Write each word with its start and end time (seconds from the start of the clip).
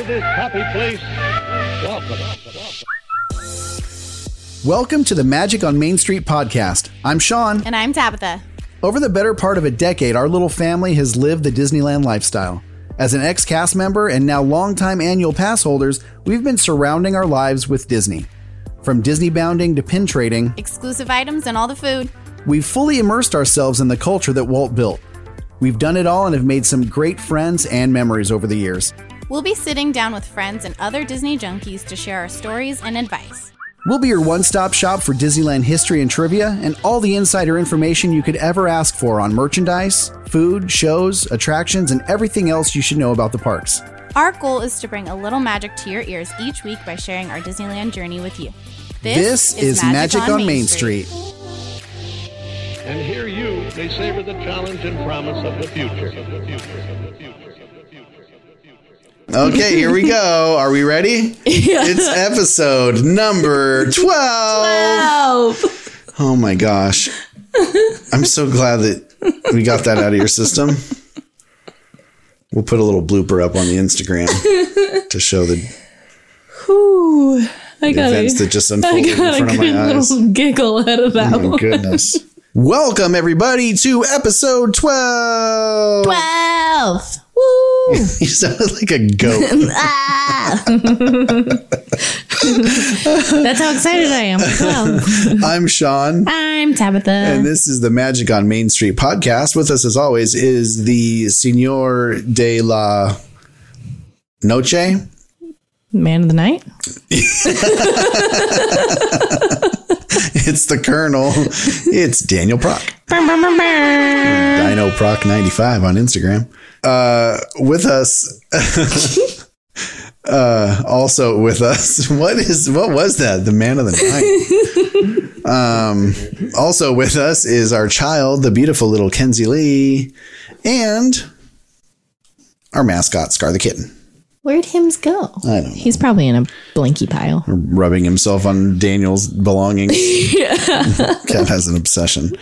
to 0.00 0.06
this 0.06 0.22
happy 0.22 0.62
place, 0.72 1.00
welcome. 1.84 2.18
Welcome 4.64 5.04
to 5.04 5.14
the 5.14 5.24
Magic 5.24 5.62
on 5.62 5.78
Main 5.78 5.98
Street 5.98 6.24
podcast. 6.24 6.88
I'm 7.04 7.18
Sean. 7.18 7.62
And 7.66 7.76
I'm 7.76 7.92
Tabitha. 7.92 8.40
Over 8.82 8.98
the 8.98 9.10
better 9.10 9.34
part 9.34 9.58
of 9.58 9.66
a 9.66 9.70
decade, 9.70 10.16
our 10.16 10.26
little 10.26 10.48
family 10.48 10.94
has 10.94 11.16
lived 11.16 11.44
the 11.44 11.50
Disneyland 11.50 12.04
lifestyle. 12.04 12.62
As 12.98 13.12
an 13.12 13.20
ex 13.20 13.44
cast 13.44 13.76
member 13.76 14.08
and 14.08 14.24
now 14.24 14.42
longtime 14.42 15.02
annual 15.02 15.34
pass 15.34 15.62
holders, 15.62 16.00
we've 16.24 16.44
been 16.44 16.56
surrounding 16.56 17.14
our 17.14 17.26
lives 17.26 17.68
with 17.68 17.86
Disney. 17.86 18.24
From 18.82 19.02
Disney 19.02 19.28
bounding 19.28 19.76
to 19.76 19.82
pin 19.82 20.06
trading, 20.06 20.54
Exclusive 20.56 21.10
items 21.10 21.46
and 21.46 21.58
all 21.58 21.68
the 21.68 21.76
food. 21.76 22.08
we've 22.46 22.64
fully 22.64 23.00
immersed 23.00 23.34
ourselves 23.34 23.82
in 23.82 23.88
the 23.88 23.98
culture 23.98 24.32
that 24.32 24.44
Walt 24.44 24.74
built. 24.74 24.98
We've 25.60 25.78
done 25.78 25.98
it 25.98 26.06
all 26.06 26.24
and 26.24 26.34
have 26.34 26.44
made 26.46 26.64
some 26.64 26.86
great 26.86 27.20
friends 27.20 27.66
and 27.66 27.92
memories 27.92 28.32
over 28.32 28.46
the 28.46 28.56
years. 28.56 28.94
We'll 29.30 29.42
be 29.42 29.54
sitting 29.54 29.92
down 29.92 30.12
with 30.12 30.24
friends 30.26 30.64
and 30.64 30.74
other 30.80 31.04
Disney 31.04 31.38
junkies 31.38 31.86
to 31.86 31.94
share 31.94 32.18
our 32.18 32.28
stories 32.28 32.82
and 32.82 32.98
advice. 32.98 33.52
We'll 33.86 34.00
be 34.00 34.08
your 34.08 34.20
one 34.20 34.42
stop 34.42 34.74
shop 34.74 35.02
for 35.02 35.14
Disneyland 35.14 35.62
history 35.62 36.02
and 36.02 36.10
trivia 36.10 36.58
and 36.62 36.76
all 36.82 36.98
the 36.98 37.14
insider 37.14 37.56
information 37.56 38.12
you 38.12 38.24
could 38.24 38.34
ever 38.36 38.66
ask 38.66 38.96
for 38.96 39.20
on 39.20 39.32
merchandise, 39.32 40.10
food, 40.26 40.68
shows, 40.68 41.30
attractions, 41.30 41.92
and 41.92 42.02
everything 42.08 42.50
else 42.50 42.74
you 42.74 42.82
should 42.82 42.98
know 42.98 43.12
about 43.12 43.30
the 43.30 43.38
parks. 43.38 43.80
Our 44.16 44.32
goal 44.32 44.62
is 44.62 44.80
to 44.80 44.88
bring 44.88 45.08
a 45.08 45.14
little 45.14 45.38
magic 45.38 45.76
to 45.76 45.90
your 45.90 46.02
ears 46.02 46.32
each 46.40 46.64
week 46.64 46.80
by 46.84 46.96
sharing 46.96 47.30
our 47.30 47.38
Disneyland 47.38 47.92
journey 47.92 48.18
with 48.18 48.40
you. 48.40 48.52
This, 49.02 49.56
is, 49.56 49.80
Magic, 49.80 50.22
on, 50.22 50.44
Main 50.44 50.66
Street. 50.66 51.08
And 52.84 53.00
here 53.00 53.28
you 53.28 53.62
may 53.76 53.88
savor 53.88 54.24
the 54.24 54.32
challenge 54.44 54.84
and 54.84 54.96
promise 55.06 55.46
of 55.46 55.56
the 55.62 55.68
future. 55.68 56.10
Okay, 59.32 59.76
here 59.76 59.92
we 59.92 60.02
go. 60.08 60.56
Are 60.58 60.70
we 60.72 60.82
ready? 60.82 61.36
It's 61.46 62.08
episode 62.08 63.04
number 63.04 63.84
12. 63.92 65.60
12. 65.60 66.14
Oh 66.18 66.34
my 66.36 66.54
gosh. 66.56 67.08
I'm 68.12 68.24
so 68.24 68.50
glad 68.50 68.78
that 68.78 69.42
we 69.52 69.62
got 69.62 69.84
that 69.84 69.98
out 69.98 70.12
of 70.12 70.18
your 70.18 70.26
system. 70.28 70.70
We'll 72.52 72.64
put 72.64 72.80
a 72.80 72.82
little 72.82 73.02
blooper 73.02 73.42
up 73.44 73.54
on 73.54 73.66
the 73.66 73.76
Instagram 73.76 74.26
to 75.10 75.20
show 75.20 75.44
the 75.46 75.58
Ooh, 76.68 77.46
I 77.82 77.92
got 77.92 78.08
events 78.10 78.38
that 78.38 78.46
a, 78.46 78.50
just 78.50 78.72
I 78.72 78.76
unfolded 78.76 79.06
in 79.06 79.16
front 79.16 79.40
of 79.52 79.58
my 79.58 79.80
eyes. 79.94 80.10
little 80.10 80.28
giggle 80.32 80.78
out 80.80 80.98
of 81.00 81.12
that 81.12 81.32
Oh 81.34 81.38
my 81.38 81.46
one. 81.50 81.58
goodness. 81.58 82.16
Welcome 82.54 83.14
everybody 83.14 83.74
to 83.74 84.04
episode 84.06 84.74
12. 84.74 86.04
Twelve. 86.04 87.16
Woo! 87.40 87.94
You 88.20 88.26
sounded 88.26 88.72
like 88.72 88.90
a 88.92 89.06
goat. 89.14 89.42
Ah! 89.72 90.62
That's 92.42 93.58
how 93.60 93.72
excited 93.72 94.10
I 94.10 94.22
am. 94.32 94.40
I'm 95.44 95.66
Sean. 95.66 96.24
I'm 96.26 96.74
Tabitha. 96.74 97.10
And 97.10 97.44
this 97.44 97.68
is 97.68 97.80
the 97.80 97.90
Magic 97.90 98.30
on 98.30 98.48
Main 98.48 98.68
Street 98.70 98.96
podcast. 98.96 99.54
With 99.56 99.70
us, 99.70 99.84
as 99.84 99.96
always, 99.96 100.34
is 100.34 100.84
the 100.84 101.28
Senor 101.28 102.20
de 102.22 102.60
la 102.62 103.16
Noche. 104.42 105.06
Man 105.92 106.22
of 106.22 106.28
the 106.28 106.34
night. 106.34 106.64
It's 110.42 110.66
the 110.66 110.78
Colonel. 110.78 111.32
It's 111.34 112.20
Daniel 112.20 112.58
Proc. 112.58 112.82
Dino 113.08 114.90
Proc 114.96 115.26
95 115.26 115.84
on 115.84 115.94
Instagram. 115.96 116.48
Uh, 116.82 117.38
with 117.56 117.84
us. 117.84 118.40
uh, 120.24 120.82
also 120.86 121.40
with 121.40 121.62
us. 121.62 122.08
What 122.20 122.36
is 122.36 122.70
what 122.70 122.90
was 122.90 123.18
that? 123.18 123.44
The 123.44 123.52
man 123.52 123.78
of 123.78 123.86
the 123.86 125.42
night. 125.44 125.44
um, 125.44 126.14
also 126.56 126.92
with 126.92 127.16
us 127.16 127.44
is 127.44 127.72
our 127.72 127.88
child, 127.88 128.42
the 128.42 128.50
beautiful 128.50 128.88
little 128.88 129.10
Kenzie 129.10 129.46
Lee, 129.46 130.14
and 130.64 131.22
our 132.74 132.84
mascot, 132.84 133.32
Scar 133.32 133.52
the 133.52 133.58
kitten. 133.58 133.96
Where'd 134.42 134.64
Hims 134.64 134.96
go? 134.96 135.24
I 135.44 135.60
don't 135.60 135.64
know. 135.64 135.70
He's 135.74 135.98
probably 135.98 136.26
in 136.26 136.34
a 136.34 136.44
blinky 136.74 137.06
pile. 137.06 137.44
rubbing 137.46 138.04
himself 138.04 138.46
on 138.46 138.78
Daniel's 138.78 139.28
belongings. 139.28 139.92
Cat 140.32 141.46
has 141.48 141.68
an 141.68 141.76
obsession. 141.76 142.32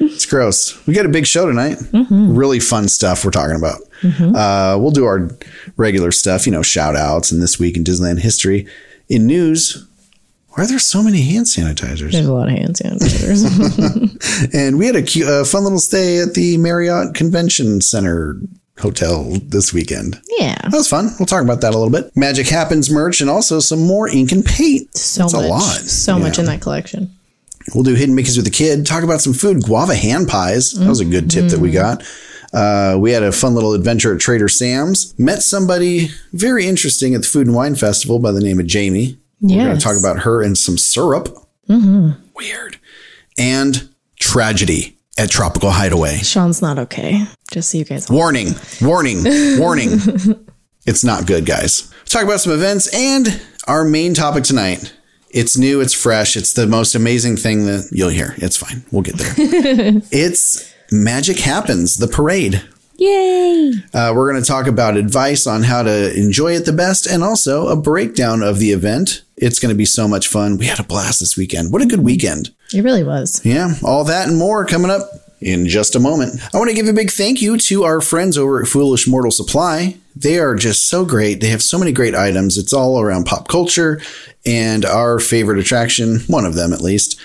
It's 0.00 0.26
gross. 0.26 0.84
We 0.86 0.94
got 0.94 1.06
a 1.06 1.10
big 1.10 1.26
show 1.26 1.46
tonight. 1.46 1.78
Really 2.10 2.60
fun 2.60 2.88
stuff 2.88 3.24
we're 3.24 3.30
talking 3.30 3.56
about. 3.56 3.80
Uh, 4.04 4.78
we'll 4.78 4.90
do 4.90 5.04
our 5.04 5.30
regular 5.76 6.12
stuff, 6.12 6.46
you 6.46 6.52
know, 6.52 6.62
shout 6.62 6.96
outs 6.96 7.32
and 7.32 7.40
this 7.42 7.58
week 7.58 7.76
in 7.76 7.84
Disneyland 7.84 8.20
history. 8.20 8.66
In 9.08 9.26
news, 9.26 9.86
why 10.50 10.64
are 10.64 10.66
there 10.66 10.78
so 10.78 11.02
many 11.02 11.22
hand 11.22 11.46
sanitizers? 11.46 12.12
There's 12.12 12.26
a 12.26 12.32
lot 12.32 12.48
of 12.48 12.54
hand 12.54 12.74
sanitizers. 12.76 14.52
And 14.54 14.78
we 14.78 14.86
had 14.86 14.96
a, 14.96 15.02
cu- 15.02 15.26
a 15.26 15.44
fun 15.44 15.62
little 15.64 15.78
stay 15.78 16.18
at 16.20 16.34
the 16.34 16.56
Marriott 16.58 17.14
Convention 17.14 17.80
Center 17.80 18.36
hotel 18.78 19.24
this 19.42 19.72
weekend. 19.72 20.20
yeah. 20.38 20.56
That 20.62 20.72
was 20.72 20.88
fun. 20.88 21.10
We'll 21.18 21.26
talk 21.26 21.42
about 21.42 21.60
that 21.62 21.74
a 21.74 21.78
little 21.78 21.90
bit. 21.92 22.14
Magic 22.16 22.46
Happens 22.48 22.90
merch 22.90 23.20
and 23.22 23.30
also 23.30 23.60
some 23.60 23.86
more 23.86 24.08
ink 24.08 24.32
and 24.32 24.44
paint. 24.44 24.94
So 24.96 25.22
That's 25.22 25.32
much. 25.34 25.44
a 25.44 25.48
lot. 25.48 25.76
So 25.76 26.18
much 26.18 26.38
in 26.38 26.44
that 26.46 26.60
collection. 26.60 27.15
We'll 27.74 27.84
do 27.84 27.94
hidden 27.94 28.16
Mickeys 28.16 28.36
with 28.36 28.44
the 28.44 28.50
kid. 28.50 28.86
Talk 28.86 29.02
about 29.02 29.20
some 29.20 29.32
food. 29.32 29.62
Guava 29.64 29.94
hand 29.94 30.28
pies. 30.28 30.72
That 30.72 30.88
was 30.88 31.00
a 31.00 31.04
good 31.04 31.30
tip 31.30 31.48
that 31.50 31.58
we 31.60 31.70
got. 31.70 32.02
Uh, 32.52 32.96
we 32.98 33.10
had 33.10 33.22
a 33.22 33.32
fun 33.32 33.54
little 33.54 33.72
adventure 33.74 34.14
at 34.14 34.20
Trader 34.20 34.48
Sam's. 34.48 35.18
Met 35.18 35.42
somebody 35.42 36.08
very 36.32 36.66
interesting 36.66 37.14
at 37.14 37.22
the 37.22 37.26
Food 37.26 37.46
and 37.48 37.56
Wine 37.56 37.74
Festival 37.74 38.18
by 38.18 38.30
the 38.32 38.40
name 38.40 38.60
of 38.60 38.66
Jamie. 38.66 39.18
We're 39.40 39.64
going 39.64 39.76
to 39.76 39.82
talk 39.82 39.98
about 39.98 40.20
her 40.20 40.42
and 40.42 40.56
some 40.56 40.78
syrup. 40.78 41.28
Weird. 41.68 42.78
And 43.36 43.88
tragedy 44.18 44.96
at 45.18 45.30
Tropical 45.30 45.70
Hideaway. 45.70 46.18
Sean's 46.18 46.62
not 46.62 46.78
okay. 46.78 47.26
Just 47.50 47.70
so 47.70 47.78
you 47.78 47.84
guys 47.84 48.08
know. 48.08 48.16
Warning, 48.16 48.54
warning, 48.80 49.24
warning. 49.58 49.98
It's 50.86 51.04
not 51.04 51.26
good, 51.26 51.44
guys. 51.46 51.92
Let's 51.98 52.12
talk 52.12 52.22
about 52.24 52.40
some 52.40 52.52
events 52.52 52.92
and 52.94 53.42
our 53.66 53.84
main 53.84 54.14
topic 54.14 54.44
tonight. 54.44 54.94
It's 55.36 55.58
new, 55.58 55.82
it's 55.82 55.92
fresh, 55.92 56.34
it's 56.34 56.54
the 56.54 56.66
most 56.66 56.94
amazing 56.94 57.36
thing 57.36 57.66
that 57.66 57.90
you'll 57.92 58.08
hear. 58.08 58.34
It's 58.38 58.56
fine. 58.56 58.84
We'll 58.90 59.02
get 59.02 59.18
there. 59.18 59.34
it's 60.10 60.74
Magic 60.90 61.38
Happens, 61.40 61.98
the 61.98 62.08
parade. 62.08 62.64
Yay! 62.96 63.74
Uh, 63.92 64.14
we're 64.16 64.32
going 64.32 64.42
to 64.42 64.48
talk 64.48 64.66
about 64.66 64.96
advice 64.96 65.46
on 65.46 65.62
how 65.62 65.82
to 65.82 66.18
enjoy 66.18 66.52
it 66.52 66.64
the 66.64 66.72
best 66.72 67.06
and 67.06 67.22
also 67.22 67.68
a 67.68 67.76
breakdown 67.76 68.42
of 68.42 68.60
the 68.60 68.70
event. 68.70 69.24
It's 69.36 69.58
going 69.58 69.68
to 69.68 69.76
be 69.76 69.84
so 69.84 70.08
much 70.08 70.26
fun. 70.26 70.56
We 70.56 70.64
had 70.64 70.80
a 70.80 70.84
blast 70.84 71.20
this 71.20 71.36
weekend. 71.36 71.70
What 71.70 71.82
a 71.82 71.86
good 71.86 72.02
weekend. 72.02 72.54
It 72.72 72.82
really 72.82 73.04
was. 73.04 73.44
Yeah, 73.44 73.74
all 73.84 74.04
that 74.04 74.28
and 74.28 74.38
more 74.38 74.64
coming 74.64 74.90
up 74.90 75.25
in 75.40 75.66
just 75.66 75.94
a 75.94 76.00
moment. 76.00 76.40
I 76.54 76.58
want 76.58 76.70
to 76.70 76.76
give 76.76 76.88
a 76.88 76.92
big 76.92 77.10
thank 77.10 77.42
you 77.42 77.58
to 77.58 77.84
our 77.84 78.00
friends 78.00 78.38
over 78.38 78.62
at 78.62 78.68
Foolish 78.68 79.06
Mortal 79.06 79.30
Supply. 79.30 79.96
They 80.14 80.38
are 80.38 80.54
just 80.54 80.88
so 80.88 81.04
great. 81.04 81.40
They 81.40 81.48
have 81.48 81.62
so 81.62 81.78
many 81.78 81.92
great 81.92 82.14
items. 82.14 82.56
It's 82.56 82.72
all 82.72 83.00
around 83.00 83.24
pop 83.26 83.48
culture 83.48 84.00
and 84.46 84.84
our 84.84 85.18
favorite 85.18 85.58
attraction, 85.58 86.20
one 86.26 86.46
of 86.46 86.54
them 86.54 86.72
at 86.72 86.80
least, 86.80 87.20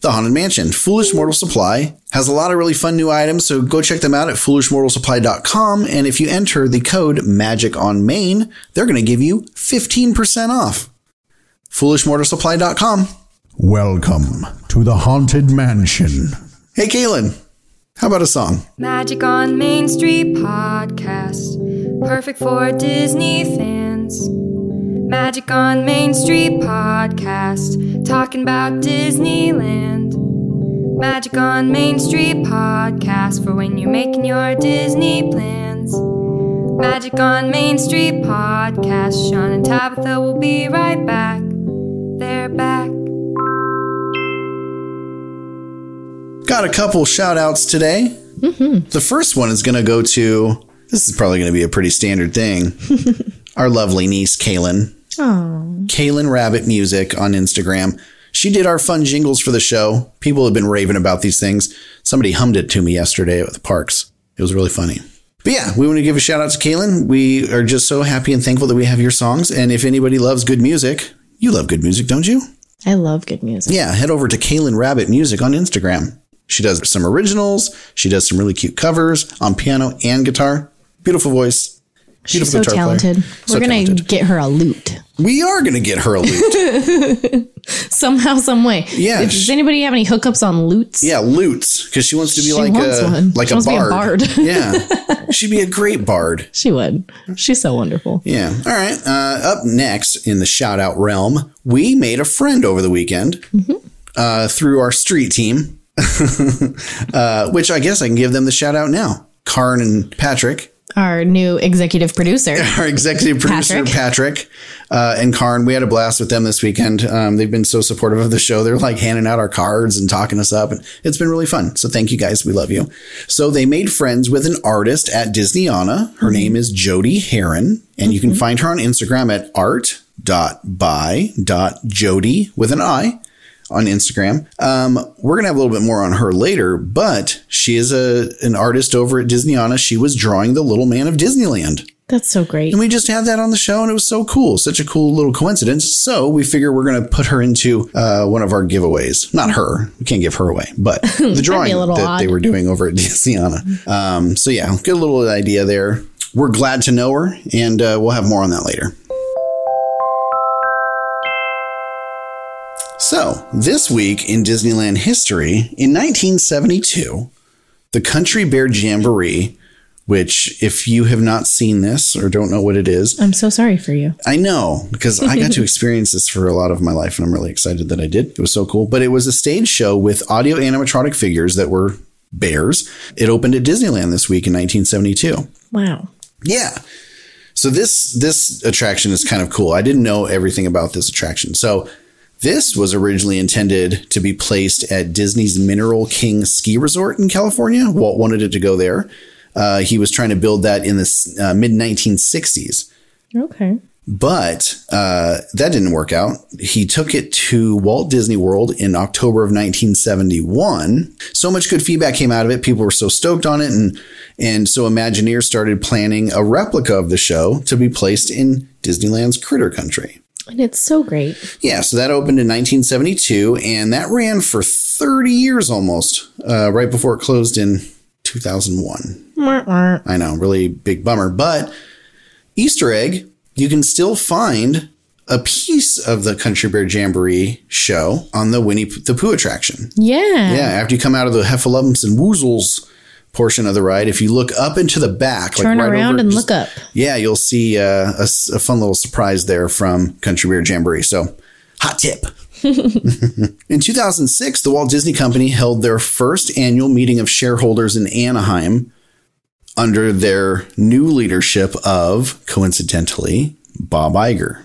the 0.00 0.12
Haunted 0.12 0.32
Mansion. 0.32 0.70
Foolish 0.70 1.14
Mortal 1.14 1.32
Supply 1.32 1.96
has 2.12 2.28
a 2.28 2.32
lot 2.32 2.52
of 2.52 2.58
really 2.58 2.74
fun 2.74 2.96
new 2.96 3.10
items, 3.10 3.46
so 3.46 3.62
go 3.62 3.80
check 3.82 4.00
them 4.00 4.14
out 4.14 4.28
at 4.28 4.36
foolishmortalsupply.com. 4.36 5.86
And 5.86 6.06
if 6.06 6.20
you 6.20 6.28
enter 6.28 6.68
the 6.68 6.80
code 6.80 7.20
MAGIC 7.24 7.74
on 7.76 8.04
Main, 8.06 8.52
they're 8.74 8.86
going 8.86 8.96
to 8.96 9.02
give 9.02 9.22
you 9.22 9.40
15% 9.54 10.50
off. 10.50 10.90
foolishmortalsupply.com. 11.70 13.08
Welcome 13.56 14.46
to 14.68 14.84
the 14.84 14.96
Haunted 14.98 15.50
Mansion. 15.50 16.53
Hey, 16.74 16.88
Kaylin, 16.88 17.40
how 17.98 18.08
about 18.08 18.22
a 18.22 18.26
song? 18.26 18.62
Magic 18.78 19.22
on 19.22 19.56
Main 19.56 19.86
Street 19.86 20.34
podcast, 20.34 21.54
perfect 22.04 22.40
for 22.40 22.72
Disney 22.72 23.44
fans. 23.56 24.28
Magic 24.28 25.52
on 25.52 25.84
Main 25.84 26.14
Street 26.14 26.60
podcast, 26.60 28.04
talking 28.04 28.42
about 28.42 28.82
Disneyland. 28.82 30.14
Magic 30.98 31.36
on 31.36 31.70
Main 31.70 32.00
Street 32.00 32.38
podcast 32.38 33.44
for 33.44 33.54
when 33.54 33.78
you're 33.78 33.88
making 33.88 34.24
your 34.24 34.56
Disney 34.56 35.30
plans. 35.30 35.94
Magic 36.80 37.20
on 37.20 37.52
Main 37.52 37.78
Street 37.78 38.14
podcast, 38.24 39.30
Sean 39.30 39.52
and 39.52 39.64
Tabitha 39.64 40.20
will 40.20 40.40
be 40.40 40.66
right 40.66 41.06
back. 41.06 41.40
They're 42.18 42.48
back. 42.48 42.93
Got 46.46 46.64
a 46.64 46.68
couple 46.68 47.04
shout 47.04 47.38
outs 47.38 47.64
today. 47.66 48.16
Mm-hmm. 48.38 48.88
The 48.90 49.00
first 49.00 49.36
one 49.36 49.48
is 49.48 49.62
going 49.62 49.76
to 49.76 49.82
go 49.82 50.02
to 50.02 50.68
this 50.90 51.08
is 51.08 51.16
probably 51.16 51.38
going 51.38 51.50
to 51.50 51.58
be 51.58 51.62
a 51.62 51.68
pretty 51.68 51.90
standard 51.90 52.34
thing. 52.34 52.72
Our 53.56 53.68
lovely 53.68 54.06
niece, 54.06 54.36
Kaylin. 54.36 54.94
Oh, 55.18 55.84
Kaylin 55.86 56.30
Rabbit 56.30 56.66
Music 56.66 57.18
on 57.18 57.32
Instagram. 57.32 58.00
She 58.32 58.50
did 58.50 58.66
our 58.66 58.80
fun 58.80 59.04
jingles 59.04 59.40
for 59.40 59.52
the 59.52 59.60
show. 59.60 60.12
People 60.18 60.44
have 60.44 60.54
been 60.54 60.66
raving 60.66 60.96
about 60.96 61.22
these 61.22 61.38
things. 61.38 61.72
Somebody 62.02 62.32
hummed 62.32 62.56
it 62.56 62.68
to 62.70 62.82
me 62.82 62.92
yesterday 62.92 63.40
at 63.40 63.52
the 63.52 63.60
parks. 63.60 64.10
It 64.36 64.42
was 64.42 64.52
really 64.52 64.70
funny. 64.70 64.98
But 65.44 65.52
yeah, 65.52 65.70
we 65.78 65.86
want 65.86 65.98
to 65.98 66.02
give 66.02 66.16
a 66.16 66.20
shout 66.20 66.40
out 66.40 66.50
to 66.50 66.58
Kaylin. 66.58 67.06
We 67.06 67.52
are 67.52 67.62
just 67.62 67.86
so 67.86 68.02
happy 68.02 68.32
and 68.32 68.42
thankful 68.42 68.66
that 68.66 68.74
we 68.74 68.86
have 68.86 68.98
your 68.98 69.12
songs. 69.12 69.52
And 69.52 69.70
if 69.70 69.84
anybody 69.84 70.18
loves 70.18 70.42
good 70.42 70.60
music, 70.60 71.12
you 71.38 71.52
love 71.52 71.68
good 71.68 71.84
music, 71.84 72.08
don't 72.08 72.26
you? 72.26 72.42
I 72.84 72.94
love 72.94 73.24
good 73.26 73.42
music. 73.44 73.72
Yeah, 73.72 73.92
head 73.92 74.10
over 74.10 74.26
to 74.26 74.36
Kaylin 74.36 74.76
Rabbit 74.76 75.08
Music 75.08 75.40
on 75.40 75.52
Instagram. 75.52 76.18
She 76.46 76.62
does 76.62 76.88
some 76.88 77.06
originals. 77.06 77.74
She 77.94 78.08
does 78.08 78.28
some 78.28 78.38
really 78.38 78.54
cute 78.54 78.76
covers 78.76 79.32
on 79.40 79.54
piano 79.54 79.98
and 80.04 80.24
guitar. 80.24 80.70
Beautiful 81.02 81.30
voice. 81.32 81.80
She's 82.26 82.50
so 82.50 82.58
Beautiful 82.58 82.74
guitar 82.76 82.86
player. 82.96 82.98
talented. 82.98 83.24
We're 83.50 83.60
gonna 83.60 83.84
talented. 83.84 84.08
get 84.08 84.24
her 84.24 84.38
a 84.38 84.46
lute 84.48 84.98
We 85.18 85.42
are 85.42 85.60
going 85.60 85.74
to 85.74 85.80
get 85.80 85.98
her 85.98 86.14
a 86.14 86.20
lute. 86.20 87.50
somehow, 87.66 88.36
some 88.36 88.64
way. 88.64 88.86
Yeah, 88.92 89.20
If- 89.20 89.30
Does 89.30 89.50
anybody 89.50 89.82
have 89.82 89.92
any 89.92 90.04
hookups 90.06 90.46
on 90.46 90.66
lutes? 90.66 91.02
yeah, 91.04 91.18
lutes 91.18 91.84
because 91.84 92.06
she 92.06 92.16
wants 92.16 92.34
to 92.36 92.40
be 92.40 92.46
She 92.48 92.52
like 92.54 92.70
a 92.74 93.02
one. 93.04 93.32
like 93.34 93.48
She 93.48 93.54
a 93.54 93.60
to 93.60 93.68
be 93.68 93.76
a 93.76 93.78
bard. 93.78 93.90
bard. 93.90 94.22
yeah, 94.38 95.26
she'd 95.30 95.50
be 95.50 95.60
a 95.60 95.66
great 95.68 96.04
bard. 96.06 96.48
She 96.52 96.72
would. 96.72 97.10
She's 97.36 97.60
so 97.60 97.74
wonderful. 97.74 98.22
Yeah. 98.24 98.48
All 98.66 98.72
right. 98.72 98.98
Uh, 99.06 99.40
up 99.44 99.58
next 99.64 100.26
in 100.26 100.38
the 100.40 100.46
shout 100.46 100.80
out 100.80 100.96
realm, 100.98 101.52
we 101.64 101.94
made 101.94 102.20
a 102.20 102.24
friend 102.24 102.64
over 102.64 102.80
the 102.82 102.90
weekend 102.90 103.34
Mm-hmm. 103.54 103.86
uh, 104.16 104.48
through 104.48 104.80
our 104.80 104.92
street 104.92 105.30
team, 105.30 105.78
uh, 107.14 107.50
which 107.52 107.70
I 107.70 107.78
guess 107.78 108.02
I 108.02 108.08
can 108.08 108.16
give 108.16 108.32
them 108.32 108.44
the 108.44 108.52
shout 108.52 108.74
out 108.74 108.90
now. 108.90 109.26
Karn 109.44 109.80
and 109.80 110.10
Patrick, 110.16 110.74
Our 110.96 111.24
new 111.24 111.56
executive 111.58 112.14
producer. 112.14 112.56
our 112.78 112.86
executive 112.86 113.40
producer, 113.40 113.84
Patrick. 113.84 113.94
Patrick, 113.94 114.48
uh, 114.90 115.16
and 115.18 115.34
Karn. 115.34 115.64
We 115.66 115.74
had 115.74 115.82
a 115.82 115.86
blast 115.86 116.18
with 116.18 116.30
them 116.30 116.44
this 116.44 116.62
weekend. 116.62 117.04
Um, 117.04 117.36
they've 117.36 117.50
been 117.50 117.64
so 117.64 117.80
supportive 117.80 118.18
of 118.20 118.30
the 118.30 118.38
show. 118.38 118.64
They're 118.64 118.78
like 118.78 118.98
handing 118.98 119.26
out 119.26 119.38
our 119.38 119.48
cards 119.48 119.98
and 119.98 120.08
talking 120.08 120.38
us 120.40 120.52
up, 120.52 120.72
and 120.72 120.84
it's 121.04 121.18
been 121.18 121.28
really 121.28 121.46
fun. 121.46 121.76
So 121.76 121.88
thank 121.88 122.10
you 122.10 122.18
guys. 122.18 122.44
We 122.44 122.52
love 122.52 122.70
you. 122.70 122.88
So 123.28 123.50
they 123.50 123.66
made 123.66 123.92
friends 123.92 124.30
with 124.30 124.46
an 124.46 124.56
artist 124.64 125.08
at 125.10 125.34
Disneyana. 125.34 126.16
Her 126.18 126.30
name 126.30 126.56
is 126.56 126.72
Jodi 126.72 127.18
Heron, 127.18 127.82
and 127.98 128.14
you 128.14 128.20
can 128.20 128.34
find 128.34 128.58
her 128.60 128.68
on 128.68 128.78
Instagram 128.78 129.32
at 129.32 129.50
art.by.jodi 129.54 130.00
with 132.56 132.72
an 132.72 132.80
I 132.80 133.20
on 133.70 133.86
Instagram. 133.86 134.46
Um, 134.62 134.98
we're 135.18 135.36
gonna 135.36 135.48
have 135.48 135.56
a 135.56 135.60
little 135.60 135.74
bit 135.74 135.84
more 135.84 136.02
on 136.02 136.12
her 136.12 136.32
later, 136.32 136.76
but 136.76 137.42
she 137.48 137.76
is 137.76 137.92
a 137.92 138.30
an 138.42 138.54
artist 138.54 138.94
over 138.94 139.20
at 139.20 139.26
Disneyana. 139.28 139.78
She 139.78 139.96
was 139.96 140.14
drawing 140.16 140.54
the 140.54 140.62
Little 140.62 140.86
Man 140.86 141.06
of 141.06 141.14
Disneyland. 141.14 141.88
That's 142.08 142.30
so 142.30 142.44
great. 142.44 142.72
And 142.72 142.78
we 142.80 142.88
just 142.88 143.06
had 143.06 143.24
that 143.24 143.38
on 143.38 143.50
the 143.50 143.56
show, 143.56 143.80
and 143.80 143.90
it 143.90 143.94
was 143.94 144.06
so 144.06 144.26
cool. 144.26 144.58
Such 144.58 144.78
a 144.78 144.84
cool 144.84 145.14
little 145.14 145.32
coincidence. 145.32 145.86
So 145.90 146.28
we 146.28 146.44
figure 146.44 146.70
we're 146.70 146.84
going 146.84 147.02
to 147.02 147.08
put 147.08 147.26
her 147.26 147.40
into 147.40 147.90
uh, 147.94 148.26
one 148.26 148.42
of 148.42 148.52
our 148.52 148.62
giveaways. 148.62 149.32
Not 149.32 149.52
her. 149.52 149.90
We 149.98 150.04
can't 150.04 150.20
give 150.20 150.34
her 150.34 150.50
away, 150.50 150.66
but 150.76 151.00
the 151.18 151.40
drawing 151.42 151.72
that 151.72 152.18
they 152.18 152.28
were 152.28 152.40
doing 152.40 152.68
over 152.68 152.88
at 152.88 152.94
Disneyana. 152.96 153.88
Um, 153.88 154.36
so 154.36 154.50
yeah, 154.50 154.76
good 154.84 154.96
little 154.96 155.26
idea 155.28 155.64
there. 155.64 156.02
We're 156.34 156.50
glad 156.50 156.82
to 156.82 156.92
know 156.92 157.10
her, 157.12 157.38
and 157.54 157.80
uh, 157.80 157.96
we'll 158.00 158.10
have 158.10 158.28
more 158.28 158.42
on 158.42 158.50
that 158.50 158.66
later. 158.66 158.94
So, 163.14 163.46
this 163.52 163.88
week 163.88 164.28
in 164.28 164.42
Disneyland 164.42 164.98
history, 164.98 165.70
in 165.78 165.94
1972, 165.94 167.30
the 167.92 168.00
Country 168.00 168.44
Bear 168.44 168.66
Jamboree, 168.66 169.56
which, 170.06 170.60
if 170.60 170.88
you 170.88 171.04
have 171.04 171.22
not 171.22 171.46
seen 171.46 171.80
this 171.82 172.16
or 172.16 172.28
don't 172.28 172.50
know 172.50 172.60
what 172.60 172.76
it 172.76 172.88
is, 172.88 173.16
I'm 173.20 173.32
so 173.32 173.50
sorry 173.50 173.76
for 173.76 173.92
you. 173.92 174.16
I 174.26 174.34
know 174.34 174.88
because 174.90 175.22
I 175.22 175.38
got 175.38 175.52
to 175.52 175.62
experience 175.62 176.10
this 176.10 176.28
for 176.28 176.48
a 176.48 176.54
lot 176.54 176.72
of 176.72 176.82
my 176.82 176.90
life, 176.90 177.16
and 177.16 177.24
I'm 177.24 177.32
really 177.32 177.52
excited 177.52 177.88
that 177.88 178.00
I 178.00 178.08
did. 178.08 178.30
It 178.30 178.40
was 178.40 178.52
so 178.52 178.66
cool. 178.66 178.84
But 178.84 179.00
it 179.00 179.08
was 179.08 179.28
a 179.28 179.32
stage 179.32 179.68
show 179.68 179.96
with 179.96 180.28
audio 180.28 180.56
animatronic 180.56 181.14
figures 181.14 181.54
that 181.54 181.70
were 181.70 181.94
bears. 182.32 182.90
It 183.16 183.28
opened 183.28 183.54
at 183.54 183.62
Disneyland 183.62 184.10
this 184.10 184.28
week 184.28 184.48
in 184.48 184.54
1972. 184.54 185.36
Wow. 185.70 186.08
Yeah. 186.42 186.78
So 187.54 187.70
this 187.70 188.12
this 188.14 188.60
attraction 188.64 189.12
is 189.12 189.22
kind 189.22 189.40
of 189.40 189.50
cool. 189.50 189.72
I 189.72 189.82
didn't 189.82 190.02
know 190.02 190.26
everything 190.26 190.66
about 190.66 190.94
this 190.94 191.08
attraction. 191.08 191.54
So 191.54 191.88
this 192.44 192.76
was 192.76 192.92
originally 192.92 193.38
intended 193.38 194.08
to 194.10 194.20
be 194.20 194.34
placed 194.34 194.92
at 194.92 195.14
Disney's 195.14 195.58
Mineral 195.58 196.06
King 196.06 196.44
Ski 196.44 196.76
Resort 196.76 197.18
in 197.18 197.30
California. 197.30 197.90
Walt 197.90 198.18
wanted 198.18 198.42
it 198.42 198.52
to 198.52 198.60
go 198.60 198.76
there. 198.76 199.08
Uh, 199.56 199.78
he 199.78 199.96
was 199.96 200.10
trying 200.10 200.28
to 200.28 200.36
build 200.36 200.62
that 200.62 200.84
in 200.84 200.98
the 200.98 201.36
uh, 201.40 201.54
mid 201.54 201.70
1960s. 201.70 202.92
Okay. 203.34 203.78
But 204.06 204.78
uh, 204.92 205.38
that 205.54 205.72
didn't 205.72 205.92
work 205.92 206.12
out. 206.12 206.36
He 206.60 206.84
took 206.84 207.14
it 207.14 207.32
to 207.32 207.76
Walt 207.76 208.10
Disney 208.10 208.36
World 208.36 208.72
in 208.72 208.94
October 208.94 209.42
of 209.42 209.48
1971. 209.48 211.16
So 211.32 211.50
much 211.50 211.70
good 211.70 211.82
feedback 211.82 212.14
came 212.14 212.30
out 212.30 212.44
of 212.44 212.52
it. 212.52 212.62
People 212.62 212.84
were 212.84 212.90
so 212.90 213.08
stoked 213.08 213.46
on 213.46 213.62
it, 213.62 213.70
and 213.70 213.98
and 214.38 214.68
so 214.68 214.86
Imagineers 214.88 215.44
started 215.44 215.80
planning 215.80 216.30
a 216.30 216.44
replica 216.44 216.94
of 216.94 217.08
the 217.08 217.16
show 217.16 217.60
to 217.60 217.76
be 217.78 217.88
placed 217.88 218.30
in 218.30 218.68
Disneyland's 218.82 219.42
Critter 219.42 219.70
Country. 219.70 220.20
And 220.46 220.60
it's 220.60 220.78
so 220.78 221.02
great. 221.02 221.58
Yeah, 221.60 221.80
so 221.80 221.96
that 221.96 222.10
opened 222.10 222.38
in 222.38 222.48
1972, 222.48 223.56
and 223.64 223.92
that 223.92 224.08
ran 224.10 224.40
for 224.40 224.62
30 224.62 225.30
years 225.30 225.70
almost, 225.70 226.28
uh, 226.46 226.70
right 226.70 226.90
before 226.90 227.14
it 227.14 227.20
closed 227.20 227.56
in 227.56 227.80
2001. 228.24 229.32
Mwah, 229.36 229.64
mwah. 229.64 230.02
I 230.06 230.16
know, 230.16 230.34
really 230.36 230.68
big 230.68 231.04
bummer. 231.04 231.30
But 231.30 231.72
Easter 232.56 232.92
egg, 232.92 233.30
you 233.54 233.68
can 233.68 233.82
still 233.82 234.16
find 234.16 234.88
a 235.28 235.38
piece 235.38 235.98
of 235.98 236.24
the 236.24 236.34
Country 236.34 236.68
Bear 236.68 236.84
Jamboree 236.84 237.62
show 237.68 238.26
on 238.34 238.50
the 238.50 238.60
Winnie 238.60 238.84
the 238.84 239.14
Pooh 239.14 239.32
attraction. 239.32 239.90
Yeah. 239.96 240.52
Yeah, 240.52 240.68
after 240.80 240.94
you 240.94 241.00
come 241.00 241.14
out 241.14 241.26
of 241.26 241.32
the 241.32 241.42
Heffalumps 241.42 242.04
and 242.04 242.18
Woozles 242.18 242.86
portion 243.34 243.66
of 243.66 243.74
the 243.74 243.82
ride, 243.82 244.08
if 244.08 244.20
you 244.22 244.32
look 244.32 244.50
up 244.58 244.78
into 244.78 244.98
the 245.00 245.08
back, 245.08 245.56
Turn 245.56 245.78
right 245.78 245.88
around 245.90 246.14
over- 246.14 246.20
and 246.20 246.30
just- 246.30 246.48
look 246.48 246.56
up. 246.56 246.68
Yeah, 246.92 247.16
you'll 247.16 247.36
see 247.36 247.78
uh, 247.78 248.12
a, 248.18 248.22
a 248.54 248.58
fun 248.58 248.80
little 248.80 248.94
surprise 248.94 249.46
there 249.46 249.68
from 249.68 250.14
Country 250.20 250.48
Bear 250.48 250.62
Jamboree. 250.62 251.02
So, 251.02 251.36
hot 251.80 251.98
tip. 251.98 252.24
In 253.68 253.80
2006, 253.80 254.62
the 254.62 254.70
Walt 254.70 254.88
Disney 254.90 255.12
Company 255.12 255.48
held 255.48 255.82
their 255.82 255.98
first 255.98 256.56
annual 256.56 256.88
meeting 256.88 257.20
of 257.20 257.28
shareholders 257.28 257.94
in 257.96 258.06
Anaheim 258.06 258.90
under 259.76 260.12
their 260.12 260.66
new 260.76 261.06
leadership 261.06 261.74
of, 261.84 262.40
coincidentally, 262.46 263.56
Bob 263.78 264.14
Iger. 264.14 264.62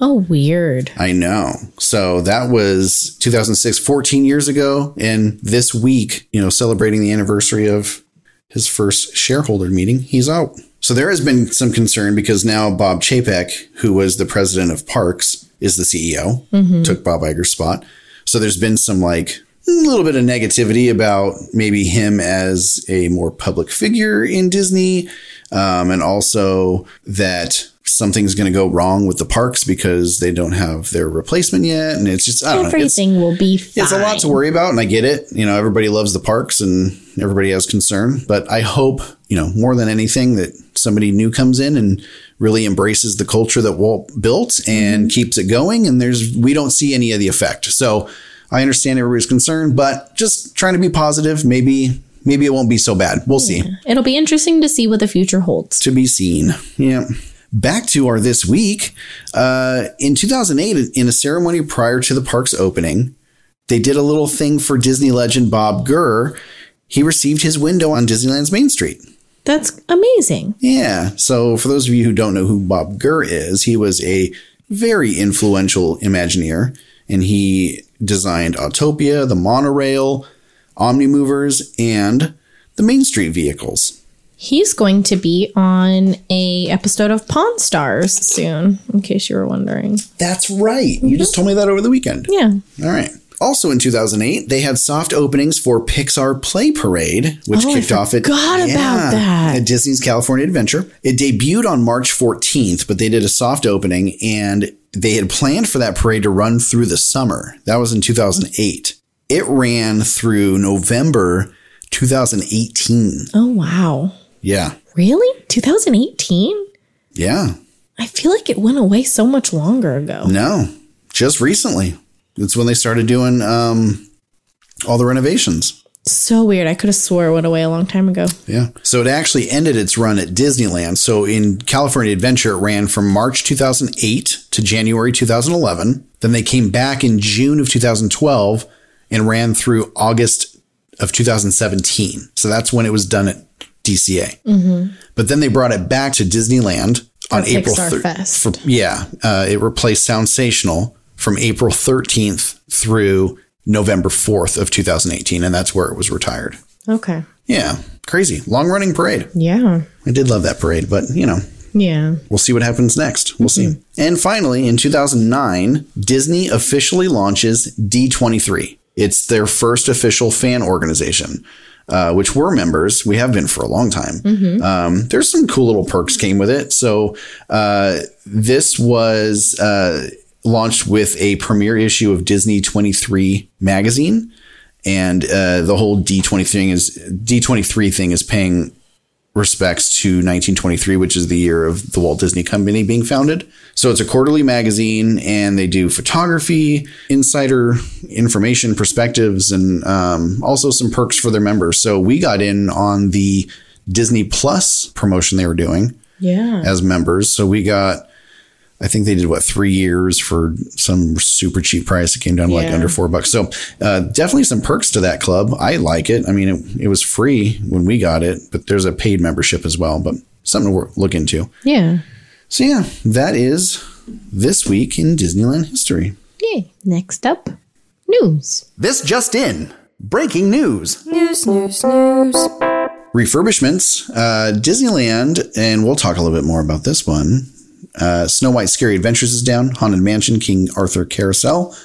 Oh, 0.00 0.20
weird. 0.28 0.90
I 0.96 1.12
know. 1.12 1.52
So 1.78 2.20
that 2.22 2.50
was 2.50 3.16
2006, 3.20 3.78
14 3.78 4.24
years 4.24 4.48
ago. 4.48 4.94
And 4.98 5.38
this 5.42 5.74
week, 5.74 6.26
you 6.32 6.40
know, 6.40 6.48
celebrating 6.50 7.00
the 7.00 7.12
anniversary 7.12 7.66
of 7.68 8.02
his 8.50 8.68
first 8.68 9.16
shareholder 9.16 9.70
meeting, 9.70 10.00
he's 10.00 10.28
out. 10.28 10.58
So 10.80 10.94
there 10.94 11.10
has 11.10 11.24
been 11.24 11.46
some 11.46 11.72
concern 11.72 12.14
because 12.14 12.44
now 12.44 12.70
Bob 12.70 13.00
Chapek, 13.00 13.50
who 13.76 13.92
was 13.92 14.16
the 14.16 14.26
president 14.26 14.72
of 14.72 14.86
Parks, 14.86 15.48
is 15.60 15.76
the 15.76 15.84
CEO, 15.84 16.46
took 16.84 17.04
Bob 17.04 17.20
Iger's 17.22 17.52
spot. 17.52 17.84
So 18.24 18.38
there's 18.38 18.56
been 18.56 18.76
some 18.76 19.00
like 19.00 19.38
a 19.68 19.70
little 19.70 20.04
bit 20.04 20.16
of 20.16 20.24
negativity 20.24 20.90
about 20.90 21.34
maybe 21.52 21.84
him 21.84 22.18
as 22.18 22.84
a 22.88 23.08
more 23.08 23.30
public 23.30 23.70
figure 23.70 24.24
in 24.24 24.48
Disney. 24.50 25.08
Um, 25.52 25.90
and 25.90 26.02
also 26.02 26.86
that 27.06 27.68
something's 27.90 28.34
going 28.34 28.50
to 28.50 28.56
go 28.56 28.68
wrong 28.68 29.06
with 29.06 29.18
the 29.18 29.24
parks 29.24 29.64
because 29.64 30.20
they 30.20 30.32
don't 30.32 30.52
have 30.52 30.90
their 30.90 31.08
replacement 31.08 31.64
yet. 31.64 31.96
And 31.96 32.08
it's 32.08 32.24
just, 32.24 32.44
I 32.44 32.54
don't 32.54 32.62
know. 32.62 32.68
Everything 32.68 33.20
will 33.20 33.36
be 33.36 33.56
fine. 33.56 33.84
it's 33.84 33.92
a 33.92 33.98
lot 33.98 34.18
to 34.20 34.28
worry 34.28 34.48
about, 34.48 34.70
and 34.70 34.80
I 34.80 34.84
get 34.84 35.04
it. 35.04 35.26
You 35.32 35.46
know, 35.46 35.56
everybody 35.56 35.88
loves 35.88 36.12
the 36.12 36.20
parks 36.20 36.60
and 36.60 36.92
everybody 37.20 37.50
has 37.50 37.66
concern, 37.66 38.20
but 38.26 38.50
I 38.50 38.60
hope, 38.60 39.00
you 39.28 39.36
know, 39.36 39.50
more 39.54 39.74
than 39.74 39.88
anything 39.88 40.36
that 40.36 40.54
somebody 40.74 41.12
new 41.12 41.30
comes 41.30 41.60
in 41.60 41.76
and 41.76 42.04
really 42.38 42.64
embraces 42.64 43.16
the 43.16 43.24
culture 43.24 43.60
that 43.60 43.72
Walt 43.72 44.10
built 44.20 44.60
and 44.66 45.02
mm-hmm. 45.02 45.08
keeps 45.08 45.36
it 45.36 45.44
going. 45.44 45.86
And 45.86 46.00
there's, 46.00 46.36
we 46.36 46.54
don't 46.54 46.70
see 46.70 46.94
any 46.94 47.12
of 47.12 47.20
the 47.20 47.28
effect. 47.28 47.66
So 47.66 48.08
I 48.50 48.62
understand 48.62 48.98
everybody's 48.98 49.26
concerned, 49.26 49.76
but 49.76 50.14
just 50.14 50.56
trying 50.56 50.74
to 50.74 50.80
be 50.80 50.88
positive. 50.88 51.44
Maybe, 51.44 52.02
maybe 52.24 52.46
it 52.46 52.52
won't 52.52 52.70
be 52.70 52.78
so 52.78 52.94
bad. 52.94 53.18
We'll 53.26 53.40
see 53.40 53.62
It'll 53.86 54.02
be 54.02 54.16
interesting 54.16 54.60
to 54.62 54.68
see 54.68 54.86
what 54.86 55.00
the 55.00 55.08
future 55.08 55.40
holds. 55.40 55.78
to 55.80 55.90
be 55.90 56.06
seen. 56.06 56.50
Yeah. 56.76 57.04
Back 57.52 57.86
to 57.88 58.06
our 58.06 58.20
this 58.20 58.44
week. 58.44 58.94
Uh, 59.34 59.86
in 59.98 60.14
2008, 60.14 60.90
in 60.94 61.08
a 61.08 61.12
ceremony 61.12 61.62
prior 61.62 62.00
to 62.00 62.14
the 62.14 62.22
park's 62.22 62.54
opening, 62.54 63.14
they 63.68 63.78
did 63.78 63.96
a 63.96 64.02
little 64.02 64.28
thing 64.28 64.58
for 64.58 64.78
Disney 64.78 65.10
legend 65.10 65.50
Bob 65.50 65.86
Gurr. 65.86 66.36
He 66.86 67.02
received 67.02 67.42
his 67.42 67.58
window 67.58 67.90
on 67.92 68.06
Disneyland's 68.06 68.52
Main 68.52 68.68
Street. 68.68 69.00
That's 69.44 69.80
amazing. 69.88 70.54
Yeah. 70.58 71.10
So, 71.16 71.56
for 71.56 71.68
those 71.68 71.88
of 71.88 71.94
you 71.94 72.04
who 72.04 72.12
don't 72.12 72.34
know 72.34 72.46
who 72.46 72.60
Bob 72.60 72.98
Gurr 72.98 73.22
is, 73.22 73.64
he 73.64 73.76
was 73.76 74.04
a 74.04 74.32
very 74.68 75.14
influential 75.14 75.98
Imagineer 75.98 76.76
and 77.08 77.24
he 77.24 77.82
designed 78.02 78.56
Autopia, 78.56 79.28
the 79.28 79.34
monorail, 79.34 80.26
Omnimovers, 80.76 81.74
and 81.78 82.34
the 82.76 82.82
Main 82.82 83.04
Street 83.04 83.30
vehicles. 83.30 83.99
He's 84.42 84.72
going 84.72 85.02
to 85.02 85.16
be 85.16 85.52
on 85.54 86.14
a 86.30 86.66
episode 86.70 87.10
of 87.10 87.28
Pawn 87.28 87.58
Stars 87.58 88.14
soon, 88.14 88.78
in 88.90 89.02
case 89.02 89.28
you 89.28 89.36
were 89.36 89.46
wondering. 89.46 89.98
That's 90.16 90.48
right. 90.48 90.98
You 91.02 91.18
just 91.18 91.32
mhm. 91.32 91.36
told 91.36 91.48
me 91.48 91.54
that 91.54 91.68
over 91.68 91.82
the 91.82 91.90
weekend. 91.90 92.24
Yeah. 92.30 92.54
All 92.82 92.88
right. 92.88 93.10
Also 93.38 93.70
in 93.70 93.78
2008, 93.78 94.48
they 94.48 94.62
had 94.62 94.78
soft 94.78 95.12
openings 95.12 95.58
for 95.58 95.84
Pixar 95.84 96.40
Play 96.42 96.72
Parade, 96.72 97.38
which 97.46 97.66
Oh, 97.66 97.70
I 97.70 97.74
kicked 97.74 97.92
off 97.92 98.14
at 98.14 98.24
about 98.26 99.10
that. 99.10 99.56
at 99.56 99.66
Disney's 99.66 100.00
California 100.00 100.46
Adventure. 100.46 100.90
It 101.02 101.18
debuted 101.18 101.66
on 101.70 101.82
March 101.84 102.10
14th, 102.10 102.88
but 102.88 102.96
they 102.98 103.10
did 103.10 103.22
a 103.22 103.28
soft 103.28 103.66
opening 103.66 104.16
and 104.22 104.74
they 104.92 105.16
had 105.16 105.28
planned 105.28 105.68
for 105.68 105.76
that 105.76 105.96
parade 105.96 106.22
to 106.22 106.30
run 106.30 106.58
through 106.60 106.86
the 106.86 106.96
summer. 106.96 107.56
That 107.66 107.76
was 107.76 107.92
in 107.92 108.00
2008. 108.00 108.94
It 109.28 109.44
ran 109.46 110.00
through 110.00 110.56
November 110.56 111.54
2018. 111.90 113.26
Oh, 113.34 113.46
wow. 113.46 114.12
Yeah. 114.40 114.74
Really? 114.96 115.44
2018? 115.48 116.66
Yeah. 117.12 117.54
I 117.98 118.06
feel 118.06 118.30
like 118.30 118.48
it 118.48 118.58
went 118.58 118.78
away 118.78 119.02
so 119.02 119.26
much 119.26 119.52
longer 119.52 119.96
ago. 119.96 120.26
No, 120.26 120.68
just 121.12 121.40
recently. 121.40 121.98
It's 122.36 122.56
when 122.56 122.66
they 122.66 122.74
started 122.74 123.06
doing 123.06 123.42
um, 123.42 124.10
all 124.88 124.96
the 124.96 125.04
renovations. 125.04 125.84
So 126.06 126.44
weird. 126.44 126.66
I 126.66 126.74
could 126.74 126.88
have 126.88 126.96
swore 126.96 127.26
it 127.26 127.32
went 127.32 127.46
away 127.46 127.62
a 127.62 127.68
long 127.68 127.86
time 127.86 128.08
ago. 128.08 128.26
Yeah. 128.46 128.68
So 128.82 129.02
it 129.02 129.06
actually 129.06 129.50
ended 129.50 129.76
its 129.76 129.98
run 129.98 130.18
at 130.18 130.28
Disneyland. 130.28 130.96
So 130.96 131.26
in 131.26 131.58
California 131.58 132.12
Adventure, 132.12 132.52
it 132.52 132.60
ran 132.60 132.86
from 132.86 133.10
March 133.10 133.44
2008 133.44 134.46
to 134.50 134.62
January 134.62 135.12
2011. 135.12 136.08
Then 136.20 136.32
they 136.32 136.42
came 136.42 136.70
back 136.70 137.04
in 137.04 137.18
June 137.18 137.60
of 137.60 137.68
2012 137.68 138.64
and 139.10 139.28
ran 139.28 139.52
through 139.52 139.92
August 139.94 140.56
of 141.00 141.12
2017. 141.12 142.30
So 142.34 142.48
that's 142.48 142.72
when 142.72 142.86
it 142.86 142.92
was 142.92 143.06
done 143.06 143.28
at 143.28 143.36
DCA. 143.84 144.38
But 145.14 145.28
then 145.28 145.40
they 145.40 145.48
brought 145.48 145.72
it 145.72 145.88
back 145.88 146.12
to 146.14 146.24
Disneyland 146.24 147.06
on 147.30 147.44
April 147.46 147.74
Pixar 147.74 148.02
Fest. 148.02 148.42
for- 148.42 148.52
yeah. 148.68 149.04
Uh, 149.22 149.46
it 149.48 149.60
replaced 149.60 150.08
Soundsational 150.08 150.94
from 151.16 151.38
April 151.38 151.70
13th 151.70 152.58
through 152.70 153.38
November 153.66 154.08
4th 154.08 154.60
of 154.60 154.70
2018. 154.70 155.44
And 155.44 155.54
that's 155.54 155.74
where 155.74 155.88
it 155.88 155.96
was 155.96 156.10
retired. 156.10 156.56
Okay. 156.88 157.22
Yeah, 157.46 157.76
crazy. 158.06 158.40
Long 158.46 158.68
running 158.68 158.94
parade. 158.94 159.28
Yeah. 159.34 159.82
I 160.06 160.10
did 160.12 160.28
love 160.30 160.42
that 160.44 160.60
parade, 160.60 160.88
but 160.88 161.04
you 161.12 161.26
know, 161.26 161.38
Yeah. 161.74 162.14
we'll 162.28 162.38
see 162.38 162.52
what 162.52 162.62
happens 162.62 162.96
next. 162.96 163.38
We'll 163.38 163.48
see. 163.48 163.76
And 163.98 164.18
finally, 164.18 164.66
in 164.66 164.76
2009, 164.76 165.84
Disney 165.98 166.48
officially 166.48 167.06
launches 167.08 167.72
D23. 167.76 168.78
It's 168.96 169.26
their 169.26 169.46
first 169.46 169.88
official 169.88 170.30
fan 170.30 170.62
organization. 170.62 171.44
Uh, 171.90 172.12
which 172.12 172.36
we're 172.36 172.54
members. 172.54 173.04
We 173.04 173.16
have 173.16 173.32
been 173.32 173.48
for 173.48 173.64
a 173.64 173.66
long 173.66 173.90
time. 173.90 174.22
Um, 174.62 175.08
there's 175.08 175.28
some 175.28 175.48
cool 175.48 175.66
little 175.66 175.84
perks 175.84 176.16
came 176.16 176.38
with 176.38 176.48
it. 176.48 176.72
So 176.72 177.16
uh, 177.48 177.98
this 178.24 178.78
was 178.78 179.58
uh, 179.58 180.08
launched 180.44 180.86
with 180.86 181.16
a 181.20 181.34
premiere 181.36 181.76
issue 181.76 182.12
of 182.12 182.24
Disney 182.24 182.60
23 182.60 183.50
magazine, 183.58 184.32
and 184.84 185.24
uh, 185.24 185.62
the 185.62 185.76
whole 185.76 186.00
D23 186.00 186.48
thing 186.48 186.70
is 186.70 186.96
D23 187.10 187.92
thing 187.92 188.12
is 188.12 188.22
paying 188.22 188.70
respects 189.34 190.00
to 190.02 190.08
1923, 190.16 190.96
which 190.96 191.16
is 191.16 191.28
the 191.28 191.38
year 191.38 191.64
of 191.64 191.92
the 191.92 192.00
Walt 192.00 192.18
Disney 192.20 192.42
Company 192.42 192.82
being 192.82 193.04
founded. 193.04 193.48
So 193.76 193.90
it's 193.90 194.00
a 194.00 194.04
quarterly 194.04 194.42
magazine, 194.42 195.20
and 195.20 195.56
they 195.58 195.66
do 195.68 195.88
photography, 195.88 196.86
insider 197.08 197.74
information, 198.08 198.74
perspectives, 198.74 199.52
and 199.52 199.84
um, 199.84 200.42
also 200.42 200.70
some 200.70 200.90
perks 200.90 201.16
for 201.18 201.30
their 201.30 201.40
members. 201.40 201.80
So 201.80 201.98
we 202.00 202.18
got 202.18 202.42
in 202.42 202.68
on 202.70 203.10
the 203.10 203.48
Disney 203.88 204.24
Plus 204.24 204.86
promotion 204.86 205.38
they 205.38 205.46
were 205.46 205.54
doing 205.54 205.94
Yeah. 206.18 206.62
as 206.64 206.82
members. 206.82 207.32
So 207.32 207.46
we 207.46 207.62
got, 207.62 208.08
I 208.82 208.88
think 208.88 209.04
they 209.04 209.14
did 209.14 209.26
what 209.26 209.42
three 209.42 209.72
years 209.72 210.18
for 210.18 210.54
some 210.70 211.16
super 211.18 211.60
cheap 211.60 211.86
price. 211.86 212.16
It 212.16 212.20
came 212.20 212.36
down 212.36 212.48
to 212.48 212.54
like 212.54 212.70
under 212.70 212.88
four 212.88 213.08
bucks. 213.08 213.30
So 213.30 213.50
uh, 213.80 214.00
definitely 214.00 214.44
some 214.44 214.62
perks 214.62 214.90
to 214.92 215.00
that 215.00 215.20
club. 215.20 215.50
I 215.60 215.76
like 215.76 216.08
it. 216.08 216.26
I 216.26 216.32
mean, 216.32 216.48
it, 216.48 216.82
it 216.84 216.88
was 216.88 217.02
free 217.02 217.58
when 217.68 217.84
we 217.84 217.98
got 217.98 218.22
it, 218.22 218.40
but 218.50 218.66
there's 218.68 218.86
a 218.86 218.92
paid 218.92 219.20
membership 219.20 219.66
as 219.66 219.76
well. 219.76 220.02
But 220.02 220.14
something 220.44 220.70
to 220.70 220.74
work, 220.74 220.96
look 220.96 221.14
into. 221.14 221.50
Yeah. 221.62 221.98
So 222.48 222.64
yeah, 222.64 222.84
that 223.04 223.34
is 223.34 223.84
this 224.32 224.66
week 224.66 224.98
in 224.98 225.14
Disneyland 225.16 225.66
history. 225.66 226.16
Yay. 226.40 226.72
Next 226.84 227.26
up, 227.26 227.50
news. 228.08 228.70
This 228.78 229.02
just 229.02 229.34
in. 229.34 229.74
Breaking 230.00 230.50
news. 230.50 231.04
News, 231.06 231.46
news, 231.46 231.84
news. 231.84 232.34
refurbishments. 233.14 234.08
Uh, 234.10 234.52
Disneyland, 234.58 235.46
and 235.56 235.84
we'll 235.84 235.96
talk 235.96 236.16
a 236.16 236.22
little 236.22 236.36
bit 236.36 236.46
more 236.46 236.62
about 236.62 236.84
this 236.84 237.06
one. 237.06 237.42
Uh, 237.98 238.26
Snow 238.28 238.50
White 238.50 238.68
Scary 238.68 238.94
Adventures 238.96 239.32
is 239.32 239.42
down. 239.42 239.70
Haunted 239.70 240.00
Mansion, 240.00 240.38
King 240.40 240.68
Arthur 240.76 241.04
Carousel. 241.04 241.76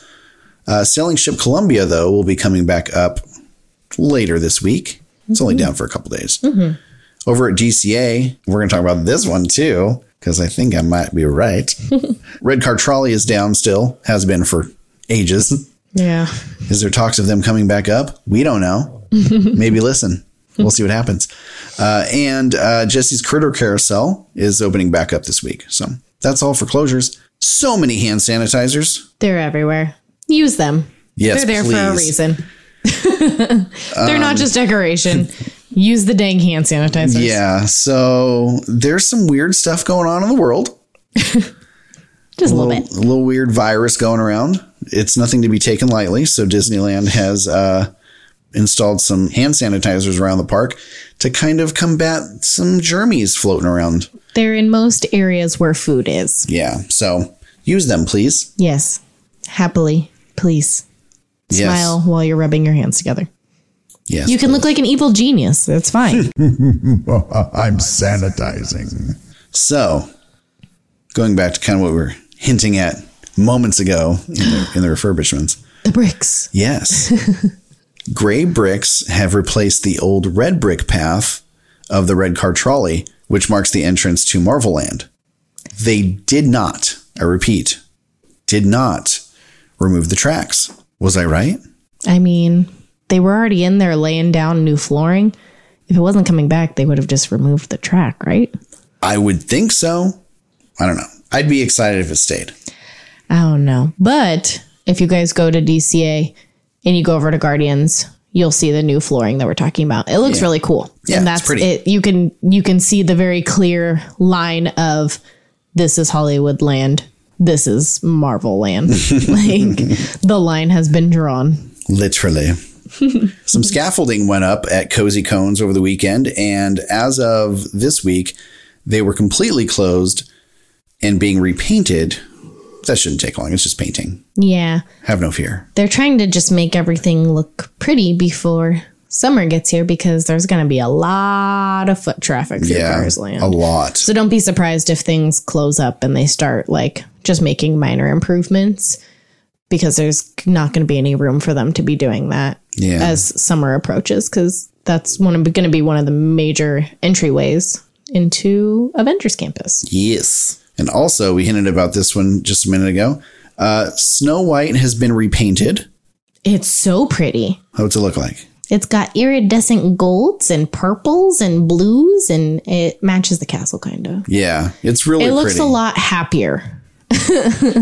Uh, 0.67 0.83
Sailing 0.83 1.15
Ship 1.15 1.37
Columbia, 1.37 1.85
though, 1.85 2.11
will 2.11 2.23
be 2.23 2.35
coming 2.35 2.65
back 2.65 2.95
up 2.95 3.19
later 3.97 4.39
this 4.39 4.61
week. 4.61 5.01
It's 5.29 5.41
only 5.41 5.55
down 5.55 5.73
for 5.73 5.85
a 5.85 5.89
couple 5.89 6.09
days. 6.15 6.43
Over 7.27 7.49
at 7.49 7.55
DCA, 7.55 8.37
we're 8.47 8.59
going 8.59 8.69
to 8.69 8.75
talk 8.75 8.83
about 8.83 9.05
this 9.05 9.25
one 9.27 9.45
too, 9.45 10.03
because 10.19 10.39
I 10.39 10.47
think 10.47 10.75
I 10.75 10.81
might 10.81 11.13
be 11.15 11.25
right. 11.25 11.73
Red 12.41 12.61
Car 12.61 12.75
Trolley 12.75 13.11
is 13.11 13.25
down 13.25 13.55
still, 13.55 13.97
has 14.05 14.25
been 14.25 14.43
for 14.45 14.65
ages. 15.09 15.71
Yeah. 15.93 16.27
Is 16.69 16.81
there 16.81 16.89
talks 16.89 17.19
of 17.19 17.25
them 17.27 17.41
coming 17.41 17.67
back 17.67 17.87
up? 17.89 18.21
We 18.27 18.43
don't 18.43 18.61
know. 18.61 19.07
Maybe 19.11 19.79
listen. 19.79 20.24
We'll 20.57 20.71
see 20.71 20.83
what 20.83 20.91
happens. 20.91 21.27
Uh, 21.77 22.05
and 22.11 22.55
uh, 22.55 22.85
Jesse's 22.85 23.21
Critter 23.21 23.51
Carousel 23.51 24.29
is 24.35 24.61
opening 24.61 24.91
back 24.91 25.11
up 25.11 25.23
this 25.23 25.43
week. 25.43 25.65
So 25.67 25.85
that's 26.21 26.41
all 26.41 26.53
for 26.53 26.65
closures. 26.65 27.19
So 27.39 27.77
many 27.77 27.99
hand 27.99 28.21
sanitizers. 28.21 29.11
They're 29.19 29.39
everywhere. 29.39 29.95
Use 30.27 30.57
them. 30.57 30.87
Yes, 31.15 31.43
They're 31.45 31.63
there 31.63 31.71
for 31.71 31.93
a 31.93 31.97
reason. 31.97 32.37
They're 33.95 34.19
not 34.19 34.37
just 34.37 34.53
decoration. 34.53 35.27
Use 35.69 36.05
the 36.05 36.13
dang 36.13 36.39
hand 36.39 36.65
sanitizers. 36.65 37.25
Yeah. 37.25 37.65
So 37.65 38.59
there's 38.67 39.07
some 39.09 39.27
weird 39.27 39.55
stuff 39.55 39.83
going 39.83 40.07
on 40.07 40.23
in 40.23 40.29
the 40.29 40.35
world. 40.35 40.69
Just 42.37 42.53
a 42.53 42.55
little 42.55 42.69
bit. 42.69 42.91
a 42.91 42.99
little 42.99 43.23
weird 43.23 43.51
virus 43.51 43.95
going 43.95 44.19
around. 44.19 44.63
It's 44.87 45.17
nothing 45.17 45.41
to 45.43 45.49
be 45.49 45.57
taken 45.59 45.87
lightly. 45.87 46.25
So 46.25 46.45
Disneyland 46.45 47.07
has 47.09 47.47
uh, 47.47 47.93
installed 48.55 49.01
some 49.01 49.29
hand 49.29 49.53
sanitizers 49.53 50.19
around 50.19 50.37
the 50.37 50.45
park 50.45 50.75
to 51.19 51.29
kind 51.29 51.59
of 51.59 51.73
combat 51.73 52.43
some 52.43 52.79
germies 52.79 53.37
floating 53.37 53.67
around. 53.67 54.09
They're 54.33 54.53
in 54.53 54.69
most 54.69 55.05
areas 55.13 55.59
where 55.59 55.73
food 55.73 56.07
is. 56.07 56.45
Yeah. 56.49 56.77
So 56.89 57.35
use 57.63 57.87
them, 57.87 58.05
please. 58.05 58.53
Yes. 58.57 59.01
Happily. 59.47 60.11
Please. 60.35 60.85
Yes. 61.49 61.79
Smile 61.79 62.01
while 62.01 62.23
you're 62.23 62.37
rubbing 62.37 62.65
your 62.65 62.73
hands 62.73 62.97
together. 62.97 63.27
Yes. 64.07 64.29
You 64.29 64.37
can 64.37 64.51
look 64.51 64.63
like 64.63 64.77
an 64.77 64.85
evil 64.85 65.11
genius. 65.11 65.65
That's 65.65 65.89
fine. 65.89 66.15
I'm 66.37 67.77
sanitizing. 67.79 69.17
So, 69.51 70.07
going 71.13 71.35
back 71.35 71.53
to 71.53 71.59
kind 71.59 71.77
of 71.79 71.83
what 71.83 71.91
we 71.91 71.97
were 71.97 72.13
hinting 72.37 72.77
at 72.77 72.95
moments 73.37 73.79
ago 73.79 74.17
in 74.27 74.33
the, 74.35 74.71
in 74.75 74.81
the 74.81 74.87
refurbishments. 74.89 75.63
the 75.83 75.91
bricks. 75.91 76.49
Yes. 76.51 77.11
Gray 78.13 78.45
bricks 78.45 79.07
have 79.07 79.33
replaced 79.33 79.83
the 79.83 79.99
old 79.99 80.37
red 80.37 80.59
brick 80.59 80.87
path 80.87 81.41
of 81.89 82.07
the 82.07 82.15
red 82.15 82.35
car 82.35 82.53
trolley, 82.53 83.05
which 83.27 83.49
marks 83.49 83.71
the 83.71 83.83
entrance 83.83 84.23
to 84.25 84.39
Marvel 84.39 84.73
Land. 84.73 85.09
They 85.81 86.03
did 86.03 86.45
not, 86.45 86.97
I 87.19 87.23
repeat, 87.23 87.81
did 88.45 88.65
not 88.65 89.21
remove 89.79 90.09
the 90.09 90.15
tracks. 90.15 90.71
Was 90.99 91.17
I 91.17 91.25
right? 91.25 91.57
I 92.07 92.19
mean, 92.19 92.67
they 93.09 93.19
were 93.19 93.33
already 93.33 93.63
in 93.63 93.79
there 93.79 93.95
laying 93.95 94.31
down 94.31 94.63
new 94.63 94.77
flooring. 94.77 95.33
If 95.87 95.97
it 95.97 96.01
wasn't 96.01 96.27
coming 96.27 96.47
back, 96.47 96.75
they 96.75 96.85
would 96.85 96.97
have 96.97 97.07
just 97.07 97.31
removed 97.31 97.69
the 97.69 97.77
track, 97.77 98.25
right? 98.25 98.53
I 99.01 99.17
would 99.17 99.41
think 99.43 99.71
so. 99.71 100.11
I 100.79 100.85
don't 100.85 100.97
know. 100.97 101.07
I'd 101.31 101.49
be 101.49 101.61
excited 101.61 102.01
if 102.01 102.11
it 102.11 102.15
stayed. 102.15 102.53
I 103.29 103.41
don't 103.41 103.65
know. 103.65 103.93
But 103.99 104.63
if 104.85 105.01
you 105.01 105.07
guys 105.07 105.33
go 105.33 105.51
to 105.51 105.61
DCA 105.61 106.33
and 106.85 106.95
you 106.95 107.03
go 107.03 107.15
over 107.15 107.31
to 107.31 107.37
Guardians, 107.37 108.05
you'll 108.31 108.51
see 108.51 108.71
the 108.71 108.83
new 108.83 108.99
flooring 108.99 109.39
that 109.39 109.47
we're 109.47 109.53
talking 109.53 109.85
about. 109.85 110.09
It 110.09 110.19
looks 110.19 110.41
really 110.41 110.59
cool. 110.59 110.91
Yeah, 111.07 111.17
and 111.17 111.27
that's 111.27 111.45
pretty. 111.45 111.63
it. 111.63 111.87
You 111.87 112.01
can 112.01 112.31
you 112.41 112.61
can 112.61 112.79
see 112.79 113.01
the 113.01 113.15
very 113.15 113.41
clear 113.41 114.01
line 114.19 114.67
of 114.67 115.19
this 115.73 115.97
is 115.97 116.09
Hollywood 116.09 116.61
land. 116.61 117.05
This 117.39 117.67
is 117.67 118.01
Marvel 118.03 118.59
land. 118.59 118.89
like 119.27 119.77
the 120.21 120.39
line 120.39 120.69
has 120.69 120.89
been 120.89 121.09
drawn. 121.09 121.71
Literally. 121.89 122.51
Some 123.45 123.63
scaffolding 123.63 124.27
went 124.27 124.43
up 124.43 124.65
at 124.71 124.91
Cozy 124.91 125.23
Cones 125.23 125.61
over 125.61 125.73
the 125.73 125.81
weekend, 125.81 126.29
and 126.37 126.79
as 126.89 127.19
of 127.19 127.71
this 127.71 128.03
week, 128.03 128.35
they 128.85 129.01
were 129.01 129.13
completely 129.13 129.65
closed 129.65 130.29
and 131.01 131.19
being 131.19 131.39
repainted. 131.39 132.17
That 132.87 132.97
shouldn't 132.97 133.21
take 133.21 133.37
long. 133.37 133.51
It's 133.53 133.63
just 133.63 133.79
painting. 133.79 134.23
Yeah. 134.35 134.81
Have 135.03 135.21
no 135.21 135.31
fear. 135.31 135.69
They're 135.75 135.87
trying 135.87 136.17
to 136.19 136.27
just 136.27 136.51
make 136.51 136.75
everything 136.75 137.29
look 137.29 137.71
pretty 137.79 138.13
before 138.15 138.81
summer 139.07 139.45
gets 139.45 139.69
here 139.69 139.85
because 139.85 140.25
there's 140.25 140.45
going 140.45 140.63
to 140.63 140.67
be 140.67 140.79
a 140.79 140.87
lot 140.89 141.87
of 141.89 142.01
foot 142.03 142.19
traffic 142.21 142.65
through 142.65 142.75
Yeah, 142.77 142.93
Cars 142.95 143.17
Land. 143.17 143.41
a 143.43 143.47
lot. 143.47 143.97
So 143.97 144.11
don't 144.13 144.29
be 144.29 144.39
surprised 144.39 144.89
if 144.89 144.99
things 144.99 145.39
close 145.39 145.79
up 145.79 146.03
and 146.03 146.15
they 146.15 146.25
start 146.27 146.67
like 146.67 147.03
just 147.23 147.41
making 147.41 147.79
minor 147.79 148.07
improvements 148.09 149.03
because 149.69 149.95
there's 149.95 150.33
not 150.45 150.73
going 150.73 150.81
to 150.85 150.87
be 150.91 150.97
any 150.97 151.15
room 151.15 151.39
for 151.39 151.53
them 151.53 151.71
to 151.73 151.81
be 151.81 151.95
doing 151.95 152.29
that 152.29 152.59
Yeah. 152.77 152.99
as 153.03 153.41
summer 153.41 153.73
approaches 153.73 154.29
because 154.29 154.69
that's 154.83 155.17
one 155.19 155.41
going 155.43 155.63
to 155.63 155.69
be 155.69 155.81
one 155.81 155.97
of 155.97 156.05
the 156.05 156.11
major 156.11 156.81
entryways 157.01 157.81
into 158.09 158.91
Avengers 158.95 159.35
Campus. 159.35 159.85
Yes. 159.91 160.61
And 160.77 160.89
also, 160.89 161.33
we 161.33 161.45
hinted 161.45 161.67
about 161.67 161.93
this 161.93 162.15
one 162.15 162.43
just 162.43 162.65
a 162.67 162.69
minute 162.71 162.87
ago. 162.89 163.21
Uh, 163.57 163.89
Snow 163.91 164.41
White 164.41 164.75
has 164.75 164.93
been 164.95 165.13
repainted. 165.13 165.89
It's 166.43 166.67
so 166.67 167.05
pretty. 167.07 167.59
What's 167.75 167.95
it 167.95 168.01
look 168.01 168.17
like? 168.17 168.45
It's 168.69 168.85
got 168.85 169.15
iridescent 169.15 169.97
golds 169.97 170.49
and 170.51 170.71
purples 170.71 171.39
and 171.39 171.67
blues, 171.67 172.29
and 172.29 172.61
it 172.67 173.01
matches 173.03 173.39
the 173.39 173.45
castle 173.45 173.79
kind 173.79 174.07
of. 174.07 174.27
Yeah, 174.27 174.71
it's 174.83 175.05
really 175.07 175.25
It 175.25 175.33
looks 175.33 175.53
pretty. 175.53 175.67
a 175.67 175.71
lot 175.71 175.97
happier. 175.97 176.81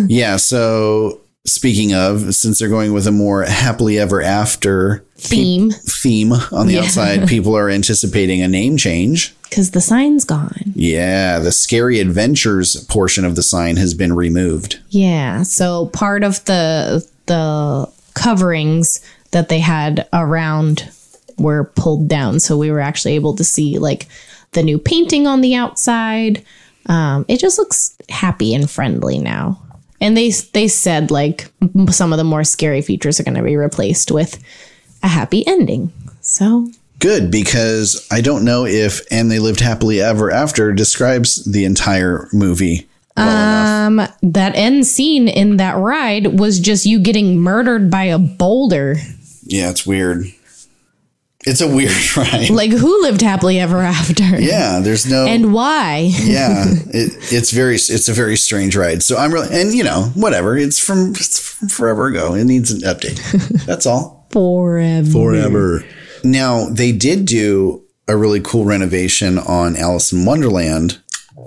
Yeah. 0.07 0.35
So, 0.37 1.21
speaking 1.45 1.93
of, 1.93 2.33
since 2.35 2.59
they're 2.59 2.69
going 2.69 2.93
with 2.93 3.07
a 3.07 3.11
more 3.11 3.43
happily 3.43 3.97
ever 3.99 4.21
after 4.21 5.03
Theme 5.17 5.71
theme 5.71 6.33
on 6.51 6.67
the 6.67 6.79
outside, 6.79 7.27
people 7.27 7.55
are 7.55 7.69
anticipating 7.69 8.41
a 8.41 8.47
name 8.47 8.75
change. 8.77 9.33
Because 9.53 9.69
the 9.69 9.81
sign's 9.81 10.25
gone. 10.25 10.63
Yeah, 10.73 11.37
the 11.37 11.51
scary 11.51 11.99
adventures 11.99 12.83
portion 12.85 13.23
of 13.23 13.35
the 13.35 13.43
sign 13.43 13.75
has 13.75 13.93
been 13.93 14.13
removed. 14.13 14.79
Yeah. 14.89 15.43
So 15.43 15.87
part 15.87 16.23
of 16.23 16.43
the 16.45 17.07
the 17.27 17.87
coverings 18.15 18.99
that 19.29 19.49
they 19.49 19.59
had 19.59 20.07
around 20.11 20.89
were 21.37 21.65
pulled 21.75 22.07
down, 22.07 22.39
so 22.39 22.57
we 22.57 22.71
were 22.71 22.79
actually 22.79 23.13
able 23.13 23.35
to 23.35 23.43
see 23.43 23.77
like 23.77 24.07
the 24.53 24.63
new 24.63 24.79
painting 24.79 25.27
on 25.27 25.41
the 25.41 25.53
outside. 25.53 26.43
Um, 26.87 27.23
it 27.27 27.39
just 27.39 27.59
looks 27.59 27.95
happy 28.09 28.55
and 28.55 28.67
friendly 28.67 29.19
now. 29.19 29.61
And 30.01 30.17
they 30.17 30.31
they 30.31 30.67
said 30.67 31.11
like 31.11 31.47
some 31.91 32.11
of 32.11 32.17
the 32.17 32.23
more 32.23 32.43
scary 32.43 32.81
features 32.81 33.19
are 33.19 33.23
going 33.23 33.37
to 33.37 33.43
be 33.43 33.55
replaced 33.55 34.11
with 34.11 34.43
a 35.03 35.07
happy 35.07 35.45
ending. 35.45 35.93
So 36.21 36.71
Good, 37.03 37.29
because 37.29 38.07
I 38.09 38.21
don't 38.21 38.45
know 38.45 38.65
if 38.65 39.01
And 39.11 39.29
They 39.29 39.39
Lived 39.39 39.59
Happily 39.59 39.99
Ever 39.99 40.31
After 40.31 40.71
describes 40.71 41.43
the 41.43 41.65
entire 41.65 42.29
movie 42.31 42.87
well 43.17 43.27
enough. 43.27 44.09
um, 44.21 44.31
that 44.31 44.55
end 44.55 44.87
scene 44.87 45.27
in 45.27 45.57
that 45.57 45.75
ride 45.75 46.39
was 46.39 46.61
just 46.61 46.85
you 46.85 46.99
getting 46.99 47.37
murdered 47.39 47.91
by 47.91 48.05
a 48.05 48.17
boulder. 48.17 48.95
Yeah, 49.43 49.69
it's 49.69 49.85
weird. 49.85 50.27
It's 51.45 51.59
a 51.59 51.67
weird 51.67 51.91
ride. 52.17 52.49
Like 52.49 52.71
who 52.71 53.01
lived 53.01 53.21
happily 53.21 53.59
ever 53.59 53.79
after? 53.79 54.23
Yeah, 54.39 54.79
there's 54.79 55.05
no. 55.05 55.25
And 55.27 55.53
why? 55.53 56.09
yeah, 56.21 56.63
it, 56.69 57.33
it's 57.33 57.51
very 57.51 57.75
it's 57.75 58.07
a 58.07 58.13
very 58.13 58.37
strange 58.37 58.77
ride. 58.77 59.03
So 59.03 59.17
I'm 59.17 59.33
really 59.33 59.49
and 59.51 59.73
you 59.73 59.83
know 59.83 60.03
whatever. 60.15 60.57
It's 60.57 60.79
from, 60.79 61.09
it's 61.09 61.57
from 61.57 61.67
forever 61.67 62.07
ago. 62.07 62.33
It 62.33 62.45
needs 62.45 62.71
an 62.71 62.79
update. 62.79 63.65
That's 63.65 63.85
all. 63.85 64.25
Forever. 64.31 65.11
Forever. 65.11 65.83
Now 66.23 66.69
they 66.69 66.91
did 66.91 67.25
do 67.25 67.83
a 68.07 68.17
really 68.17 68.41
cool 68.41 68.65
renovation 68.65 69.37
on 69.37 69.75
Alice 69.75 70.11
in 70.11 70.25
Wonderland. 70.25 70.99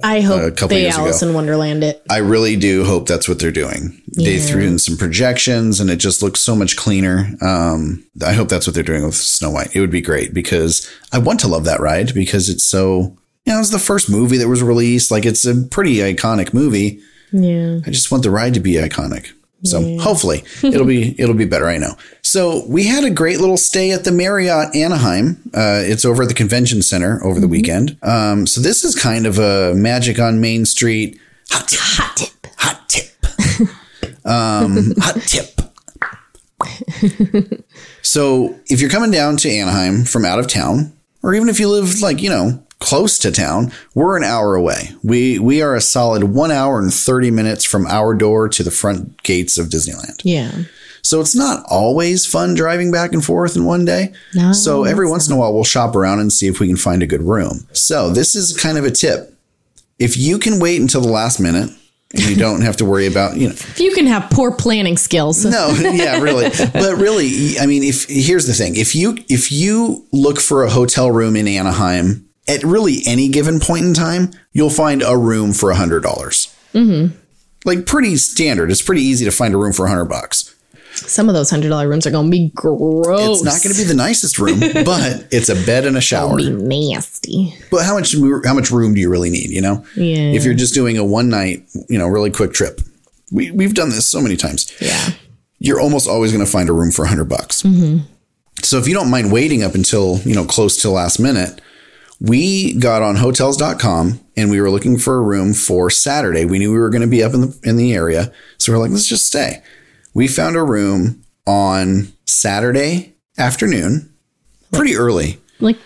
I 0.03 0.21
hope 0.21 0.57
couple 0.57 0.69
they 0.69 0.83
years 0.83 0.97
ago. 0.97 1.05
Alice 1.05 1.23
in 1.23 1.33
Wonderland 1.33 1.85
it. 1.85 2.03
I 2.11 2.19
really 2.19 2.57
do 2.57 2.85
hope 2.85 3.07
that's 3.07 3.29
what 3.29 3.39
they're 3.39 3.53
doing. 3.53 4.03
They 4.17 4.39
threw 4.39 4.63
in 4.63 4.79
some 4.79 4.97
projections 4.97 5.81
and 5.81 5.91
it 5.91 5.97
just 5.97 6.23
looks 6.23 6.41
so 6.41 6.55
much 6.57 6.77
cleaner. 6.77 7.31
Um, 7.41 8.05
I 8.25 8.33
hope 8.33 8.49
that's 8.49 8.67
what 8.67 8.75
they're 8.75 8.83
doing 8.83 9.05
with 9.05 9.15
Snow 9.15 9.51
White. 9.51 9.75
It 9.75 9.81
would 9.81 9.91
be 9.91 10.01
great 10.01 10.35
because 10.35 10.91
I 11.13 11.19
want 11.19 11.41
to 11.41 11.49
love 11.49 11.65
that 11.65 11.81
ride 11.81 12.15
because 12.15 12.49
it's 12.49 12.65
so, 12.65 13.17
you 13.45 13.53
know, 13.53 13.61
it's 13.61 13.71
the 13.71 13.79
first 13.79 14.11
movie 14.11 14.39
that 14.39 14.49
was 14.49 14.63
released. 14.63 15.11
Like 15.11 15.25
it's 15.25 15.47
a 15.47 15.63
pretty 15.71 15.97
iconic 15.97 16.53
movie. 16.53 17.01
Yeah. 17.33 17.81
I 17.87 17.91
just 17.91 18.11
want 18.11 18.23
the 18.23 18.31
ride 18.31 18.55
to 18.55 18.61
be 18.61 18.75
iconic. 18.75 19.33
So 19.65 19.99
hopefully 19.99 20.45
it'll 20.63 20.87
be 20.87 21.15
it'll 21.19 21.35
be 21.35 21.47
better. 21.47 21.67
I 21.67 21.79
know. 21.79 21.97
So 22.23 22.65
we 22.67 22.87
had 22.87 23.05
a 23.05 23.11
great 23.11 23.41
little 23.41 23.57
stay 23.57 23.91
at 23.93 24.05
the 24.05 24.13
Marriott 24.13 24.75
Anaheim. 24.75 25.41
Uh, 25.55 25.81
it's 25.83 26.05
over 26.05 26.23
at 26.23 26.29
the 26.29 26.35
convention 26.35 26.83
center 26.83 27.25
over 27.25 27.41
the 27.41 27.49
weekend. 27.49 27.97
Um, 28.03 28.47
so 28.47 28.61
this 28.61 28.85
is 28.85 28.95
kind 28.95 29.27
of 29.27 29.39
a 29.39 29.75
Magic 29.75 30.19
on 30.19 30.41
Main 30.41 30.65
Street 30.65 31.19
hot 31.51 31.69
tip. 31.69 31.81
Hot 31.81 32.17
tip. 32.17 32.47
Hot 32.59 32.89
tip. 32.89 34.25
um, 34.25 34.95
hot 34.99 35.23
tip. 35.23 35.61
so 38.03 38.59
if 38.67 38.81
you're 38.81 38.91
coming 38.91 39.11
down 39.11 39.37
to 39.39 39.51
Anaheim 39.51 40.05
from 40.05 40.25
out 40.25 40.39
of 40.39 40.49
town, 40.49 40.96
or 41.27 41.35
even 41.35 41.49
if 41.49 41.59
you 41.59 41.69
live 41.69 42.01
like 42.01 42.23
you 42.23 42.31
know 42.31 42.63
close 42.79 43.19
to 43.19 43.33
town, 43.33 43.73
we're 43.95 44.17
an 44.17 44.23
hour 44.25 44.55
away. 44.55 44.91
We 45.03 45.39
we 45.41 45.61
are 45.61 45.75
a 45.75 45.81
solid 45.81 46.25
one 46.25 46.53
hour 46.53 46.79
and 46.79 46.95
thirty 46.95 47.33
minutes 47.33 47.65
from 47.65 47.87
our 47.87 48.15
door 48.15 48.49
to 48.49 48.63
the 48.63 48.71
front 48.71 49.23
gates 49.25 49.59
of 49.59 49.67
Disneyland. 49.67 50.21
Yeah. 50.23 50.53
So 51.03 51.21
it's 51.21 51.37
not 51.37 51.65
always 51.69 52.27
fun 52.27 52.55
driving 52.55 52.91
back 52.91 53.13
and 53.13 53.25
forth 53.25 53.57
in 53.57 53.65
one 53.65 53.85
day. 53.85 54.13
No, 54.35 54.53
so 54.53 54.85
every 54.85 55.09
once 55.09 55.29
in 55.29 55.35
a 55.35 55.39
while, 55.39 55.55
we'll 55.55 55.65
shop 55.65 55.95
around 55.95 56.21
and 56.21 56.33
see 56.33 56.47
if 56.49 56.59
we 56.59 56.67
can 56.67 56.77
find 56.77 57.03
a 57.03 57.07
good 57.07 57.23
room. 57.23 57.67
So 57.73 58.11
this 58.11 58.35
is 58.35 58.57
kind 58.57 58.77
of 58.77 58.85
a 58.85 58.91
tip. 58.91 59.33
If 59.99 60.17
you 60.17 60.39
can 60.39 60.59
wait 60.59 60.81
until 60.81 61.01
the 61.01 61.09
last 61.09 61.39
minute 61.41 61.71
you 62.15 62.37
don't 62.37 62.63
have 62.63 62.77
to 62.79 62.85
worry 62.85 63.07
about, 63.07 63.37
you 63.37 63.49
know, 63.49 63.55
If 63.55 63.81
you 63.81 63.93
can 63.93 64.07
have 64.07 64.31
poor 64.31 64.53
planning 64.53 64.97
skills. 64.97 65.45
no, 65.45 65.71
yeah, 65.79 66.19
really. 66.21 66.49
But 66.73 66.97
really, 66.99 67.59
I 67.59 67.67
mean, 67.67 67.83
if 67.83 68.07
here's 68.09 68.47
the 68.47 68.55
thing. 68.55 68.77
If 68.77 68.95
you 68.95 69.19
if 69.29 69.51
you 69.53 70.07
look 70.13 70.41
for 70.41 70.63
a 70.63 70.71
hotel 70.71 71.11
room 71.11 71.37
in 71.37 71.49
Anaheim 71.49 72.29
at 72.49 72.63
really 72.63 72.99
any 73.07 73.29
given 73.29 73.59
point 73.61 73.85
in 73.85 73.93
time, 73.95 74.31
you'll 74.53 74.71
find 74.71 75.03
a 75.03 75.17
room 75.17 75.53
for 75.53 75.71
a 75.71 75.77
hundred 75.77 76.03
dollars. 76.03 76.55
Mm-hmm. 76.73 77.17
Like 77.65 77.87
pretty 77.87 78.17
standard. 78.17 78.71
It's 78.71 78.83
pretty 78.83 79.03
easy 79.03 79.25
to 79.25 79.33
find 79.33 79.53
a 79.53 79.57
room 79.59 79.73
for 79.73 79.87
a 79.87 79.89
hundred 79.89 80.05
bucks. 80.07 80.55
Some 80.97 81.29
of 81.29 81.35
those 81.35 81.51
hundred 81.51 81.69
dollar 81.69 81.89
rooms 81.89 82.07
are 82.07 82.11
gonna 82.11 82.31
be 82.31 82.51
gross. 82.55 83.41
It's 83.41 83.45
not 83.45 83.63
going 83.63 83.75
to 83.75 83.81
be 83.81 83.87
the 83.87 83.95
nicest 83.95 84.39
room, 84.39 84.59
but 84.85 85.27
it's 85.31 85.49
a 85.49 85.55
bed 85.67 85.85
and 85.87 85.97
a 85.97 86.01
shower. 86.01 86.37
be 86.37 86.51
nasty. 86.51 87.55
But 87.71 87.85
how 87.85 87.95
much 87.95 88.15
how 88.45 88.55
much 88.55 88.71
room 88.71 88.95
do 88.95 89.01
you 89.01 89.11
really 89.11 89.31
need? 89.31 89.51
You 89.51 89.61
know, 89.61 89.85
Yeah. 89.95 90.33
if 90.33 90.45
you're 90.45 90.55
just 90.55 90.75
doing 90.75 90.97
a 90.99 91.05
one 91.05 91.29
night, 91.29 91.65
you 91.89 91.99
know, 91.99 92.07
really 92.07 92.31
quick 92.31 92.53
trip. 92.53 92.81
We 93.31 93.51
we've 93.51 93.75
done 93.75 93.91
this 93.91 94.07
so 94.07 94.21
many 94.21 94.37
times. 94.37 94.73
Yeah. 94.81 95.11
You're 95.59 95.81
almost 95.81 96.09
always 96.09 96.33
going 96.33 96.45
to 96.45 96.51
find 96.51 96.69
a 96.69 96.73
room 96.73 96.91
for 96.91 97.05
a 97.05 97.09
hundred 97.09 97.29
bucks. 97.29 97.63
Mm-hmm. 97.63 98.05
So 98.63 98.79
if 98.79 98.89
you 98.89 98.95
don't 98.95 99.11
mind 99.11 99.33
waiting 99.33 99.63
up 99.63 99.75
until 99.75 100.19
you 100.25 100.35
know 100.35 100.45
close 100.45 100.77
to 100.83 100.91
last 100.91 101.19
minute, 101.19 101.61
we 102.21 102.73
got 102.75 103.03
on 103.03 103.17
Hotels.com 103.17 104.21
and 104.37 104.51
we 104.51 104.61
were 104.61 104.71
looking 104.71 104.99
for 104.99 105.17
a 105.19 105.23
room 105.23 105.53
for 105.55 105.91
Saturday. 105.91 106.45
We 106.45 106.59
knew 106.59 106.73
we 106.73 106.79
were 106.79 106.91
going 106.91 107.03
to 107.03 107.09
be 107.09 107.23
up 107.23 107.35
in 107.35 107.41
the 107.43 107.59
in 107.65 107.77
the 107.77 107.93
area, 107.95 108.33
so 108.59 108.73
we're 108.73 108.79
like, 108.79 108.91
let's 108.91 109.07
just 109.09 109.27
stay. 109.27 109.63
We 110.17 110.29
found 110.29 110.57
a 110.57 110.63
room 110.63 111.23
on 111.47 112.09
Saturday 112.25 113.13
afternoon, 113.37 114.15
pretty 114.73 114.97
early. 114.97 115.39
Like 115.61 115.77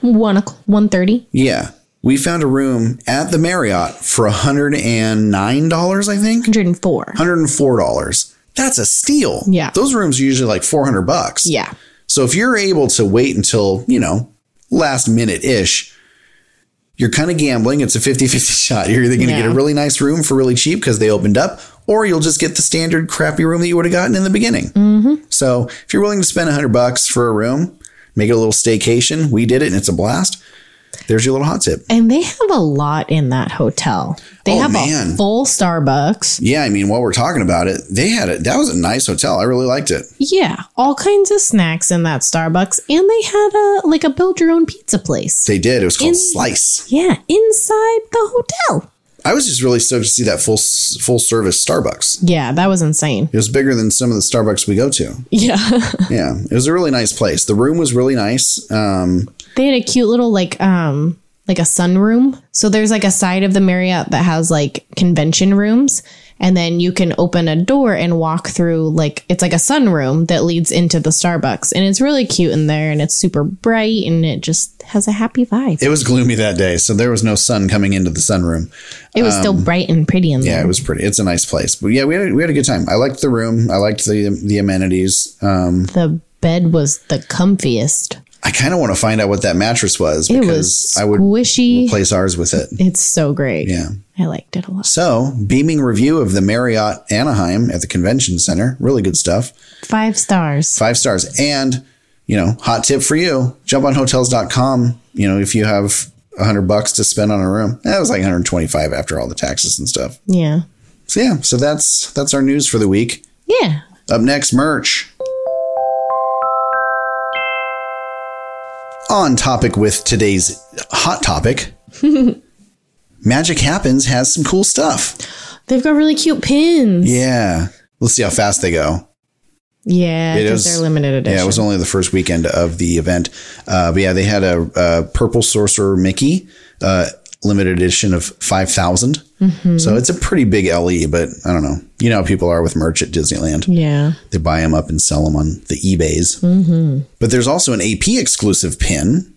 one 0.00 0.38
one 0.66 0.88
thirty. 0.88 1.28
Yeah. 1.30 1.70
We 2.02 2.16
found 2.16 2.42
a 2.42 2.48
room 2.48 2.98
at 3.06 3.30
the 3.30 3.38
Marriott 3.38 3.94
for 3.94 4.28
$109, 4.28 6.08
I 6.08 6.16
think. 6.16 6.44
Hundred 6.44 6.66
and 6.66 6.80
four. 6.82 7.04
$104. 7.16 8.34
That's 8.56 8.78
a 8.78 8.86
steal. 8.86 9.42
Yeah. 9.46 9.70
Those 9.70 9.94
rooms 9.94 10.18
are 10.20 10.24
usually 10.24 10.48
like 10.48 10.64
400 10.64 11.02
bucks. 11.02 11.46
Yeah. 11.48 11.72
So 12.08 12.24
if 12.24 12.34
you're 12.34 12.56
able 12.56 12.88
to 12.88 13.04
wait 13.04 13.36
until, 13.36 13.84
you 13.86 14.00
know, 14.00 14.32
last 14.70 15.08
minute 15.08 15.44
ish, 15.44 15.96
you're 16.96 17.10
kind 17.10 17.30
of 17.30 17.38
gambling. 17.38 17.80
It's 17.82 17.94
a 17.96 18.00
50 18.00 18.26
50 18.26 18.38
shot. 18.52 18.88
You're 18.88 19.04
either 19.04 19.16
going 19.16 19.28
to 19.28 19.34
Yeah. 19.34 19.42
get 19.42 19.50
a 19.50 19.54
really 19.54 19.74
nice 19.74 20.00
room 20.00 20.22
for 20.24 20.34
really 20.34 20.54
cheap 20.56 20.80
because 20.80 20.98
they 20.98 21.10
opened 21.10 21.36
up, 21.38 21.60
or 21.86 22.06
you'll 22.06 22.20
just 22.20 22.40
get 22.40 22.56
the 22.56 22.62
standard 22.62 23.08
crappy 23.08 23.44
room 23.44 23.60
that 23.60 23.68
you 23.68 23.76
would 23.76 23.84
have 23.84 23.92
gotten 23.92 24.14
in 24.16 24.24
the 24.24 24.30
beginning. 24.30 24.66
Mm-hmm. 24.70 25.14
So 25.30 25.68
if 25.68 25.92
you're 25.92 26.02
willing 26.02 26.20
to 26.20 26.26
spend 26.26 26.48
a 26.48 26.52
100 26.52 26.68
bucks 26.68 27.06
for 27.06 27.28
a 27.28 27.32
room, 27.32 27.78
make 28.14 28.28
it 28.28 28.32
a 28.32 28.36
little 28.36 28.52
staycation. 28.52 29.30
We 29.30 29.46
did 29.46 29.62
it 29.62 29.66
and 29.68 29.76
it's 29.76 29.88
a 29.88 29.92
blast. 29.92 30.42
There's 31.08 31.24
your 31.26 31.32
little 31.34 31.46
hot 31.46 31.60
tip. 31.60 31.80
And 31.90 32.10
they 32.10 32.22
have 32.22 32.50
a 32.50 32.58
lot 32.58 33.10
in 33.10 33.28
that 33.28 33.52
hotel. 33.52 34.18
They 34.44 34.52
Oh, 34.54 34.62
have 34.62 34.72
man. 34.72 35.12
a 35.12 35.16
full 35.16 35.44
Starbucks. 35.44 36.38
Yeah, 36.42 36.62
I 36.62 36.68
mean, 36.70 36.88
while 36.88 37.00
we're 37.02 37.12
talking 37.12 37.42
about 37.42 37.68
it, 37.68 37.80
they 37.90 38.08
had 38.08 38.28
it. 38.28 38.44
That 38.44 38.56
was 38.56 38.70
a 38.70 38.76
nice 38.76 39.06
hotel. 39.06 39.38
I 39.38 39.44
really 39.44 39.66
liked 39.66 39.90
it. 39.90 40.06
Yeah, 40.18 40.62
all 40.76 40.94
kinds 40.94 41.30
of 41.30 41.40
snacks 41.40 41.90
in 41.90 42.02
that 42.04 42.22
Starbucks, 42.22 42.80
and 42.88 43.08
they 43.10 43.22
had 43.22 43.50
a 43.84 43.86
like 43.86 44.04
a 44.04 44.10
build 44.10 44.40
your 44.40 44.50
own 44.50 44.64
pizza 44.66 44.98
place. 44.98 45.44
They 45.44 45.58
did. 45.58 45.82
It 45.82 45.84
was 45.84 45.96
called 45.98 46.08
In- 46.08 46.14
Slice. 46.14 46.90
Yeah, 46.90 47.16
inside 47.28 48.00
the 48.10 48.44
hotel. 48.68 48.90
I 49.26 49.34
was 49.34 49.46
just 49.46 49.60
really 49.60 49.80
stoked 49.80 50.04
to 50.04 50.10
see 50.10 50.22
that 50.22 50.40
full 50.40 50.56
full 50.56 51.18
service 51.18 51.64
Starbucks. 51.64 52.18
Yeah, 52.22 52.52
that 52.52 52.68
was 52.68 52.80
insane. 52.80 53.28
It 53.32 53.36
was 53.36 53.48
bigger 53.48 53.74
than 53.74 53.90
some 53.90 54.10
of 54.10 54.14
the 54.14 54.20
Starbucks 54.20 54.68
we 54.68 54.76
go 54.76 54.88
to. 54.90 55.16
Yeah, 55.30 55.56
Yeah, 56.10 56.38
it 56.48 56.52
was 56.52 56.68
a 56.68 56.72
really 56.72 56.92
nice 56.92 57.12
place. 57.12 57.44
The 57.44 57.56
room 57.56 57.76
was 57.76 57.92
really 57.92 58.14
nice. 58.14 58.70
Um, 58.70 59.28
they 59.56 59.66
had 59.66 59.74
a 59.74 59.82
cute 59.82 60.08
little 60.08 60.30
like 60.30 60.60
um 60.60 61.18
like 61.48 61.58
a 61.58 61.62
sunroom. 61.62 62.40
So 62.52 62.68
there's 62.68 62.90
like 62.90 63.04
a 63.04 63.10
side 63.10 63.42
of 63.42 63.52
the 63.52 63.60
Marriott 63.60 64.10
that 64.10 64.24
has 64.24 64.50
like 64.50 64.86
convention 64.96 65.54
rooms, 65.54 66.02
and 66.38 66.56
then 66.56 66.80
you 66.80 66.92
can 66.92 67.14
open 67.18 67.48
a 67.48 67.56
door 67.56 67.94
and 67.94 68.18
walk 68.18 68.48
through 68.48 68.90
like 68.90 69.24
it's 69.28 69.42
like 69.42 69.52
a 69.52 69.56
sunroom 69.56 70.28
that 70.28 70.44
leads 70.44 70.70
into 70.70 71.00
the 71.00 71.10
Starbucks, 71.10 71.72
and 71.74 71.84
it's 71.84 72.00
really 72.00 72.26
cute 72.26 72.52
in 72.52 72.66
there, 72.66 72.90
and 72.90 73.00
it's 73.00 73.14
super 73.14 73.44
bright, 73.44 74.04
and 74.04 74.24
it 74.24 74.40
just 74.40 74.82
has 74.82 75.08
a 75.08 75.12
happy 75.12 75.44
vibe. 75.44 75.82
It 75.82 75.88
was 75.88 76.04
gloomy 76.04 76.34
that 76.36 76.56
day, 76.56 76.76
so 76.76 76.94
there 76.94 77.10
was 77.10 77.24
no 77.24 77.34
sun 77.34 77.68
coming 77.68 77.92
into 77.92 78.10
the 78.10 78.20
sunroom. 78.20 78.70
It 79.14 79.22
was 79.22 79.36
still 79.36 79.54
bright 79.54 79.88
and 79.88 80.06
pretty 80.06 80.32
in 80.32 80.40
um, 80.40 80.46
Yeah, 80.46 80.62
it 80.62 80.66
was 80.66 80.80
pretty. 80.80 81.04
It's 81.04 81.18
a 81.18 81.24
nice 81.24 81.44
place, 81.44 81.74
but 81.74 81.88
yeah, 81.88 82.04
we 82.04 82.14
had 82.14 82.28
a, 82.28 82.34
we 82.34 82.42
had 82.42 82.50
a 82.50 82.54
good 82.54 82.66
time. 82.66 82.88
I 82.88 82.94
liked 82.94 83.20
the 83.20 83.30
room. 83.30 83.70
I 83.70 83.76
liked 83.76 84.04
the 84.04 84.28
the 84.28 84.58
amenities. 84.58 85.36
Um, 85.42 85.84
the 85.86 86.20
bed 86.40 86.72
was 86.72 86.98
the 87.04 87.18
comfiest. 87.18 88.20
I 88.46 88.52
kind 88.52 88.72
of 88.72 88.78
want 88.78 88.94
to 88.94 89.00
find 89.00 89.20
out 89.20 89.28
what 89.28 89.42
that 89.42 89.56
mattress 89.56 89.98
was 89.98 90.30
It 90.30 90.40
because 90.40 90.56
was 90.56 90.96
I 90.96 91.04
would 91.04 91.20
squishy. 91.20 91.86
replace 91.86 92.12
ours 92.12 92.36
with 92.36 92.54
it. 92.54 92.68
It's 92.78 93.00
so 93.00 93.32
great. 93.32 93.66
Yeah. 93.68 93.88
I 94.18 94.26
liked 94.26 94.54
it 94.54 94.68
a 94.68 94.70
lot. 94.70 94.86
So, 94.86 95.32
beaming 95.46 95.80
review 95.80 96.18
of 96.18 96.30
the 96.32 96.40
Marriott 96.40 96.98
Anaheim 97.10 97.70
at 97.72 97.80
the 97.80 97.88
convention 97.88 98.38
center. 98.38 98.76
Really 98.78 99.02
good 99.02 99.16
stuff. 99.16 99.50
Five 99.82 100.16
stars. 100.16 100.78
Five 100.78 100.96
stars. 100.96 101.38
And, 101.40 101.84
you 102.26 102.36
know, 102.36 102.56
hot 102.60 102.84
tip 102.84 103.02
for 103.02 103.16
you 103.16 103.56
jump 103.64 103.84
on 103.84 103.94
hotels.com. 103.94 105.00
You 105.12 105.28
know, 105.28 105.38
if 105.40 105.54
you 105.56 105.64
have 105.64 106.06
a 106.38 106.44
hundred 106.44 106.68
bucks 106.68 106.92
to 106.92 107.04
spend 107.04 107.32
on 107.32 107.40
a 107.40 107.50
room, 107.50 107.80
that 107.82 107.98
was 107.98 108.10
like 108.10 108.18
125 108.20 108.92
after 108.92 109.18
all 109.18 109.28
the 109.28 109.34
taxes 109.34 109.78
and 109.78 109.88
stuff. 109.88 110.18
Yeah. 110.26 110.60
So, 111.08 111.20
yeah, 111.20 111.40
so 111.40 111.56
that's 111.56 112.12
that's 112.12 112.32
our 112.32 112.42
news 112.42 112.68
for 112.68 112.78
the 112.78 112.88
week. 112.88 113.24
Yeah. 113.46 113.80
Up 114.08 114.20
next, 114.20 114.52
merch. 114.52 115.12
On 119.08 119.36
topic 119.36 119.76
with 119.76 120.02
today's 120.04 120.60
hot 120.90 121.22
topic, 121.22 121.72
Magic 123.24 123.58
Happens 123.60 124.06
has 124.06 124.34
some 124.34 124.42
cool 124.42 124.64
stuff. 124.64 125.16
They've 125.66 125.82
got 125.82 125.90
really 125.90 126.14
cute 126.16 126.42
pins. 126.42 127.10
Yeah. 127.12 127.68
Let's 128.00 128.14
see 128.14 128.22
how 128.24 128.30
fast 128.30 128.62
they 128.62 128.72
go. 128.72 129.08
Yeah, 129.84 130.34
It 130.34 130.42
because 130.44 130.64
they're 130.64 130.82
limited 130.82 131.14
edition. 131.14 131.36
Yeah, 131.38 131.44
it 131.44 131.46
was 131.46 131.60
only 131.60 131.76
the 131.76 131.86
first 131.86 132.12
weekend 132.12 132.46
of 132.46 132.78
the 132.78 132.98
event. 132.98 133.28
Uh, 133.68 133.92
but 133.92 134.02
yeah, 134.02 134.12
they 134.12 134.24
had 134.24 134.42
a, 134.42 134.68
a 134.74 135.02
Purple 135.04 135.42
Sorcerer 135.42 135.96
Mickey, 135.96 136.48
uh, 136.82 137.06
limited 137.46 137.76
edition 137.76 138.12
of 138.12 138.24
5,000. 138.24 139.22
Mm-hmm. 139.40 139.78
So 139.78 139.96
it's 139.96 140.08
a 140.08 140.14
pretty 140.14 140.44
big 140.44 140.66
LE, 140.66 141.06
but 141.08 141.28
I 141.44 141.52
don't 141.52 141.62
know. 141.62 141.76
You 141.98 142.10
know 142.10 142.16
how 142.16 142.24
people 142.24 142.48
are 142.48 142.62
with 142.62 142.76
merch 142.76 143.02
at 143.02 143.10
Disneyland. 143.10 143.66
yeah. 143.68 144.12
They 144.30 144.38
buy 144.38 144.60
them 144.60 144.74
up 144.74 144.88
and 144.88 145.00
sell 145.00 145.24
them 145.24 145.36
on 145.36 145.62
the 145.68 145.76
eBays. 145.76 146.40
Mm-hmm. 146.40 147.00
But 147.20 147.30
there's 147.30 147.46
also 147.46 147.72
an 147.72 147.80
AP 147.80 148.08
exclusive 148.08 148.78
pin, 148.78 149.32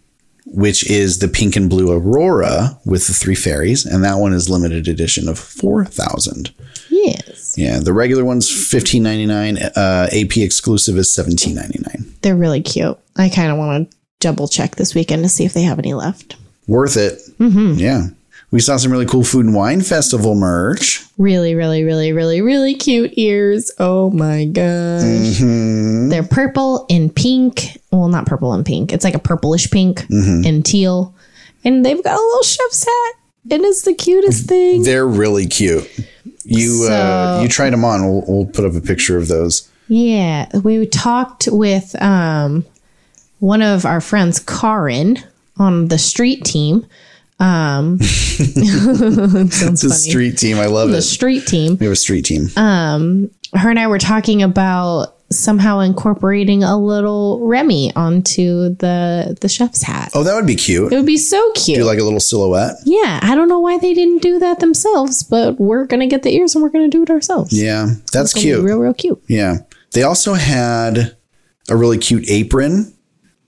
which 0.45 0.89
is 0.89 1.19
the 1.19 1.27
pink 1.27 1.55
and 1.55 1.69
blue 1.69 1.91
Aurora 1.91 2.79
with 2.85 3.07
the 3.07 3.13
three 3.13 3.35
fairies, 3.35 3.85
and 3.85 4.03
that 4.03 4.15
one 4.17 4.33
is 4.33 4.49
limited 4.49 4.87
edition 4.87 5.27
of 5.29 5.37
four 5.37 5.85
thousand. 5.85 6.51
Yes. 6.89 7.55
Yeah, 7.57 7.79
the 7.79 7.93
regular 7.93 8.25
one's 8.25 8.49
fifteen 8.49 9.03
ninety 9.03 9.25
nine. 9.25 9.57
Uh, 9.57 10.07
AP 10.11 10.37
exclusive 10.37 10.97
is 10.97 11.13
seventeen 11.13 11.55
ninety 11.55 11.79
nine. 11.85 12.13
They're 12.21 12.35
really 12.35 12.61
cute. 12.61 12.97
I 13.15 13.29
kind 13.29 13.51
of 13.51 13.57
want 13.57 13.91
to 13.91 13.97
double 14.19 14.47
check 14.47 14.75
this 14.75 14.95
weekend 14.95 15.23
to 15.23 15.29
see 15.29 15.45
if 15.45 15.53
they 15.53 15.61
have 15.63 15.79
any 15.79 15.93
left. 15.93 16.35
Worth 16.69 16.97
it. 16.97 17.19
Mm-hmm. 17.39 17.73
Yeah, 17.79 18.07
we 18.51 18.59
saw 18.59 18.77
some 18.77 18.91
really 18.91 19.05
cool 19.05 19.23
food 19.23 19.45
and 19.45 19.55
wine 19.55 19.81
festival 19.81 20.35
merch. 20.35 21.03
Really, 21.17 21.55
really, 21.55 21.83
really, 21.83 22.11
really, 22.13 22.41
really 22.41 22.75
cute 22.75 23.11
ears. 23.17 23.71
Oh 23.79 24.09
my 24.11 24.45
gosh. 24.45 24.61
Mm-hmm. 25.41 26.09
They're 26.09 26.23
purple 26.23 26.85
and 26.89 27.13
pink. 27.13 27.79
Well, 27.91 28.07
not 28.07 28.25
purple 28.25 28.53
and 28.53 28.65
pink. 28.65 28.93
It's 28.93 29.03
like 29.03 29.15
a 29.15 29.19
purplish 29.19 29.69
pink 29.69 29.99
Mm-hmm. 30.07 30.47
and 30.47 30.65
teal. 30.65 31.13
And 31.65 31.85
they've 31.85 32.01
got 32.03 32.17
a 32.17 32.21
little 32.23 32.43
chef's 32.43 32.85
hat. 32.85 33.13
And 33.51 33.63
it's 33.65 33.81
the 33.81 33.93
cutest 33.95 34.45
thing. 34.47 34.83
They're 34.83 35.07
really 35.07 35.47
cute. 35.47 35.89
You 36.45 36.87
uh, 36.89 37.39
you 37.41 37.49
tried 37.49 37.71
them 37.71 37.83
on. 37.83 38.03
We'll, 38.07 38.23
we'll 38.27 38.45
put 38.45 38.63
up 38.65 38.73
a 38.75 38.81
picture 38.81 39.17
of 39.17 39.27
those. 39.27 39.69
Yeah, 39.87 40.47
we 40.63 40.85
talked 40.85 41.47
with 41.51 41.99
um, 42.01 42.65
one 43.39 43.61
of 43.63 43.85
our 43.85 44.01
friends, 44.01 44.39
Karin, 44.39 45.17
on 45.59 45.87
the 45.89 45.97
street 45.99 46.43
team. 46.45 46.85
Um, 47.41 47.99
sounds 48.01 49.83
a 49.83 49.89
street 49.91 50.37
team. 50.37 50.57
I 50.57 50.65
love 50.65 50.89
the 50.91 50.97
it. 50.97 51.01
street 51.03 51.45
team. 51.47 51.77
We 51.79 51.85
have 51.85 51.93
a 51.93 51.95
street 51.95 52.25
team. 52.25 52.47
Um, 52.57 53.29
Her 53.53 53.69
and 53.69 53.79
I 53.79 53.87
were 53.87 53.99
talking 53.99 54.41
about 54.43 55.15
somehow 55.31 55.79
incorporating 55.79 56.63
a 56.63 56.75
little 56.77 57.39
Remy 57.47 57.93
onto 57.95 58.75
the 58.75 59.37
the 59.39 59.47
chef's 59.47 59.83
hat. 59.83 60.09
oh, 60.15 60.23
that 60.23 60.33
would 60.33 60.47
be 60.47 60.55
cute. 60.55 60.91
It 60.91 60.95
would 60.97 61.05
be 61.05 61.17
so 61.17 61.51
cute. 61.53 61.77
Do 61.77 61.83
like 61.85 61.99
a 61.99 62.03
little 62.03 62.19
silhouette. 62.19 62.75
yeah, 62.83 63.19
I 63.21 63.35
don't 63.35 63.47
know 63.47 63.59
why 63.59 63.77
they 63.77 63.93
didn't 63.93 64.21
do 64.21 64.39
that 64.39 64.59
themselves, 64.59 65.23
but 65.23 65.59
we're 65.59 65.85
gonna 65.85 66.07
get 66.07 66.23
the 66.23 66.33
ears 66.35 66.55
and 66.55 66.63
we're 66.63 66.69
gonna 66.71 66.87
do 66.89 67.03
it 67.03 67.09
ourselves. 67.09 67.53
Yeah, 67.53 67.93
that's 68.11 68.31
It's 68.31 68.33
gonna 68.33 68.43
be 68.45 68.51
cute. 68.53 68.63
real, 68.65 68.79
real 68.79 68.93
cute. 68.93 69.21
Yeah. 69.27 69.57
They 69.93 70.03
also 70.03 70.33
had 70.33 71.15
a 71.69 71.75
really 71.75 71.97
cute 71.99 72.27
apron, 72.29 72.93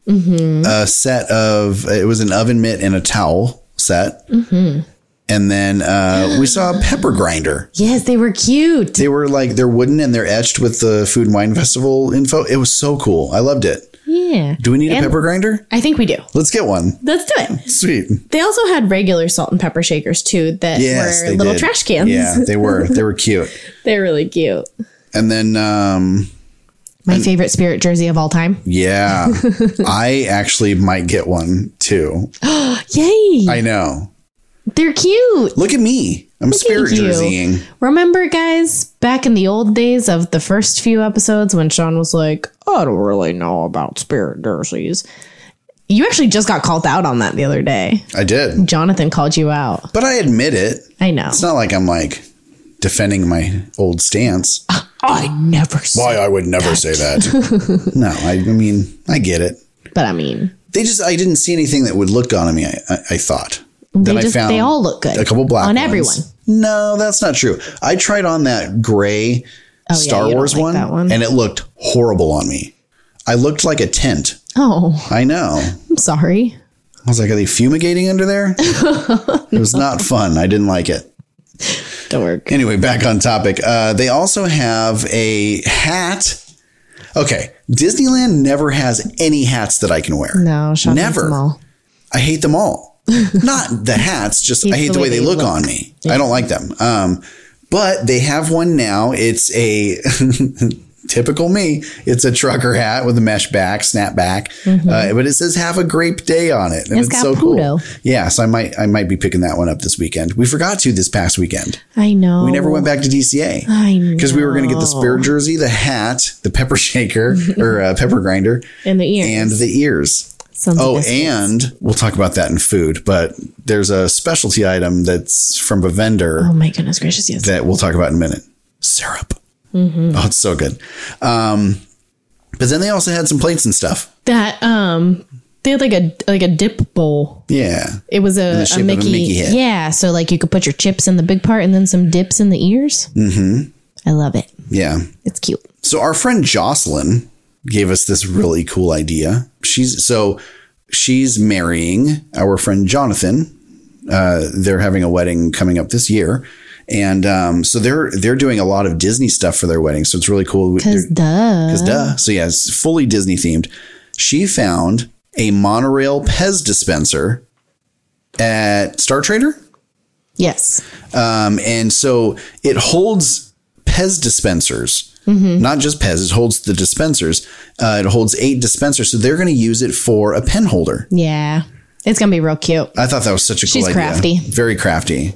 Mm-hmm. 0.07 0.63
a 0.65 0.87
set 0.87 1.29
of, 1.29 1.85
it 1.87 2.05
was 2.05 2.19
an 2.21 2.31
oven 2.31 2.59
mitt 2.61 2.81
and 2.81 2.95
a 2.95 3.01
towel 3.01 3.63
set. 3.77 4.27
Mm-hmm. 4.29 4.81
And 5.29 5.49
then 5.49 5.81
uh, 5.81 6.37
we 6.39 6.45
saw 6.45 6.71
a 6.77 6.81
pepper 6.81 7.11
grinder. 7.11 7.69
Yes, 7.75 8.03
they 8.03 8.17
were 8.17 8.31
cute. 8.31 8.95
They 8.95 9.07
were 9.07 9.29
like, 9.29 9.51
they're 9.51 9.67
wooden 9.67 9.99
and 10.01 10.13
they're 10.13 10.27
etched 10.27 10.59
with 10.59 10.81
the 10.81 11.05
Food 11.05 11.27
and 11.27 11.33
Wine 11.33 11.55
Festival 11.55 12.11
info. 12.13 12.43
It 12.43 12.57
was 12.57 12.73
so 12.73 12.97
cool. 12.97 13.31
I 13.31 13.39
loved 13.39 13.63
it. 13.63 13.87
Yeah. 14.05 14.57
Do 14.59 14.71
we 14.71 14.77
need 14.79 14.91
a 14.91 14.99
pepper 14.99 15.21
grinder? 15.21 15.65
I 15.71 15.79
think 15.79 15.97
we 15.97 16.05
do. 16.05 16.17
Let's 16.33 16.51
get 16.51 16.65
one. 16.65 16.99
Let's 17.03 17.23
do 17.25 17.33
it. 17.37 17.69
Sweet. 17.69 18.29
They 18.31 18.41
also 18.41 18.65
had 18.67 18.91
regular 18.91 19.29
salt 19.29 19.51
and 19.51 19.59
pepper 19.59 19.81
shakers 19.83 20.21
too 20.21 20.53
that 20.57 20.81
Yes, 20.81 21.23
were 21.23 21.29
little 21.37 21.53
did. 21.53 21.59
trash 21.59 21.83
cans. 21.83 22.09
Yeah, 22.09 22.39
they 22.45 22.57
were. 22.57 22.87
They 22.87 23.03
were 23.03 23.13
cute. 23.25 23.47
They're 23.85 24.01
really 24.01 24.27
cute. 24.27 24.67
And 25.13 25.31
then, 25.31 25.55
um, 25.55 26.29
My 27.05 27.19
favorite 27.19 27.49
spirit 27.49 27.81
jersey 27.81 28.07
of 28.07 28.17
all 28.17 28.29
time. 28.29 28.57
yeah, 28.65 29.27
I 29.85 30.27
actually 30.29 30.75
might 30.75 31.07
get 31.07 31.27
one 31.27 31.73
too. 31.79 32.31
Yay! 32.43 33.45
I 33.49 33.61
know. 33.63 34.11
They're 34.75 34.93
cute. 34.93 35.57
Look 35.57 35.73
at 35.73 35.79
me. 35.79 36.29
I'm 36.39 36.53
spirit 36.53 36.91
jerseying. 36.91 37.63
Remember, 37.79 38.27
guys, 38.29 38.85
back 38.85 39.25
in 39.25 39.33
the 39.33 39.47
old 39.47 39.75
days 39.75 40.07
of 40.09 40.31
the 40.31 40.39
first 40.39 40.81
few 40.81 41.01
episodes 41.01 41.55
when 41.55 41.69
Sean 41.69 41.97
was 41.97 42.13
like, 42.13 42.47
I 42.67 42.85
don't 42.85 42.95
really 42.95 43.33
know 43.33 43.63
about 43.65 43.99
spirit 43.99 44.43
jerseys. 44.43 45.05
You 45.87 46.05
actually 46.05 46.29
just 46.29 46.47
got 46.47 46.63
called 46.63 46.87
out 46.87 47.05
on 47.05 47.19
that 47.19 47.35
the 47.35 47.43
other 47.43 47.61
day. 47.61 48.03
I 48.15 48.23
did. 48.23 48.65
Jonathan 48.67 49.09
called 49.09 49.35
you 49.35 49.51
out. 49.51 49.91
But 49.93 50.03
I 50.03 50.13
admit 50.15 50.53
it. 50.53 50.79
I 50.99 51.11
know. 51.11 51.27
It's 51.27 51.41
not 51.41 51.53
like 51.53 51.73
I'm 51.73 51.85
like 51.85 52.23
defending 52.81 53.27
my 53.29 53.63
old 53.77 54.01
stance. 54.01 54.65
Oh, 54.69 54.87
I 55.03 55.27
never 55.39 55.79
said. 55.79 56.01
Why 56.01 56.15
I 56.17 56.27
would 56.27 56.45
never 56.45 56.75
say 56.75 56.91
that. 56.91 57.91
no, 57.95 58.09
I, 58.09 58.33
I 58.33 58.53
mean 58.53 58.99
I 59.09 59.17
get 59.19 59.41
it. 59.41 59.55
But 59.95 60.05
I 60.05 60.11
mean, 60.11 60.55
They 60.71 60.83
just 60.83 61.01
I 61.01 61.15
didn't 61.15 61.37
see 61.37 61.53
anything 61.53 61.85
that 61.85 61.95
would 61.95 62.09
look 62.09 62.29
good 62.29 62.39
on 62.39 62.53
me. 62.53 62.65
I, 62.65 62.77
I, 62.89 62.97
I 63.11 63.17
thought. 63.17 63.63
they 63.93 64.13
Then 64.13 64.21
just 64.21 64.33
they 64.35 64.59
all 64.59 64.81
look 64.83 65.01
good. 65.01 65.17
a 65.17 65.25
couple 65.25 65.45
black 65.45 65.67
on 65.67 65.75
ones. 65.75 65.85
everyone. 65.85 66.15
No, 66.47 66.97
that's 66.97 67.21
not 67.21 67.35
true. 67.35 67.59
I 67.81 67.95
tried 67.95 68.25
on 68.25 68.43
that 68.43 68.81
gray 68.81 69.43
Oh, 69.89 69.95
Star 69.95 70.23
don't 70.25 70.33
Wars 70.35 70.53
like 70.55 70.61
one, 70.75 70.89
one. 70.89 71.11
and 71.11 71.23
it 71.23 71.31
looked 71.31 71.63
horrible 71.75 72.31
on 72.31 72.47
me. 72.47 72.73
I 73.27 73.33
looked 73.33 73.65
like 73.65 73.79
a 73.81 73.87
tent. 73.87 74.35
Oh, 74.55 74.95
I 75.11 75.23
know. 75.23 75.59
I'm 75.89 75.97
sorry. 75.97 76.55
I 77.05 77.09
was 77.09 77.19
like, 77.19 77.29
are 77.31 77.35
they 77.35 77.45
fumigating 77.45 78.07
under 78.09 78.25
there? 78.25 78.55
it 78.57 79.59
was 79.59 79.73
not 79.73 80.01
fun. 80.01 80.37
I 80.37 80.47
didn't 80.47 80.67
like 80.67 80.87
it. 80.89 81.07
Don't 82.11 82.23
work. 82.23 82.51
Anyway, 82.51 82.75
back 82.75 83.05
on 83.05 83.19
topic. 83.19 83.59
Uh, 83.65 83.93
they 83.93 84.09
also 84.09 84.45
have 84.45 85.05
a 85.05 85.61
hat. 85.65 86.43
Okay, 87.15 87.53
Disneyland 87.69 88.41
never 88.41 88.69
has 88.69 89.13
any 89.17 89.45
hats 89.45 89.79
that 89.79 89.91
I 89.91 90.01
can 90.01 90.17
wear. 90.17 90.31
No, 90.35 90.75
Sean 90.75 90.95
never. 90.95 91.23
them 91.23 91.33
all. 91.33 91.61
I 92.13 92.19
hate 92.19 92.41
them 92.41 92.53
all. 92.53 93.01
Not 93.33 93.85
the 93.85 93.95
hats, 93.97 94.41
just 94.41 94.65
I 94.71 94.75
hate 94.75 94.93
the 94.93 94.99
way, 94.99 95.09
they 95.09 95.21
look, 95.21 95.41
on 95.41 95.65
me. 95.65 95.95
I 96.09 96.17
don't 96.17 96.29
like 96.29 96.47
them. 96.49 96.73
Um, 96.79 97.23
but 97.69 98.05
they 98.05 98.19
have 98.19 98.51
one 98.51 98.75
now. 98.75 99.13
It's 99.13 99.53
a 99.55 99.95
typical 101.07 101.49
me. 101.49 101.83
It's 102.05 102.23
a 102.25 102.31
trucker 102.31 102.73
hat 102.73 103.05
with 103.05 103.17
a 103.17 103.21
mesh 103.21 103.49
back, 103.51 103.83
snap 103.83 104.15
back, 104.15 104.51
uh, 104.65 105.13
but 105.13 105.25
it 105.25 105.33
says 105.33 105.55
"Have 105.55 105.77
a 105.77 105.83
grape 105.83 106.25
day" 106.25 106.51
on 106.51 106.71
it, 106.71 106.89
and 106.89 106.99
Mm-hmm. 106.99 107.11
It's 107.11 107.21
so 107.21 107.35
Pluto. 107.35 107.77
cool. 107.77 107.81
Yeah, 108.03 108.27
so 108.29 108.43
I 108.43 108.45
might 108.45 108.77
I 108.79 108.85
might 108.85 109.07
be 109.09 109.17
picking 109.17 109.41
that 109.41 109.57
one 109.57 109.69
up 109.69 109.79
this 109.79 109.97
weekend. 109.97 110.33
We 110.33 110.45
forgot 110.45 110.79
to 110.79 110.91
this 110.91 111.09
past 111.09 111.37
weekend. 111.37 111.81
I 111.95 112.13
know. 112.13 112.45
We 112.45 112.51
never 112.51 112.69
went 112.69 112.85
back 112.85 113.01
to 113.01 113.09
DCA 113.09 113.65
I 113.67 113.97
know. 113.97 114.15
because 114.15 114.33
we 114.33 114.43
were 114.43 114.51
going 114.53 114.67
to 114.67 114.73
get 114.73 114.79
the 114.79 114.85
spirit 114.87 115.23
jersey, 115.23 115.55
the 115.57 115.69
hat, 115.69 116.31
the 116.43 116.49
pepper 116.49 116.75
shaker 116.77 117.35
or 117.57 117.81
uh, 117.81 117.95
pepper 117.97 118.19
grinder, 118.19 118.61
And 118.85 118.99
the 118.99 119.05
ears. 119.17 119.27
and 119.51 119.59
the 119.59 119.79
ears. 119.79 120.27
Of 120.67 120.75
Oh, 120.79 121.01
and 121.09 121.75
we'll 121.79 121.95
talk 121.95 122.13
about 122.13 122.35
that 122.35 122.51
in 122.51 122.59
food, 122.59 123.03
but 123.03 123.33
there's 123.65 123.89
a 123.89 124.07
specialty 124.07 124.63
item 124.67 125.05
that's 125.05 125.57
from 125.57 125.83
a 125.83 125.89
vendor 125.89 126.41
oh 126.43 126.53
my 126.53 126.69
goodness 126.69 126.99
gracious, 126.99 127.31
yes. 127.31 127.47
that 127.47 127.65
we'll 127.65 127.77
talk 127.77 127.95
about 127.95 128.09
in 128.09 128.15
a 128.15 128.19
minute. 128.19 128.43
Syrup. 128.79 129.33
Oh, 129.73 130.23
it's 130.25 130.37
so 130.37 130.55
good. 130.55 130.79
Um, 131.21 131.81
but 132.59 132.69
then 132.69 132.81
they 132.81 132.89
also 132.89 133.11
had 133.11 133.27
some 133.27 133.39
plates 133.39 133.65
and 133.65 133.73
stuff. 133.73 134.13
that 134.25 134.61
um 134.61 135.25
They 135.63 135.71
had 135.71 135.81
like 135.81 135.93
a 135.93 136.15
like 136.27 136.41
a 136.41 136.47
dip 136.47 136.93
bowl. 136.93 137.43
Yeah. 137.47 137.85
It 138.09 138.19
was 138.19 138.37
a, 138.37 138.59
a 138.59 138.61
of 138.63 138.71
a 138.77 138.83
Mickey. 138.83 139.11
Mickey. 139.11 139.55
Yeah, 139.57 139.89
so 139.91 140.11
like 140.11 140.31
you 140.31 140.37
could 140.39 140.51
put 140.51 140.65
your 140.65 140.73
chips 140.73 141.07
in 141.07 141.17
the 141.17 141.23
big 141.23 141.43
part 141.43 141.63
and 141.63 141.73
then 141.73 141.87
some 141.87 142.09
dips 142.09 142.39
in 142.39 142.49
the 142.49 142.63
ears. 142.65 143.09
Mm-hmm. 143.15 143.69
I 144.09 144.11
love 144.11 144.35
it. 144.35 144.51
Yeah. 144.69 144.99
It's 145.25 145.39
cute. 145.39 145.59
So 145.81 146.01
our 146.01 146.13
friend 146.13 146.43
Jocelyn 146.43 147.29
gave 147.67 147.89
us 147.91 148.05
this 148.05 148.25
really 148.25 148.63
cool 148.63 148.91
idea. 148.91 149.47
She's 149.63 150.05
so 150.05 150.39
she's 150.91 151.37
marrying 151.39 152.25
our 152.35 152.57
friend 152.57 152.87
Jonathan. 152.87 153.57
Uh, 154.11 154.49
they're 154.53 154.79
having 154.79 155.03
a 155.03 155.09
wedding 155.09 155.51
coming 155.51 155.77
up 155.77 155.89
this 155.89 156.09
year, 156.09 156.43
and 156.91 157.25
um, 157.25 157.63
so 157.63 157.79
they're 157.79 158.11
they're 158.11 158.35
doing 158.35 158.59
a 158.59 158.65
lot 158.65 158.85
of 158.85 158.97
Disney 158.97 159.27
stuff 159.29 159.55
for 159.55 159.67
their 159.67 159.79
wedding. 159.81 160.05
So 160.05 160.17
it's 160.17 160.27
really 160.29 160.45
cool. 160.45 160.77
Cause 160.79 161.05
duh. 161.07 161.69
Cause 161.69 161.81
duh. 161.83 162.15
So 162.17 162.31
yeah, 162.31 162.45
it's 162.47 162.69
fully 162.75 163.05
Disney 163.05 163.35
themed. 163.35 163.71
She 164.17 164.45
found 164.45 165.09
a 165.37 165.51
monorail 165.51 166.23
Pez 166.25 166.63
dispenser 166.65 167.43
at 168.39 168.99
Star 168.99 169.21
Trader. 169.21 169.55
Yes. 170.35 170.81
Um, 171.13 171.59
and 171.65 171.91
so 171.93 172.37
it 172.63 172.77
holds 172.77 173.53
Pez 173.85 174.21
dispensers, 174.21 175.07
Mm-hmm. 175.27 175.61
not 175.61 175.77
just 175.77 175.99
Pez, 176.01 176.25
it 176.25 176.31
holds 176.33 176.61
the 176.61 176.73
dispensers. 176.73 177.47
Uh, 177.79 178.01
it 178.03 178.07
holds 178.07 178.33
eight 178.39 178.59
dispensers. 178.59 179.11
So 179.11 179.17
they're 179.19 179.35
going 179.35 179.47
to 179.49 179.53
use 179.53 179.83
it 179.83 179.91
for 179.93 180.33
a 180.33 180.41
pen 180.41 180.65
holder. 180.65 181.07
Yeah. 181.11 181.63
It's 182.03 182.17
gonna 182.19 182.31
be 182.31 182.39
real 182.39 182.55
cute. 182.55 182.89
I 182.97 183.05
thought 183.05 183.21
that 183.25 183.31
was 183.31 183.45
such 183.45 183.61
a 183.61 183.67
She's 183.67 183.83
cool 183.85 183.91
idea. 183.95 184.09
crafty. 184.09 184.39
Very 184.39 184.75
crafty. 184.75 185.33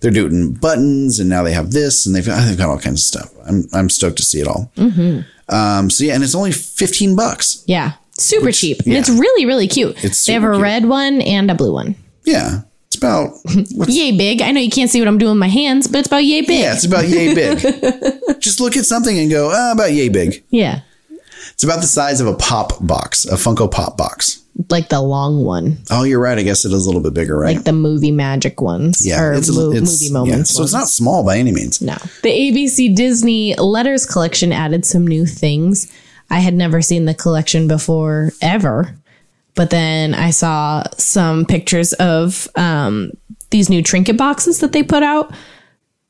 They're 0.00 0.10
doing 0.10 0.54
buttons 0.54 1.18
and 1.18 1.28
now 1.28 1.42
they 1.42 1.52
have 1.52 1.72
this 1.72 2.06
and 2.06 2.14
they've, 2.14 2.24
they've 2.24 2.56
got 2.58 2.68
all 2.68 2.78
kinds 2.78 3.00
of 3.00 3.06
stuff. 3.06 3.34
I'm, 3.46 3.64
I'm 3.72 3.90
stoked 3.90 4.18
to 4.18 4.22
see 4.22 4.40
it 4.40 4.46
all. 4.46 4.70
Mm-hmm. 4.76 5.20
Um, 5.54 5.90
so 5.90 6.04
yeah, 6.04 6.14
and 6.14 6.22
it's 6.22 6.34
only 6.34 6.52
15 6.52 7.16
bucks. 7.16 7.64
Yeah. 7.66 7.92
Super 8.12 8.52
cheap. 8.52 8.78
And 8.80 8.92
yeah. 8.92 8.98
it's 8.98 9.08
really, 9.10 9.46
really 9.46 9.66
cute. 9.68 10.02
It's 10.04 10.24
they 10.24 10.32
have 10.34 10.44
a 10.44 10.50
cute. 10.50 10.62
red 10.62 10.86
one 10.86 11.20
and 11.22 11.50
a 11.50 11.54
blue 11.54 11.72
one. 11.72 11.96
Yeah. 12.24 12.62
It's 12.86 12.96
about, 12.96 13.30
Yay 13.88 14.16
big. 14.16 14.40
I 14.40 14.50
know 14.50 14.60
you 14.60 14.70
can't 14.70 14.90
see 14.90 15.00
what 15.00 15.08
I'm 15.08 15.18
doing 15.18 15.32
with 15.32 15.40
my 15.40 15.48
hands, 15.48 15.86
but 15.86 15.98
it's 15.98 16.08
about 16.08 16.24
yay 16.24 16.40
big. 16.40 16.60
yeah, 16.60 16.74
it's 16.74 16.84
about 16.86 17.06
yay 17.06 17.34
big. 18.32 18.40
Just 18.40 18.60
look 18.60 18.76
at 18.76 18.84
something 18.84 19.18
and 19.18 19.30
go, 19.30 19.50
ah, 19.52 19.72
about 19.72 19.92
yay 19.92 20.08
big. 20.08 20.44
yeah. 20.50 20.80
It's 21.52 21.64
about 21.64 21.80
the 21.80 21.86
size 21.88 22.20
of 22.20 22.28
a 22.28 22.34
pop 22.34 22.74
box, 22.86 23.24
a 23.24 23.34
Funko 23.34 23.70
Pop 23.70 23.96
box. 23.96 24.42
Like 24.70 24.88
the 24.88 25.00
long 25.00 25.44
one. 25.44 25.78
Oh, 25.90 26.02
you're 26.02 26.20
right. 26.20 26.36
I 26.36 26.42
guess 26.42 26.64
it 26.64 26.72
is 26.72 26.84
a 26.84 26.88
little 26.88 27.00
bit 27.02 27.14
bigger, 27.14 27.38
right? 27.38 27.54
Like 27.56 27.64
the 27.64 27.72
movie 27.72 28.10
magic 28.10 28.60
ones. 28.60 29.06
yeah, 29.06 29.22
Or 29.22 29.32
it's, 29.32 29.54
mo- 29.54 29.70
it's- 29.70 30.00
movie 30.02 30.12
moments. 30.12 30.50
Yeah. 30.52 30.56
So 30.56 30.62
it's 30.64 30.72
not 30.72 30.88
small 30.88 31.24
by 31.24 31.38
any 31.38 31.52
means. 31.52 31.80
No. 31.80 31.94
The 32.22 32.30
ABC 32.30 32.94
Disney 32.96 33.54
Letters 33.54 34.04
collection 34.04 34.52
added 34.52 34.84
some 34.84 35.06
new 35.06 35.26
things. 35.26 35.90
I 36.30 36.40
had 36.40 36.54
never 36.54 36.82
seen 36.82 37.04
the 37.04 37.14
collection 37.14 37.68
before 37.68 38.32
ever. 38.42 38.94
But 39.54 39.70
then 39.70 40.14
I 40.14 40.30
saw 40.30 40.84
some 40.98 41.44
pictures 41.44 41.92
of 41.94 42.48
um, 42.56 43.12
these 43.50 43.68
new 43.70 43.82
trinket 43.82 44.16
boxes 44.16 44.58
that 44.60 44.72
they 44.72 44.82
put 44.82 45.02
out. 45.02 45.32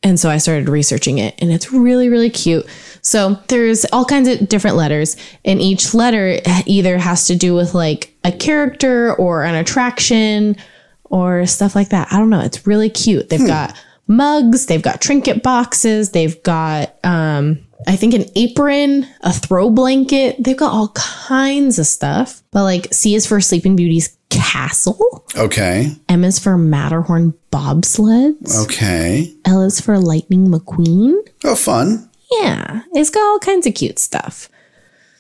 And 0.03 0.19
so 0.19 0.31
I 0.31 0.39
started 0.39 0.69
researching 0.69 1.19
it, 1.19 1.35
and 1.39 1.51
it's 1.51 1.73
really, 1.73 2.09
really 2.09 2.31
cute. 2.31 2.65
So 3.03 3.37
there's 3.49 3.85
all 3.87 4.05
kinds 4.05 4.29
of 4.29 4.49
different 4.49 4.77
letters, 4.77 5.17
and 5.45 5.61
each 5.61 5.93
letter 5.93 6.39
either 6.67 6.99
has 6.99 7.27
to 7.27 7.37
do 7.37 7.55
with 7.55 7.75
like 7.75 8.15
a 8.23 8.31
character 8.31 9.15
or 9.15 9.43
an 9.43 9.57
attraction 9.57 10.57
or 11.05 11.47
stuff 11.47 11.75
like 11.75 11.89
that. 11.89 12.09
I 12.13 12.19
don't 12.19 12.31
know. 12.31 12.41
It's 12.41 12.67
really 12.67 12.91
cute. 12.91 13.29
They've 13.29 13.47
got 13.47 13.77
mugs, 14.07 14.67
they've 14.67 14.83
got 14.83 15.01
trinket 15.01 15.43
boxes, 15.43 16.13
they've 16.13 16.43
got 16.43 16.95
um 17.05 17.59
I 17.87 17.95
think 17.97 18.13
an 18.15 18.25
apron, 18.35 19.07
a 19.21 19.33
throw 19.33 19.71
blanket. 19.71 20.37
They've 20.43 20.57
got 20.57 20.73
all 20.73 20.89
kinds 20.89 21.79
of 21.79 21.87
stuff. 21.87 22.43
But 22.51 22.65
like 22.65 22.93
C 22.93 23.15
is 23.15 23.27
for 23.27 23.41
Sleeping 23.41 23.77
Beauty's 23.77 24.18
castle, 24.31 25.25
Okay. 25.37 25.93
M 26.09 26.25
is 26.25 26.39
for 26.39 26.57
Matterhorn 26.59 27.35
bobsleds, 27.53 28.57
Okay. 28.65 29.33
L 29.45 29.63
is 29.63 29.81
for 29.81 29.99
Lightning 29.99 30.49
McQueen. 30.49 31.15
Oh, 31.45 31.55
fun. 31.55 32.09
Yeah, 32.33 32.83
it's 32.93 33.11
got 33.11 33.23
all 33.23 33.39
kinds 33.39 33.67
of 33.67 33.75
cute 33.75 33.99
stuff. 33.99 34.49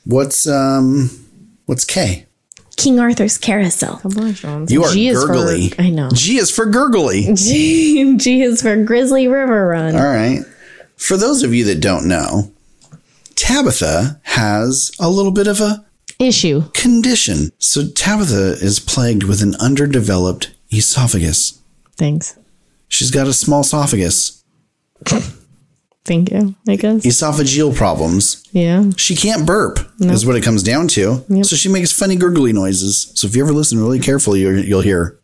What's 0.04 0.46
um, 0.46 1.10
what's 1.66 1.84
K? 1.84 2.26
King 2.76 3.00
Arthur's 3.00 3.38
Carousel. 3.38 4.00
You 4.68 4.84
are 4.84 4.92
G 4.92 5.08
is 5.08 5.20
for- 5.24 5.32
gurgly. 5.32 5.74
I 5.78 5.90
know. 5.90 6.10
G 6.12 6.36
is 6.38 6.50
for 6.50 6.64
gurgly. 6.66 7.28
G, 7.34 8.16
G 8.18 8.42
is 8.42 8.62
for 8.62 8.76
Grizzly 8.84 9.26
River 9.26 9.66
Run. 9.68 9.96
All 9.96 10.04
right. 10.06 10.40
For 10.96 11.16
those 11.16 11.42
of 11.42 11.52
you 11.54 11.64
that 11.64 11.80
don't 11.80 12.06
know, 12.06 12.52
Tabitha 13.34 14.20
has 14.24 14.92
a 15.00 15.08
little 15.08 15.32
bit 15.32 15.46
of 15.46 15.60
a 15.60 15.84
Issue. 16.18 16.62
condition. 16.74 17.52
So 17.58 17.88
Tabitha 17.88 18.52
is 18.60 18.80
plagued 18.80 19.22
with 19.24 19.40
an 19.42 19.54
underdeveloped 19.56 20.50
esophagus. 20.72 21.60
Thanks. 21.96 22.36
She's 22.88 23.10
got 23.10 23.26
a 23.28 23.32
small 23.32 23.60
esophagus, 23.60 24.42
Thank 26.04 26.30
you. 26.32 26.54
I 26.66 26.76
guess. 26.76 27.04
esophageal 27.04 27.76
problems. 27.76 28.42
Yeah. 28.52 28.90
She 28.96 29.14
can't 29.14 29.46
burp, 29.46 29.78
is 30.00 30.24
what 30.24 30.36
it 30.36 30.42
comes 30.42 30.62
down 30.62 30.88
to. 30.88 31.22
So 31.44 31.54
she 31.54 31.68
makes 31.68 31.92
funny 31.92 32.16
gurgly 32.16 32.52
noises. 32.54 33.12
So 33.14 33.26
if 33.26 33.36
you 33.36 33.44
ever 33.44 33.52
listen 33.52 33.78
really 33.78 34.00
carefully, 34.00 34.40
you'll, 34.40 34.58
you'll 34.64 34.80
hear 34.80 35.20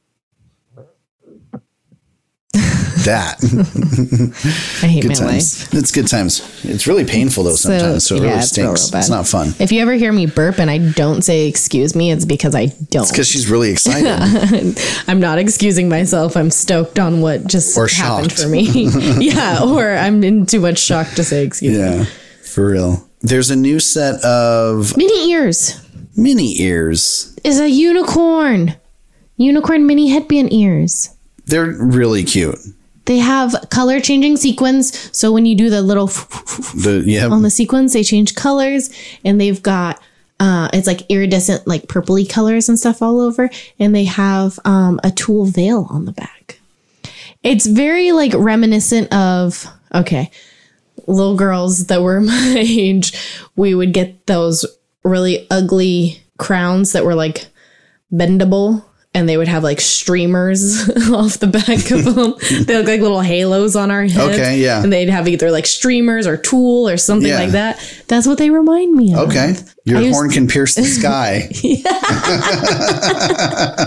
that. 3.05 3.39
I 4.83 4.87
hate 4.87 5.03
good 5.03 5.09
my 5.11 5.15
times. 5.15 5.63
life. 5.73 5.75
It's 5.75 5.91
good 5.91 6.09
times. 6.09 6.41
It's 6.65 6.87
really 6.87 7.05
painful 7.05 7.45
though 7.45 7.55
sometimes. 7.57 8.07
So, 8.07 8.17
it 8.17 8.23
yeah, 8.23 8.29
really 8.29 8.39
it's 8.41 8.57
real, 8.59 8.67
real 8.69 8.77
stinks. 8.77 8.91
bad. 8.91 8.99
it's 9.01 9.09
not 9.11 9.27
fun. 9.27 9.55
If 9.59 9.73
you 9.73 9.81
ever 9.81 9.93
hear 9.95 10.13
me 10.13 10.27
burp 10.27 10.59
and 10.59 10.71
I 10.71 10.79
don't 10.79 11.23
say 11.23 11.47
excuse 11.49 11.95
me, 11.95 12.11
it's 12.11 12.25
because 12.25 12.55
I 12.55 12.67
don't. 12.91 13.09
Because 13.09 13.29
she's 13.29 13.49
really 13.49 13.71
excited. 13.71 14.79
I'm 15.09 15.21
not 15.21 15.39
excusing 15.39 15.89
myself. 15.89 16.37
I'm 16.37 16.51
stoked 16.51 16.99
on 16.99 17.21
what 17.21 17.47
just 17.47 17.77
Or 17.79 17.87
happened 17.89 18.31
shocked. 18.33 18.43
for 18.43 18.49
me. 18.49 18.63
yeah, 19.21 19.63
or 19.65 19.91
I'm 19.91 20.23
in 20.25 20.47
too 20.47 20.61
much 20.61 20.79
shock 20.79 21.09
to 21.17 21.25
say 21.25 21.45
excuse 21.45 21.77
me. 21.79 21.85
yeah, 21.85 22.05
for 22.45 22.67
real. 22.71 23.09
There's 23.21 23.51
a 23.51 23.57
new 23.57 23.81
set 23.81 24.23
of 24.25 24.97
Mini 24.97 25.31
ears 25.31 25.81
mini 26.17 26.61
ears. 26.61 27.35
is 27.43 27.59
a 27.59 27.69
unicorn. 27.69 28.77
Unicorn 29.37 29.85
mini 29.87 30.11
headband 30.11 30.53
ears. 30.53 31.11
They're 31.47 31.67
really 31.67 32.23
cute. 32.23 32.57
They 33.07 33.19
have 33.19 33.55
color 33.71 34.01
changing 34.01 34.37
sequins. 34.37 35.17
So 35.17 35.33
when 35.33 35.47
you 35.47 35.55
do 35.55 35.71
the 35.71 35.83
little 35.83 36.07
The 36.07 37.03
yeah, 37.05 37.27
on 37.27 37.43
the 37.43 37.51
sequins, 37.51 37.93
they 37.93 38.03
change 38.03 38.35
colors 38.35 38.91
and 39.25 39.41
they've 39.41 39.63
got 39.63 40.01
uh 40.41 40.69
it's 40.73 40.87
like 40.87 41.09
iridescent 41.11 41.67
like 41.67 41.87
purpley 41.87 42.29
colors 42.29 42.69
and 42.69 42.77
stuff 42.79 43.03
all 43.03 43.21
over 43.21 43.49
and 43.79 43.95
they 43.95 44.05
have 44.05 44.59
um 44.65 44.99
a 45.05 45.11
tulle 45.11 45.45
veil 45.45 45.87
on 45.91 46.07
the 46.07 46.13
back. 46.13 46.59
It's 47.43 47.67
very 47.67 48.13
like 48.13 48.33
reminiscent 48.35 49.13
of 49.13 49.67
okay, 49.95 50.31
little 51.07 51.37
girls 51.37 51.87
that 51.87 52.03
were 52.03 52.21
my 52.23 52.55
age, 52.57 53.13
we 53.57 53.75
would 53.75 53.93
get 53.93 54.27
those 54.27 54.65
really 55.05 55.47
ugly 55.51 56.23
crowns 56.39 56.93
that 56.93 57.05
were 57.05 57.15
like 57.15 57.47
bendable 58.13 58.85
and 59.17 59.29
they 59.29 59.37
would 59.37 59.47
have 59.49 59.63
like 59.63 59.81
streamers 59.81 60.89
off 61.13 61.39
the 61.39 61.47
back 61.47 61.91
of 61.93 62.05
them. 62.05 62.35
they 62.67 62.77
look 62.77 62.87
like 62.89 63.01
little 63.01 63.21
halos 63.21 63.77
on 63.77 63.91
our 63.91 64.03
heads. 64.03 64.35
Okay, 64.35 64.59
yeah. 64.59 64.83
And 64.83 64.93
they'd 64.93 65.09
have 65.09 65.29
either 65.29 65.51
like 65.53 65.67
streamers 65.67 66.27
or 66.27 66.37
tulle 66.37 66.89
or 66.89 66.97
something 66.97 67.29
Yeah. 67.29 67.39
like 67.39 67.51
that. 67.51 67.79
That's 68.09 68.27
what 68.27 68.39
they 68.39 68.51
remind 68.51 68.93
me 68.95 69.15
of. 69.15 69.29
okay. 69.31 69.55
Your 69.85 69.99
I 69.99 70.01
used- 70.03 70.15
horn 70.15 70.31
can 70.31 70.49
pierce 70.49 70.75
the 70.75 70.85
sky. 70.85 71.49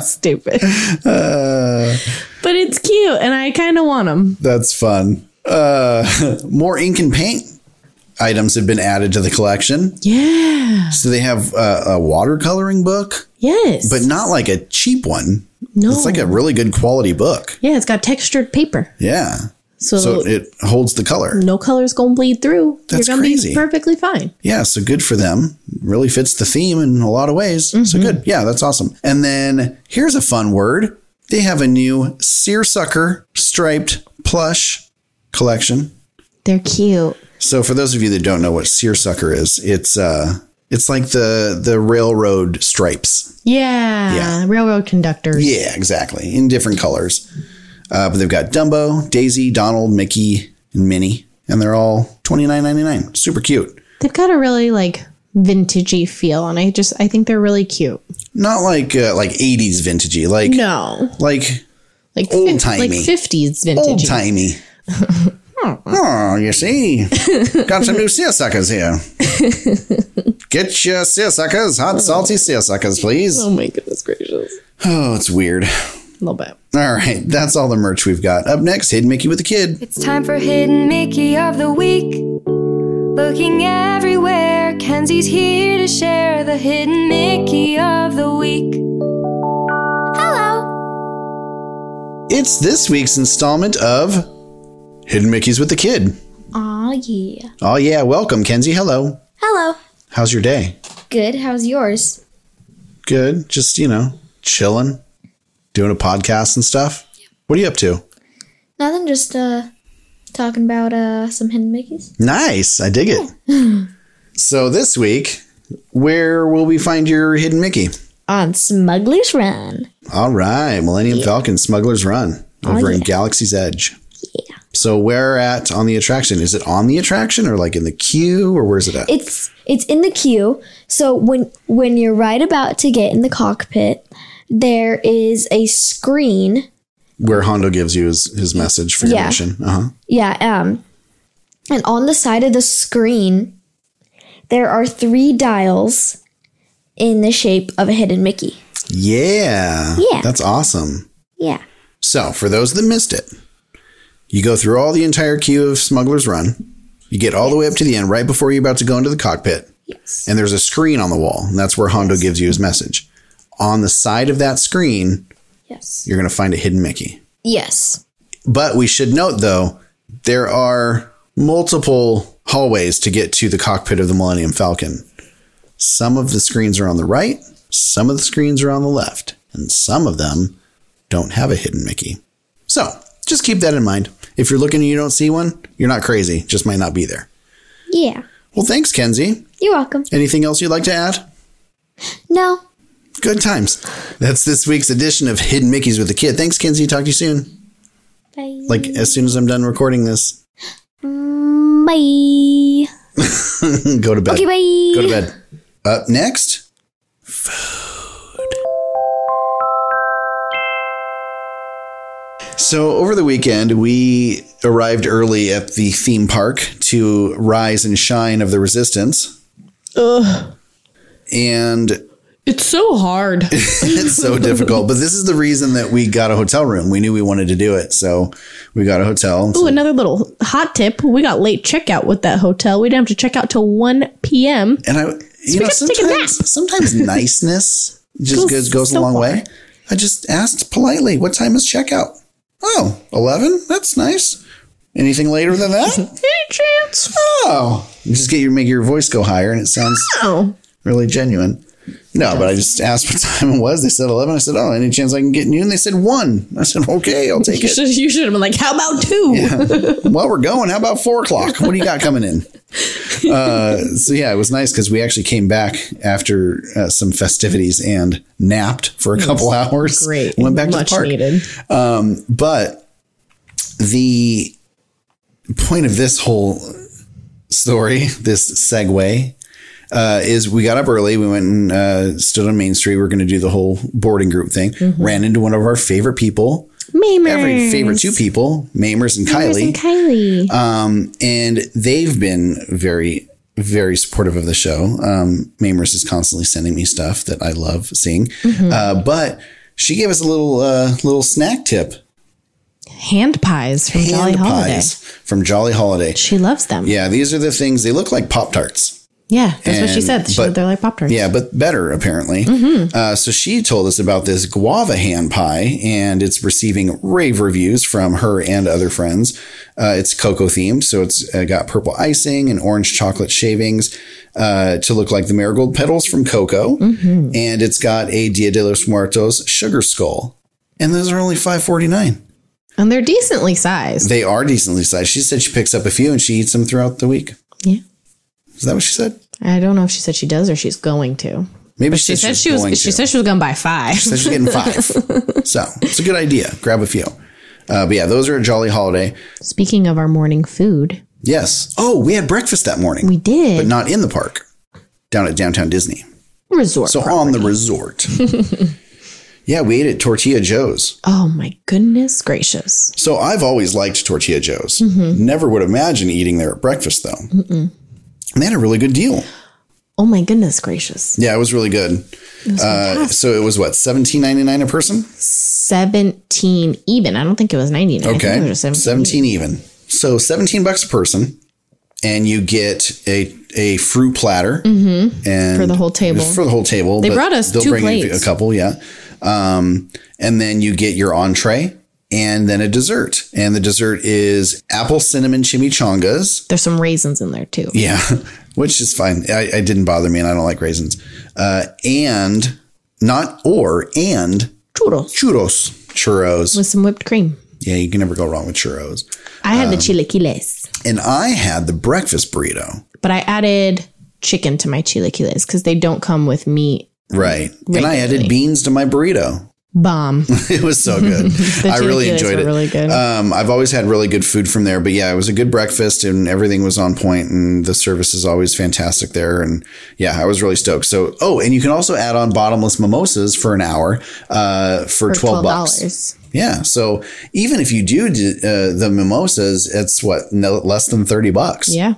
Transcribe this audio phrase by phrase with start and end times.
[0.02, 0.62] Stupid.
[1.06, 1.96] Uh.
[2.44, 4.38] but it's cute and I kind of want them.
[4.40, 5.28] That's fun.
[5.46, 7.44] Uh, more ink and paint
[8.20, 9.96] items have been added to the collection.
[10.02, 10.90] Yeah.
[10.90, 13.90] So they have uh, a watercoloring book, Yes.
[13.90, 15.48] but not like a cheap one.
[15.76, 15.92] no.
[15.92, 17.58] It's like a really good quality book.
[17.62, 18.94] yeah, it's got textured paper.
[19.00, 19.38] Yeah.
[19.80, 21.36] So, So it holds the color.
[21.36, 22.82] no color's going to bleed through.
[22.90, 23.50] That's You're going to crazy.
[23.50, 24.34] be perfectly fine.
[24.42, 25.58] Yeah, so good for them.
[25.84, 27.72] Really fits the theme in a lot of ways.
[27.72, 27.84] Mm-hmm.
[27.84, 28.24] So good.
[28.26, 28.96] Yeah, that's awesome.
[29.04, 30.98] And then here's a fun word.
[31.30, 34.90] They have a new seersucker striped plush
[35.32, 35.92] collection.
[36.46, 37.16] They're cute.
[37.40, 41.08] So for those of you that don't know what seersucker is, it's uh it's like
[41.10, 43.40] the the railroad stripes.
[43.46, 44.16] Yeah.
[44.16, 44.46] Yeah.
[44.48, 45.46] Railroad conductors.
[45.50, 46.36] Yeah, exactly.
[46.36, 47.32] In different colors.
[47.90, 52.64] Uh, but they've got Dumbo, Daisy, Donald, Mickey, and Minnie, and they're all twenty nine
[52.64, 53.14] ninety nine.
[53.16, 53.82] Super cute.
[54.02, 55.06] They've got a really like
[55.38, 58.02] vintagey feel, and I just I think they're really cute.
[58.34, 61.64] Not like uh, like 80s vintagey, like No, like
[62.16, 62.90] like Old-timey.
[62.90, 64.08] like fifties old vintagey.
[64.08, 64.50] timey.
[65.64, 67.08] oh, you see,
[67.66, 69.00] got some new seersuckers here.
[70.50, 73.40] Get your seersuckers, hot salty seersuckers, please.
[73.40, 74.54] Oh my goodness gracious!
[74.86, 75.64] Oh, it's weird.
[75.64, 75.68] A
[76.20, 76.56] little bit.
[76.74, 78.48] All right, that's all the merch we've got.
[78.48, 79.82] Up next, Hidden Mickey with the Kid.
[79.82, 82.16] It's time for Hidden Mickey of the Week.
[82.46, 88.74] Looking everywhere, Kenzie's here to share the Hidden Mickey of the Week.
[90.16, 90.66] Hello!
[92.30, 94.37] It's this week's installment of
[95.08, 96.18] Hidden Mickey's with the Kid.
[96.54, 97.48] Aw, yeah.
[97.62, 98.74] Oh yeah, welcome, Kenzie.
[98.74, 99.18] Hello.
[99.38, 99.78] Hello.
[100.10, 100.76] How's your day?
[101.10, 101.36] Good.
[101.36, 102.26] How's yours?
[103.06, 103.48] Good.
[103.48, 105.02] Just you know, chilling,
[105.72, 107.08] doing a podcast and stuff.
[107.48, 108.04] What are you up to?
[108.80, 109.08] Nothing.
[109.08, 109.70] Just uh,
[110.34, 112.20] talking about uh some hidden Mickeys.
[112.20, 112.82] Nice.
[112.82, 113.88] I dig it.
[114.38, 115.42] so this week,
[115.92, 117.88] where will we find your hidden Mickey?
[118.28, 119.90] On Smuggler's Run.
[120.14, 123.96] All right, Millennium Falcon Smuggler's Run over in Galaxy's Edge.
[124.78, 126.40] So where at on the attraction?
[126.40, 129.10] Is it on the attraction or like in the queue or where's it at?
[129.10, 130.62] It's it's in the queue.
[130.88, 134.06] So when when you're right about to get in the cockpit,
[134.50, 136.70] there is a screen.
[137.18, 139.26] where Hondo gives you his, his message for your Yeah.
[139.26, 139.58] mission.
[139.64, 139.90] Uh-huh.
[140.08, 140.38] Yeah.
[140.40, 140.84] Um,
[141.72, 143.60] and on the side of the screen,
[144.50, 146.22] there are three dials
[146.96, 148.60] in the shape of a hidden Mickey.
[148.90, 149.96] Yeah.
[150.12, 150.22] Yeah.
[150.22, 151.10] That's awesome.
[151.40, 151.62] Yeah.
[152.00, 153.34] So, for those that missed it,
[154.30, 156.74] you go through all the entire queue of Smuggler's Run.
[157.10, 158.98] You get all the way up to the end, right before you're about to go
[158.98, 159.70] into the cockpit.
[159.86, 160.28] Yes.
[160.28, 163.10] And there's a screen on the wall, and that's where Hondo gives you his message.
[163.60, 165.26] On the side of that screen,
[165.70, 166.06] Yes.
[166.06, 167.22] you're going to find a hidden Mickey.
[167.44, 168.04] Yes.
[168.46, 169.80] But we should note, though,
[170.24, 175.06] there are multiple hallways to get to the cockpit of the Millennium Falcon.
[175.78, 178.88] Some of the screens are on the right, some of the screens are on the
[178.90, 180.60] left, and some of them
[181.10, 182.18] don't have a hidden Mickey.
[182.66, 182.90] So
[183.28, 184.10] just keep that in mind.
[184.36, 187.06] If you're looking and you don't see one, you're not crazy, just might not be
[187.06, 187.30] there.
[187.92, 188.24] Yeah.
[188.56, 189.46] Well, thanks, Kenzie.
[189.62, 190.04] You're welcome.
[190.12, 191.32] Anything else you'd like to add?
[192.30, 192.60] No.
[193.22, 193.82] Good times.
[194.20, 196.38] That's this week's edition of Hidden Mickeys with the Kid.
[196.38, 196.88] Thanks, Kenzie.
[196.88, 197.44] Talk to you soon.
[198.36, 198.62] Bye.
[198.68, 200.46] Like as soon as I'm done recording this,
[201.04, 202.92] mm, Bye.
[204.02, 204.36] go to bed.
[204.36, 204.92] Okay, bye.
[204.96, 205.34] Go to bed.
[205.86, 206.72] Up next,
[207.24, 207.87] food.
[212.58, 218.42] So, over the weekend, we arrived early at the theme park to Rise and Shine
[218.42, 219.40] of the Resistance.
[221.32, 222.10] And
[222.48, 223.44] It's so hard.
[223.52, 224.88] it's so difficult.
[224.88, 226.90] But this is the reason that we got a hotel room.
[226.90, 227.94] We knew we wanted to do it.
[227.94, 228.32] So,
[228.74, 229.54] we got a hotel.
[229.56, 231.04] Ooh, another little hot tip.
[231.04, 232.82] We got late checkout with that hotel.
[232.82, 234.80] We didn't have to check out till 1 p.m.
[234.88, 235.04] And I,
[235.46, 236.28] you know, got to take a nap.
[236.28, 239.22] sometimes, sometimes niceness just Goes goes, goes a long far.
[239.22, 239.44] way.
[239.92, 242.24] I just asked politely, what time is checkout?
[242.62, 243.62] Oh, 11?
[243.68, 244.44] That's nice.
[244.96, 245.98] Anything later than that?
[246.00, 246.10] Any
[246.50, 247.14] chance?
[247.46, 250.56] oh, you just get your, make your voice go higher and it sounds Oh.
[250.84, 251.64] really genuine.
[252.18, 253.84] No, but I just asked what time it was.
[253.84, 254.34] They said 11.
[254.36, 255.70] I said, oh, any chance I can get noon?
[255.70, 256.48] They said 1.
[256.60, 257.74] I said, okay, I'll take You it.
[257.74, 260.02] should, you should have been like, how about two?
[260.12, 260.70] well, we're going.
[260.70, 261.60] How about 4 o'clock?
[261.62, 262.46] What do you got coming in?
[263.28, 267.84] Uh, so, yeah, it was nice because we actually came back after uh, some festivities
[267.84, 270.06] and napped for a couple hours.
[270.06, 270.36] Great.
[270.38, 271.08] Went back Much to the park.
[271.08, 271.42] needed.
[271.70, 272.88] Um, but
[273.80, 274.56] the
[275.58, 276.60] point of this whole
[277.50, 279.34] story, this segue,
[279.92, 281.18] uh, is we got up early.
[281.18, 282.96] We went and uh, stood on Main Street.
[282.98, 284.74] We are going to do the whole boarding group thing.
[284.98, 287.28] Ran into one of our favorite people, Mamers.
[287.30, 289.66] every favorite two people, Mamers and Kylie.
[289.68, 290.50] and Kylie.
[290.52, 294.84] Um, and they've been very, very supportive of the show.
[295.04, 298.28] Um, Mamers is constantly sending me stuff that I love seeing.
[298.46, 299.40] Uh, but
[299.76, 301.94] she gave us a little, uh, little snack tip.
[302.90, 304.82] Hand pies from Jolly Hand Holiday.
[305.24, 306.14] from Jolly Holiday.
[306.16, 306.86] She loves them.
[306.88, 307.84] Yeah, these are the things.
[307.84, 308.97] They look like Pop Tarts.
[309.30, 310.30] Yeah, that's what she said.
[310.30, 311.14] She, but- they're like Pop Tarts.
[311.14, 312.46] Yeah, but better apparently.
[312.94, 317.84] Uh, so she told us about this guava hand pie, and it's receiving rave reviews
[317.84, 319.38] from her and other friends.
[319.78, 324.00] Uh, it's Coco themed, so it's uh, got purple icing and orange chocolate shavings
[324.38, 328.64] uh, to look like the marigold petals from Coco, and it's got a Dia de
[328.64, 330.38] los Muertos sugar skull.
[330.80, 332.22] And those are only five forty nine.
[332.78, 334.08] And they're decently sized.
[334.08, 335.10] They are decently sized.
[335.10, 337.34] She said she picks up a few and she eats them throughout the week.
[337.66, 337.80] Yeah.
[338.56, 339.20] Is that what she said?
[339.42, 341.46] I don't know if she said she does or she's going to.
[341.80, 342.62] Maybe She said she was.
[342.62, 342.92] going She to.
[342.92, 343.96] said she was going to buy five.
[344.00, 344.84] So she's getting five.
[345.48, 346.50] so it's a good idea.
[346.62, 347.04] Grab a few.
[347.70, 349.14] Uh, but yeah, those are a jolly holiday.
[349.42, 351.74] Speaking of our morning food, Yes.
[351.78, 353.58] Oh, we had breakfast that morning, we did.
[353.58, 354.46] but not in the park.
[355.12, 356.04] down at downtown Disney.
[356.50, 356.90] Resort.
[356.92, 358.08] So on the resort.
[359.46, 361.00] yeah, we ate at Tortilla Joe's.
[361.06, 362.92] oh my goodness gracious.
[362.96, 364.80] So I've always liked Tortilla Joe's.
[364.82, 367.68] Never would imagine eating there at breakfast though.
[368.34, 369.24] And they had a really good deal.
[369.98, 371.18] Oh my goodness gracious.
[371.18, 372.04] Yeah, it was really good.
[372.62, 375.04] Uh, so it was what seventeen ninety nine a person.
[375.04, 377.16] 17 even.
[377.16, 378.08] I don't think it was 99.
[378.08, 378.80] I think it Okay, was 17.
[378.82, 379.58] seventeen even.
[379.88, 381.40] So seventeen bucks a person,
[382.04, 386.22] and you get a a fruit platter and For the whole table.
[386.22, 387.02] for the whole table.
[387.02, 388.22] They brought us they'll two bring plates.
[388.22, 388.74] a couple, yeah.
[389.22, 391.76] Um, and then you get your entree
[392.12, 396.48] and then a dessert, and the dessert is apple cinnamon chimichangas.
[396.48, 397.70] There's some raisins in there too.
[397.74, 398.00] Yeah,
[398.56, 399.26] which is fine.
[399.30, 401.02] I, it didn't bother me, and I don't like raisins.
[401.36, 402.58] Uh, and
[403.02, 406.56] not or and Churros churros, churros.
[406.56, 407.36] with some whipped cream.
[407.60, 409.04] Yeah, you can never go wrong with churros.
[409.44, 412.84] I had Um, the chilaquiles, And I had the breakfast burrito.
[413.02, 413.86] but I added
[414.22, 416.90] chicken to my chilaquiles because they don't come with meat.
[417.12, 417.52] Right.
[417.68, 419.50] And I added beans to my burrito.
[419.82, 420.26] Bomb.
[420.50, 421.32] It was so good.
[421.66, 422.46] I really enjoyed it.
[422.46, 422.90] really good.
[422.90, 425.52] Um, I've always had really good food from there, but yeah, it was a good
[425.52, 429.42] breakfast and everything was on point and the service is always fantastic there.
[429.42, 429.66] And
[429.98, 430.86] yeah, I was really stoked.
[430.86, 435.14] So, oh, and you can also add on bottomless mimosas for an hour, uh, for,
[435.14, 435.84] 12, bucks.
[435.84, 436.18] $12.
[436.34, 436.62] Yeah.
[436.62, 437.04] So
[437.34, 441.74] even if you do uh, the mimosas, it's what, no, less than 30 bucks.
[441.74, 441.96] Yeah.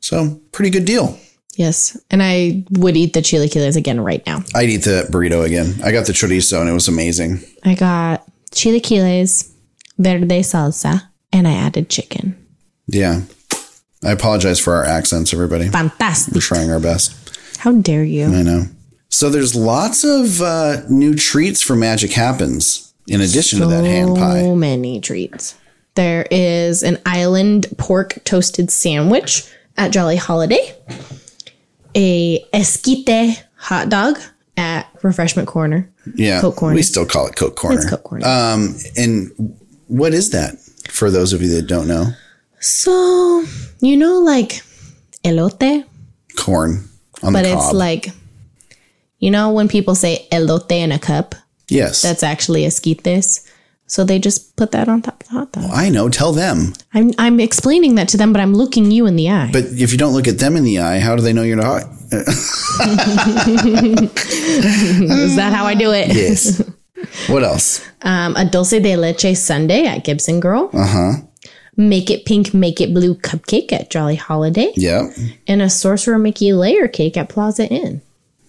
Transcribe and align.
So 0.00 0.40
pretty 0.52 0.70
good 0.70 0.84
deal. 0.84 1.18
Yes. 1.56 2.00
And 2.10 2.22
I 2.22 2.64
would 2.70 2.96
eat 2.96 3.12
the 3.12 3.20
chilaquiles 3.20 3.76
again 3.76 4.00
right 4.00 4.24
now. 4.26 4.42
I'd 4.54 4.70
eat 4.70 4.84
the 4.84 5.08
burrito 5.10 5.44
again. 5.44 5.74
I 5.84 5.92
got 5.92 6.06
the 6.06 6.12
chorizo 6.12 6.60
and 6.60 6.70
it 6.70 6.72
was 6.72 6.88
amazing. 6.88 7.40
I 7.64 7.74
got 7.74 8.26
chilaquiles, 8.52 9.52
verde 9.98 10.40
salsa, 10.40 11.08
and 11.32 11.46
I 11.46 11.52
added 11.52 11.88
chicken. 11.90 12.36
Yeah. 12.86 13.22
I 14.02 14.12
apologize 14.12 14.58
for 14.58 14.74
our 14.74 14.84
accents, 14.84 15.34
everybody. 15.34 15.68
Fantastic. 15.68 16.34
We're 16.34 16.40
trying 16.40 16.70
our 16.70 16.80
best. 16.80 17.14
How 17.58 17.72
dare 17.72 18.04
you? 18.04 18.26
I 18.26 18.42
know. 18.42 18.64
So 19.10 19.28
there's 19.28 19.54
lots 19.54 20.04
of 20.04 20.40
uh, 20.40 20.82
new 20.88 21.14
treats 21.14 21.60
for 21.60 21.76
Magic 21.76 22.12
Happens 22.12 22.94
in 23.06 23.20
addition 23.20 23.58
to 23.58 23.66
that 23.66 23.84
hand 23.84 24.16
pie. 24.16 24.42
So 24.42 24.54
many 24.54 25.00
treats. 25.00 25.56
There 25.96 26.26
is 26.30 26.82
an 26.82 26.98
island 27.04 27.66
pork 27.76 28.18
toasted 28.24 28.70
sandwich 28.70 29.44
at 29.76 29.90
Jolly 29.90 30.16
Holiday, 30.16 30.74
a 31.94 32.44
esquite 32.52 33.44
hot 33.56 33.88
dog 33.88 34.18
at 34.56 34.88
Refreshment 35.02 35.48
Corner. 35.48 35.90
Yeah. 36.14 36.40
Coke 36.40 36.56
Corner. 36.56 36.74
We 36.74 36.82
still 36.82 37.06
call 37.06 37.26
it 37.26 37.36
Coke 37.36 37.56
Corner. 37.56 37.78
It's 37.78 37.88
Coke 37.88 38.02
Corner. 38.02 38.26
Um, 38.26 38.76
and 38.96 39.56
what 39.88 40.14
is 40.14 40.30
that 40.30 40.58
for 40.88 41.10
those 41.10 41.32
of 41.32 41.42
you 41.42 41.48
that 41.56 41.66
don't 41.66 41.88
know? 41.88 42.06
so, 42.60 43.44
you 43.80 43.96
know, 43.96 44.20
like 44.20 44.62
elote, 45.24 45.84
Corn 46.36 46.88
on 47.22 47.32
but 47.32 47.42
the 47.42 47.52
it's 47.52 47.66
cob. 47.66 47.74
like, 47.74 48.10
you 49.18 49.30
know, 49.30 49.50
when 49.50 49.68
people 49.68 49.94
say 49.94 50.26
elote 50.30 50.70
in 50.70 50.92
a 50.92 50.98
cup, 50.98 51.34
yes. 51.68 52.02
that's 52.02 52.22
actually 52.22 52.62
esquites. 52.62 53.49
So 53.90 54.04
they 54.04 54.20
just 54.20 54.54
put 54.54 54.70
that 54.70 54.88
on 54.88 55.02
top 55.02 55.20
of 55.20 55.26
the 55.28 55.32
hot 55.34 55.50
dog. 55.50 55.64
I 55.72 55.88
know. 55.88 56.08
Tell 56.08 56.30
them. 56.32 56.74
I'm, 56.94 57.10
I'm 57.18 57.40
explaining 57.40 57.96
that 57.96 58.06
to 58.10 58.16
them, 58.16 58.32
but 58.32 58.40
I'm 58.40 58.54
looking 58.54 58.92
you 58.92 59.06
in 59.06 59.16
the 59.16 59.28
eye. 59.30 59.50
But 59.52 59.64
if 59.64 59.90
you 59.90 59.98
don't 59.98 60.12
look 60.12 60.28
at 60.28 60.38
them 60.38 60.54
in 60.54 60.62
the 60.62 60.78
eye, 60.78 61.00
how 61.00 61.16
do 61.16 61.22
they 61.22 61.32
know 61.32 61.42
you're 61.42 61.56
not? 61.56 61.82
Is 64.00 65.34
that 65.36 65.52
how 65.52 65.64
I 65.66 65.74
do 65.74 65.90
it? 65.92 66.14
Yes. 66.14 66.62
what 67.28 67.42
else? 67.42 67.84
Um, 68.02 68.36
a 68.36 68.44
dulce 68.44 68.70
de 68.80 68.94
leche 68.96 69.36
sundae 69.36 69.86
at 69.86 70.04
Gibson 70.04 70.38
Girl. 70.40 70.70
Uh 70.72 70.86
huh. 70.86 71.12
Make 71.76 72.10
it 72.10 72.24
pink, 72.24 72.52
make 72.54 72.80
it 72.80 72.92
blue 72.94 73.14
cupcake 73.16 73.72
at 73.72 73.90
Jolly 73.90 74.16
Holiday, 74.16 74.72
Yeah. 74.76 75.10
and 75.46 75.62
a 75.62 75.70
Sorcerer 75.70 76.18
Mickey 76.18 76.52
layer 76.52 76.88
cake 76.88 77.16
at 77.16 77.28
Plaza 77.28 77.66
Inn. 77.68 78.02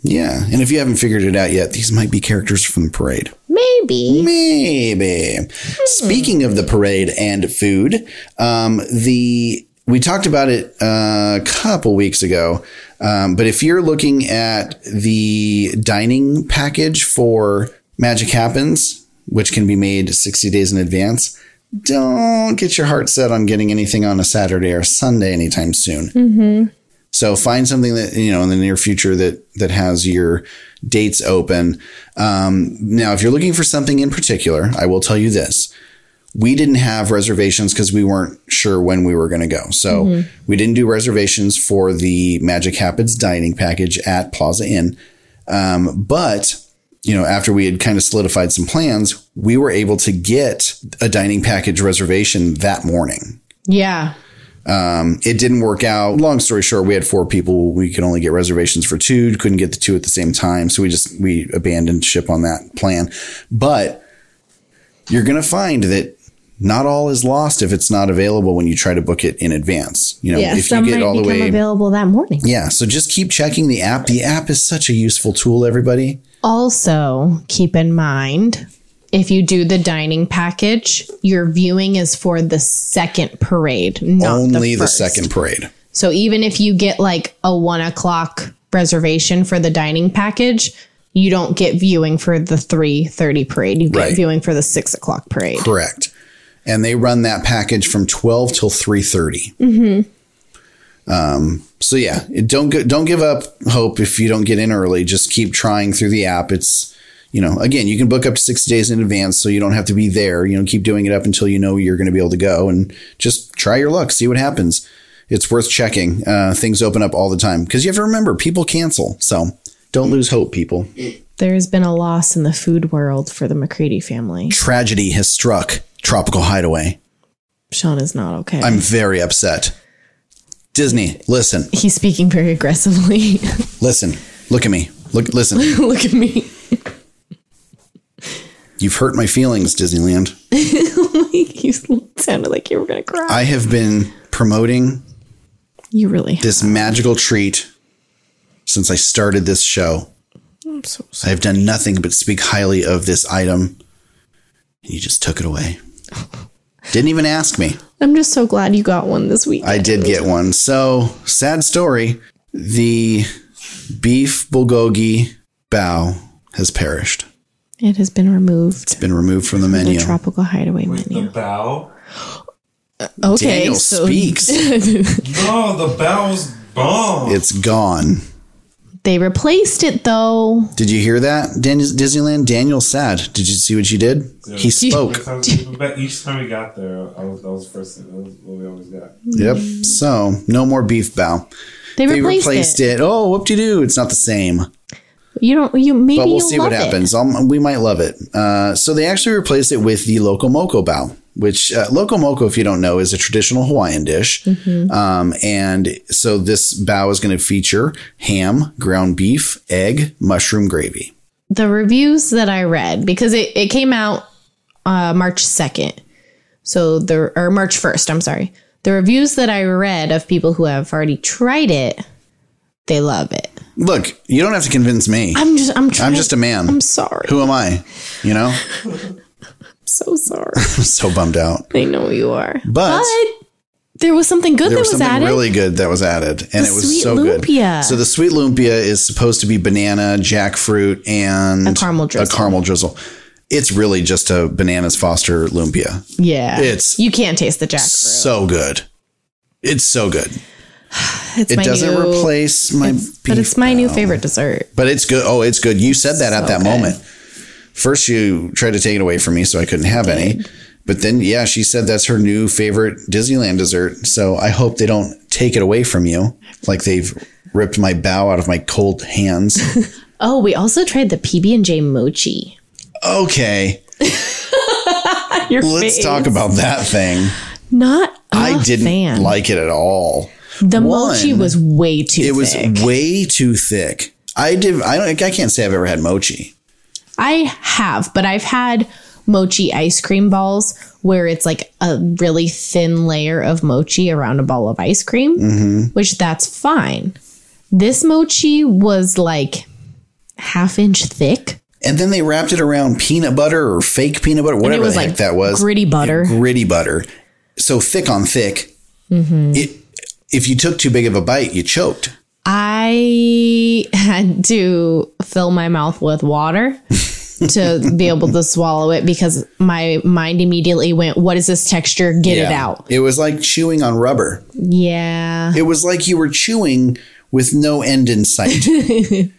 Yeah. 0.04 0.44
And 0.46 0.62
if 0.62 0.72
you 0.72 0.80
haven't 0.80 0.96
figured 0.96 1.24
it 1.24 1.36
out 1.36 1.52
yet, 1.52 1.74
these 1.74 1.92
might 1.92 2.12
be 2.12 2.20
characters 2.20 2.64
from 2.64 2.86
the 2.86 2.92
parade. 2.92 3.32
Maybe. 3.48 4.22
Maybe. 4.24 5.48
Speaking 5.86 6.44
of 6.44 6.56
the 6.56 6.64
parade 6.64 7.10
and 7.20 7.52
food, 7.52 8.08
um, 8.38 8.82
the 8.92 9.66
we 9.88 10.00
talked 10.00 10.26
about 10.26 10.50
it 10.50 10.76
uh, 10.82 11.40
a 11.42 11.44
couple 11.46 11.96
weeks 11.96 12.24
ago. 12.24 12.64
Um, 13.00 13.36
but 13.36 13.48
if 13.48 13.62
you're 13.62 13.82
looking 13.82 14.28
at 14.28 14.82
the 14.84 15.74
dining 15.82 16.48
package 16.48 17.04
for 17.04 17.70
Magic 17.98 18.30
Happens, 18.30 19.06
which 19.26 19.52
can 19.52 19.68
be 19.68 19.76
made 19.76 20.14
60 20.14 20.50
days 20.50 20.72
in 20.72 20.78
advance, 20.78 21.40
don't 21.82 22.56
get 22.56 22.78
your 22.78 22.88
heart 22.88 23.10
set 23.10 23.32
on 23.32 23.46
getting 23.46 23.72
anything 23.72 24.06
on 24.06 24.20
a 24.20 24.24
Saturday 24.24 24.72
or 24.72 24.84
Sunday 24.84 25.34
anytime 25.34 25.74
soon. 25.74 26.72
So 27.12 27.36
find 27.36 27.68
something 27.68 27.96
that 27.96 28.14
you 28.14 28.32
know 28.32 28.42
in 28.42 28.50
the 28.50 28.56
near 28.56 28.78
future 28.78 29.16
that 29.16 29.54
that 29.56 29.72
has 29.72 30.08
your 30.08 30.44
dates 30.88 31.22
open. 31.22 31.80
Um, 32.18 32.78
now, 32.80 33.14
if 33.14 33.22
you're 33.22 33.32
looking 33.32 33.54
for 33.54 33.64
something 33.64 34.00
in 34.00 34.10
particular, 34.10 34.72
I 34.78 34.86
will 34.86 35.02
tell 35.02 35.18
you 35.18 35.30
this: 35.30 35.74
we 36.34 36.56
didn't 36.56 36.76
have 36.76 37.12
reservations 37.12 37.74
because 37.74 37.92
we 37.92 38.04
weren't 38.04 38.40
sure 38.48 38.82
when 38.82 39.04
we 39.04 39.14
were 39.14 39.28
going 39.28 39.42
to 39.42 39.48
go. 39.48 39.70
So 39.72 40.24
we 40.48 40.56
didn't 40.56 40.76
do 40.76 40.88
reservations 40.90 41.58
for 41.58 41.94
the 41.94 42.40
Magic 42.40 42.76
Happens 42.76 43.16
dining 43.16 43.56
package 43.56 44.00
at 44.00 44.32
Plaza 44.32 44.66
Inn. 44.66 44.98
Um, 45.48 46.04
but 46.04 46.56
you 47.04 47.16
know, 47.16 47.26
after 47.26 47.52
we 47.52 47.66
had 47.66 47.80
kind 47.80 47.98
of 47.98 48.04
solidified 48.04 48.52
some 48.52 48.66
plans, 48.66 49.28
we 49.36 49.58
were 49.58 49.72
able 49.72 49.98
to 49.98 50.12
get 50.12 50.76
a 51.02 51.10
dining 51.10 51.42
package 51.42 51.82
reservation 51.82 52.54
that 52.56 52.86
morning. 52.86 53.42
Yeah. 53.66 54.14
Um, 54.66 55.20
it 55.24 55.40
didn't 55.40 55.62
work 55.62 55.84
out. 55.84 56.18
Long 56.18 56.40
story 56.40 56.62
short, 56.62 56.86
we 56.86 56.94
had 56.94 57.06
four 57.06 57.26
people. 57.26 57.74
We 57.74 57.92
could 57.94 58.04
only 58.04 58.20
get 58.20 58.32
reservations 58.32 58.86
for 58.86 58.98
two. 58.98 59.36
Couldn't 59.38 59.58
get 59.58 59.72
the 59.74 59.80
two 59.80 59.96
at 59.96 60.04
the 60.04 60.10
same 60.10 60.32
time, 60.34 60.70
so 60.70 60.84
we 60.84 60.90
just 60.90 61.20
we 61.20 61.50
abandoned 61.54 62.06
ship 62.06 62.30
on 62.30 62.44
that 62.44 62.72
plan. 62.76 63.12
But 63.50 64.04
you're 65.10 65.24
going 65.24 65.42
to 65.42 65.48
find 65.48 65.84
that 65.86 66.16
not 66.60 66.86
all 66.86 67.10
is 67.10 67.24
lost 67.26 67.64
if 67.64 67.74
it's 67.74 67.90
not 67.90 68.12
available 68.12 68.56
when 68.56 68.68
you 68.68 68.76
try 68.76 68.94
to 68.94 69.02
book 69.02 69.24
it 69.24 69.36
in 69.38 69.52
advance. 69.52 70.20
You 70.22 70.34
know, 70.34 70.38
Yeah. 70.38 70.56
if 70.56 70.70
you 70.70 70.86
get 70.86 71.02
all 71.02 71.16
the 71.20 71.28
way. 71.28 71.48
available 71.50 71.90
that 71.90 72.08
morning. 72.08 72.40
yeah, 72.44 72.70
so 72.70 72.86
just 72.86 73.10
keep 73.10 73.32
checking 73.32 73.68
the 73.68 73.82
app. 73.82 74.06
The 74.06 74.22
app 74.24 74.48
is 74.48 74.64
such 74.64 74.88
a 74.88 74.94
useful 74.94 75.34
tool, 75.34 75.66
everybody. 75.66 76.20
Also, 76.44 77.40
keep 77.48 77.76
in 77.76 77.94
mind 77.94 78.68
if 79.12 79.30
you 79.32 79.42
do 79.46 79.66
the 79.66 79.78
dining 79.78 80.26
package, 80.26 81.10
your 81.22 81.46
viewing 81.50 81.96
is 81.98 82.16
for 82.16 82.42
the 82.42 82.60
second 82.60 83.40
parade, 83.40 84.02
not 84.02 84.32
Only 84.40 84.76
the, 84.76 84.84
first. 84.84 84.98
second 84.98 85.30
parade. 85.30 85.70
So 85.92 86.12
even 86.12 86.44
if 86.44 86.60
you 86.60 86.74
get 86.74 87.00
like 87.00 87.36
a 87.44 87.56
one 87.56 87.82
o'clock 87.82 88.54
reservation 88.72 89.44
for 89.44 89.60
the 89.60 89.70
dining 89.70 90.10
package, 90.10 90.72
you 91.14 91.30
don't 91.30 91.58
get 91.58 91.76
viewing 91.78 92.18
for 92.18 92.40
the 92.40 92.56
three 92.58 93.04
thirty 93.04 93.44
parade. 93.44 93.82
You 93.82 93.90
get 93.90 94.00
Right. 94.00 94.16
viewing 94.16 94.40
for 94.40 94.54
the 94.54 94.62
six 94.62 94.94
o'clock 94.94 95.30
parade. 95.30 95.60
Correct. 95.60 96.10
And 96.66 96.86
they 96.86 96.96
run 96.96 97.24
that 97.24 97.44
package 97.44 97.88
from 97.88 98.06
12 98.08 98.54
till 98.54 98.70
3:30. 98.70 100.06
Um, 101.08 101.64
so 101.80 101.96
yeah, 101.96 102.24
don't 102.46 102.70
don't 102.88 103.06
give 103.06 103.22
up 103.22 103.44
hope 103.68 104.00
if 104.00 104.20
you 104.20 104.30
don't 104.30 104.44
get 104.46 104.60
in 104.60 104.72
early. 104.72 105.04
Just 105.04 105.32
keep 105.32 105.52
trying 105.52 105.92
through 105.94 106.10
the 106.12 106.26
app. 106.26 106.52
It's 106.52 106.96
you 107.32 107.42
know, 107.42 107.58
again, 107.60 107.88
you 107.88 107.98
can 107.98 108.10
book 108.10 108.26
up 108.26 108.36
to 108.36 108.42
60 108.42 108.70
days 108.70 108.92
in 108.92 109.02
advance 109.02 109.38
so 109.38 109.50
you 109.50 109.60
don't 109.60 109.72
have 109.74 109.86
to 109.86 109.94
be 109.94 110.10
there. 110.10 110.46
You 110.46 110.58
know, 110.58 110.66
keep 110.66 110.84
doing 110.84 111.06
it 111.06 111.14
up 111.14 111.26
until 111.26 111.48
you 111.48 111.60
know 111.60 111.78
you're 111.78 111.98
going 111.98 112.08
to 112.08 112.12
be 112.12 112.20
able 112.20 112.30
to 112.32 112.38
go 112.38 112.70
and 112.70 112.94
just 113.18 113.54
try 113.54 113.78
your 113.78 113.90
luck, 113.90 114.12
see 114.12 114.28
what 114.28 114.38
happens. 114.38 114.88
It's 115.30 115.50
worth 115.50 115.70
checking. 115.70 116.28
Uh, 116.28 116.54
things 116.54 116.82
open 116.82 117.02
up 117.02 117.14
all 117.14 117.30
the 117.30 117.38
time 117.38 117.64
because 117.64 117.86
you 117.86 117.90
have 117.90 117.96
to 117.96 118.04
remember 118.04 118.36
people 118.36 118.66
cancel. 118.66 119.16
So 119.20 119.58
don't 119.94 120.12
lose 120.12 120.30
hope, 120.30 120.52
people. 120.52 120.88
There's 121.38 121.68
been 121.68 121.84
a 121.84 121.96
loss 121.96 122.36
in 122.36 122.44
the 122.44 122.54
food 122.54 122.92
world 122.92 123.32
for 123.32 123.48
the 123.48 123.56
McCready 123.56 124.02
family. 124.02 124.50
Tragedy 124.50 125.12
has 125.12 125.30
struck 125.30 125.80
Tropical 126.02 126.42
Hideaway. 126.42 127.00
Sean 127.72 127.98
is 127.98 128.14
not 128.14 128.40
okay. 128.42 128.60
I'm 128.62 128.78
very 128.78 129.22
upset. 129.22 129.78
Disney, 130.74 131.22
listen, 131.28 131.64
He's 131.74 131.96
speaking 131.96 132.30
very 132.30 132.52
aggressively. 132.52 133.38
listen, 133.82 134.14
look 134.50 134.66
at 134.66 134.72
me. 134.72 134.90
Look, 135.14 135.34
listen. 135.34 135.58
Look 135.88 136.06
at 136.06 136.14
me. 136.14 136.50
You've 138.82 138.96
hurt 138.96 139.16
my 139.16 139.28
feelings, 139.28 139.76
Disneyland. 139.76 140.36
you 141.64 141.72
sounded 142.18 142.50
like 142.50 142.72
you 142.72 142.80
were 142.80 142.86
gonna 142.86 143.04
cry. 143.04 143.28
I 143.30 143.44
have 143.44 143.70
been 143.70 144.12
promoting 144.32 145.04
you 145.92 146.10
really. 146.10 146.36
this 146.36 146.64
magical 146.64 147.16
treat 147.16 147.72
since 148.66 148.90
I 148.90 148.96
started 148.96 149.46
this 149.46 149.62
show. 149.62 150.08
I'm 150.66 150.84
so 150.84 151.06
I 151.24 151.30
have 151.30 151.42
done 151.42 151.66
nothing 151.66 152.02
but 152.02 152.14
speak 152.14 152.40
highly 152.40 152.84
of 152.84 153.06
this 153.06 153.26
item. 153.26 153.78
And 154.84 154.94
you 154.94 155.00
just 155.00 155.22
took 155.22 155.40
it 155.40 155.46
away. 155.46 155.80
Didn't 156.92 157.10
even 157.10 157.26
ask 157.26 157.60
me. 157.60 157.78
I'm 158.00 158.16
just 158.16 158.34
so 158.34 158.48
glad 158.48 158.76
you 158.76 158.84
got 158.84 159.06
one 159.06 159.28
this 159.28 159.46
week. 159.46 159.64
I 159.64 159.78
did 159.78 160.04
get 160.04 160.24
one. 160.24 160.54
So, 160.54 161.10
sad 161.24 161.64
story. 161.64 162.20
The 162.52 163.26
beef 164.00 164.50
bulgogi 164.50 165.36
bao 165.70 166.20
has 166.54 166.72
perished. 166.72 167.26
It 167.82 167.98
has 167.98 168.10
been 168.10 168.32
removed. 168.32 168.84
It's 168.84 168.96
been 168.96 169.14
removed 169.14 169.48
from 169.48 169.62
the 169.62 169.68
menu. 169.70 169.98
The 170.00 170.06
tropical 170.06 170.44
hideaway 170.44 170.86
The 170.86 171.08
menu. 171.10 171.30
bao? 171.32 171.92
Uh, 173.00 173.08
okay, 173.34 173.60
Daniel 173.60 173.76
so 173.76 174.06
speaks. 174.06 174.50
No, 174.52 175.76
the 175.76 175.96
bao's 175.98 176.52
gone. 176.76 177.32
It's 177.32 177.52
gone. 177.52 178.18
they 179.04 179.18
replaced 179.18 179.84
it 179.84 180.04
though. 180.04 180.62
Did 180.76 180.92
you 180.92 181.02
hear 181.02 181.20
that, 181.20 181.58
Dan- 181.60 181.80
Disneyland? 181.80 182.46
Daniel 182.46 182.82
sad. 182.82 183.18
Did 183.34 183.48
you 183.50 183.56
see 183.56 183.76
what 183.76 183.90
you 183.90 183.98
did? 183.98 184.30
He 184.56 184.70
spoke. 184.70 185.18
Each 185.18 185.26
time, 185.26 185.76
but 185.80 185.98
each 185.98 186.24
time 186.24 186.44
we 186.44 186.48
got 186.48 186.76
there, 186.76 187.00
I 187.18 187.24
was, 187.24 187.42
that 187.42 187.50
was 187.52 187.66
the 187.68 187.80
first 187.80 187.98
thing. 187.98 188.12
That 188.12 188.24
was 188.24 188.34
what 188.44 188.58
we 188.60 188.68
always 188.68 188.88
got. 188.90 189.12
Yep. 189.24 189.58
So, 189.84 190.34
no 190.48 190.66
more 190.68 190.84
beef 190.84 191.16
bao. 191.16 191.50
They 191.98 192.06
They 192.06 192.14
replaced, 192.22 192.46
replaced 192.48 192.80
it. 192.80 193.00
it. 193.00 193.02
Oh, 193.02 193.30
whoop 193.30 193.46
de 193.48 193.56
doo. 193.56 193.82
It's 193.82 193.98
not 193.98 194.10
the 194.10 194.16
same. 194.16 194.62
You 195.42 195.56
don't. 195.56 195.76
You 195.76 195.94
maybe 195.94 196.18
but 196.18 196.28
we'll 196.28 196.40
see 196.40 196.60
what 196.60 196.72
happens. 196.72 197.14
Um, 197.14 197.48
we 197.48 197.60
might 197.60 197.78
love 197.78 198.00
it. 198.00 198.16
Uh, 198.34 198.76
so 198.76 198.94
they 198.94 199.06
actually 199.06 199.36
replaced 199.36 199.72
it 199.72 199.78
with 199.78 200.06
the 200.06 200.20
Loco 200.20 200.48
Moco 200.48 200.84
bao, 200.84 201.18
which 201.36 201.74
uh, 201.74 201.88
Loco 201.92 202.18
Moco, 202.18 202.46
if 202.46 202.58
you 202.58 202.64
don't 202.64 202.80
know, 202.80 203.00
is 203.00 203.12
a 203.12 203.18
traditional 203.18 203.66
Hawaiian 203.66 204.04
dish. 204.04 204.44
Mm-hmm. 204.46 204.92
Um, 204.92 205.34
and 205.44 205.90
so 206.08 206.38
this 206.38 206.80
bao 206.80 207.12
is 207.12 207.20
going 207.20 207.38
to 207.38 207.44
feature 207.44 207.94
ham, 208.18 208.72
ground 208.80 209.18
beef, 209.18 209.60
egg, 209.70 210.16
mushroom 210.20 210.68
gravy. 210.70 211.14
the 211.50 211.68
reviews 211.68 212.30
that 212.30 212.48
I 212.48 212.64
read 212.64 213.06
because 213.06 213.34
it, 213.34 213.52
it 213.58 213.68
came 213.70 213.92
out 213.92 214.24
uh, 214.86 215.14
March 215.14 215.44
2nd. 215.44 216.00
So 216.64 217.00
the 217.00 217.34
or 217.36 217.52
March 217.52 217.78
1st, 217.78 218.10
I'm 218.10 218.22
sorry. 218.22 218.54
The 218.84 218.94
reviews 218.94 219.36
that 219.36 219.50
I 219.50 219.64
read 219.64 220.12
of 220.12 220.28
people 220.28 220.54
who 220.54 220.64
have 220.66 220.94
already 220.94 221.18
tried 221.18 221.70
it, 221.70 222.00
they 222.88 223.02
love 223.02 223.32
it. 223.32 223.50
Look, 223.78 224.20
you 224.28 224.42
don't 224.42 224.54
have 224.54 224.64
to 224.64 224.70
convince 224.70 225.08
me. 225.08 225.34
I'm 225.36 225.58
just 225.58 225.76
I'm 225.78 225.90
trying 225.92 226.10
I'm 226.10 226.16
just 226.16 226.34
a 226.34 226.38
man. 226.38 226.68
I'm 226.68 226.82
sorry. 226.82 227.28
Who 227.30 227.42
am 227.42 227.50
I? 227.52 227.84
You 228.24 228.34
know, 228.34 228.56
I'm 228.86 229.20
so 229.86 230.16
sorry. 230.16 230.52
I'm 230.56 230.64
so 230.84 231.14
bummed 231.14 231.38
out. 231.38 231.68
I 231.74 231.86
know 231.86 232.10
you 232.10 232.32
are. 232.32 232.62
But- 232.66 233.04
there 233.96 234.16
was 234.16 234.28
something 234.28 234.56
good 234.56 234.70
There 234.72 234.78
that 234.78 234.80
was 234.80 234.90
was, 234.90 234.98
something 234.98 235.08
added. 235.18 235.26
really 235.26 235.52
good 235.52 235.78
that 235.78 235.88
was 235.88 236.02
added, 236.02 236.42
and 236.54 236.66
The 236.66 236.70
it 236.70 236.74
was 236.74 236.88
sweet 236.90 237.02
so 237.04 237.16
lumpia. 237.18 237.82
good. 237.82 237.86
So 237.86 237.96
the 237.96 238.06
sweet 238.06 238.32
lumpia 238.32 238.70
is 238.72 239.06
supposed 239.06 239.42
to 239.42 239.46
be 239.48 239.58
banana, 239.58 240.18
jackfruit, 240.18 241.08
and 241.08 241.68
A 241.68 241.74
caramel 241.76 242.08
drizzle. 242.08 242.34
A 242.34 242.36
caramel 242.38 242.62
drizzle. 242.62 242.98
It's 243.52 243.72
really 243.72 244.02
just 244.02 244.32
a 244.32 244.48
bananas 244.48 244.96
Foster 244.96 245.46
lumpia. 245.50 246.04
yeah. 246.18 246.60
It's- 246.60 246.98
you 246.98 247.12
can't 247.12 247.38
taste 247.38 247.60
the 247.60 247.68
jackfruit. 247.68 247.90
So 248.22 248.48
good. 248.48 248.82
It's 249.62 249.84
so 249.84 250.10
good. 250.10 250.32
It's 251.38 251.50
It 251.52 251.64
doesn't 251.64 251.94
new, 251.96 252.10
replace 252.12 252.74
my 252.74 252.90
it's- 252.90 253.18
but 253.26 253.38
it's 253.38 253.56
my 253.56 253.74
new 253.74 253.88
favorite 253.88 254.22
dessert. 254.22 254.68
But 254.76 254.88
it's 254.90 255.06
good. 255.06 255.24
Oh, 255.26 255.42
it's 255.42 255.60
good. 255.60 255.80
You 255.80 255.94
said 255.94 256.18
that 256.18 256.34
at 256.34 256.48
that 256.48 256.58
good. 256.58 256.66
moment. 256.66 256.96
First, 257.74 258.10
you 258.10 258.52
tried 258.52 258.72
to 258.74 258.80
take 258.82 258.96
it 258.96 259.02
away 259.02 259.18
from 259.18 259.36
me, 259.36 259.46
so 259.46 259.58
I 259.60 259.66
couldn't 259.66 259.86
have 259.86 260.10
any. 260.10 260.42
But 260.86 261.02
then, 261.02 261.22
yeah, 261.22 261.46
she 261.46 261.64
said 261.64 261.88
that's 261.88 262.08
her 262.08 262.18
new 262.20 262.50
favorite 262.50 262.98
Disneyland 263.10 263.60
dessert. 263.60 264.06
So 264.06 264.36
I 264.36 264.50
hope 264.50 264.78
they 264.78 264.86
don't 264.86 265.16
take 265.30 265.56
it 265.56 265.62
away 265.62 265.84
from 265.86 266.06
you, 266.06 266.38
like 266.68 266.84
they've 266.84 267.14
ripped 267.54 267.80
my 267.80 267.94
bao 267.94 268.32
out 268.34 268.40
of 268.40 268.48
my 268.50 268.58
cold 268.58 269.02
hands. 269.04 269.58
Oh, 270.24 270.38
we 270.40 270.54
also 270.54 270.86
tried 270.86 271.10
the 271.10 271.18
PB 271.18 271.56
and 271.56 271.66
J 271.66 271.82
mochi. 271.82 272.60
Okay, 273.04 273.82
Your 275.50 275.64
let's 275.64 275.96
face. 275.96 276.04
talk 276.04 276.28
about 276.28 276.52
that 276.58 276.86
thing. 276.86 277.28
Not 277.72 278.16
I 278.32 278.52
I 278.54 278.64
didn't 278.64 278.86
fan. 278.86 279.22
like 279.24 279.50
it 279.50 279.58
at 279.58 279.70
all. 279.70 280.30
The 280.62 280.82
mochi 280.82 281.34
was 281.34 281.58
way 281.58 282.04
too 282.04 282.22
It 282.22 282.36
was 282.36 282.54
thick. 282.54 282.78
way 282.80 283.26
too 283.26 283.56
thick. 283.56 284.16
I 284.36 284.56
did. 284.56 284.82
I 284.82 284.98
don't. 284.98 285.22
I 285.22 285.32
can't 285.32 285.52
say 285.52 285.66
I've 285.66 285.74
ever 285.74 285.86
had 285.86 286.00
mochi. 286.00 286.54
I 287.18 287.54
have, 287.62 288.14
but 288.14 288.26
I've 288.26 288.44
had 288.44 288.88
mochi 289.28 289.74
ice 289.74 290.02
cream 290.02 290.30
balls 290.30 290.78
where 291.02 291.28
it's 291.28 291.46
like 291.46 291.72
a 291.82 291.98
really 292.20 292.48
thin 292.48 293.06
layer 293.08 293.42
of 293.42 293.62
mochi 293.64 294.10
around 294.10 294.40
a 294.40 294.44
ball 294.44 294.70
of 294.70 294.80
ice 294.80 295.04
cream, 295.04 295.38
Mm-hmm. 295.38 295.82
which 295.94 296.18
that's 296.18 296.48
fine. 296.60 297.14
This 297.72 298.04
mochi 298.04 298.64
was 298.64 299.18
like 299.18 299.66
half 300.38 300.80
inch 300.80 301.06
thick. 301.06 301.60
And 301.84 301.98
then 301.98 302.10
they 302.12 302.22
wrapped 302.22 302.54
it 302.54 302.60
around 302.62 303.00
peanut 303.00 303.36
butter 303.36 303.74
or 303.74 303.82
fake 303.82 304.22
peanut 304.22 304.44
butter, 304.46 304.58
whatever 304.58 304.84
was 304.84 304.94
the 304.96 305.00
heck 305.02 305.10
like 305.10 305.18
that 305.18 305.36
was. 305.36 305.60
gritty 305.60 305.86
butter. 305.86 306.26
Gritty 306.26 306.64
butter. 306.64 307.04
So 307.58 307.80
thick 307.80 308.10
on 308.10 308.24
thick. 308.24 308.76
Mm-hmm. 309.10 309.52
It, 309.56 309.70
if 310.32 310.48
you 310.48 310.56
took 310.56 310.78
too 310.78 310.90
big 310.90 311.06
of 311.06 311.16
a 311.16 311.22
bite, 311.22 311.54
you 311.54 311.64
choked. 311.64 312.16
I 312.46 313.86
had 313.94 314.46
to 314.46 315.12
fill 315.24 315.52
my 315.52 315.70
mouth 315.70 316.02
with 316.02 316.24
water 316.24 316.72
to 317.50 317.94
be 317.96 318.08
able 318.08 318.28
to 318.30 318.42
swallow 318.42 318.90
it 318.92 319.06
because 319.06 319.46
my 319.60 320.02
mind 320.04 320.42
immediately 320.42 320.92
went, 320.92 321.18
What 321.18 321.38
is 321.38 321.48
this 321.48 321.70
texture? 321.70 322.20
Get 322.20 322.40
it 322.40 322.52
out. 322.52 322.88
It 322.90 323.00
was 323.00 323.20
like 323.20 323.42
chewing 323.42 323.84
on 323.84 323.96
rubber. 323.96 324.44
Yeah. 324.54 325.54
It 325.56 325.64
was 325.64 325.86
like 325.86 326.08
you 326.08 326.18
were 326.18 326.30
chewing 326.30 326.98
with 327.32 327.54
no 327.54 327.82
end 327.82 328.10
in 328.10 328.26
sight, 328.26 328.68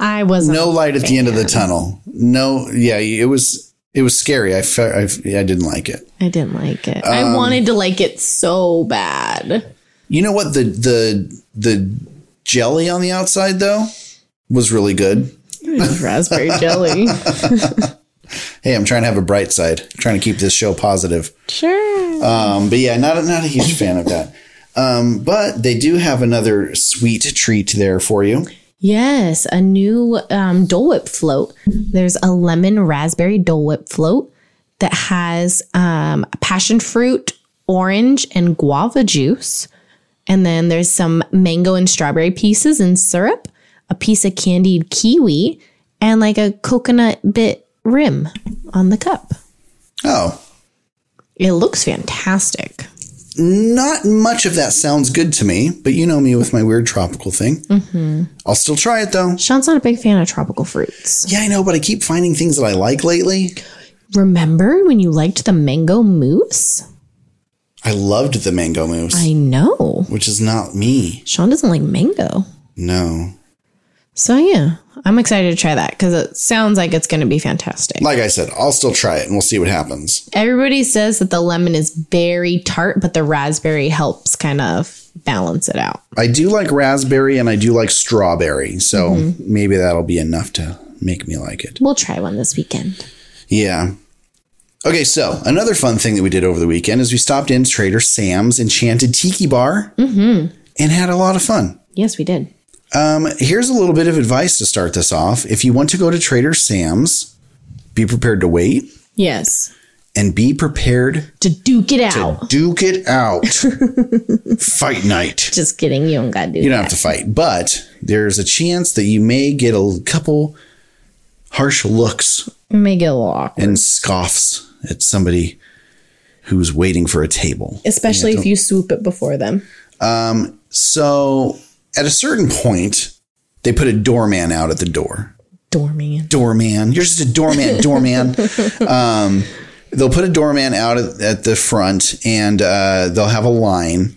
I 0.00 0.22
was 0.22 0.48
no 0.48 0.68
light 0.68 0.94
at 0.96 1.02
the 1.02 1.18
end 1.18 1.28
of 1.28 1.34
the 1.34 1.44
tunnel. 1.44 2.00
No, 2.06 2.68
yeah, 2.68 2.98
it 2.98 3.24
was. 3.24 3.70
It 3.94 4.02
was 4.02 4.18
scary. 4.18 4.56
I 4.56 4.62
felt. 4.62 4.94
I, 4.94 5.02
I 5.02 5.42
didn't 5.42 5.64
like 5.64 5.88
it. 5.88 6.10
I 6.20 6.28
didn't 6.28 6.54
like 6.54 6.88
it. 6.88 7.04
Um, 7.04 7.12
I 7.12 7.36
wanted 7.36 7.66
to 7.66 7.74
like 7.74 8.00
it 8.00 8.20
so 8.20 8.84
bad. 8.84 9.71
You 10.12 10.20
know 10.20 10.32
what? 10.32 10.52
The 10.52 10.64
the 10.64 11.42
the 11.54 11.90
jelly 12.44 12.90
on 12.90 13.00
the 13.00 13.12
outside 13.12 13.58
though 13.58 13.86
was 14.50 14.70
really 14.70 14.92
good. 14.92 15.34
Raspberry 15.66 16.50
jelly. 16.60 17.06
Hey, 18.62 18.76
I'm 18.76 18.84
trying 18.84 19.02
to 19.02 19.08
have 19.08 19.16
a 19.16 19.22
bright 19.22 19.52
side. 19.52 19.88
trying 19.92 20.20
to 20.20 20.22
keep 20.22 20.36
this 20.36 20.52
show 20.52 20.74
positive. 20.74 21.32
Sure. 21.48 22.24
Um, 22.24 22.68
but 22.68 22.78
yeah, 22.78 22.98
not 22.98 23.16
not 23.24 23.42
a 23.42 23.48
huge 23.48 23.72
fan 23.72 23.96
of 23.96 24.04
that. 24.06 24.34
Um, 24.76 25.20
but 25.20 25.62
they 25.62 25.78
do 25.78 25.94
have 25.96 26.20
another 26.20 26.74
sweet 26.74 27.22
treat 27.34 27.72
there 27.72 27.98
for 27.98 28.22
you. 28.22 28.46
Yes, 28.80 29.46
a 29.50 29.62
new 29.62 30.20
um, 30.28 30.66
Dole 30.66 30.88
Whip 30.88 31.08
float. 31.08 31.54
There's 31.66 32.16
a 32.22 32.30
lemon 32.32 32.80
raspberry 32.80 33.38
Dole 33.38 33.64
Whip 33.64 33.88
float 33.88 34.30
that 34.80 34.92
has 34.92 35.62
um, 35.72 36.26
passion 36.42 36.80
fruit, 36.80 37.32
orange, 37.66 38.26
and 38.34 38.58
guava 38.58 39.04
juice. 39.04 39.68
And 40.26 40.46
then 40.46 40.68
there's 40.68 40.90
some 40.90 41.22
mango 41.32 41.74
and 41.74 41.88
strawberry 41.90 42.30
pieces 42.30 42.80
and 42.80 42.98
syrup, 42.98 43.48
a 43.90 43.94
piece 43.94 44.24
of 44.24 44.36
candied 44.36 44.90
kiwi, 44.90 45.60
and 46.00 46.20
like 46.20 46.38
a 46.38 46.52
coconut 46.62 47.20
bit 47.34 47.68
rim 47.84 48.28
on 48.72 48.90
the 48.90 48.96
cup. 48.98 49.32
Oh, 50.04 50.40
It 51.36 51.52
looks 51.52 51.84
fantastic. 51.84 52.86
not 53.36 54.04
much 54.04 54.44
of 54.46 54.54
that 54.56 54.72
sounds 54.72 55.10
good 55.10 55.32
to 55.32 55.44
me, 55.44 55.70
but 55.82 55.94
you 55.94 56.06
know 56.06 56.20
me 56.20 56.36
with 56.36 56.52
my 56.52 56.62
weird 56.62 56.86
tropical 56.86 57.30
thing. 57.30 57.56
Mm-hmm. 57.62 58.24
I'll 58.46 58.54
still 58.54 58.76
try 58.76 59.00
it 59.02 59.10
though. 59.12 59.36
Sean's 59.36 59.66
not 59.66 59.76
a 59.76 59.80
big 59.80 59.98
fan 59.98 60.20
of 60.20 60.28
tropical 60.28 60.64
fruits. 60.64 61.30
Yeah, 61.32 61.40
I 61.40 61.48
know, 61.48 61.64
but 61.64 61.74
I 61.74 61.78
keep 61.78 62.02
finding 62.02 62.34
things 62.34 62.56
that 62.58 62.64
I 62.64 62.72
like 62.74 63.02
lately. 63.04 63.50
Remember 64.14 64.84
when 64.84 65.00
you 65.00 65.10
liked 65.10 65.44
the 65.46 65.52
mango 65.54 66.02
mousse? 66.02 66.82
I 67.84 67.92
loved 67.92 68.34
the 68.44 68.52
mango 68.52 68.86
mousse, 68.86 69.14
I 69.16 69.32
know. 69.32 70.04
which 70.08 70.28
is 70.28 70.40
not 70.40 70.74
me. 70.74 71.22
Sean 71.26 71.50
doesn't 71.50 71.68
like 71.68 71.82
mango. 71.82 72.44
No. 72.76 73.32
So 74.14 74.36
yeah, 74.36 74.76
I'm 75.04 75.18
excited 75.18 75.50
to 75.50 75.56
try 75.56 75.74
that 75.74 75.90
because 75.92 76.12
it 76.12 76.36
sounds 76.36 76.76
like 76.78 76.92
it's 76.92 77.06
going 77.06 77.22
to 77.22 77.26
be 77.26 77.38
fantastic. 77.38 78.00
Like 78.02 78.18
I 78.18 78.28
said, 78.28 78.50
I'll 78.56 78.72
still 78.72 78.92
try 78.92 79.16
it 79.16 79.24
and 79.24 79.32
we'll 79.32 79.40
see 79.40 79.58
what 79.58 79.68
happens. 79.68 80.28
Everybody 80.34 80.84
says 80.84 81.18
that 81.18 81.30
the 81.30 81.40
lemon 81.40 81.74
is 81.74 81.90
very 82.10 82.60
tart, 82.60 83.00
but 83.00 83.14
the 83.14 83.24
raspberry 83.24 83.88
helps 83.88 84.36
kind 84.36 84.60
of 84.60 84.98
balance 85.24 85.68
it 85.68 85.76
out. 85.76 86.02
I 86.16 86.26
do 86.26 86.50
like 86.50 86.70
raspberry 86.70 87.38
and 87.38 87.48
I 87.48 87.56
do 87.56 87.72
like 87.72 87.90
strawberry, 87.90 88.78
so 88.78 89.10
Mm-hmm. 89.10 89.52
maybe 89.52 89.76
that'll 89.76 90.02
be 90.02 90.18
enough 90.18 90.52
to 90.54 90.78
make 91.00 91.26
me 91.26 91.36
like 91.38 91.64
it. 91.64 91.78
We'll 91.80 91.94
try 91.94 92.20
one 92.20 92.36
this 92.36 92.56
weekend. 92.56 93.04
Yeah. 93.48 93.94
Okay, 94.84 95.04
so 95.04 95.40
another 95.44 95.74
fun 95.74 95.96
thing 95.96 96.16
that 96.16 96.22
we 96.22 96.30
did 96.30 96.42
over 96.44 96.58
the 96.58 96.66
weekend 96.66 97.00
is 97.00 97.12
we 97.12 97.18
stopped 97.18 97.50
in 97.52 97.62
Trader 97.64 98.00
Sam's 98.00 98.58
Enchanted 98.58 99.14
Tiki 99.14 99.46
Bar. 99.46 99.92
Mm-hmm. 99.96 100.54
and 100.78 100.90
had 100.92 101.08
a 101.10 101.16
lot 101.16 101.36
of 101.36 101.42
fun. 101.42 101.78
Yes, 101.94 102.18
we 102.18 102.24
did. 102.24 102.52
Um, 102.94 103.26
here's 103.38 103.68
a 103.68 103.74
little 103.74 103.94
bit 103.94 104.08
of 104.08 104.18
advice 104.18 104.58
to 104.58 104.66
start 104.66 104.94
this 104.94 105.12
off. 105.12 105.46
If 105.46 105.64
you 105.64 105.72
want 105.72 105.90
to 105.90 105.96
go 105.98 106.10
to 106.10 106.18
Trader 106.18 106.52
Sam's, 106.54 107.36
be 107.94 108.06
prepared 108.06 108.40
to 108.40 108.48
wait 108.48 108.84
Yes. 109.14 109.72
and 110.16 110.34
be 110.34 110.52
prepared 110.52 111.30
To 111.40 111.48
duke 111.50 111.92
it 111.92 112.10
to 112.12 112.18
out. 112.18 112.48
duke 112.50 112.82
it 112.82 113.06
out. 113.06 113.46
Fight 114.60 115.04
night. 115.04 115.36
Just 115.52 115.78
kidding. 115.78 116.06
You 116.06 116.14
don't 116.16 116.30
got 116.32 116.46
to 116.46 116.52
do 116.52 116.58
You 116.58 116.68
don't 116.70 116.78
that. 116.78 116.82
have 116.84 116.90
to 116.90 116.96
fight, 116.96 117.34
but 117.34 117.86
there's 118.02 118.38
a 118.38 118.44
chance 118.44 118.92
that 118.94 119.04
you 119.04 119.20
may 119.20 119.52
get 119.52 119.74
a 119.74 120.00
couple 120.04 120.56
harsh 121.52 121.84
looks 121.84 122.48
It 122.70 122.76
may 122.76 122.96
get 122.96 123.06
a 123.08 123.14
little 123.14 123.28
awkward. 123.28 123.62
and 123.62 123.78
scoffs 123.78 124.70
at 124.88 125.02
somebody 125.02 125.58
who's 126.42 126.72
waiting 126.72 127.06
for 127.06 127.22
a 127.22 127.28
table. 127.28 127.80
Especially 127.86 128.32
if 128.32 128.44
you 128.44 128.56
swoop 128.56 128.90
it 128.90 129.02
before 129.02 129.36
them. 129.36 129.62
So 130.70 131.58
at 131.96 132.04
a 132.06 132.10
certain 132.10 132.48
point, 132.48 133.18
they 133.62 133.72
put 133.72 133.86
a 133.86 133.92
doorman 133.92 134.50
out 134.50 134.70
at 134.70 134.78
the 134.78 134.86
door. 134.86 135.36
Doorman. 135.70 136.26
Doorman, 136.26 136.92
you're 136.92 137.04
just 137.04 137.20
a 137.20 137.32
doorman, 137.32 137.80
doorman. 137.80 138.34
um, 138.86 139.42
they'll 139.90 140.10
put 140.10 140.24
a 140.24 140.28
doorman 140.28 140.74
out 140.74 140.98
at, 140.98 141.20
at 141.20 141.44
the 141.44 141.56
front 141.56 142.14
and 142.26 142.60
uh, 142.60 143.08
they'll 143.08 143.28
have 143.28 143.44
a 143.44 143.50
line. 143.50 144.16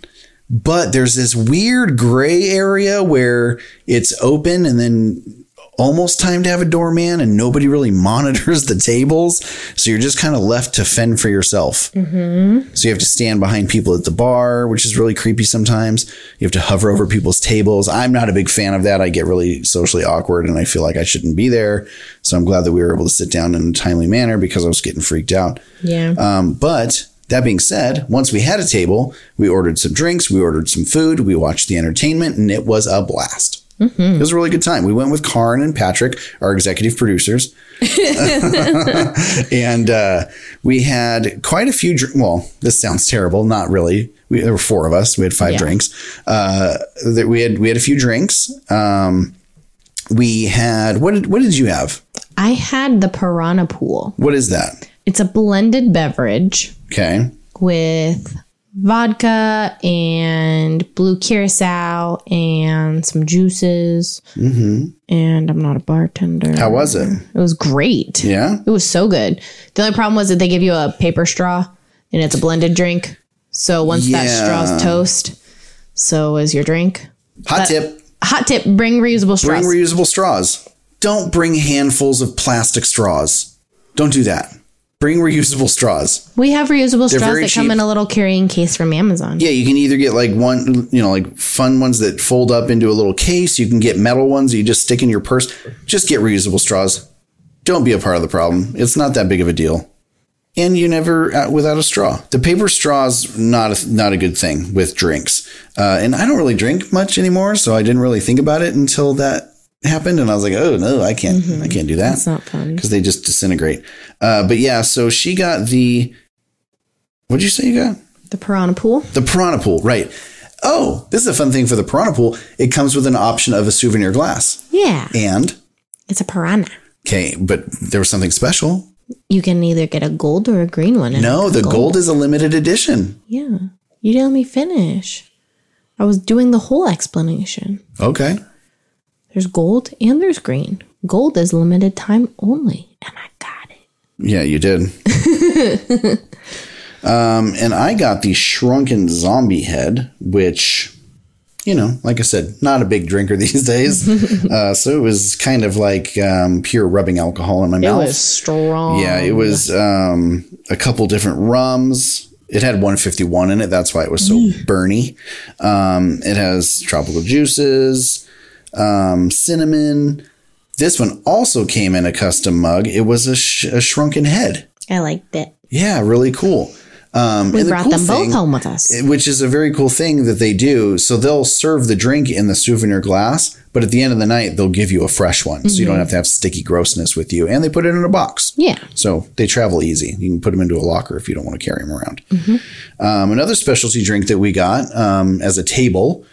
But 0.49 0.91
there's 0.93 1.16
this 1.16 1.36
weird 1.36 1.97
gray 1.97 2.49
area 2.49 3.03
where 3.03 3.59
it's 3.88 4.20
open 4.22 4.66
and 4.66 4.80
then 4.80 5.44
almost 5.78 6.19
time 6.19 6.43
to 6.43 6.49
have 6.49 6.61
a 6.61 6.65
doorman 6.65 7.19
and 7.19 7.38
nobody 7.38 7.67
really 7.67 7.91
monitors 8.05 8.65
the 8.65 8.76
tables. 8.76 9.45
So 9.76 9.89
you're 9.89 9.99
just 9.99 10.19
kind 10.19 10.36
of 10.36 10.41
left 10.41 10.76
to 10.76 10.86
fend 10.86 11.19
for 11.19 11.30
yourself. 11.30 11.91
Mm-hmm. 11.93 12.73
So 12.73 12.88
you 12.88 12.93
have 12.93 12.99
to 12.99 13.05
stand 13.05 13.39
behind 13.39 13.69
people 13.69 13.93
at 13.93 14.05
the 14.05 14.11
bar, 14.11 14.67
which 14.67 14.86
is 14.86 14.97
really 14.97 15.13
creepy 15.13 15.43
sometimes. 15.43 16.13
You 16.39 16.45
have 16.45 16.51
to 16.53 16.61
hover 16.61 16.89
over 16.89 17.07
people's 17.07 17.39
tables. 17.39 17.88
I'm 17.88 18.11
not 18.11 18.30
a 18.30 18.34
big 18.34 18.49
fan 18.49 18.73
of 18.73 18.84
that. 18.84 19.01
I 19.01 19.09
get 19.09 19.26
really 19.26 19.63
socially 19.63 20.03
awkward 20.03 20.47
and 20.47 20.57
I 20.57 20.65
feel 20.65 20.82
like 20.82 20.97
I 20.97 21.03
shouldn't 21.03 21.36
be 21.36 21.49
there. 21.49 21.88
So 22.21 22.38
I'm 22.38 22.45
glad 22.45 22.61
that 22.61 22.71
we 22.71 22.82
were 22.82 22.93
able 22.93 23.05
to 23.05 23.09
sit 23.09 23.32
down 23.32 23.55
in 23.55 23.69
a 23.69 23.73
timely 23.73 24.07
manner 24.07 24.38
because 24.38 24.65
I 24.65 24.67
was 24.67 24.82
getting 24.82 25.01
freaked 25.01 25.32
out. 25.32 25.59
Yeah. 25.82 26.15
Um, 26.17 26.53
but 26.53 27.07
that 27.30 27.43
being 27.43 27.59
said, 27.59 28.05
once 28.07 28.32
we 28.32 28.41
had 28.41 28.59
a 28.59 28.65
table, 28.65 29.15
we 29.38 29.49
ordered 29.49 29.80
some 29.80 29.93
drinks, 29.93 30.30
we 30.30 30.39
ordered 30.39 30.69
some 30.69 30.86
food, 30.86 31.21
we 31.21 31.36
watched 31.36 31.67
the 31.67 31.78
entertainment, 31.78 32.38
and 32.38 32.51
it 32.51 32.65
was 32.65 32.86
a 32.86 33.01
blast. 33.01 33.64
It 33.80 34.19
was 34.19 34.32
a 34.32 34.36
really 34.36 34.49
good 34.49 34.61
time. 34.61 34.86
We 34.86 34.93
went 34.93 35.11
with 35.11 35.23
Karin 35.23 35.61
and 35.61 35.76
Patrick, 35.76 36.17
our 36.39 36.53
executive 36.53 36.97
producers, 36.97 37.53
and 39.51 39.89
uh, 39.89 40.26
we 40.63 40.84
had 40.84 41.41
quite 41.43 41.67
a 41.67 41.73
few. 41.73 41.97
Dr- 41.97 42.13
well, 42.15 42.49
this 42.61 42.80
sounds 42.80 43.05
terrible. 43.07 43.43
Not 43.43 43.69
really. 43.69 44.11
We, 44.30 44.41
there 44.41 44.51
were 44.53 44.57
four 44.57 44.88
of 44.88 44.93
us. 44.93 45.17
We 45.17 45.23
had 45.26 45.34
five 45.34 45.53
Yeah. 45.53 45.57
drinks. 45.59 46.21
Uh, 46.28 46.78
that 47.05 47.28
we 47.28 47.41
had 47.41 47.59
we 47.59 47.67
had 47.67 47.78
a 47.78 47.82
few 47.82 47.99
drinks. 47.99 48.49
Um, 48.71 49.36
we 50.09 50.45
had 50.45 51.01
what 51.01 51.13
did 51.13 51.28
what 51.28 51.41
did 51.41 51.57
you 51.57 51.65
have? 51.67 52.01
I 52.38 52.49
had 52.53 53.01
the 53.01 53.09
piranha 53.09 53.65
pool. 53.65 54.13
What 54.17 54.34
is 54.34 54.49
that? 54.49 54.89
It's 55.05 55.19
a 55.19 55.26
blended 55.26 55.93
beverage 55.93 56.73
Okay. 56.91 57.30
with 57.59 58.36
vodka 58.78 59.78
and 59.84 60.93
blue 60.95 61.17
curacao 61.17 62.17
and 62.30 63.05
some 63.05 63.26
juices. 63.26 64.21
Mm-hmm. 64.36 64.88
And 65.09 65.49
I'm 65.49 65.61
not 65.61 65.78
a 65.78 65.80
bartender. 65.80 66.57
How 66.57 66.69
was 66.69 66.95
it? 66.95 67.07
It 67.34 67.39
was 67.39 67.53
great. 67.53 68.23
Yeah. 68.23 68.57
It 68.65 68.69
was 68.69 68.88
so 68.88 69.07
good. 69.07 69.41
The 69.76 69.84
only 69.84 69.95
problem 69.95 70.15
was 70.15 70.30
that 70.30 70.39
they 70.39 70.47
give 70.47 70.61
you 70.61 70.73
a 70.73 70.93
paper 70.99 71.26
straw 71.26 71.65
and 72.11 72.21
it's 72.21 72.36
a 72.36 72.39
blended 72.39 72.76
drink. 72.76 73.17
So 73.51 73.84
once 73.84 74.09
that 74.11 74.26
Yeah. 74.26 74.43
straw's 74.43 74.82
toast, 74.82 75.36
so 75.93 76.38
is 76.38 76.53
your 76.53 76.63
drink. 76.63 77.07
Hot 77.47 77.67
tip. 77.67 78.01
Hot 78.23 78.47
tip: 78.47 78.65
bring 78.65 78.99
reusable 78.99 79.38
straws. 79.38 79.65
Bring 79.65 79.82
reusable 79.82 80.05
straws. 80.05 80.67
Don't 80.99 81.32
bring 81.32 81.55
handfuls 81.55 82.21
of 82.21 82.36
plastic 82.36 82.84
straws. 82.86 83.55
Don't 83.95 84.11
do 84.11 84.23
that. 84.23 84.53
Bring 85.01 85.19
reusable 85.19 85.67
straws. 85.67 86.31
we 86.37 86.51
have 86.51 86.69
reusable 86.69 87.09
straws 87.09 87.21
very 87.23 87.41
that 87.43 87.53
come 87.53 87.69
in 87.69 87.81
a 87.81 87.87
little 87.87 88.05
carrying 88.05 88.47
case 88.47 88.77
from 88.77 88.93
Amazon. 88.93 89.41
Yeah, 89.41 89.49
you 89.49 89.65
can 89.65 89.75
either 89.75 89.97
get 89.97 90.13
like 90.13 90.33
one, 90.33 90.87
you 90.91 91.01
know, 91.01 91.11
like 91.11 91.37
fun 91.37 91.81
ones 91.81 91.99
that 91.99 92.21
fold 92.21 92.49
up 92.49 92.69
into 92.69 92.89
a 92.89 92.93
little 92.93 93.13
case. 93.13 93.59
You 93.59 93.67
can 93.67 93.79
get 93.81 93.97
metal 93.99 94.29
ones 94.29 94.51
that 94.51 94.57
you 94.57 94.63
just 94.63 94.83
stick 94.83 95.03
in 95.03 95.09
your 95.09 95.19
purse. 95.19 95.53
Just 95.85 96.07
get 96.07 96.21
reusable 96.21 96.61
straws. 96.61 97.11
Don't 97.65 97.83
be 97.83 97.91
a 97.91 97.99
part 97.99 98.15
of 98.15 98.21
the 98.21 98.29
problem. 98.29 98.73
It's 98.75 98.95
not 98.95 99.13
that 99.15 99.27
big 99.27 99.41
of 99.41 99.49
a 99.49 99.53
deal. 99.53 99.91
And 100.55 100.77
you 100.77 100.87
never 100.87 101.33
out 101.33 101.51
without 101.51 101.77
a 101.77 101.83
straw. 101.83 102.21
The 102.31 102.39
paper 102.39 102.69
straw's 102.69 103.37
not 103.37 103.83
a, 103.83 103.93
not 103.93 104.13
a 104.13 104.17
good 104.17 104.37
thing 104.37 104.73
with 104.73 104.95
drinks. 104.95 105.45
Uh, 105.77 105.97
and 105.99 106.15
I 106.15 106.25
don't 106.25 106.37
really 106.37 106.55
drink 106.55 106.93
much 106.93 107.17
anymore, 107.17 107.55
so 107.55 107.75
I 107.75 107.81
didn't 107.81 107.99
really 107.99 108.21
think 108.21 108.39
about 108.39 108.61
it 108.61 108.73
until 108.73 109.13
that 109.15 109.54
happened. 109.86 110.19
And 110.19 110.29
I 110.29 110.36
was 110.36 110.43
like, 110.43 110.53
oh 110.53 110.77
no, 110.77 111.01
I 111.01 111.13
can't, 111.13 111.43
I 111.61 111.67
can't 111.67 111.88
do 111.88 111.95
that. 111.97 112.13
It's 112.13 112.27
not 112.27 112.43
fun. 112.43 112.75
because 112.75 112.89
they 112.89 113.01
just 113.01 113.25
disintegrate. 113.25 113.83
Uh, 114.21 114.47
but 114.47 114.57
yeah, 114.57 114.81
so 114.81 115.09
she 115.09 115.36
got 115.36 115.67
the. 115.69 116.13
What 117.27 117.38
did 117.38 117.43
you 117.43 117.49
say 117.49 117.67
you 117.67 117.75
got? 117.83 117.97
The 118.29 118.38
piranha 118.38 118.73
pool. 118.73 118.99
The 119.01 119.21
piranha 119.21 119.59
pool, 119.63 119.79
right? 119.81 120.11
Oh, 120.63 121.07
this 121.11 121.21
is 121.21 121.27
a 121.27 121.33
fun 121.33 121.51
thing 121.51 121.67
for 121.67 121.75
the 121.75 121.83
piranha 121.83 122.13
pool. 122.13 122.38
It 122.57 122.71
comes 122.71 122.95
with 122.95 123.05
an 123.07 123.15
option 123.15 123.53
of 123.53 123.67
a 123.67 123.71
souvenir 123.71 124.11
glass, 124.11 124.67
Yeah, 124.71 125.07
and 125.15 125.55
it's 126.09 126.21
a 126.21 126.25
piranha. 126.25 126.69
okay, 127.07 127.36
but 127.39 127.65
there 127.91 127.99
was 127.99 128.09
something 128.09 128.31
special. 128.31 128.88
You 129.29 129.41
can 129.43 129.63
either 129.63 129.86
get 129.86 130.01
a 130.01 130.09
gold 130.09 130.49
or 130.49 130.61
a 130.61 130.65
green 130.67 130.97
one. 130.99 131.13
No, 131.21 131.49
the 131.51 131.61
got 131.61 131.71
gold 131.71 131.95
is 131.95 132.07
a 132.07 132.13
limited 132.13 132.53
edition. 132.55 133.21
Yeah, 133.27 133.57
you 134.01 134.13
didn't 134.13 134.27
let 134.29 134.33
me 134.33 134.43
finish. 134.43 135.31
I 135.99 136.05
was 136.05 136.17
doing 136.17 136.49
the 136.51 136.59
whole 136.59 136.88
explanation. 136.88 137.83
Okay, 137.99 138.38
There's 139.36 139.47
gold 139.47 139.89
and 139.99 140.21
there's 140.21 140.39
green. 140.39 140.81
Gold 141.05 141.38
is 141.38 141.51
limited 141.51 141.95
time 141.97 142.33
only, 142.39 142.88
and 143.01 143.13
I 143.17 143.27
got 143.38 143.69
it. 143.69 143.77
yeah, 144.17 144.41
you 144.43 144.59
did. 144.59 144.83
um, 147.03 147.53
and 147.57 147.73
I 147.73 147.93
got 147.95 148.21
the 148.21 148.33
shrunken 148.33 149.09
zombie 149.09 149.61
head, 149.61 150.11
which. 150.19 150.91
You 151.65 151.73
know, 151.73 151.97
like 152.03 152.19
I 152.19 152.21
said, 152.23 152.53
not 152.61 152.83
a 152.83 152.86
big 152.86 153.07
drinker 153.07 153.36
these 153.38 153.65
days. 153.65 154.07
uh, 154.51 154.75
so 154.75 154.95
it 154.95 154.99
was 155.01 155.36
kind 155.36 155.65
of 155.65 155.75
like 155.77 156.15
um, 156.19 156.61
pure 156.61 156.88
rubbing 156.88 157.17
alcohol 157.17 157.63
in 157.63 157.71
my 157.71 157.77
It 157.77 157.81
mouth. 157.81 158.03
was 158.05 158.17
strong. 158.19 158.99
Yeah, 158.99 159.19
it 159.19 159.31
was 159.31 159.71
um, 159.73 160.45
a 160.69 160.75
couple 160.75 161.07
different 161.07 161.39
rums. 161.39 162.31
It 162.49 162.61
had 162.61 162.75
151 162.75 163.49
in 163.49 163.61
it. 163.61 163.71
That's 163.71 163.95
why 163.95 164.03
it 164.03 164.11
was 164.11 164.27
so 164.27 164.36
burny. 164.65 165.17
Um, 165.59 166.19
it 166.23 166.38
has 166.38 166.81
tropical 166.83 167.23
juices, 167.23 168.24
um, 168.78 169.32
cinnamon. 169.32 170.28
This 170.78 170.99
one 170.99 171.21
also 171.26 171.65
came 171.65 171.95
in 171.95 172.05
a 172.05 172.11
custom 172.11 172.59
mug. 172.59 172.88
It 172.88 173.01
was 173.01 173.28
a, 173.28 173.36
sh- 173.36 173.63
a 173.65 173.80
shrunken 173.82 174.26
head. 174.26 174.67
I 174.89 174.99
liked 174.99 175.36
it. 175.36 175.53
Yeah, 175.69 176.01
really 176.01 176.32
cool. 176.32 176.73
Um, 177.13 177.53
We 177.53 177.61
and 177.61 177.67
the 177.67 177.71
brought 177.71 177.84
cool 177.84 177.91
them 177.93 178.07
both 178.07 178.17
thing- 178.23 178.32
home 178.34 178.51
with 178.51 178.65
us. 178.65 178.91
which 179.03 179.26
is 179.26 179.41
a 179.41 179.47
very 179.47 179.73
cool 179.73 179.88
thing 179.88 180.26
that 180.26 180.34
they 180.34 180.53
do. 180.53 180.97
So 180.97 181.15
they'll 181.15 181.45
serve 181.45 181.88
the 181.88 181.95
drink 181.95 182.30
in 182.30 182.47
the 182.47 182.55
souvenir 182.55 182.99
glass, 182.99 183.57
but 183.71 183.84
at 183.84 183.89
the 183.91 184.01
end 184.01 184.11
of 184.11 184.19
the 184.19 184.26
night, 184.26 184.57
they'll 184.57 184.67
give 184.67 184.91
you 184.91 185.05
a 185.05 185.07
fresh 185.07 185.45
one. 185.45 185.69
So 185.69 185.80
you 185.80 185.86
don't 185.86 185.97
have 185.97 186.09
to 186.09 186.15
have 186.17 186.28
sticky 186.28 186.61
grossness 186.61 187.15
with 187.15 187.32
you. 187.32 187.47
And 187.47 187.63
they 187.63 187.69
put 187.69 187.86
it 187.86 187.95
in 187.95 188.03
a 188.03 188.09
box. 188.09 188.51
yeah. 188.57 188.78
So 188.95 189.28
they 189.38 189.47
travel 189.47 189.82
easy. 189.82 190.15
You 190.19 190.30
can 190.30 190.41
put 190.41 190.51
them 190.51 190.59
into 190.59 190.76
a 190.76 190.84
locker 190.84 191.15
if 191.15 191.30
you 191.30 191.36
don't 191.36 191.45
want 191.45 191.57
to 191.57 191.65
carry 191.65 191.86
them 191.86 191.93
around. 191.93 192.21
Um, 192.99 193.32
another 193.32 193.55
specialty 193.55 194.03
drink 194.03 194.28
that 194.28 194.39
we 194.39 194.51
got 194.51 194.93
um, 194.93 195.41
as 195.41 195.57
a 195.57 195.63
table, 195.63 196.26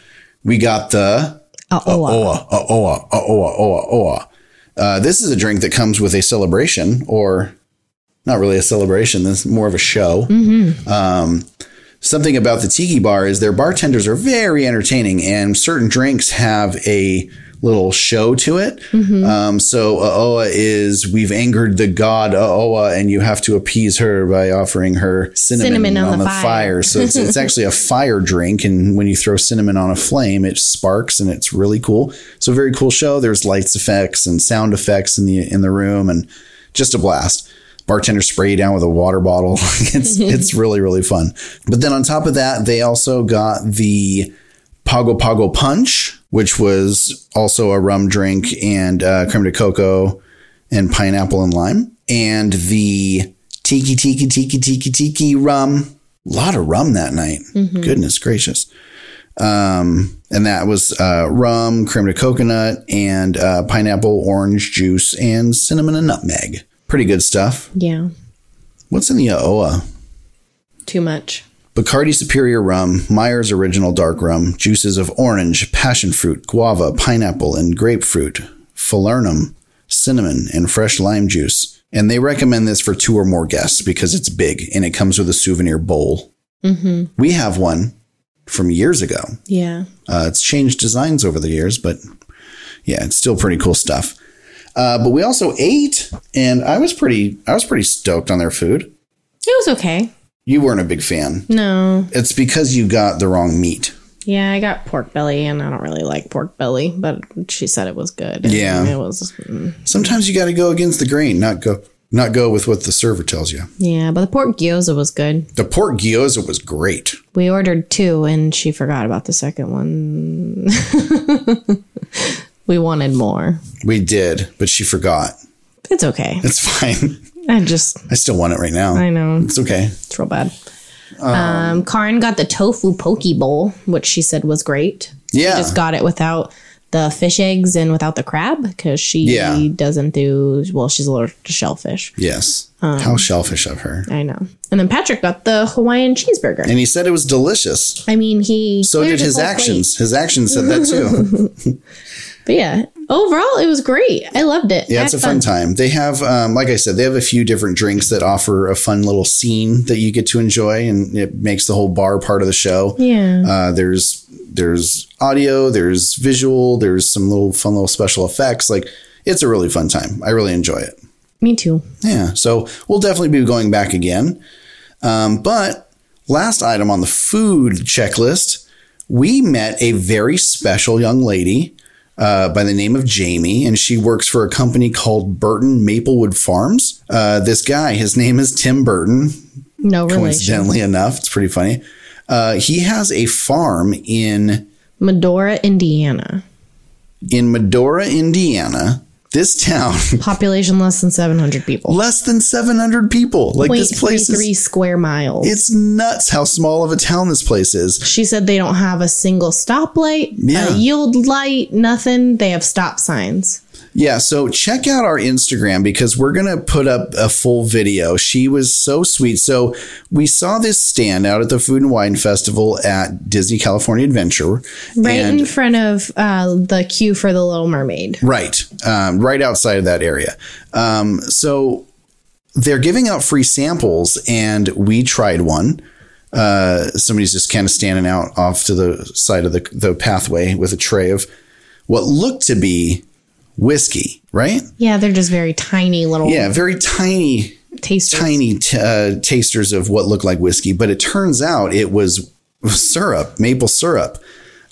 we 0.42 0.58
got 0.58 0.90
the 0.90 1.40
Uh, 1.72 1.80
oh, 1.86 2.04
uh, 2.04 2.66
Oa, 2.68 3.06
uh, 3.12 3.86
Oa, 3.90 4.28
uh, 4.76 5.00
this 5.00 5.20
is 5.22 5.30
a 5.30 5.36
drink 5.36 5.60
that 5.60 5.72
comes 5.72 6.00
with 6.00 6.14
a 6.14 6.22
celebration, 6.22 7.02
or 7.06 7.54
not 8.26 8.38
really 8.38 8.56
a 8.56 8.62
celebration. 8.62 9.24
This 9.24 9.44
is 9.44 9.50
more 9.50 9.66
of 9.66 9.74
a 9.74 9.78
show. 9.78 10.26
Um, 10.86 11.44
something 12.00 12.36
about 12.36 12.60
the 12.62 12.68
tiki 12.68 12.98
bar 12.98 13.26
is 13.26 13.40
their 13.40 13.52
bartenders 13.52 14.06
are 14.06 14.14
very 14.14 14.66
entertaining, 14.66 15.22
and 15.22 15.56
certain 15.56 15.88
drinks 15.88 16.30
have 16.30 16.76
a 16.86 17.30
little 17.62 17.92
show 17.92 18.34
to 18.34 18.58
it. 18.58 18.82
Um, 19.24 19.60
so 19.60 19.98
Aoa 19.98 20.48
is 20.50 21.10
we've 21.10 21.30
angered 21.30 21.78
the 21.78 21.86
god 21.86 22.32
Aoa, 22.32 22.98
and 22.98 23.10
you 23.10 23.20
have 23.20 23.40
to 23.42 23.56
appease 23.56 23.98
her 23.98 24.26
by 24.26 24.50
offering 24.50 24.94
her 24.94 25.34
cinnamon, 25.34 25.66
Cinnamon 25.66 25.96
on, 25.96 26.12
on 26.12 26.18
the, 26.18 26.24
the 26.24 26.30
fire. 26.30 26.42
fire. 26.42 26.82
So 26.82 26.98
it's, 26.98 27.16
it's 27.16 27.36
actually 27.42 27.64
a 27.64 27.70
fire 27.70 28.20
drink, 28.20 28.64
and 28.64 28.96
when 28.96 29.06
you 29.06 29.16
throw 29.16 29.36
cinnamon 29.36 29.76
on 29.76 29.90
a 29.90 29.96
flame, 29.96 30.44
it 30.44 30.58
sparks, 30.58 31.20
and 31.20 31.30
it's 31.30 31.52
really 31.52 31.80
cool. 31.80 32.12
So 32.40 32.52
very 32.52 32.72
cool 32.72 32.90
show. 32.90 33.20
There's 33.20 33.44
lights 33.44 33.76
effects 33.76 34.26
and 34.26 34.42
sound 34.42 34.74
effects 34.74 35.16
in 35.16 35.26
the 35.26 35.50
in 35.50 35.62
the 35.62 35.70
room, 35.70 36.10
and 36.10 36.28
just 36.74 36.94
a 36.94 36.98
blast. 36.98 37.48
Bartender 37.86 38.22
spray 38.22 38.52
you 38.52 38.56
down 38.56 38.74
with 38.74 38.82
a 38.82 38.88
water 38.88 39.20
bottle. 39.20 39.54
it's 39.60 40.18
it's 40.20 40.54
really 40.54 40.80
really 40.80 41.02
fun. 41.02 41.32
But 41.66 41.80
then 41.80 41.92
on 41.92 42.02
top 42.02 42.26
of 42.26 42.34
that, 42.34 42.66
they 42.66 42.82
also 42.82 43.22
got 43.22 43.64
the 43.64 44.32
Pago 44.84 45.14
Pago 45.14 45.48
Punch, 45.48 46.18
which 46.30 46.58
was 46.58 47.28
also 47.34 47.70
a 47.72 47.80
rum 47.80 48.08
drink 48.08 48.46
and 48.62 49.02
uh, 49.02 49.26
creme 49.30 49.44
de 49.44 49.52
coco 49.52 50.20
and 50.70 50.90
pineapple 50.90 51.42
and 51.44 51.52
lime, 51.54 51.96
and 52.08 52.52
the 52.54 53.32
Tiki 53.62 53.94
Tiki 53.94 54.26
Tiki 54.26 54.58
Tiki 54.58 54.90
Tiki 54.90 55.34
rum. 55.34 55.96
A 56.30 56.32
lot 56.36 56.54
of 56.54 56.66
rum 56.68 56.92
that 56.94 57.12
night. 57.12 57.40
Goodness 57.52 58.18
gracious. 58.18 58.72
Um, 59.40 60.20
And 60.30 60.46
that 60.46 60.66
was 60.66 60.98
uh, 61.00 61.28
rum, 61.30 61.84
creme 61.86 62.06
de 62.06 62.14
coconut, 62.14 62.84
and 62.88 63.36
uh, 63.36 63.64
pineapple, 63.64 64.22
orange 64.26 64.72
juice, 64.72 65.14
and 65.20 65.54
cinnamon 65.54 65.94
and 65.94 66.06
nutmeg. 66.06 66.62
Pretty 66.88 67.04
good 67.04 67.22
stuff. 67.22 67.70
Yeah. 67.74 68.08
What's 68.88 69.10
in 69.10 69.16
the 69.16 69.26
Aoa? 69.28 69.84
Too 70.86 71.00
much. 71.00 71.44
Bacardi 71.74 72.14
Superior 72.14 72.60
Rum, 72.62 73.00
Myers 73.08 73.50
Original 73.50 73.92
Dark 73.92 74.20
Rum, 74.20 74.54
juices 74.58 74.98
of 74.98 75.10
orange, 75.16 75.72
passion 75.72 76.12
fruit, 76.12 76.46
guava, 76.46 76.92
pineapple, 76.92 77.56
and 77.56 77.76
grapefruit, 77.76 78.42
falernum, 78.74 79.54
cinnamon, 79.86 80.48
and 80.52 80.70
fresh 80.70 81.00
lime 81.00 81.28
juice. 81.28 81.82
And 81.90 82.10
they 82.10 82.18
recommend 82.18 82.68
this 82.68 82.80
for 82.80 82.94
two 82.94 83.16
or 83.16 83.24
more 83.24 83.46
guests 83.46 83.80
because 83.80 84.14
it's 84.14 84.28
big 84.28 84.68
and 84.74 84.84
it 84.84 84.90
comes 84.90 85.18
with 85.18 85.28
a 85.30 85.34
souvenir 85.34 85.78
bowl. 85.78 86.34
Mm-hmm. 86.62 87.04
We 87.16 87.32
have 87.32 87.56
one 87.56 87.94
from 88.46 88.70
years 88.70 89.00
ago. 89.00 89.22
Yeah. 89.46 89.84
Uh, 90.08 90.26
it's 90.28 90.42
changed 90.42 90.78
designs 90.78 91.24
over 91.24 91.40
the 91.40 91.48
years, 91.48 91.78
but 91.78 91.96
yeah, 92.84 93.02
it's 93.02 93.16
still 93.16 93.36
pretty 93.36 93.56
cool 93.56 93.74
stuff. 93.74 94.18
Uh, 94.76 94.98
but 94.98 95.10
we 95.10 95.22
also 95.22 95.54
ate, 95.58 96.10
and 96.34 96.64
I 96.64 96.78
was 96.78 96.92
pretty, 96.92 97.38
I 97.46 97.54
was 97.54 97.64
pretty 97.64 97.82
stoked 97.82 98.30
on 98.30 98.38
their 98.38 98.50
food. 98.50 98.94
It 99.46 99.66
was 99.66 99.78
okay. 99.78 100.10
You 100.44 100.60
weren't 100.60 100.80
a 100.80 100.84
big 100.84 101.02
fan. 101.02 101.46
No. 101.48 102.06
It's 102.12 102.32
because 102.32 102.74
you 102.76 102.88
got 102.88 103.20
the 103.20 103.28
wrong 103.28 103.60
meat. 103.60 103.94
Yeah, 104.24 104.52
I 104.52 104.60
got 104.60 104.86
pork 104.86 105.12
belly, 105.12 105.46
and 105.46 105.62
I 105.62 105.70
don't 105.70 105.82
really 105.82 106.02
like 106.04 106.30
pork 106.30 106.56
belly, 106.56 106.94
but 106.96 107.22
she 107.48 107.66
said 107.66 107.86
it 107.88 107.94
was 107.96 108.10
good. 108.10 108.44
Yeah. 108.44 108.84
It 108.84 108.96
was. 108.96 109.32
mm, 109.32 109.74
Sometimes 109.86 110.28
you 110.28 110.34
got 110.34 110.44
to 110.46 110.52
go 110.52 110.70
against 110.70 111.00
the 111.00 111.06
grain, 111.06 111.38
not 111.40 111.60
go, 111.60 111.82
not 112.12 112.32
go 112.32 112.48
with 112.50 112.68
what 112.68 112.84
the 112.84 112.92
server 112.92 113.22
tells 113.24 113.50
you. 113.52 113.62
Yeah, 113.78 114.10
but 114.12 114.20
the 114.20 114.26
pork 114.28 114.56
gyoza 114.58 114.94
was 114.96 115.10
good. 115.10 115.48
The 115.50 115.64
pork 115.64 115.96
gyoza 115.98 116.46
was 116.46 116.58
great. 116.60 117.14
We 117.34 117.50
ordered 117.50 117.90
two, 117.90 118.24
and 118.24 118.54
she 118.54 118.70
forgot 118.70 119.06
about 119.06 119.24
the 119.24 119.32
second 119.32 119.70
one. 119.70 120.68
we 122.66 122.78
wanted 122.78 123.14
more. 123.14 123.58
We 123.84 124.00
did, 124.04 124.48
but 124.58 124.68
she 124.68 124.84
forgot. 124.84 125.32
It's 125.90 126.04
okay. 126.04 126.40
It's 126.44 126.58
fine. 126.60 127.18
I 127.48 127.60
just, 127.64 127.98
I 128.10 128.14
still 128.14 128.36
want 128.36 128.52
it 128.52 128.58
right 128.58 128.72
now. 128.72 128.94
I 128.94 129.10
know. 129.10 129.38
It's 129.38 129.58
okay. 129.58 129.84
It's 129.84 130.18
real 130.18 130.26
bad. 130.28 130.52
Um, 131.20 131.84
Karin 131.84 132.20
got 132.20 132.36
the 132.36 132.44
tofu 132.44 132.94
poke 132.96 133.22
bowl, 133.38 133.70
which 133.86 134.06
she 134.06 134.22
said 134.22 134.44
was 134.44 134.62
great. 134.62 135.12
Yeah. 135.32 135.56
Just 135.56 135.74
got 135.76 135.94
it 135.94 136.02
without 136.04 136.52
the 136.90 137.10
fish 137.10 137.40
eggs 137.40 137.74
and 137.74 137.90
without 137.90 138.16
the 138.16 138.22
crab 138.22 138.62
because 138.62 139.00
she 139.00 139.20
Yeah. 139.20 139.68
doesn't 139.74 140.10
do 140.10 140.62
well. 140.74 140.88
She's 140.88 141.06
allergic 141.06 141.42
to 141.44 141.52
shellfish. 141.52 142.12
Yes. 142.18 142.68
Um, 142.82 142.98
How 142.98 143.16
shellfish 143.16 143.66
of 143.66 143.80
her. 143.82 144.04
I 144.10 144.22
know. 144.22 144.46
And 144.70 144.78
then 144.80 144.88
Patrick 144.88 145.22
got 145.22 145.44
the 145.44 145.66
Hawaiian 145.66 146.14
cheeseburger. 146.14 146.64
And 146.64 146.78
he 146.78 146.84
said 146.84 147.06
it 147.06 147.10
was 147.12 147.24
delicious. 147.24 148.06
I 148.08 148.16
mean, 148.16 148.42
he 148.42 148.82
So 148.82 149.04
did 149.04 149.20
his 149.20 149.38
actions. 149.38 149.96
His 149.96 150.12
actions 150.12 150.52
said 150.52 150.64
that 150.66 150.86
too. 150.86 151.78
But 152.44 152.54
yeah, 152.56 152.86
overall, 153.08 153.58
it 153.58 153.66
was 153.66 153.80
great. 153.80 154.24
I 154.34 154.42
loved 154.42 154.72
it. 154.72 154.88
Yeah, 154.88 155.04
it's 155.04 155.14
a 155.14 155.18
had 155.18 155.24
fun 155.24 155.40
time. 155.40 155.74
They 155.74 155.88
have, 155.90 156.22
um, 156.22 156.54
like 156.54 156.68
I 156.68 156.76
said, 156.76 156.96
they 156.96 157.04
have 157.04 157.14
a 157.14 157.20
few 157.20 157.44
different 157.44 157.76
drinks 157.76 158.08
that 158.10 158.22
offer 158.22 158.68
a 158.68 158.74
fun 158.76 159.02
little 159.02 159.24
scene 159.24 159.84
that 159.84 159.98
you 159.98 160.10
get 160.12 160.26
to 160.28 160.40
enjoy, 160.40 160.88
and 160.88 161.16
it 161.16 161.34
makes 161.36 161.66
the 161.66 161.74
whole 161.74 161.88
bar 161.88 162.18
part 162.18 162.42
of 162.42 162.46
the 162.46 162.52
show. 162.52 162.96
Yeah. 162.98 163.44
Uh, 163.46 163.72
there's 163.72 164.26
there's 164.54 165.08
audio, 165.20 165.70
there's 165.70 166.14
visual, 166.16 166.78
there's 166.78 167.10
some 167.10 167.28
little 167.28 167.52
fun 167.52 167.74
little 167.74 167.88
special 167.88 168.26
effects. 168.26 168.68
Like 168.68 168.86
it's 169.24 169.42
a 169.42 169.48
really 169.48 169.68
fun 169.68 169.88
time. 169.88 170.22
I 170.24 170.30
really 170.30 170.52
enjoy 170.52 170.78
it. 170.78 171.02
Me 171.40 171.56
too. 171.56 171.82
Yeah. 172.02 172.34
So 172.34 172.68
we'll 172.88 173.00
definitely 173.00 173.28
be 173.28 173.44
going 173.44 173.70
back 173.70 173.94
again. 173.94 174.42
Um, 175.02 175.42
but 175.42 175.92
last 176.28 176.62
item 176.62 176.90
on 176.90 177.00
the 177.00 177.06
food 177.06 177.72
checklist, 177.84 178.68
we 179.08 179.42
met 179.42 179.80
a 179.82 179.92
very 179.92 180.36
special 180.36 181.00
young 181.00 181.20
lady 181.20 181.76
uh, 182.18 182.48
by 182.50 182.62
the 182.64 182.74
name 182.74 182.94
of 182.96 183.04
Jamie, 183.04 183.66
and 183.66 183.78
she 183.78 183.96
works 183.96 184.28
for 184.28 184.44
a 184.44 184.50
company 184.50 184.90
called 184.90 185.40
Burton 185.40 185.84
Maplewood 185.84 186.36
Farms. 186.36 187.02
Uh, 187.10 187.40
this 187.40 187.62
guy, 187.62 187.94
his 187.94 188.16
name 188.16 188.38
is 188.38 188.52
Tim 188.54 188.84
Burton. 188.84 189.30
No 189.78 190.04
relation. 190.04 190.20
Coincidentally 190.22 190.80
enough, 190.80 191.18
it's 191.18 191.28
pretty 191.28 191.48
funny. 191.48 191.82
Uh, 192.28 192.54
he 192.54 192.80
has 192.80 193.10
a 193.10 193.26
farm 193.26 193.94
in 194.04 194.68
Medora, 195.00 195.56
Indiana. 195.62 196.44
in 197.30 197.50
Medora, 197.50 198.06
Indiana. 198.08 199.04
This 199.32 199.54
town, 199.64 199.94
Population 200.20 200.78
less 200.78 201.00
than 201.00 201.10
700 201.10 201.64
people. 201.64 201.94
less 201.94 202.22
than 202.22 202.40
700 202.40 203.10
people. 203.10 203.52
Like 203.54 203.70
this 203.70 203.98
place 203.98 204.28
is 204.28 204.36
three 204.36 204.52
square 204.54 204.98
miles. 204.98 205.48
It's 205.48 205.72
nuts 205.72 206.28
how 206.30 206.44
small 206.44 206.84
of 206.84 206.92
a 206.92 206.96
town 206.96 207.28
this 207.28 207.42
place 207.42 207.74
is. 207.74 207.96
she 208.06 208.24
said 208.24 208.46
they 208.46 208.58
don't 208.58 208.74
have 208.74 209.00
a 209.00 209.08
single 209.08 209.50
stoplight, 209.50 210.34
Yeah. 210.36 210.74
a 210.74 210.76
yield 210.76 211.26
light, 211.26 211.72
nothing. 211.72 212.36
They 212.36 212.50
have 212.50 212.62
stop 212.62 213.00
signs. 213.00 213.62
Yeah, 213.94 214.18
so 214.18 214.48
check 214.48 214.86
out 214.86 215.04
our 215.04 215.18
Instagram 215.18 215.82
because 215.82 216.16
we're 216.16 216.32
going 216.32 216.46
to 216.46 216.62
put 216.62 216.88
up 216.88 217.12
a 217.16 217.28
full 217.28 217.64
video. 217.64 218.16
She 218.16 218.48
was 218.48 218.74
so 218.74 219.02
sweet. 219.02 219.36
So 219.36 219.74
we 220.10 220.26
saw 220.26 220.58
this 220.58 220.82
stand 220.82 221.26
out 221.26 221.42
at 221.42 221.50
the 221.50 221.58
Food 221.58 221.82
and 221.82 221.90
Wine 221.90 222.16
Festival 222.16 222.78
at 222.84 223.28
Disney 223.28 223.58
California 223.58 224.06
Adventure. 224.06 224.62
Right 224.96 225.20
in 225.20 225.44
front 225.44 225.76
of 225.76 226.10
uh, 226.16 226.54
the 226.54 226.86
queue 226.88 227.14
for 227.14 227.32
the 227.32 227.44
Little 227.44 227.68
Mermaid. 227.68 228.18
right, 228.22 228.64
um, 228.86 229.18
right 229.18 229.42
outside 229.42 229.76
of 229.76 229.84
that 229.84 230.02
area. 230.02 230.36
Um, 230.72 231.20
so 231.20 231.86
they're 232.54 232.78
giving 232.78 233.08
out 233.08 233.22
free 233.22 233.42
samples, 233.42 234.22
and 234.26 234.68
we 234.68 235.02
tried 235.02 235.42
one. 235.42 235.80
Uh, 236.32 236.84
somebody's 236.92 237.32
just 237.32 237.52
kind 237.52 237.66
of 237.66 237.70
standing 237.70 238.06
out 238.06 238.36
off 238.38 238.64
to 238.64 238.74
the 238.74 239.04
side 239.14 239.44
of 239.44 239.52
the, 239.52 239.60
the 239.72 239.94
pathway 239.94 240.54
with 240.54 240.72
a 240.72 240.78
tray 240.78 241.10
of 241.10 241.26
what 241.86 242.04
looked 242.04 242.46
to 242.46 242.54
be 242.54 243.04
whiskey, 243.62 244.22
right? 244.32 244.60
Yeah, 244.76 244.96
they're 244.96 245.12
just 245.12 245.30
very 245.30 245.52
tiny 245.54 246.06
little 246.06 246.28
Yeah, 246.28 246.48
very 246.50 246.78
tiny, 246.78 247.58
tasters. 247.80 248.18
tiny 248.20 248.58
t- 248.58 248.78
uh, 248.78 249.20
tasters 249.20 249.72
of 249.72 249.88
what 249.88 250.06
looked 250.06 250.24
like 250.24 250.38
whiskey, 250.38 250.72
but 250.72 250.90
it 250.90 251.00
turns 251.00 251.40
out 251.40 251.72
it 251.74 251.92
was 251.92 252.32
syrup, 252.66 253.38
maple 253.40 253.68
syrup. 253.68 254.18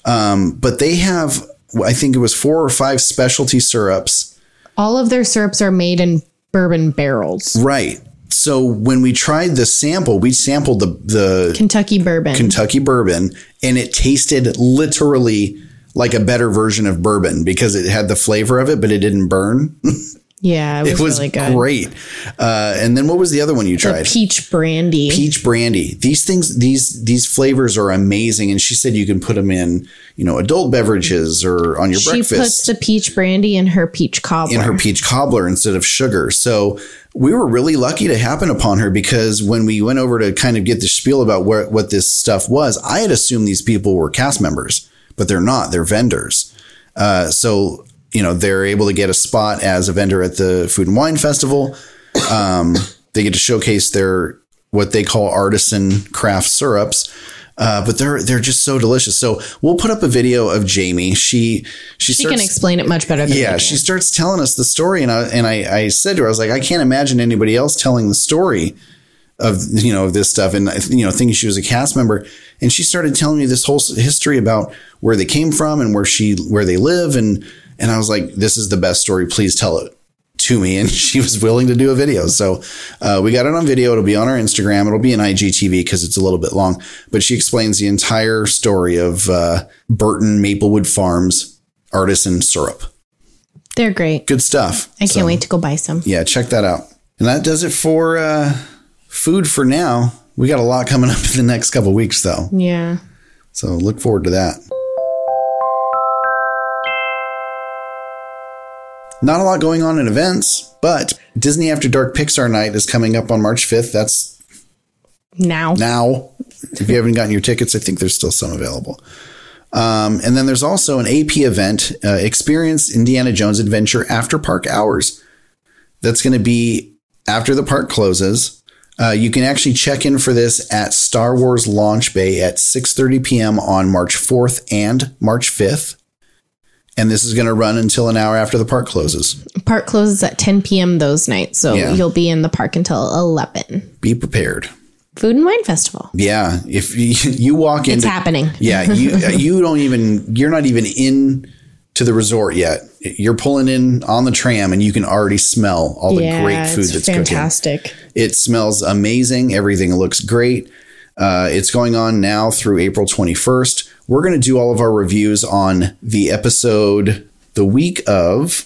Um, 0.05 0.53
but 0.53 0.79
they 0.79 0.97
have, 0.97 1.43
I 1.85 1.93
think 1.93 2.17
it 2.17 2.21
was 2.21 2.35
four 2.35 2.63
or 2.65 2.69
five 2.71 3.01
specialty 3.01 3.61
syrups. 3.61 4.39
All 4.77 4.97
of 4.99 5.11
their 5.11 5.25
syrups 5.25 5.61
are 5.61 5.71
made 5.71 6.01
in 6.01 6.23
bourbon 6.53 6.91
barrels. 6.91 7.55
Right. 7.63 8.01
So 8.33 8.65
when 8.65 9.03
we 9.03 9.13
tried 9.13 9.57
the 9.57 9.67
sample, 9.67 10.19
we 10.21 10.31
sampled 10.33 10.81
the 10.81 10.87
the 10.87 11.53
Kentucky 11.57 12.01
bourbon. 12.03 12.35
Kentucky 12.37 12.79
bourbon, 12.79 13.33
and 13.63 13.77
it 13.77 13.93
tasted 13.93 14.57
literally 14.57 15.61
like 15.95 16.15
a 16.15 16.21
better 16.21 16.51
version 16.51 16.87
of 16.87 17.03
bourbon 17.03 17.45
because 17.45 17.75
it 17.75 17.91
had 17.91 18.09
the 18.09 18.17
flavor 18.17 18.59
of 18.61 18.69
it, 18.69 18.81
but 18.81 18.91
it 18.93 18.99
didn't 18.99 19.29
burn. 19.29 19.75
yeah, 20.41 20.81
it 20.81 20.83
was, 20.93 21.01
it 21.01 21.03
was 21.03 21.19
really 21.19 21.29
good. 21.31 21.53
great. 21.55 21.89
Uh, 22.39 22.75
and 22.77 22.97
then 22.97 23.07
what 23.09 23.19
was 23.19 23.31
the 23.31 23.41
other 23.41 23.55
one 23.55 23.67
you 23.67 23.77
The 23.77 23.81
tried? 23.83 24.07
peach 24.07 24.51
brandy. 24.51 25.11
peach 25.11 25.43
brandy. 25.43 25.95
These 25.97 26.25
things, 26.25 26.59
these 26.59 27.05
these 27.05 27.27
flavors 27.27 27.77
are 27.77 27.91
amazing. 27.91 28.51
And 28.51 28.61
she 28.61 28.75
said 28.75 28.95
you 28.95 29.05
can 29.07 29.21
put 29.21 29.35
them 29.35 29.51
in, 29.51 29.87
you 30.17 30.25
know, 30.25 30.39
adult 30.39 30.71
beverages 30.73 31.45
or 31.45 31.79
on 31.79 31.91
your 31.91 32.01
she 32.01 32.11
breakfast 32.11 32.31
She 32.31 32.37
puts 32.39 32.67
the 32.67 32.75
peach 32.77 33.15
brandy 33.15 33.57
in 33.57 33.67
her 33.69 33.87
peach 33.87 34.23
cobbler. 34.23 34.55
in 34.57 34.61
her 34.65 34.77
peach 34.77 35.03
cobbler 35.05 35.47
instead 35.49 35.75
of 35.75 35.85
sugar. 35.85 36.31
So 36.31 36.79
we 37.15 37.33
were 37.35 37.47
really 37.49 37.75
lucky 37.75 38.07
to 38.07 38.17
happen 38.17 38.49
upon 38.49 38.79
her 38.79 38.89
because 38.91 39.43
when 39.43 39.67
we 39.67 39.83
went 39.83 39.99
over 39.99 40.21
to 40.21 40.33
kind 40.33 40.57
of 40.57 40.65
get 40.65 40.81
the 40.81 40.87
spiel 40.87 41.21
about 41.23 41.45
where, 41.45 41.69
what 41.69 41.91
this 41.91 42.09
stuff 42.11 42.49
was, 42.49 42.79
I 42.85 43.01
had 43.01 43.11
assumed 43.11 43.49
these 43.49 43.63
people 43.63 43.97
were 43.97 44.09
cast 44.11 44.41
members, 44.41 44.89
but 45.21 45.29
they're 45.29 45.39
not. 45.39 45.71
They're 45.71 45.85
vendors. 45.85 46.57
Uh, 46.97 47.27
so 47.27 47.85
you 48.11 48.23
know 48.23 48.33
they're 48.33 48.65
able 48.65 48.87
to 48.87 48.95
get 48.95 49.11
a 49.11 49.15
spot 49.15 49.63
as 49.63 49.91
a 49.91 49.93
vendor 49.93 50.23
at 50.23 50.39
the 50.39 50.67
Food 50.75 50.87
and 50.87 50.97
Wine 50.97 51.19
Festival. 51.19 51.77
Um, 52.31 52.75
they 53.13 53.23
get 53.23 53.35
to 53.35 53.39
showcase 53.39 53.91
their 53.91 54.39
what 54.71 54.93
they 54.93 55.05
call 55.05 55.29
artisan 55.29 56.01
craft 56.07 56.49
syrups. 56.49 57.15
Uh, 57.59 57.85
but 57.85 57.99
they're 57.99 58.23
they're 58.23 58.41
just 58.41 58.65
so 58.65 58.79
delicious. 58.79 59.21
So 59.21 59.43
we'll 59.61 59.77
put 59.77 59.91
up 59.91 60.03
a 60.03 60.09
video 60.09 60.49
of 60.49 60.65
Jamie. 60.65 61.15
She 61.15 61.65
she, 61.99 62.15
she 62.15 62.23
starts, 62.23 62.37
can 62.37 62.43
explain 62.43 62.81
it 62.81 62.89
much 62.89 63.07
better 63.07 63.27
than 63.27 63.33
me. 63.33 63.43
yeah, 63.43 63.59
she 63.59 63.77
starts 63.77 64.11
telling 64.11 64.41
us 64.41 64.55
the 64.55 64.65
story, 64.65 65.03
and 65.03 65.13
I 65.13 65.25
and 65.25 65.47
I, 65.47 65.81
I 65.81 65.89
said 65.89 66.17
to 66.17 66.23
her, 66.23 66.29
I 66.29 66.31
was 66.31 66.39
like, 66.39 66.51
I 66.51 66.61
can't 66.61 66.81
imagine 66.81 67.21
anybody 67.21 67.57
else 67.57 67.77
telling 67.77 68.09
the 68.09 68.15
story 68.15 68.75
of 69.41 69.59
you 69.71 69.93
know 69.93 70.11
this 70.11 70.31
stuff, 70.31 70.55
and 70.55 70.69
you 70.91 71.05
know, 71.05 71.11
thinking 71.11 71.35
she 71.35 71.47
was 71.47 71.57
a 71.57 71.63
cast 71.63 71.97
member, 71.97 72.27
and 72.61 72.73
she 72.73 72.83
started 72.83 73.15
telling 73.15 73.39
me 73.39 73.47
this 73.47 73.65
whole 73.65 73.81
history 73.97 74.39
about 74.39 74.73
where 75.01 75.17
they 75.17 75.25
came 75.25 75.51
from 75.53 75.81
and 75.81 75.95
where 75.95 76.05
she 76.05 76.35
where 76.49 76.65
they 76.65 76.77
live, 76.77 77.17
and 77.17 77.45
and 77.79 77.91
I 77.91 77.99
was 77.99 78.09
like, 78.09 78.35
this 78.35 78.57
is 78.57 78.69
the 78.69 78.77
best 78.77 79.01
story. 79.01 79.27
Please 79.27 79.55
tell 79.55 79.79
it 79.79 79.97
to 80.39 80.61
me, 80.61 80.79
and 80.79 80.91
she 80.91 81.19
was 81.19 81.43
willing 81.43 81.67
to 81.69 81.75
do 81.75 81.91
a 81.91 81.95
video. 81.95 82.27
So 82.27 82.63
uh, 83.01 83.21
we 83.23 83.33
got 83.33 83.47
it 83.47 83.55
on 83.55 83.67
video. 83.67 83.93
It'll 83.93 84.05
be 84.05 84.17
on 84.17 84.29
our 84.29 84.37
Instagram. 84.37 84.87
It'll 84.87 84.99
be 84.99 85.13
an 85.13 85.21
IGTV 85.21 85.71
because 85.71 86.05
it's 86.05 86.17
a 86.17 86.23
little 86.23 86.39
bit 86.39 86.53
long, 86.53 86.83
but 87.11 87.23
she 87.23 87.35
explains 87.35 87.79
the 87.79 87.89
entire 87.89 88.47
story 88.47 88.97
of 88.97 89.29
uh, 89.29 89.65
Burton 89.89 90.41
Maplewood 90.41 90.87
Farms 90.87 91.61
artisan 91.93 92.41
syrup 92.41 92.85
They're 93.75 93.93
great. 93.93 94.27
good 94.27 94.43
stuff. 94.43 94.89
I 95.01 95.07
can't 95.09 95.27
wait 95.27 95.41
to 95.41 95.49
go 95.49 95.59
buy 95.59 95.75
some. 95.77 96.03
Yeah, 96.05 96.23
check 96.25 96.47
that 96.47 96.63
out. 96.65 96.83
And 97.19 97.27
that 97.27 97.45
does 97.45 97.65
it 97.65 97.73
for 97.73 98.17
uh, 98.17 98.57
food 99.11 99.49
for 99.51 99.65
now. 99.65 100.13
We 100.37 100.49
got 100.49 100.61
a 100.61 100.63
lot 100.63 100.87
coming 100.87 101.11
up 101.11 101.19
in 101.19 101.37
the 101.37 101.53
next 101.53 101.71
couple 101.71 101.93
weeks, 101.93 102.23
though. 102.23 102.49
Yeah. 102.53 102.99
So 103.53 103.69
look 103.69 104.01
forward 104.01 104.25
to 104.25 104.31
that. 104.31 104.57
Not 109.23 109.41
a 109.41 109.43
lot 109.43 109.61
going 109.61 109.83
on 109.83 109.99
in 109.99 110.09
events, 110.09 110.75
but 110.81 111.13
Disney 111.39 111.71
After 111.71 111.89
Dark 111.89 112.15
Pixar 112.15 112.51
Night 112.51 112.75
is 112.75 112.87
coming 112.87 113.17
up 113.17 113.31
on 113.31 113.43
March 113.43 113.67
5th. 113.67 113.93
That's 113.93 114.41
now. 115.37 115.75
Now. 115.75 116.31
If 116.73 116.89
you 116.89 116.97
haven't 116.97 117.15
gotten 117.15 117.33
your 117.33 117.41
tickets, 117.41 117.75
I 117.75 117.79
think 117.79 117.99
there's 117.99 118.15
still 118.15 118.31
some 118.31 118.53
available. 118.53 119.01
Um, 119.73 120.21
and 120.25 120.37
then 120.37 120.47
there's 120.47 120.63
also 120.63 120.99
an 120.99 121.07
AP 121.07 121.37
event, 121.39 121.93
uh, 122.05 122.15
Experience 122.15 122.95
Indiana 122.95 123.33
Jones 123.33 123.59
Adventure 123.59 124.11
After 124.11 124.39
Park 124.39 124.67
Hours. 124.67 125.23
That's 126.01 126.23
going 126.23 126.33
to 126.33 126.43
be 126.43 126.95
after 127.29 127.55
the 127.55 127.63
park 127.63 127.89
closes 127.89 128.60
uh, 129.01 129.11
you 129.13 129.31
can 129.31 129.43
actually 129.43 129.73
check 129.73 130.05
in 130.05 130.19
for 130.19 130.33
this 130.35 130.71
at 130.73 130.93
Star 130.93 131.35
Wars 131.35 131.67
Launch 131.67 132.13
Bay 132.13 132.43
at 132.43 132.57
6:30 132.57 133.25
p.m. 133.25 133.59
on 133.59 133.91
March 133.91 134.15
4th 134.17 134.63
and 134.71 135.15
March 135.21 135.49
5th. 135.51 135.97
And 136.97 137.11
this 137.11 137.25
is 137.25 137.33
going 137.33 137.47
to 137.47 137.55
run 137.55 137.79
until 137.79 138.09
an 138.11 138.17
hour 138.19 138.37
after 138.37 138.59
the 138.59 138.65
park 138.67 138.87
closes. 138.87 139.43
Park 139.65 139.87
closes 139.87 140.23
at 140.23 140.37
10 140.39 140.61
p.m. 140.63 140.99
those 140.99 141.29
nights, 141.29 141.59
so 141.59 141.73
Yeah. 141.75 141.93
you'll 141.95 142.11
be 142.11 142.29
in 142.29 142.43
the 142.43 142.49
park 142.51 142.77
until 142.77 143.09
11. 143.19 143.97
Be 144.03 144.15
prepared. 144.15 144.69
Food 145.17 145.37
and 145.37 145.45
Wine 145.47 145.65
Festival. 145.65 146.11
Yeah, 146.13 146.61
if 146.69 146.95
you, 146.97 147.31
you 147.33 147.55
walk 147.55 147.89
in, 147.89 147.95
It's 147.95 148.05
happening. 148.05 148.51
yeah, 148.59 148.93
you 148.93 149.17
you 149.37 149.61
don't 149.63 149.79
even 149.79 150.37
you're 150.37 150.51
not 150.51 150.67
even 150.67 150.85
in 150.85 151.51
to 152.01 152.05
the 152.05 152.15
resort 152.15 152.55
yet. 152.57 152.81
You're 153.01 153.37
pulling 153.37 153.69
in 153.69 154.03
on 154.05 154.25
the 154.25 154.31
tram 154.31 154.73
and 154.73 154.83
you 154.83 154.91
can 154.91 155.05
already 155.05 155.37
smell 155.37 155.99
all 156.01 156.15
the 156.17 156.31
great 156.41 156.67
food 156.67 156.87
that's 156.87 157.05
cooking. 157.05 157.27
fantastic. 157.27 157.95
It 158.15 158.35
smells 158.35 158.81
amazing. 158.81 159.53
Everything 159.53 159.95
looks 159.95 160.21
great. 160.21 160.71
Uh, 161.19 161.51
it's 161.53 161.71
going 161.71 161.95
on 161.95 162.19
now 162.19 162.51
through 162.51 162.79
April 162.79 163.05
21st. 163.05 163.93
We're 164.09 164.23
going 164.23 164.33
to 164.33 164.41
do 164.41 164.59
all 164.59 164.73
of 164.73 164.81
our 164.81 164.91
reviews 164.91 165.45
on 165.45 165.95
the 166.03 166.31
episode 166.31 167.29
the 167.53 167.67
week 167.67 168.01
of 168.07 168.65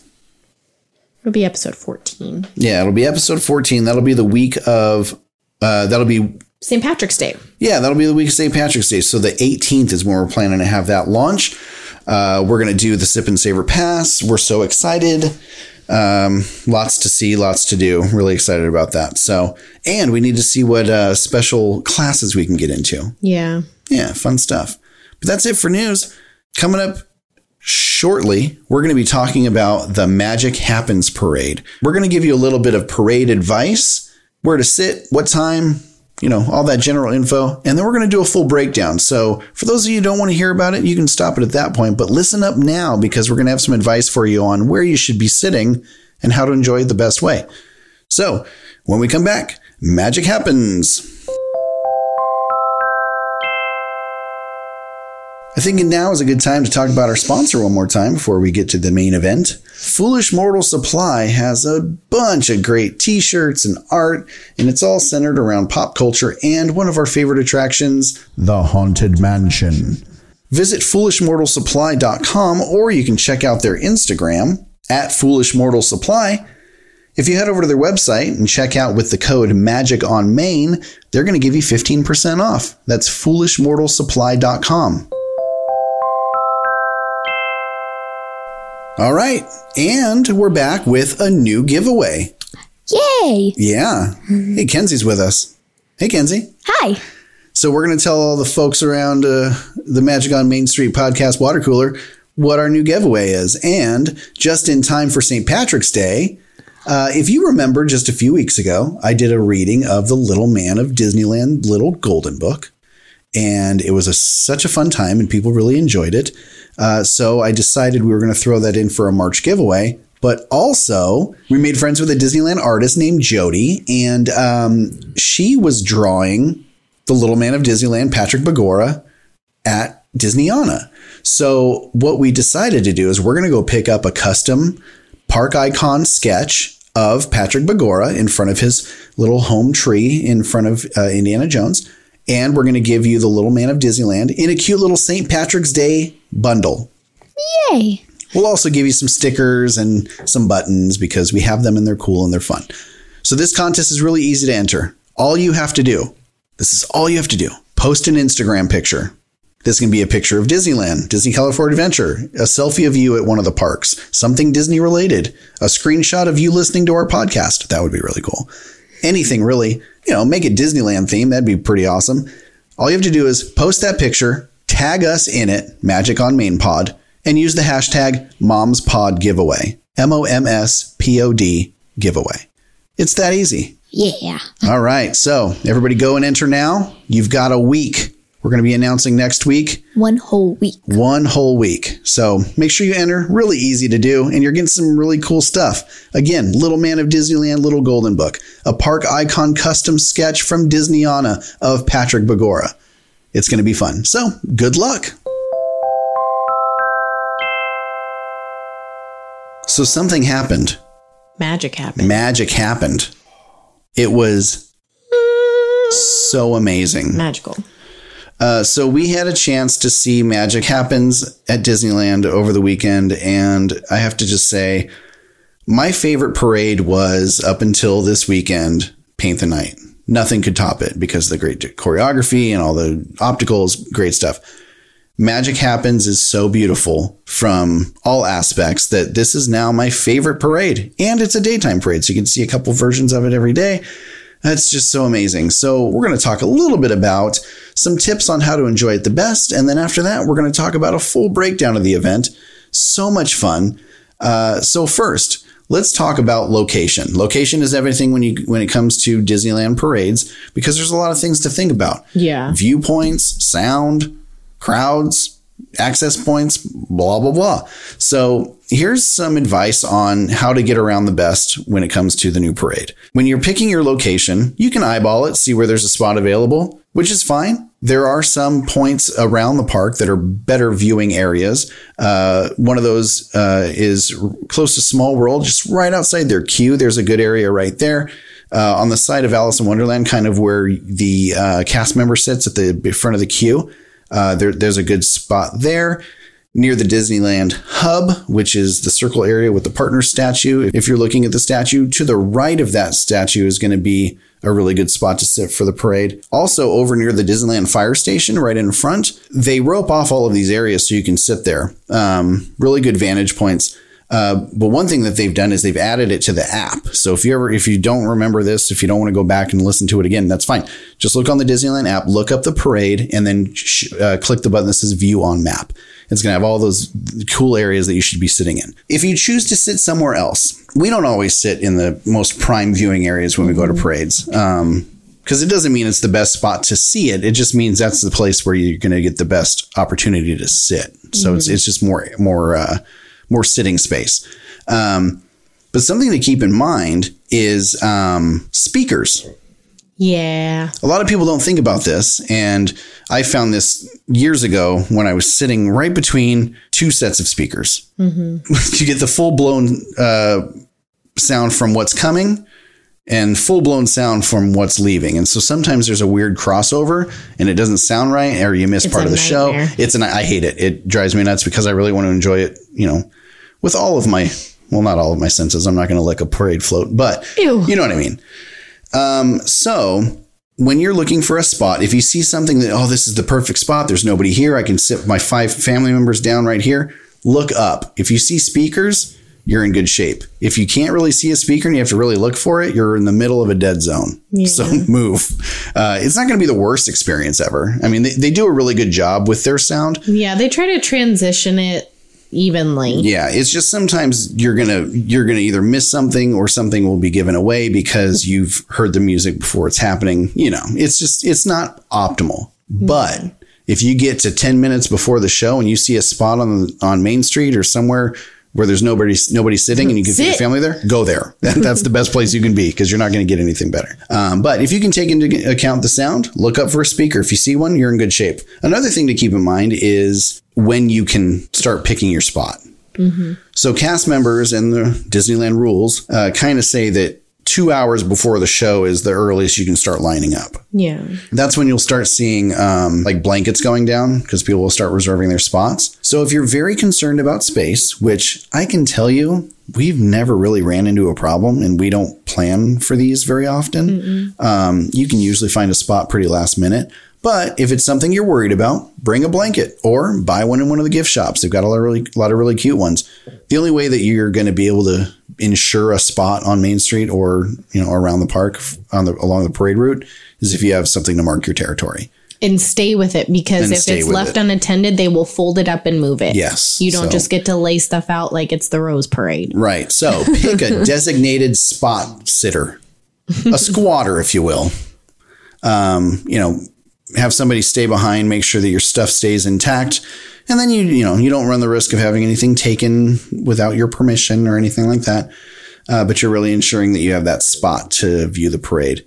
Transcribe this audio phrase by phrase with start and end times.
[1.22, 2.46] It'll be episode 14.
[2.54, 3.82] yeah, it'll be episode 14.
[3.84, 5.18] That'll be the week of
[5.60, 6.80] uh, that'll be St.
[6.84, 7.36] Patrick's Day.
[7.58, 8.54] Yeah, that'll be the week of St.
[8.54, 9.00] Patrick's Day.
[9.00, 11.56] So the 18th is when we're planning to have that launch.
[12.06, 14.22] Uh, we're going to do the Sip and Savor Pass.
[14.22, 15.24] We're so excited.
[15.88, 18.02] Um, lots to see, lots to do.
[18.12, 19.18] Really excited about that.
[19.18, 23.14] So, and we need to see what uh, special classes we can get into.
[23.20, 23.62] Yeah.
[23.90, 24.78] Yeah, fun stuff.
[25.20, 26.18] But that's it for news.
[26.56, 26.98] Coming up
[27.58, 31.62] shortly, we're going to be talking about the Magic Happens Parade.
[31.82, 34.10] We're going to give you a little bit of parade advice,
[34.42, 35.80] where to sit, what time,
[36.24, 37.60] you know, all that general info.
[37.66, 38.98] And then we're going to do a full breakdown.
[38.98, 41.36] So for those of you who don't want to hear about it, you can stop
[41.36, 41.98] it at that point.
[41.98, 44.82] But listen up now because we're going to have some advice for you on where
[44.82, 45.84] you should be sitting
[46.22, 47.46] and how to enjoy it the best way.
[48.08, 48.46] So
[48.84, 51.13] when we come back, magic happens.
[55.56, 58.14] I think now is a good time to talk about our sponsor one more time
[58.14, 59.60] before we get to the main event.
[59.72, 64.28] Foolish Mortal Supply has a bunch of great t shirts and art,
[64.58, 68.26] and it's all centered around pop culture and one of our favorite attractions.
[68.36, 70.04] The Haunted Mansion.
[70.50, 76.44] Visit foolishmortalsupply.com or you can check out their Instagram at Foolish Mortal Supply.
[77.14, 80.34] If you head over to their website and check out with the code MAGIC on
[80.34, 80.82] Main,
[81.12, 82.76] they're going to give you 15% off.
[82.86, 85.10] That's foolishmortalsupply.com.
[88.96, 89.44] All right,
[89.76, 92.32] and we're back with a new giveaway.
[92.92, 93.52] Yay!
[93.56, 94.14] Yeah.
[94.28, 95.58] Hey, Kenzie's with us.
[95.98, 96.54] Hey, Kenzie.
[96.66, 97.00] Hi.
[97.54, 99.52] So we're going to tell all the folks around uh,
[99.84, 101.96] the Magic on Main Street podcast water cooler
[102.36, 103.58] what our new giveaway is.
[103.64, 105.44] And just in time for St.
[105.44, 106.38] Patrick's Day,
[106.86, 110.14] uh, if you remember just a few weeks ago, I did a reading of The
[110.14, 112.70] Little Man of Disneyland Little Golden Book.
[113.34, 116.30] And it was a, such a fun time, and people really enjoyed it.
[116.78, 119.98] Uh, so I decided we were going to throw that in for a March giveaway.
[120.20, 125.82] But also, we made friends with a Disneyland artist named Jodi, and um, she was
[125.82, 126.64] drawing
[127.06, 129.04] the little man of Disneyland, Patrick Begorra,
[129.66, 130.90] at Disneyana.
[131.22, 134.82] So what we decided to do is we're going to go pick up a custom
[135.28, 140.66] park icon sketch of Patrick Begorra in front of his little home tree in front
[140.66, 141.90] of uh, Indiana Jones.
[142.26, 144.96] And we're going to give you the little man of Disneyland in a cute little
[144.96, 145.28] St.
[145.28, 146.90] Patrick's Day bundle.
[147.70, 148.04] Yay!
[148.34, 151.96] We'll also give you some stickers and some buttons because we have them and they're
[151.96, 152.64] cool and they're fun.
[153.22, 154.96] So this contest is really easy to enter.
[155.16, 156.14] All you have to do,
[156.56, 157.50] this is all you have to do.
[157.76, 159.12] Post an Instagram picture.
[159.64, 163.24] This can be a picture of Disneyland, Disney California Adventure, a selfie of you at
[163.24, 167.68] one of the parks, something Disney related, a screenshot of you listening to our podcast.
[167.68, 168.50] That would be really cool.
[169.02, 171.30] Anything really, you know, make it Disneyland theme.
[171.30, 172.26] That'd be pretty awesome.
[172.78, 176.36] All you have to do is post that picture, tag us in it, Magic on
[176.36, 176.94] Main Pod,
[177.24, 179.78] and use the hashtag Moms Pod Giveaway.
[179.96, 182.48] M O M S P O D giveaway.
[182.96, 183.78] It's that easy.
[183.90, 184.40] Yeah.
[184.66, 185.14] All right.
[185.14, 186.96] So everybody go and enter now.
[187.06, 188.13] You've got a week.
[188.44, 190.74] We're going to be announcing next week, One whole week.
[190.84, 191.98] one whole week.
[192.02, 193.26] So make sure you enter.
[193.30, 194.28] Really easy to do.
[194.28, 196.06] And you're getting some really cool stuff.
[196.12, 201.56] Again, Little Man of Disneyland, Little Golden Book, a park icon custom sketch from Disneyana
[201.62, 202.74] of Patrick Begorra.
[203.32, 204.04] It's going to be fun.
[204.04, 205.06] So good luck.
[209.66, 210.76] So something happened.
[211.38, 212.06] Magic happened.
[212.08, 213.08] Magic happened.
[213.96, 214.70] It was
[215.90, 217.16] so amazing.
[217.16, 217.56] Magical.
[218.44, 223.14] Uh, so we had a chance to see Magic Happens at Disneyland over the weekend,
[223.14, 224.90] and I have to just say,
[225.66, 229.80] my favorite parade was up until this weekend, Paint the Night.
[230.06, 234.40] Nothing could top it because the great choreography and all the opticals, great stuff.
[235.16, 240.92] Magic Happens is so beautiful from all aspects that this is now my favorite parade.
[240.98, 243.54] And it's a daytime parade, so you can see a couple versions of it every
[243.54, 243.82] day.
[244.44, 245.50] That's just so amazing.
[245.50, 247.40] So, we're going to talk a little bit about
[247.74, 249.50] some tips on how to enjoy it the best.
[249.50, 252.28] And then after that, we're going to talk about a full breakdown of the event.
[252.70, 253.80] So much fun.
[254.20, 257.16] Uh, so, first, let's talk about location.
[257.16, 261.10] Location is everything when you when it comes to Disneyland parades because there's a lot
[261.10, 262.04] of things to think about.
[262.12, 262.52] Yeah.
[262.54, 264.16] Viewpoints, sound,
[264.60, 265.33] crowds,
[265.78, 267.62] access points, blah, blah, blah.
[267.98, 272.30] So here's some advice on how to get around the best when it comes to
[272.30, 272.94] the new parade.
[273.12, 276.80] When you're picking your location, you can eyeball it, see where there's a spot available,
[276.92, 277.70] which is fine.
[277.82, 281.70] There are some points around the park that are better viewing areas.
[281.98, 286.76] Uh, one of those uh, is close to Small World, just right outside their queue.
[286.76, 288.10] There's a good area right there.
[288.52, 292.14] Uh, on the side of Alice in Wonderland, kind of where the uh, cast member
[292.14, 293.70] sits at the front of the queue.
[294.10, 296.02] Uh, there, there's a good spot there
[296.54, 300.70] near the Disneyland hub, which is the circle area with the partner statue.
[300.72, 303.76] If you're looking at the statue, to the right of that statue is going to
[303.76, 306.24] be a really good spot to sit for the parade.
[306.30, 310.34] Also, over near the Disneyland fire station, right in front, they rope off all of
[310.34, 311.74] these areas so you can sit there.
[311.88, 313.78] Um, really good vantage points.
[314.10, 316.86] Uh, but one thing that they've done is they've added it to the app.
[316.88, 319.24] So if you ever, if you don't remember this, if you don't want to go
[319.24, 320.64] back and listen to it again, that's fine.
[320.98, 324.42] Just look on the Disneyland app, look up the parade, and then sh- uh, click
[324.42, 325.72] the button that says View on Map.
[326.10, 326.94] It's going to have all those
[327.32, 328.74] cool areas that you should be sitting in.
[328.88, 332.74] If you choose to sit somewhere else, we don't always sit in the most prime
[332.74, 334.32] viewing areas when we go to parades.
[334.34, 334.86] Um,
[335.22, 337.24] because it doesn't mean it's the best spot to see it.
[337.24, 340.46] It just means that's the place where you're going to get the best opportunity to
[340.46, 340.94] sit.
[341.14, 342.76] So it's it's just more more uh,
[343.34, 344.26] more sitting space.
[344.68, 345.22] Um,
[345.72, 349.28] but something to keep in mind is um, speakers.
[349.96, 350.70] Yeah.
[350.82, 352.72] A lot of people don't think about this, and
[353.10, 357.90] I found this years ago when I was sitting right between two sets of speakers.
[358.80, 360.42] you get the full blown uh,
[361.18, 362.46] sound from what's coming
[363.06, 365.18] and full blown sound from what's leaving.
[365.18, 368.86] And so sometimes there's a weird crossover and it doesn't sound right, or you miss
[368.86, 369.50] It's part of the show.
[369.78, 370.58] It's an I hate it.
[370.58, 372.58] It drives me nuts because I really want to enjoy it.
[372.72, 373.10] You know,
[373.64, 374.30] with all of my
[374.70, 375.66] well, not all of my senses.
[375.66, 377.64] I'm not going to lick a parade float, but Ew.
[377.66, 378.20] you know what I mean.
[378.92, 380.02] Um, so
[380.56, 383.22] when you're looking for a spot, if you see something that, oh, this is the
[383.22, 386.94] perfect spot, there's nobody here, I can sit my five family members down right here,
[387.24, 387.92] look up.
[387.98, 390.24] If you see speakers, you're in good shape.
[390.40, 392.74] If you can't really see a speaker and you have to really look for it,
[392.74, 394.20] you're in the middle of a dead zone.
[394.46, 395.22] So move.
[395.76, 397.74] Uh, it's not going to be the worst experience ever.
[397.82, 400.06] I mean, they, they do a really good job with their sound.
[400.06, 401.93] Yeah, they try to transition it
[402.34, 402.92] evenly.
[402.94, 407.10] Yeah, it's just sometimes you're gonna you're gonna either miss something or something will be
[407.10, 410.30] given away because you've heard the music before it's happening.
[410.34, 412.50] You know, it's just it's not optimal.
[412.68, 413.20] But
[413.66, 416.68] if you get to ten minutes before the show and you see a spot on
[416.82, 418.14] on Main Street or somewhere
[418.54, 421.34] where there's nobody nobody sitting and you can fit your family there, go there.
[421.40, 423.98] That's the best place you can be because you're not going to get anything better.
[424.10, 427.20] Um, but if you can take into account the sound, look up for a speaker.
[427.20, 428.40] If you see one, you're in good shape.
[428.62, 432.58] Another thing to keep in mind is when you can start picking your spot.
[433.56, 438.38] So cast members and the Disneyland rules uh, kind of say that two hours before
[438.38, 440.52] the show is the earliest you can start lining up.
[440.72, 441.04] Yeah.
[441.32, 445.28] That's when you'll start seeing um, like blankets going down because people will start reserving
[445.28, 445.98] their spots.
[446.02, 450.62] So if you're very concerned about space, which I can tell you, we've never really
[450.62, 454.34] ran into a problem and we don't plan for these very often.
[454.38, 456.90] Um, you can usually find a spot pretty last minute.
[457.24, 460.78] But if it's something you're worried about, bring a blanket or buy one in one
[460.78, 461.40] of the gift shops.
[461.40, 463.10] They've got a lot of really, lot of really cute ones.
[463.48, 465.06] The only way that you're going to be able to
[465.38, 468.60] ensure a spot on Main Street or you know around the park
[468.92, 470.04] on the along the parade route
[470.40, 472.10] is if you have something to mark your territory.
[472.42, 474.40] And stay with it because if it's left it.
[474.40, 476.36] unattended, they will fold it up and move it.
[476.36, 479.52] Yes, You don't so- just get to lay stuff out like it's the Rose Parade.
[479.54, 479.90] Right.
[479.90, 482.82] So pick a designated spot sitter,
[483.46, 484.70] a squatter, if you will.
[485.62, 486.60] Um, you know,
[487.16, 490.00] have somebody stay behind, make sure that your stuff stays intact.
[490.48, 493.76] And then you, you know, you don't run the risk of having anything taken without
[493.76, 495.30] your permission or anything like that.
[495.86, 499.04] Uh, but you're really ensuring that you have that spot to view the parade.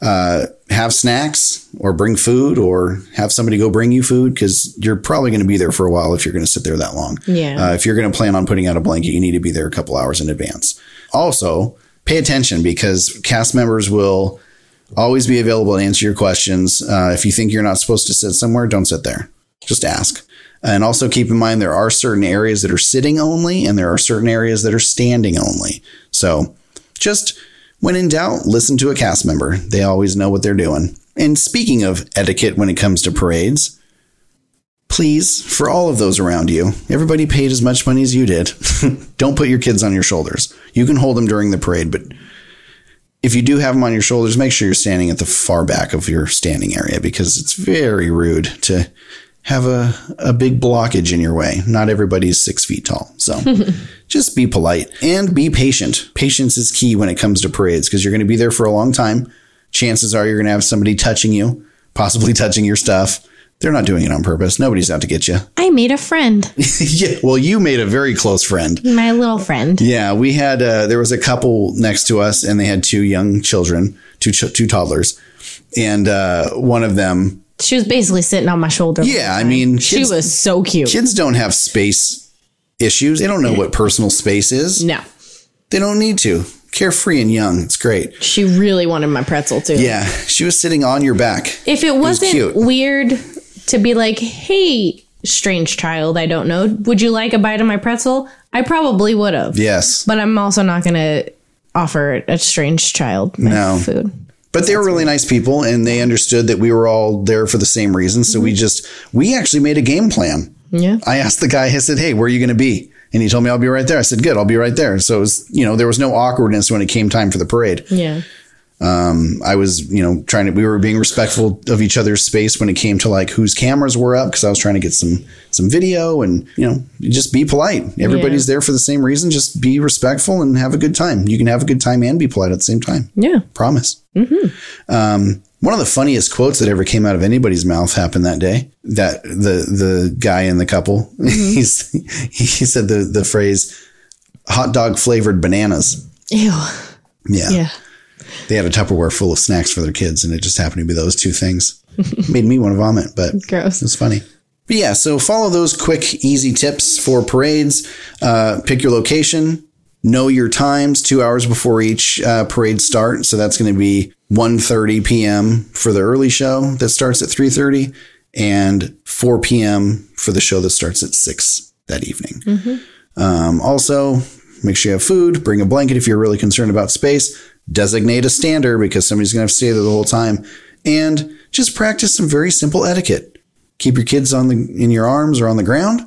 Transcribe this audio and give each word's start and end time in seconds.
Uh, 0.00 0.46
have 0.70 0.94
snacks 0.94 1.68
or 1.78 1.92
bring 1.92 2.16
food 2.16 2.56
or 2.56 3.00
have 3.14 3.30
somebody 3.30 3.58
go 3.58 3.68
bring 3.68 3.92
you 3.92 4.02
food 4.02 4.32
because 4.32 4.74
you're 4.82 4.96
probably 4.96 5.30
going 5.30 5.42
to 5.42 5.46
be 5.46 5.58
there 5.58 5.72
for 5.72 5.84
a 5.84 5.90
while 5.90 6.14
if 6.14 6.24
you're 6.24 6.32
going 6.32 6.44
to 6.44 6.50
sit 6.50 6.64
there 6.64 6.76
that 6.78 6.94
long. 6.94 7.18
Yeah. 7.26 7.68
Uh, 7.68 7.74
if 7.74 7.84
you're 7.84 7.96
going 7.96 8.10
to 8.10 8.16
plan 8.16 8.34
on 8.34 8.46
putting 8.46 8.66
out 8.66 8.78
a 8.78 8.80
blanket, 8.80 9.10
you 9.10 9.20
need 9.20 9.32
to 9.32 9.40
be 9.40 9.50
there 9.50 9.66
a 9.66 9.70
couple 9.70 9.96
hours 9.96 10.22
in 10.22 10.30
advance. 10.30 10.80
Also, 11.12 11.76
pay 12.06 12.16
attention 12.16 12.62
because 12.62 13.20
cast 13.22 13.54
members 13.54 13.90
will 13.90 14.40
always 14.96 15.26
be 15.26 15.40
available 15.40 15.76
to 15.76 15.82
answer 15.82 16.04
your 16.04 16.14
questions. 16.14 16.82
Uh, 16.82 17.10
if 17.12 17.24
you 17.24 17.32
think 17.32 17.52
you're 17.52 17.62
not 17.62 17.78
supposed 17.78 18.06
to 18.06 18.14
sit 18.14 18.32
somewhere, 18.32 18.66
don't 18.66 18.84
sit 18.84 19.02
there. 19.02 19.30
Just 19.64 19.84
ask. 19.84 20.26
And 20.62 20.82
also 20.84 21.08
keep 21.08 21.28
in 21.28 21.36
mind 21.36 21.60
there 21.60 21.74
are 21.74 21.90
certain 21.90 22.24
areas 22.24 22.62
that 22.62 22.70
are 22.70 22.78
sitting 22.78 23.18
only 23.18 23.66
and 23.66 23.78
there 23.78 23.92
are 23.92 23.98
certain 23.98 24.28
areas 24.28 24.62
that 24.62 24.74
are 24.74 24.78
standing 24.78 25.38
only. 25.38 25.82
So 26.10 26.54
just 26.98 27.38
when 27.80 27.96
in 27.96 28.08
doubt, 28.08 28.46
listen 28.46 28.76
to 28.78 28.90
a 28.90 28.94
cast 28.94 29.26
member. 29.26 29.56
They 29.56 29.82
always 29.82 30.16
know 30.16 30.30
what 30.30 30.42
they're 30.42 30.54
doing. 30.54 30.96
And 31.16 31.38
speaking 31.38 31.82
of 31.82 32.08
etiquette 32.16 32.56
when 32.56 32.68
it 32.68 32.76
comes 32.76 33.02
to 33.02 33.12
parades, 33.12 33.80
please, 34.88 35.42
for 35.42 35.68
all 35.68 35.88
of 35.88 35.98
those 35.98 36.18
around 36.18 36.50
you, 36.50 36.72
everybody 36.88 37.26
paid 37.26 37.50
as 37.50 37.62
much 37.62 37.86
money 37.86 38.02
as 38.02 38.14
you 38.14 38.26
did. 38.26 38.52
Don't 39.18 39.36
put 39.36 39.48
your 39.48 39.58
kids 39.58 39.82
on 39.82 39.92
your 39.92 40.02
shoulders. 40.02 40.54
You 40.74 40.86
can 40.86 40.96
hold 40.96 41.16
them 41.16 41.26
during 41.26 41.50
the 41.50 41.58
parade, 41.58 41.90
but 41.90 42.02
if 43.26 43.34
you 43.34 43.42
do 43.42 43.58
have 43.58 43.74
them 43.74 43.82
on 43.82 43.92
your 43.92 44.02
shoulders, 44.02 44.38
make 44.38 44.52
sure 44.52 44.66
you're 44.66 44.74
standing 44.74 45.10
at 45.10 45.18
the 45.18 45.26
far 45.26 45.64
back 45.64 45.92
of 45.92 46.08
your 46.08 46.28
standing 46.28 46.76
area 46.76 47.00
because 47.00 47.36
it's 47.36 47.54
very 47.54 48.08
rude 48.08 48.44
to 48.62 48.88
have 49.42 49.66
a, 49.66 49.92
a 50.20 50.32
big 50.32 50.60
blockage 50.60 51.12
in 51.12 51.18
your 51.18 51.34
way. 51.34 51.60
Not 51.66 51.88
everybody's 51.88 52.40
six 52.40 52.64
feet 52.64 52.84
tall. 52.84 53.12
So 53.16 53.40
just 54.08 54.36
be 54.36 54.46
polite 54.46 54.92
and 55.02 55.34
be 55.34 55.50
patient. 55.50 56.08
Patience 56.14 56.56
is 56.56 56.70
key 56.70 56.94
when 56.94 57.08
it 57.08 57.18
comes 57.18 57.40
to 57.40 57.48
parades 57.48 57.88
because 57.88 58.04
you're 58.04 58.12
going 58.12 58.20
to 58.20 58.24
be 58.26 58.36
there 58.36 58.52
for 58.52 58.64
a 58.64 58.70
long 58.70 58.92
time. 58.92 59.32
Chances 59.72 60.14
are 60.14 60.24
you're 60.24 60.36
going 60.36 60.46
to 60.46 60.52
have 60.52 60.62
somebody 60.62 60.94
touching 60.94 61.32
you, 61.32 61.66
possibly 61.94 62.32
touching 62.32 62.64
your 62.64 62.76
stuff. 62.76 63.26
They're 63.60 63.72
not 63.72 63.86
doing 63.86 64.04
it 64.04 64.12
on 64.12 64.22
purpose. 64.22 64.58
Nobody's 64.58 64.90
out 64.90 65.00
to 65.00 65.06
get 65.06 65.26
you. 65.26 65.38
I 65.56 65.70
made 65.70 65.90
a 65.90 65.96
friend, 65.96 66.52
yeah. 66.78 67.18
Well, 67.22 67.38
you 67.38 67.58
made 67.58 67.80
a 67.80 67.86
very 67.86 68.14
close 68.14 68.42
friend. 68.44 68.78
my 68.84 69.12
little 69.12 69.38
friend. 69.38 69.80
Yeah, 69.80 70.12
we 70.12 70.34
had 70.34 70.60
uh, 70.60 70.86
there 70.86 70.98
was 70.98 71.10
a 71.10 71.18
couple 71.18 71.72
next 71.74 72.06
to 72.08 72.20
us, 72.20 72.44
and 72.44 72.60
they 72.60 72.66
had 72.66 72.84
two 72.84 73.00
young 73.02 73.40
children, 73.40 73.98
two 74.20 74.30
ch- 74.32 74.52
two 74.52 74.66
toddlers, 74.66 75.18
and 75.76 76.06
uh, 76.06 76.50
one 76.50 76.84
of 76.84 76.96
them. 76.96 77.42
She 77.58 77.76
was 77.76 77.88
basically 77.88 78.20
sitting 78.20 78.50
on 78.50 78.60
my 78.60 78.68
shoulder. 78.68 79.02
Yeah, 79.02 79.34
I 79.34 79.42
mean, 79.44 79.78
she 79.78 79.96
kids- 79.96 80.10
was 80.10 80.38
so 80.38 80.62
cute. 80.62 80.90
Kids 80.90 81.14
don't 81.14 81.34
have 81.34 81.54
space 81.54 82.30
issues. 82.78 83.20
They 83.20 83.26
don't 83.26 83.40
know 83.42 83.54
what 83.54 83.72
personal 83.72 84.10
space 84.10 84.52
is. 84.52 84.84
no, 84.84 85.00
They 85.70 85.78
don't 85.78 85.98
need 85.98 86.18
to. 86.18 86.44
Carefree 86.72 87.22
and 87.22 87.32
young. 87.32 87.62
It's 87.62 87.78
great. 87.78 88.22
she 88.22 88.44
really 88.44 88.84
wanted 88.86 89.06
my 89.06 89.22
pretzel 89.24 89.62
too. 89.62 89.80
Yeah, 89.82 90.04
she 90.04 90.44
was 90.44 90.60
sitting 90.60 90.84
on 90.84 91.02
your 91.02 91.14
back. 91.14 91.58
If 91.64 91.82
it 91.82 91.96
wasn't 91.96 92.32
cute. 92.32 92.54
weird 92.54 93.18
to 93.66 93.78
be 93.78 93.94
like, 93.94 94.18
hey, 94.18 95.02
strange 95.24 95.76
child, 95.76 96.16
I 96.18 96.26
don't 96.26 96.48
know, 96.48 96.66
would 96.84 97.00
you 97.00 97.10
like 97.10 97.32
a 97.32 97.38
bite 97.38 97.60
of 97.60 97.66
my 97.66 97.76
pretzel? 97.76 98.28
I 98.52 98.62
probably 98.62 99.14
would 99.14 99.34
have. 99.34 99.58
Yes, 99.58 100.04
But 100.04 100.18
I'm 100.18 100.38
also 100.38 100.62
not 100.62 100.84
going 100.84 100.94
to 100.94 101.32
offer 101.74 102.24
a 102.28 102.38
strange 102.38 102.92
child 102.92 103.38
my 103.38 103.50
No. 103.50 103.78
food. 103.78 104.10
but 104.52 104.66
they 104.66 104.74
were 104.76 104.84
really 104.84 105.04
nice 105.04 105.24
people, 105.24 105.62
and 105.62 105.86
they 105.86 106.00
understood 106.00 106.46
that 106.46 106.58
we 106.58 106.72
were 106.72 106.88
all 106.88 107.22
there 107.22 107.46
for 107.46 107.58
the 107.58 107.66
same 107.66 107.94
reason. 107.94 108.24
So 108.24 108.40
we 108.40 108.52
mm-hmm. 108.52 108.56
just 108.56 108.86
we 109.12 109.36
actually 109.36 109.60
made 109.60 109.76
a 109.76 109.82
game 109.82 110.08
plan. 110.08 110.54
Yeah. 110.70 110.96
I 111.06 111.18
asked 111.18 111.40
the 111.40 111.48
guy, 111.48 111.66
I 111.66 111.78
said, 111.78 111.98
Hey, 111.98 112.14
where 112.14 112.24
are 112.24 112.28
you 112.28 112.38
going 112.38 112.48
to 112.48 112.54
be? 112.54 112.90
And 113.12 113.22
he 113.22 113.28
told 113.28 113.44
me 113.44 113.50
I'll 113.50 113.58
be 113.58 113.68
right 113.68 113.86
there. 113.86 113.98
I 113.98 114.02
said, 114.02 114.22
Good, 114.22 114.36
I'll 114.38 114.46
be 114.46 114.56
right 114.56 114.74
there. 114.74 114.98
So 114.98 115.18
it 115.18 115.20
was, 115.20 115.46
you 115.50 115.64
know, 115.66 115.76
there 115.76 115.86
was 115.86 115.98
no 115.98 116.14
awkwardness 116.14 116.70
when 116.70 116.80
it 116.80 116.86
came 116.88 117.10
time 117.10 117.30
for 117.30 117.36
the 117.38 117.44
parade. 117.44 117.84
Yeah. 117.90 118.22
Um, 118.78 119.40
I 119.44 119.56
was, 119.56 119.90
you 119.90 120.02
know, 120.02 120.22
trying 120.24 120.46
to, 120.46 120.52
we 120.52 120.66
were 120.66 120.78
being 120.78 120.98
respectful 120.98 121.60
of 121.68 121.80
each 121.80 121.96
other's 121.96 122.24
space 122.24 122.60
when 122.60 122.68
it 122.68 122.74
came 122.74 122.98
to 122.98 123.08
like 123.08 123.30
whose 123.30 123.54
cameras 123.54 123.96
were 123.96 124.14
up 124.14 124.28
because 124.28 124.44
I 124.44 124.50
was 124.50 124.58
trying 124.58 124.74
to 124.74 124.80
get 124.80 124.92
some, 124.92 125.24
some 125.50 125.70
video 125.70 126.20
and, 126.20 126.46
you 126.56 126.68
know, 126.68 126.82
just 127.00 127.32
be 127.32 127.44
polite. 127.44 127.84
Everybody's 127.98 128.46
there 128.46 128.60
for 128.60 128.72
the 128.72 128.78
same 128.78 129.02
reason. 129.02 129.30
Just 129.30 129.62
be 129.62 129.80
respectful 129.80 130.42
and 130.42 130.58
have 130.58 130.74
a 130.74 130.78
good 130.78 130.94
time. 130.94 131.26
You 131.26 131.38
can 131.38 131.46
have 131.46 131.62
a 131.62 131.66
good 131.66 131.80
time 131.80 132.02
and 132.02 132.18
be 132.18 132.28
polite 132.28 132.52
at 132.52 132.58
the 132.58 132.64
same 132.64 132.80
time. 132.80 133.10
Yeah. 133.14 133.40
Promise. 133.54 134.02
Mm-hmm. 134.14 134.94
Um, 134.94 135.42
one 135.60 135.72
of 135.72 135.80
the 135.80 135.86
funniest 135.86 136.34
quotes 136.34 136.58
that 136.58 136.68
ever 136.68 136.84
came 136.84 137.06
out 137.06 137.16
of 137.16 137.22
anybody's 137.22 137.64
mouth 137.64 137.94
happened 137.94 138.26
that 138.26 138.38
day. 138.38 138.70
That 138.84 139.22
the 139.22 139.66
the 139.66 140.16
guy 140.18 140.42
in 140.42 140.58
the 140.58 140.66
couple, 140.66 141.10
mm-hmm. 141.18 141.26
he's 141.26 141.90
he 142.30 142.64
said 142.64 142.88
the 142.88 142.98
the 143.04 143.24
phrase 143.24 143.76
"hot 144.48 144.72
dog 144.72 144.98
flavored 144.98 145.40
bananas." 145.40 146.06
Ew. 146.30 146.52
Yeah. 147.28 147.50
Yeah. 147.50 147.68
They 148.48 148.56
had 148.56 148.64
a 148.64 148.70
Tupperware 148.70 149.12
full 149.12 149.32
of 149.32 149.38
snacks 149.38 149.72
for 149.72 149.80
their 149.80 149.92
kids, 149.92 150.24
and 150.24 150.32
it 150.34 150.42
just 150.42 150.58
happened 150.58 150.80
to 150.80 150.86
be 150.86 150.94
those 150.94 151.16
two 151.16 151.32
things. 151.32 151.82
Made 152.30 152.44
me 152.44 152.58
want 152.58 152.74
to 152.74 152.78
vomit, 152.78 153.08
but 153.16 153.34
Gross. 153.48 153.82
it's 153.82 153.94
funny. 153.94 154.20
But 154.66 154.76
yeah, 154.76 154.92
so 154.94 155.18
follow 155.18 155.48
those 155.48 155.76
quick, 155.76 156.24
easy 156.24 156.52
tips 156.52 156.98
for 156.98 157.22
parades. 157.22 157.86
Uh, 158.20 158.60
pick 158.66 158.82
your 158.82 158.92
location. 158.92 159.66
Know 160.02 160.28
your 160.28 160.48
times 160.48 161.02
two 161.02 161.22
hours 161.22 161.46
before 161.46 161.80
each 161.80 162.20
uh, 162.20 162.44
parade 162.46 162.80
start. 162.80 163.26
So 163.26 163.36
that's 163.36 163.56
going 163.56 163.72
to 163.72 163.78
be 163.78 164.12
1.30 164.30 165.04
p.m. 165.04 165.62
for 165.72 165.92
the 165.92 166.00
early 166.00 166.28
show 166.28 166.72
that 166.76 166.88
starts 166.90 167.22
at 167.22 167.28
3.30 167.28 167.94
and 168.34 168.96
4 169.04 169.40
p.m. 169.40 170.08
for 170.16 170.32
the 170.32 170.40
show 170.40 170.60
that 170.60 170.70
starts 170.70 171.02
at 171.02 171.14
6 171.14 171.72
that 171.86 172.04
evening. 172.04 172.80
Um, 173.16 173.60
also, 173.60 174.16
make 174.62 174.76
sure 174.76 174.90
you 174.90 174.94
have 174.94 175.02
food. 175.02 175.42
Bring 175.44 175.60
a 175.60 175.66
blanket 175.66 175.96
if 175.96 176.06
you're 176.06 176.18
really 176.18 176.38
concerned 176.38 176.70
about 176.70 176.90
space. 176.90 177.40
Designate 177.70 178.24
a 178.24 178.30
stander 178.30 178.78
because 178.78 179.06
somebody's 179.06 179.32
going 179.32 179.40
to 179.40 179.44
have 179.44 179.50
to 179.50 179.54
stay 179.54 179.70
there 179.72 179.82
the 179.82 179.90
whole 179.90 180.04
time. 180.04 180.44
And 180.84 181.36
just 181.50 181.74
practice 181.74 182.16
some 182.16 182.28
very 182.28 182.50
simple 182.50 182.84
etiquette. 182.84 183.42
Keep 183.78 183.96
your 183.96 184.04
kids 184.04 184.32
on 184.32 184.48
the 184.48 184.54
in 184.54 184.90
your 184.90 185.06
arms 185.06 185.40
or 185.40 185.48
on 185.48 185.56
the 185.56 185.62
ground. 185.62 186.02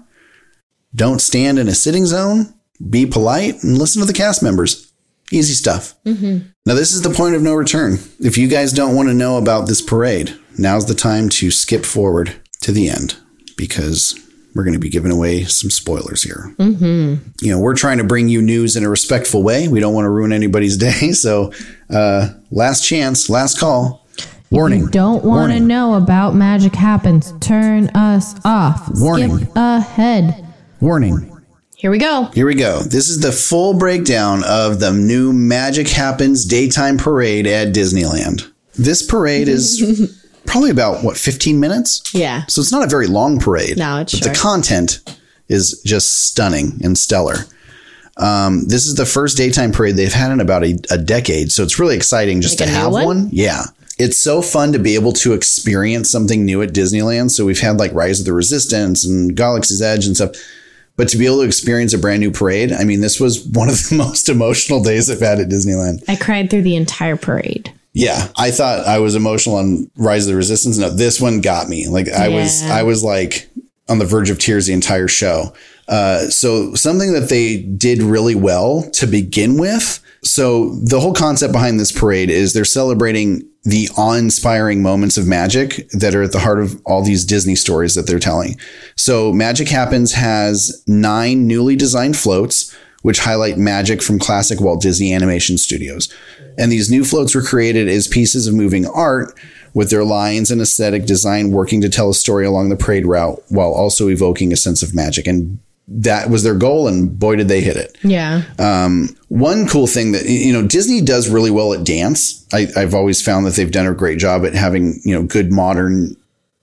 Don't 0.96 1.20
stand 1.20 1.60
in 1.60 1.68
a 1.68 1.76
sitting 1.76 2.06
zone. 2.06 2.54
Be 2.90 3.06
polite 3.06 3.62
and 3.64 3.78
listen 3.78 4.00
to 4.00 4.06
the 4.06 4.14
cast 4.14 4.42
members. 4.42 4.92
Easy 5.32 5.54
stuff. 5.54 5.96
Mm-hmm. 6.06 6.48
Now, 6.66 6.74
this 6.74 6.94
is 6.94 7.02
the 7.02 7.12
point 7.12 7.36
of 7.36 7.42
no 7.42 7.54
return. 7.54 8.00
If 8.20 8.38
you 8.38 8.48
guys 8.48 8.74
don't 8.74 8.96
want 8.96 9.10
to 9.10 9.14
know 9.14 9.38
about 9.38 9.68
this 9.68 9.82
parade, 9.82 10.36
now's 10.58 10.88
the 10.88 10.96
time 10.96 11.30
to 11.30 11.52
skip 11.52 11.86
forward 11.86 12.36
to 12.62 12.72
the 12.72 12.90
end 12.90 13.18
because 13.56 14.20
we're 14.56 14.64
going 14.64 14.74
to 14.74 14.80
be 14.80 14.90
giving 14.90 15.12
away 15.12 15.44
some 15.44 15.70
spoilers 15.70 16.24
here. 16.24 16.54
Mm-hmm. 16.58 17.30
You 17.42 17.52
know, 17.52 17.60
we're 17.60 17.76
trying 17.76 18.00
to 18.00 18.04
bring 18.04 18.30
you 18.30 18.42
news 18.42 18.76
in 18.76 18.84
a 18.84 18.90
respectful 18.90 19.44
way. 19.44 19.68
We 19.68 19.80
don't 19.80 19.94
want 19.94 20.06
to 20.06 20.10
ruin 20.10 20.34
anybody's 20.34 20.78
day. 20.90 21.12
So, 21.12 21.54
uh, 21.90 22.30
last 22.52 22.86
chance, 22.86 23.30
last 23.30 23.60
call. 23.60 24.06
Warning. 24.52 24.88
Don't 24.88 25.24
want 25.24 25.54
to 25.54 25.60
know 25.60 25.94
about 25.94 26.34
magic 26.34 26.74
happens. 26.74 27.34
Turn 27.40 27.90
us 27.90 28.34
off. 28.44 28.90
Warning. 28.96 29.38
Skip 29.38 29.56
ahead. 29.56 30.48
Warning. 30.82 31.30
Here 31.76 31.92
we 31.92 31.98
go. 31.98 32.26
Here 32.34 32.46
we 32.46 32.56
go. 32.56 32.80
This 32.80 33.08
is 33.10 33.22
the 33.22 33.32
full 33.32 33.78
breakdown 33.78 34.44
of 34.44 34.80
the 34.82 34.92
new 34.92 35.32
Magic 35.32 35.88
Happens 35.88 36.44
daytime 36.44 36.98
parade 36.98 37.48
at 37.48 37.74
Disneyland. 37.74 38.52
This 38.76 39.02
parade 39.06 39.48
is 39.48 40.19
probably 40.46 40.70
about 40.72 41.04
what 41.04 41.18
15 41.18 41.60
minutes. 41.60 42.14
Yeah. 42.14 42.46
So 42.48 42.62
it's 42.62 42.72
not 42.72 42.84
a 42.84 42.88
very 42.90 43.08
long 43.08 43.40
parade. 43.40 43.78
No, 43.78 43.98
it's 44.00 44.14
but 44.14 44.24
short. 44.24 44.36
the 44.36 44.40
content 44.42 45.00
is 45.48 45.82
just 45.86 46.28
stunning 46.28 46.80
and 46.84 46.98
stellar. 46.98 47.46
Um, 48.18 48.66
this 48.68 48.86
is 48.86 48.96
the 48.96 49.06
first 49.06 49.38
daytime 49.38 49.72
parade 49.72 49.96
they've 49.96 50.12
had 50.12 50.32
in 50.32 50.42
about 50.42 50.64
a, 50.64 50.78
a 50.92 50.98
decade, 50.98 51.52
so 51.52 51.64
it's 51.64 51.80
really 51.80 51.96
exciting 51.96 52.42
just 52.42 52.60
Like 52.60 52.68
to 52.70 52.76
have 52.76 52.92
one? 52.92 53.06
one. 53.06 53.30
Yeah. 53.32 53.64
It's 53.98 54.18
so 54.18 54.42
fun 54.42 54.72
to 54.74 54.80
be 54.80 54.96
able 54.96 55.12
to 55.14 55.34
experience 55.34 56.10
something 56.10 56.46
new 56.46 56.62
at 56.62 56.70
Disneyland. 56.70 57.32
So 57.32 57.46
we've 57.46 57.60
had 57.60 57.78
like 57.80 57.94
Rise 57.94 58.20
of 58.20 58.26
the 58.26 58.34
Resistance 58.34 59.06
and 59.06 59.36
Galaxy's 59.36 59.82
Edge 59.82 60.06
and 60.06 60.16
stuff. 60.16 60.32
But 60.96 61.08
to 61.10 61.18
be 61.18 61.26
able 61.26 61.38
to 61.42 61.44
experience 61.48 61.94
a 61.94 61.98
brand 61.98 62.20
new 62.22 62.32
parade, 62.32 62.72
I 62.74 62.84
mean, 62.84 63.00
this 63.02 63.20
was 63.20 63.46
one 63.46 63.70
of 63.70 63.76
the 63.90 63.96
most 63.98 64.28
emotional 64.30 64.82
days 64.84 65.10
I've 65.10 65.20
had 65.22 65.40
at 65.40 65.48
Disneyland. 65.50 66.04
I 66.10 66.16
cried 66.18 66.50
through 66.50 66.62
the 66.64 66.76
entire 66.76 67.16
parade. 67.18 67.74
Yeah, 68.00 68.30
I 68.38 68.52
thought 68.52 68.88
I 68.88 69.00
was 69.00 69.16
emotional 69.16 69.58
on 69.58 69.92
Rise 69.98 70.26
of 70.26 70.32
the 70.32 70.38
Resistance. 70.38 70.78
No, 70.78 70.90
this 70.90 71.20
one 71.20 71.42
got 71.42 71.68
me. 71.68 71.90
Like 71.90 72.08
I 72.08 72.30
was, 72.30 72.64
I 72.64 72.84
was 72.84 73.04
like 73.04 73.50
on 73.90 74.00
the 74.00 74.06
verge 74.06 74.30
of 74.30 74.40
tears 74.40 74.68
the 74.68 74.74
entire 74.74 75.10
show. 75.10 75.54
Uh, 75.90 76.20
so 76.30 76.74
something 76.76 77.12
that 77.12 77.28
they 77.28 77.58
did 77.58 78.02
really 78.02 78.36
well 78.36 78.90
to 78.94 79.06
begin 79.06 79.60
with. 79.60 80.00
So 80.24 80.76
the 80.76 81.00
whole 81.00 81.14
concept 81.14 81.52
behind 81.52 81.78
this 81.78 81.92
parade 81.92 82.30
is 82.30 82.54
they're 82.54 82.64
celebrating 82.64 83.46
the 83.64 83.90
awe-inspiring 83.98 84.82
moments 84.82 85.18
of 85.18 85.28
magic 85.28 85.90
that 85.92 86.16
are 86.16 86.24
at 86.24 86.32
the 86.32 86.40
heart 86.40 86.62
of 86.62 86.82
all 86.86 87.04
these 87.04 87.26
Disney 87.26 87.56
stories 87.56 87.96
that 87.96 88.08
they're 88.08 88.20
telling. 88.20 88.58
So 88.96 89.34
Magic 89.34 89.68
Happens 89.68 90.14
has 90.14 90.84
nine 90.88 91.48
newly 91.48 91.76
designed 91.76 92.16
floats 92.16 92.74
which 93.02 93.20
highlight 93.20 93.58
magic 93.58 94.02
from 94.02 94.20
classic 94.20 94.60
Walt 94.60 94.82
Disney 94.82 95.14
Animation 95.14 95.58
Studios. 95.58 96.14
And 96.58 96.72
these 96.72 96.92
new 96.92 97.04
floats 97.06 97.34
were 97.34 97.42
created 97.42 97.88
as 97.88 98.08
pieces 98.08 98.48
of 98.48 98.54
moving 98.54 98.86
art 98.86 99.38
with 99.74 99.90
their 99.90 100.04
lines 100.04 100.52
and 100.52 100.62
aesthetic 100.62 101.06
design 101.06 101.52
working 101.52 101.82
to 101.82 101.90
tell 101.90 102.10
a 102.10 102.14
story 102.14 102.46
along 102.46 102.70
the 102.70 102.76
parade 102.76 103.06
route 103.06 103.42
while 103.50 103.72
also 103.72 104.10
evoking 104.10 104.52
a 104.52 104.58
sense 104.58 104.82
of 104.82 104.96
magic. 104.96 105.28
And 105.28 105.60
that 105.90 106.30
was 106.30 106.44
their 106.44 106.56
goal, 106.56 106.88
and 106.88 107.18
boy, 107.18 107.36
did 107.36 107.48
they 107.48 107.62
hit 107.62 107.76
it. 107.76 107.98
Yeah. 108.04 108.44
Um, 108.60 109.16
one 109.30 109.68
cool 109.68 109.88
thing 109.88 110.12
that 110.12 110.26
you 110.26 110.54
know 110.54 110.66
Disney 110.66 111.02
does 111.02 111.30
really 111.30 111.50
well 111.50 111.74
at 111.74 111.84
dance. 111.84 112.46
I, 112.54 112.68
I've 112.76 112.94
always 112.94 113.22
found 113.22 113.46
that 113.48 113.56
they've 113.56 113.72
done 113.72 113.88
a 113.88 113.94
great 113.94 114.20
job 114.20 114.46
at 114.46 114.54
having 114.54 115.00
you 115.04 115.16
know 115.16 115.24
good 115.24 115.52
modern 115.52 116.16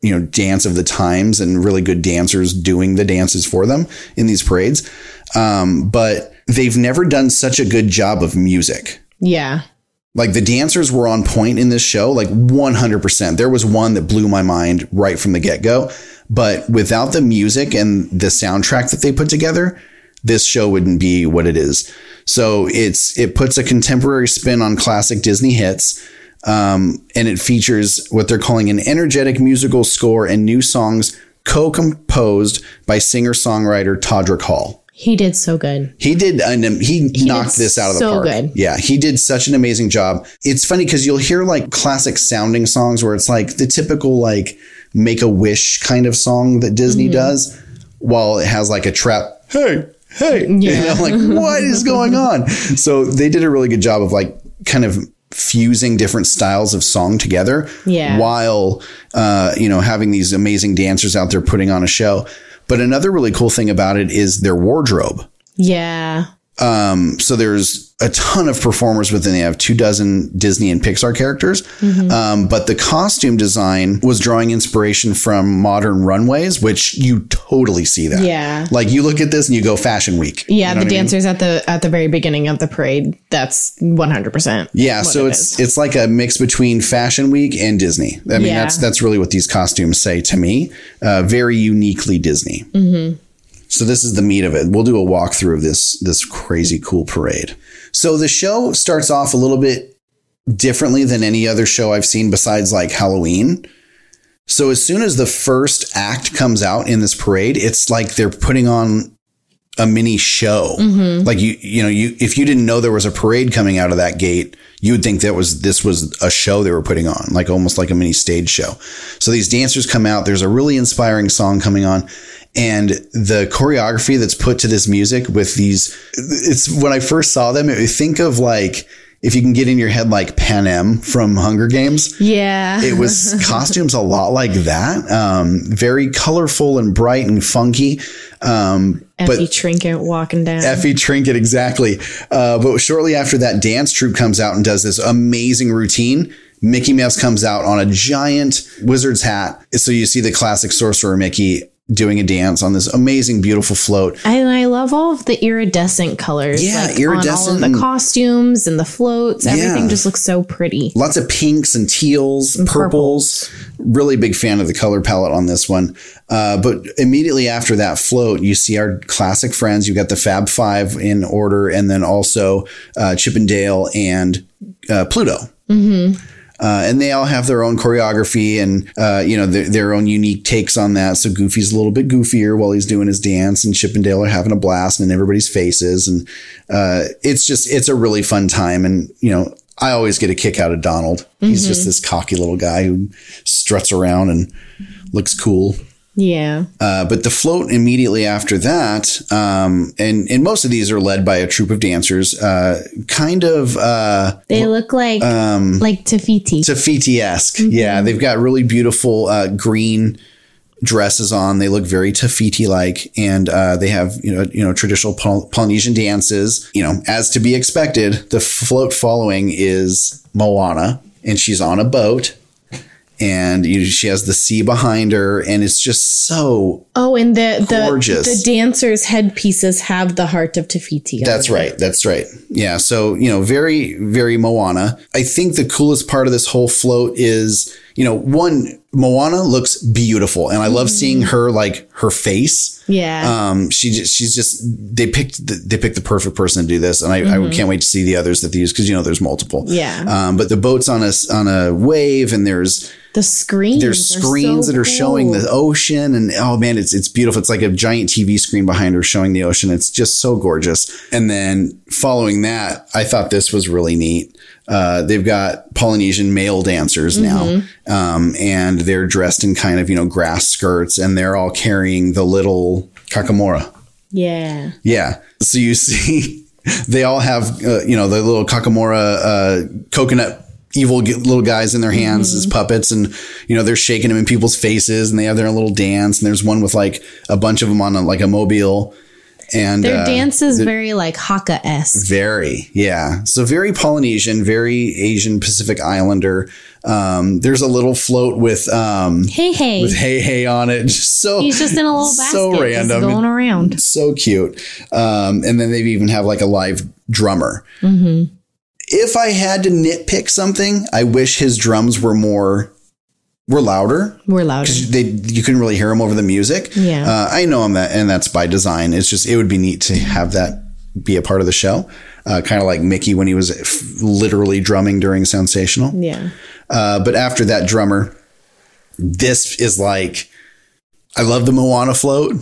you 0.06 0.18
know 0.18 0.24
dance 0.24 0.64
of 0.64 0.74
the 0.74 0.84
times 0.84 1.40
and 1.40 1.64
really 1.64 1.82
good 1.82 2.02
dancers 2.02 2.52
doing 2.52 2.94
the 2.94 3.04
dances 3.04 3.44
for 3.44 3.66
them 3.66 3.86
in 4.16 4.26
these 4.26 4.42
parades. 4.42 4.88
Um, 5.34 5.90
but 5.90 6.32
they've 6.46 6.76
never 6.76 7.04
done 7.04 7.30
such 7.30 7.58
a 7.58 7.64
good 7.64 7.88
job 7.88 8.22
of 8.22 8.36
music. 8.36 9.00
yeah. 9.20 9.62
Like 10.14 10.32
the 10.32 10.40
dancers 10.40 10.90
were 10.90 11.06
on 11.06 11.24
point 11.24 11.58
in 11.58 11.68
this 11.68 11.84
show, 11.84 12.10
like 12.10 12.28
100%. 12.28 13.36
There 13.36 13.50
was 13.50 13.66
one 13.66 13.92
that 13.94 14.08
blew 14.08 14.28
my 14.28 14.40
mind 14.40 14.88
right 14.90 15.18
from 15.18 15.34
the 15.34 15.40
get 15.40 15.60
go. 15.60 15.90
But 16.30 16.70
without 16.70 17.12
the 17.12 17.20
music 17.20 17.74
and 17.74 18.10
the 18.10 18.28
soundtrack 18.28 18.90
that 18.92 19.02
they 19.02 19.12
put 19.12 19.28
together, 19.28 19.78
this 20.24 20.46
show 20.46 20.70
wouldn't 20.70 21.00
be 21.00 21.26
what 21.26 21.46
it 21.46 21.58
is. 21.58 21.94
So 22.24 22.66
it's, 22.72 23.18
it 23.18 23.34
puts 23.34 23.58
a 23.58 23.62
contemporary 23.62 24.26
spin 24.26 24.62
on 24.62 24.76
classic 24.76 25.20
Disney 25.20 25.52
hits. 25.52 26.02
Um, 26.46 27.04
and 27.16 27.26
it 27.28 27.40
features 27.40 28.06
what 28.10 28.28
they're 28.28 28.38
calling 28.38 28.70
an 28.70 28.78
energetic 28.86 29.40
musical 29.40 29.82
score 29.84 30.26
and 30.26 30.44
new 30.44 30.62
songs 30.62 31.18
co-composed 31.44 32.64
by 32.86 32.98
singer-songwriter 32.98 34.00
Todrick 34.00 34.42
Hall. 34.42 34.84
He 34.92 35.14
did 35.16 35.36
so 35.36 35.58
good. 35.58 35.94
He 35.98 36.14
did, 36.14 36.40
and 36.40 36.64
he, 36.80 37.10
knocked 37.26 37.56
this 37.56 37.76
out 37.76 37.88
of 37.90 37.94
the 37.94 37.98
so 38.00 38.10
park. 38.12 38.24
good. 38.24 38.52
Yeah, 38.54 38.78
he 38.78 38.96
did 38.96 39.18
such 39.20 39.46
an 39.46 39.54
amazing 39.54 39.90
job. 39.90 40.26
It's 40.42 40.64
funny 40.64 40.84
because 40.86 41.04
you'll 41.04 41.18
hear 41.18 41.44
like 41.44 41.70
classic 41.70 42.16
sounding 42.16 42.64
songs 42.64 43.04
where 43.04 43.14
it's 43.14 43.28
like 43.28 43.56
the 43.58 43.66
typical 43.66 44.20
like 44.20 44.56
make 44.94 45.20
a 45.20 45.28
wish 45.28 45.80
kind 45.80 46.06
of 46.06 46.16
song 46.16 46.60
that 46.60 46.74
Disney 46.74 47.04
Mm-hmm. 47.04 47.12
does, 47.12 47.62
while 47.98 48.38
it 48.38 48.46
has 48.46 48.70
like 48.70 48.86
a 48.86 48.92
trap. 48.92 49.24
Hey, 49.50 49.84
hey, 50.10 50.46
you 50.48 50.56
Yeah. 50.70 50.94
know, 50.94 51.02
like 51.02 51.12
what 51.36 51.62
is 51.62 51.82
going 51.82 52.14
on? 52.14 52.48
So 52.48 53.04
they 53.04 53.28
did 53.28 53.42
a 53.44 53.50
really 53.50 53.68
good 53.68 53.82
job 53.82 54.00
of 54.00 54.12
like 54.12 54.34
kind 54.64 54.84
of 54.86 54.96
fusing 55.36 55.96
different 55.98 56.26
styles 56.26 56.72
of 56.72 56.82
song 56.82 57.18
together 57.18 57.68
Yeah. 57.84 58.18
while 58.18 58.82
uh, 59.12 59.52
you 59.56 59.68
know 59.68 59.80
having 59.80 60.10
these 60.10 60.32
amazing 60.32 60.74
dancers 60.74 61.14
out 61.14 61.30
there 61.30 61.42
putting 61.42 61.70
on 61.70 61.82
a 61.84 61.86
show 61.86 62.26
but 62.68 62.80
another 62.80 63.12
really 63.12 63.30
cool 63.32 63.50
thing 63.50 63.68
about 63.70 63.96
it 63.98 64.10
is 64.10 64.40
their 64.40 64.56
wardrobe 64.56 65.20
Yeah. 65.56 66.24
um, 66.58 67.18
so 67.20 67.36
there's 67.36 67.85
a 67.98 68.10
ton 68.10 68.46
of 68.46 68.60
performers 68.60 69.10
within. 69.10 69.32
They 69.32 69.38
have 69.38 69.56
two 69.56 69.74
dozen 69.74 70.30
Disney 70.36 70.70
and 70.70 70.82
Pixar 70.82 71.16
characters, 71.16 71.62
Mm-hmm. 71.80 72.10
um, 72.10 72.46
but 72.46 72.66
the 72.66 72.74
costume 72.74 73.38
design 73.38 74.00
was 74.02 74.20
drawing 74.20 74.50
inspiration 74.50 75.14
from 75.14 75.60
modern 75.62 76.04
runways, 76.04 76.60
which 76.60 76.98
you 76.98 77.20
totally 77.30 77.86
see 77.86 78.06
that. 78.08 78.20
Yeah. 78.22 78.66
like 78.70 78.90
you 78.90 79.02
look 79.02 79.20
at 79.20 79.30
this 79.30 79.48
and 79.48 79.56
you 79.56 79.62
go 79.62 79.76
Fashion 79.76 80.18
Week. 80.18 80.44
Yeah, 80.46 80.54
You 80.54 80.60
know 80.60 80.68
the 80.68 80.74
what 80.74 80.80
I 80.80 80.84
mean? 80.90 80.98
dancers 80.98 81.24
at 81.24 81.38
the 81.38 81.64
at 81.66 81.80
the 81.80 81.88
very 81.88 82.08
beginning 82.08 82.48
of 82.48 82.58
the 82.58 82.68
parade. 82.68 83.18
That's 83.30 83.74
one 83.80 84.10
hundred 84.10 84.34
percent. 84.34 84.68
Yeah, 84.74 85.00
so 85.00 85.26
it's 85.26 85.58
it's 85.58 85.78
like 85.78 85.96
a 85.96 86.06
mix 86.06 86.36
between 86.36 86.82
Fashion 86.82 87.30
Week 87.30 87.54
and 87.56 87.80
Disney. 87.80 88.20
I 88.30 88.36
mean, 88.38 88.48
Yeah. 88.48 88.60
that's 88.62 88.76
that's 88.76 89.00
really 89.00 89.18
what 89.18 89.30
these 89.30 89.46
costumes 89.46 89.98
say 89.98 90.20
to 90.20 90.36
me. 90.36 90.70
Uh, 91.00 91.22
very 91.22 91.56
uniquely 91.56 92.18
Disney. 92.18 92.64
Mm-hmm. 92.72 93.16
So 93.68 93.84
this 93.84 94.04
is 94.04 94.14
the 94.14 94.22
meat 94.22 94.44
of 94.44 94.54
it. 94.54 94.68
We'll 94.70 94.84
do 94.84 94.96
a 95.00 95.04
walkthrough 95.04 95.54
of 95.54 95.62
this 95.62 95.98
this 96.00 96.24
crazy 96.26 96.78
cool 96.78 97.04
parade. 97.06 97.56
So 97.96 98.18
the 98.18 98.28
show 98.28 98.72
starts 98.72 99.10
off 99.10 99.32
a 99.32 99.38
little 99.38 99.56
bit 99.56 99.98
differently 100.54 101.04
than 101.04 101.22
any 101.22 101.48
other 101.48 101.64
show 101.64 101.94
I've 101.94 102.04
seen 102.04 102.30
besides 102.30 102.70
like 102.70 102.90
Halloween. 102.90 103.64
So 104.46 104.68
as 104.68 104.84
soon 104.84 105.00
as 105.00 105.16
the 105.16 105.24
first 105.24 105.96
act 105.96 106.34
comes 106.34 106.62
out 106.62 106.88
in 106.88 107.00
this 107.00 107.14
parade, 107.14 107.56
it's 107.56 107.88
like 107.88 108.14
they're 108.14 108.28
putting 108.28 108.68
on 108.68 109.16
a 109.78 109.86
mini 109.86 110.18
show. 110.18 110.76
Mm-hmm. 110.78 111.26
Like 111.26 111.40
you, 111.40 111.56
you 111.60 111.82
know, 111.82 111.88
you 111.88 112.14
if 112.20 112.36
you 112.36 112.44
didn't 112.44 112.66
know 112.66 112.82
there 112.82 112.92
was 112.92 113.06
a 113.06 113.10
parade 113.10 113.52
coming 113.52 113.78
out 113.78 113.90
of 113.90 113.96
that 113.96 114.18
gate, 114.18 114.56
you 114.82 114.92
would 114.92 115.02
think 115.02 115.22
that 115.22 115.34
was 115.34 115.62
this 115.62 115.82
was 115.82 116.14
a 116.22 116.30
show 116.30 116.62
they 116.62 116.70
were 116.72 116.82
putting 116.82 117.08
on, 117.08 117.32
like 117.32 117.48
almost 117.48 117.78
like 117.78 117.90
a 117.90 117.94
mini 117.94 118.12
stage 118.12 118.50
show. 118.50 118.72
So 119.20 119.30
these 119.30 119.48
dancers 119.48 119.90
come 119.90 120.04
out. 120.04 120.26
There's 120.26 120.42
a 120.42 120.48
really 120.48 120.76
inspiring 120.76 121.30
song 121.30 121.60
coming 121.60 121.86
on. 121.86 122.08
And 122.56 122.90
the 122.90 123.48
choreography 123.52 124.18
that's 124.18 124.34
put 124.34 124.58
to 124.60 124.68
this 124.68 124.88
music 124.88 125.28
with 125.28 125.54
these, 125.56 125.96
it's 126.14 126.68
when 126.82 126.92
I 126.92 127.00
first 127.00 127.32
saw 127.32 127.52
them, 127.52 127.68
it, 127.68 127.86
think 127.88 128.18
of 128.18 128.38
like, 128.38 128.88
if 129.22 129.34
you 129.34 129.40
can 129.42 129.52
get 129.54 129.66
in 129.66 129.78
your 129.78 129.88
head 129.88 130.08
like 130.10 130.36
Pan 130.36 130.64
Panem 130.64 130.98
from 130.98 131.36
Hunger 131.36 131.66
Games, 131.66 132.18
Yeah. 132.20 132.80
it 132.82 132.96
was 132.98 133.34
costumes 133.46 133.92
a 133.94 134.00
lot 134.00 134.28
like 134.28 134.52
that. 134.52 135.10
Um, 135.10 135.60
very 135.64 136.10
colorful 136.10 136.78
and 136.78 136.94
bright 136.94 137.26
and 137.26 137.44
funky. 137.44 138.00
Um, 138.42 139.04
Effie 139.18 139.44
but 139.44 139.52
Trinket 139.52 140.00
walking 140.00 140.44
down. 140.44 140.62
Effie 140.62 140.94
Trinket, 140.94 141.34
exactly. 141.34 141.98
Uh, 142.30 142.58
but 142.58 142.78
shortly 142.78 143.14
after 143.14 143.38
that, 143.38 143.62
dance 143.62 143.92
troupe 143.92 144.14
comes 144.14 144.38
out 144.38 144.54
and 144.54 144.64
does 144.64 144.82
this 144.82 144.98
amazing 144.98 145.72
routine. 145.72 146.32
Mickey 146.62 146.92
Mouse 146.92 147.20
comes 147.20 147.44
out 147.44 147.64
on 147.64 147.80
a 147.80 147.86
giant 147.86 148.62
wizard's 148.82 149.22
hat. 149.22 149.62
So 149.72 149.90
you 149.90 150.06
see 150.06 150.20
the 150.20 150.32
classic 150.32 150.72
sorcerer 150.72 151.16
Mickey 151.16 151.62
doing 151.92 152.18
a 152.18 152.22
dance 152.24 152.64
on 152.64 152.72
this 152.72 152.88
amazing, 152.92 153.40
beautiful 153.40 153.76
float. 153.76 154.18
and 154.24 154.48
I 154.48 154.64
love 154.64 154.92
all 154.92 155.12
of 155.12 155.24
the 155.26 155.40
iridescent 155.44 156.18
colors. 156.18 156.64
Yeah, 156.64 156.82
like, 156.86 156.90
on 156.90 156.96
all 156.96 157.02
iridescent 157.02 157.64
of 157.64 157.72
the 157.72 157.78
costumes 157.78 158.66
and 158.66 158.76
the 158.78 158.84
floats. 158.84 159.46
Everything 159.46 159.84
Yeah. 159.84 159.88
just 159.88 160.04
looks 160.04 160.20
so 160.20 160.42
pretty. 160.42 160.90
Lots 160.96 161.16
of 161.16 161.28
pinks 161.28 161.76
and 161.76 161.88
teals, 161.88 162.56
and 162.56 162.66
purples. 162.66 163.48
Really 163.78 164.16
big 164.16 164.34
fan 164.34 164.60
of 164.60 164.66
the 164.66 164.74
color 164.74 165.00
palette 165.00 165.30
on 165.32 165.46
this 165.46 165.68
one. 165.68 165.94
Uh, 166.28 166.56
but 166.60 166.78
immediately 166.98 167.48
after 167.48 167.76
that 167.76 168.00
float, 168.00 168.40
you 168.40 168.56
see 168.56 168.78
our 168.78 168.98
classic 169.06 169.54
friends. 169.54 169.86
You've 169.86 169.96
got 169.96 170.08
the 170.08 170.16
Fab 170.16 170.48
Five 170.48 170.96
in 170.96 171.22
order, 171.22 171.68
and 171.68 171.88
then 171.88 172.02
also 172.02 172.64
uh, 172.96 173.14
Chip 173.14 173.36
and 173.36 173.46
Dale 173.46 173.88
and 173.94 174.44
uh, 174.90 175.04
Pluto. 175.04 175.36
Uh, 176.58 176.82
and 176.86 177.00
they 177.00 177.12
all 177.12 177.26
have 177.26 177.46
their 177.46 177.62
own 177.62 177.76
choreography 177.76 178.62
and 178.62 178.90
uh, 178.96 179.22
you 179.24 179.36
know 179.36 179.46
their, 179.46 179.68
their 179.68 179.92
own 179.92 180.06
unique 180.06 180.44
takes 180.44 180.76
on 180.76 180.94
that. 180.94 181.16
So 181.16 181.30
Goofy's 181.30 181.72
a 181.72 181.76
little 181.76 181.92
bit 181.92 182.08
goofier 182.08 182.58
while 182.58 182.72
he's 182.72 182.86
doing 182.86 183.08
his 183.08 183.20
dance, 183.20 183.64
and 183.64 183.74
Chip 183.74 183.94
and 183.94 184.02
Dale 184.02 184.24
are 184.24 184.28
having 184.28 184.52
a 184.52 184.56
blast 184.56 185.00
in 185.00 185.10
everybody's 185.10 185.48
faces, 185.48 186.08
and 186.08 186.26
uh, 186.70 187.12
it's 187.22 187.46
just 187.46 187.70
it's 187.70 187.88
a 187.88 187.94
really 187.94 188.22
fun 188.22 188.48
time. 188.48 188.84
And 188.84 189.10
you 189.20 189.30
know, 189.30 189.54
I 189.78 189.90
always 189.90 190.18
get 190.18 190.30
a 190.30 190.34
kick 190.34 190.58
out 190.58 190.72
of 190.72 190.80
Donald. 190.80 191.26
He's 191.40 191.66
just 191.66 191.84
this 191.84 192.00
cocky 192.00 192.36
little 192.36 192.56
guy 192.56 192.84
who 192.84 193.08
struts 193.44 193.92
around 193.92 194.30
and 194.30 194.52
looks 195.12 195.38
cool. 195.38 195.74
Yeah. 196.16 196.64
Uh, 196.80 197.04
but 197.04 197.22
the 197.24 197.30
float 197.30 197.70
immediately 197.70 198.24
after 198.24 198.56
that, 198.58 199.20
um, 199.30 199.92
and 199.98 200.28
and 200.30 200.42
most 200.42 200.64
of 200.64 200.70
these 200.70 200.90
are 200.90 201.00
led 201.00 201.24
by 201.26 201.36
a 201.36 201.46
troupe 201.46 201.70
of 201.70 201.78
dancers, 201.78 202.40
uh, 202.42 202.82
kind 203.06 203.44
of. 203.44 203.76
Uh, 203.76 204.38
They 204.48 204.66
look 204.66 204.94
like 204.94 205.22
um, 205.22 205.78
like 205.78 206.04
Te 206.04 206.16
Fiti. 206.18 206.62
Tafiti 206.62 207.20
esque. 207.20 207.58
Yeah, 207.60 208.00
they've 208.00 208.18
got 208.18 208.38
really 208.38 208.62
beautiful 208.62 209.26
uh, 209.26 209.48
green 209.48 210.18
dresses 210.82 211.32
on. 211.32 211.58
They 211.58 211.68
look 211.68 211.84
very 211.84 212.12
Te 212.12 212.28
Fiti 212.28 212.66
like, 212.66 213.12
and 213.18 213.50
uh, 213.50 213.76
they 213.76 213.88
have 213.88 214.14
you 214.22 214.34
know 214.34 214.46
you 214.52 214.64
know 214.64 214.72
traditional 214.72 215.14
Pol- 215.14 215.48
Polynesian 215.52 215.92
dances. 215.92 216.70
You 216.72 216.82
know, 216.82 217.02
as 217.06 217.28
to 217.30 217.40
be 217.40 217.54
expected, 217.54 218.30
the 218.30 218.40
float 218.40 218.94
following 218.94 219.50
is 219.52 220.26
Moana, 220.32 221.02
and 221.24 221.38
she's 221.38 221.60
on 221.60 221.78
a 221.78 221.84
boat. 221.84 222.34
And 223.18 223.64
you, 223.64 223.86
she 223.86 224.08
has 224.08 224.26
the 224.26 224.34
sea 224.34 224.60
behind 224.60 225.12
her, 225.12 225.40
and 225.40 225.64
it's 225.64 225.80
just 225.80 226.26
so 226.26 226.84
oh, 226.94 227.16
and 227.16 227.34
the 227.34 227.64
the 227.66 227.86
Gorgeous. 227.88 228.26
the 228.26 228.44
dancers' 228.44 229.06
headpieces 229.06 229.80
have 229.80 230.16
the 230.16 230.26
heart 230.26 230.58
of 230.58 230.68
Te 230.68 230.78
Fiti. 230.78 231.22
That's 231.24 231.48
right. 231.48 231.76
That's 231.78 232.04
right. 232.04 232.26
Yeah. 232.50 232.76
So, 232.76 233.14
you 233.14 233.30
know, 233.30 233.40
very, 233.42 233.94
very 233.94 234.36
Moana. 234.36 234.98
I 235.14 235.22
think 235.22 235.56
the 235.56 235.64
coolest 235.64 236.08
part 236.08 236.26
of 236.26 236.32
this 236.32 236.46
whole 236.46 236.68
float 236.68 237.16
is, 237.16 237.74
you 237.94 238.04
know, 238.04 238.14
one, 238.14 238.80
Moana 238.92 239.42
looks 239.42 239.82
beautiful. 239.82 240.50
And 240.50 240.62
I 240.62 240.66
love 240.66 240.90
seeing 240.90 241.22
her, 241.22 241.50
like 241.50 241.90
her 241.94 242.10
face. 242.10 242.84
Yeah. 242.86 243.50
Um, 243.50 243.70
she 243.70 243.90
just, 243.90 244.14
she's 244.14 244.34
just, 244.34 244.62
they 244.94 245.06
picked, 245.06 245.46
the, 245.46 245.54
they 245.54 245.78
picked 245.78 245.96
the 245.96 246.02
perfect 246.02 246.36
person 246.36 246.62
to 246.62 246.68
do 246.68 246.78
this. 246.78 247.02
And 247.02 247.12
I, 247.12 247.46
I 247.46 247.50
can't 247.50 247.68
wait 247.68 247.80
to 247.80 247.86
see 247.86 248.04
the 248.04 248.16
others 248.16 248.42
that 248.42 248.52
they 248.52 248.58
use 248.58 248.72
because, 248.72 248.88
you 248.88 248.94
know, 248.94 249.02
there's 249.02 249.20
multiple. 249.20 249.64
Yeah. 249.66 250.04
Um, 250.06 250.36
but 250.36 250.48
the 250.48 250.56
boat's 250.56 250.88
on 250.88 251.02
a, 251.02 251.12
on 251.32 251.48
a 251.48 251.74
wave 251.74 252.32
and 252.32 252.46
there's, 252.46 252.92
the 253.16 253.22
screens. 253.22 253.80
there's 253.82 254.08
screens 254.08 254.66
so 254.66 254.72
that 254.72 254.78
are 254.78 254.84
showing 254.84 255.32
the 255.32 255.44
ocean 255.50 256.14
and 256.14 256.30
oh 256.38 256.56
man 256.56 256.78
it's 256.78 256.94
it's 256.94 257.08
beautiful 257.08 257.40
it's 257.40 257.48
like 257.48 257.62
a 257.62 257.68
giant 257.70 258.08
tv 258.08 258.38
screen 258.38 258.64
behind 258.66 258.94
her 258.94 259.02
showing 259.02 259.32
the 259.32 259.42
ocean 259.42 259.70
it's 259.70 259.90
just 259.90 260.20
so 260.20 260.36
gorgeous 260.36 260.80
and 261.12 261.28
then 261.28 261.80
following 261.90 262.42
that 262.42 262.88
i 262.94 263.02
thought 263.02 263.30
this 263.30 263.52
was 263.52 263.68
really 263.68 263.96
neat 263.96 264.36
uh, 264.68 265.02
they've 265.02 265.24
got 265.24 265.74
polynesian 265.74 266.32
male 266.34 266.62
dancers 266.62 267.18
now 267.18 267.42
Mm-hmm. 267.44 267.92
um, 267.92 268.34
and 268.38 268.80
they're 268.80 269.06
dressed 269.06 269.42
in 269.44 269.54
kind 269.54 269.80
of 269.80 269.88
you 269.90 269.96
know 269.96 270.06
grass 270.06 270.46
skirts 270.48 270.98
and 270.98 271.16
they're 271.18 271.36
all 271.36 271.50
carrying 271.50 272.12
the 272.12 272.24
little 272.24 272.88
kakamora 273.10 273.72
Yeah. 274.12 274.72
yeah. 274.82 275.20
So 275.42 275.58
you 275.58 275.74
see, 275.86 276.44
they 276.88 277.04
all 277.04 277.20
have, 277.20 277.44
uh, 277.64 277.80
you 277.84 277.94
know, 277.96 278.08
the 278.08 278.22
little 278.22 278.44
Kakamora 278.46 279.18
uh, 279.22 279.62
coconut 279.92 280.45
evil 280.76 280.98
little 280.98 281.42
guys 281.42 281.74
in 281.74 281.80
their 281.80 281.92
hands 281.92 282.34
as 282.34 282.46
puppets, 282.46 282.90
and 282.90 283.14
you 283.48 283.56
know 283.56 283.62
they're 283.62 283.76
shaking 283.76 284.08
them 284.08 284.18
in 284.18 284.24
people's 284.24 284.56
faces, 284.56 285.10
and 285.10 285.18
they 285.18 285.24
have 285.24 285.36
their 285.36 285.46
own 285.46 285.54
little 285.54 285.74
dance. 285.74 286.20
And 286.20 286.26
there's 286.26 286.44
one 286.44 286.60
with 286.60 286.74
like 286.74 287.02
a 287.28 287.36
bunch 287.36 287.62
of 287.62 287.68
them 287.68 287.80
on 287.80 287.96
a, 287.96 288.02
like 288.02 288.20
a 288.20 288.26
mobile, 288.26 288.94
and 289.52 289.84
Their 289.84 290.02
uh, 290.02 290.06
dance 290.06 290.42
is 290.42 290.60
very 290.60 290.92
like 290.94 291.16
Haka 291.16 291.64
esque. 291.66 292.08
very, 292.08 292.68
yeah. 292.72 293.22
So 293.24 293.44
very 293.44 293.72
Polynesian, 293.72 294.42
very 294.44 294.94
Asian 294.96 295.38
Pacific 295.40 295.80
Islander. 295.80 296.48
Um, 296.84 297.40
there's 297.40 297.62
a 297.62 297.66
little 297.66 297.96
float 297.96 298.38
with 298.38 298.68
um, 298.72 299.24
Hey, 299.26 299.52
hey. 299.52 299.82
with 299.82 299.92
Heihei 299.96 300.48
on 300.52 300.70
it. 300.70 300.82
Just 300.86 301.20
so 301.20 301.40
He's 301.40 301.58
just 301.58 301.72
in 301.76 301.84
a 301.84 301.90
little 301.90 302.14
basket, 302.16 302.30
so 302.32 302.50
just 302.52 302.62
random, 302.62 303.00
going 303.00 303.24
around. 303.24 303.80
so 303.80 304.14
cute. 304.14 304.60
Um, 304.92 305.42
and 305.44 305.58
then 305.60 305.72
they 305.72 305.80
even 305.82 306.06
have 306.08 306.24
like 306.26 306.40
a 306.40 306.46
live 306.46 306.82
drummer. 307.10 307.64
Mm-hmm. 307.80 308.35
If 308.88 309.16
I 309.16 309.28
had 309.30 309.62
to 309.64 309.70
nitpick 309.70 310.28
something, 310.30 310.86
I 310.92 311.02
wish 311.04 311.38
his 311.38 311.58
drums 311.58 312.00
were 312.00 312.14
more 312.14 312.72
were 313.48 313.60
louder. 313.60 314.20
We're 314.26 314.44
louder. 314.44 314.70
They 314.72 315.02
you 315.02 315.42
couldn't 315.42 315.60
really 315.60 315.76
hear 315.76 315.90
him 315.90 316.00
over 316.00 316.14
the 316.14 316.22
music. 316.22 316.70
Yeah. 316.74 317.04
uh, 317.08 317.28
I 317.30 317.46
know 317.46 317.64
him 317.64 317.74
that, 317.74 317.92
and 317.92 318.08
that's 318.10 318.28
by 318.28 318.46
design. 318.46 318.92
It's 318.92 319.08
just 319.10 319.26
it 319.26 319.36
would 319.36 319.48
be 319.48 319.58
neat 319.58 319.80
to 319.82 319.96
have 319.96 320.32
that 320.32 320.62
be 321.02 321.16
a 321.16 321.22
part 321.22 321.40
of 321.40 321.46
the 321.46 321.52
show, 321.52 321.88
uh, 322.24 322.40
kind 322.44 322.60
of 322.60 322.66
like 322.66 322.80
Mickey 322.80 323.14
when 323.14 323.26
he 323.26 323.34
was 323.34 323.50
f- 323.60 324.02
literally 324.02 324.60
drumming 324.60 324.98
during 324.98 325.24
Sensational. 325.24 325.92
Yeah. 325.94 326.30
Uh, 326.70 327.04
but 327.04 327.14
after 327.14 327.44
that 327.44 327.68
drummer, 327.68 328.16
this 328.98 329.60
is 329.60 329.78
like 329.78 330.30
I 331.16 331.22
love 331.22 331.46
the 331.46 331.52
Moana 331.52 331.94
float. 331.94 332.32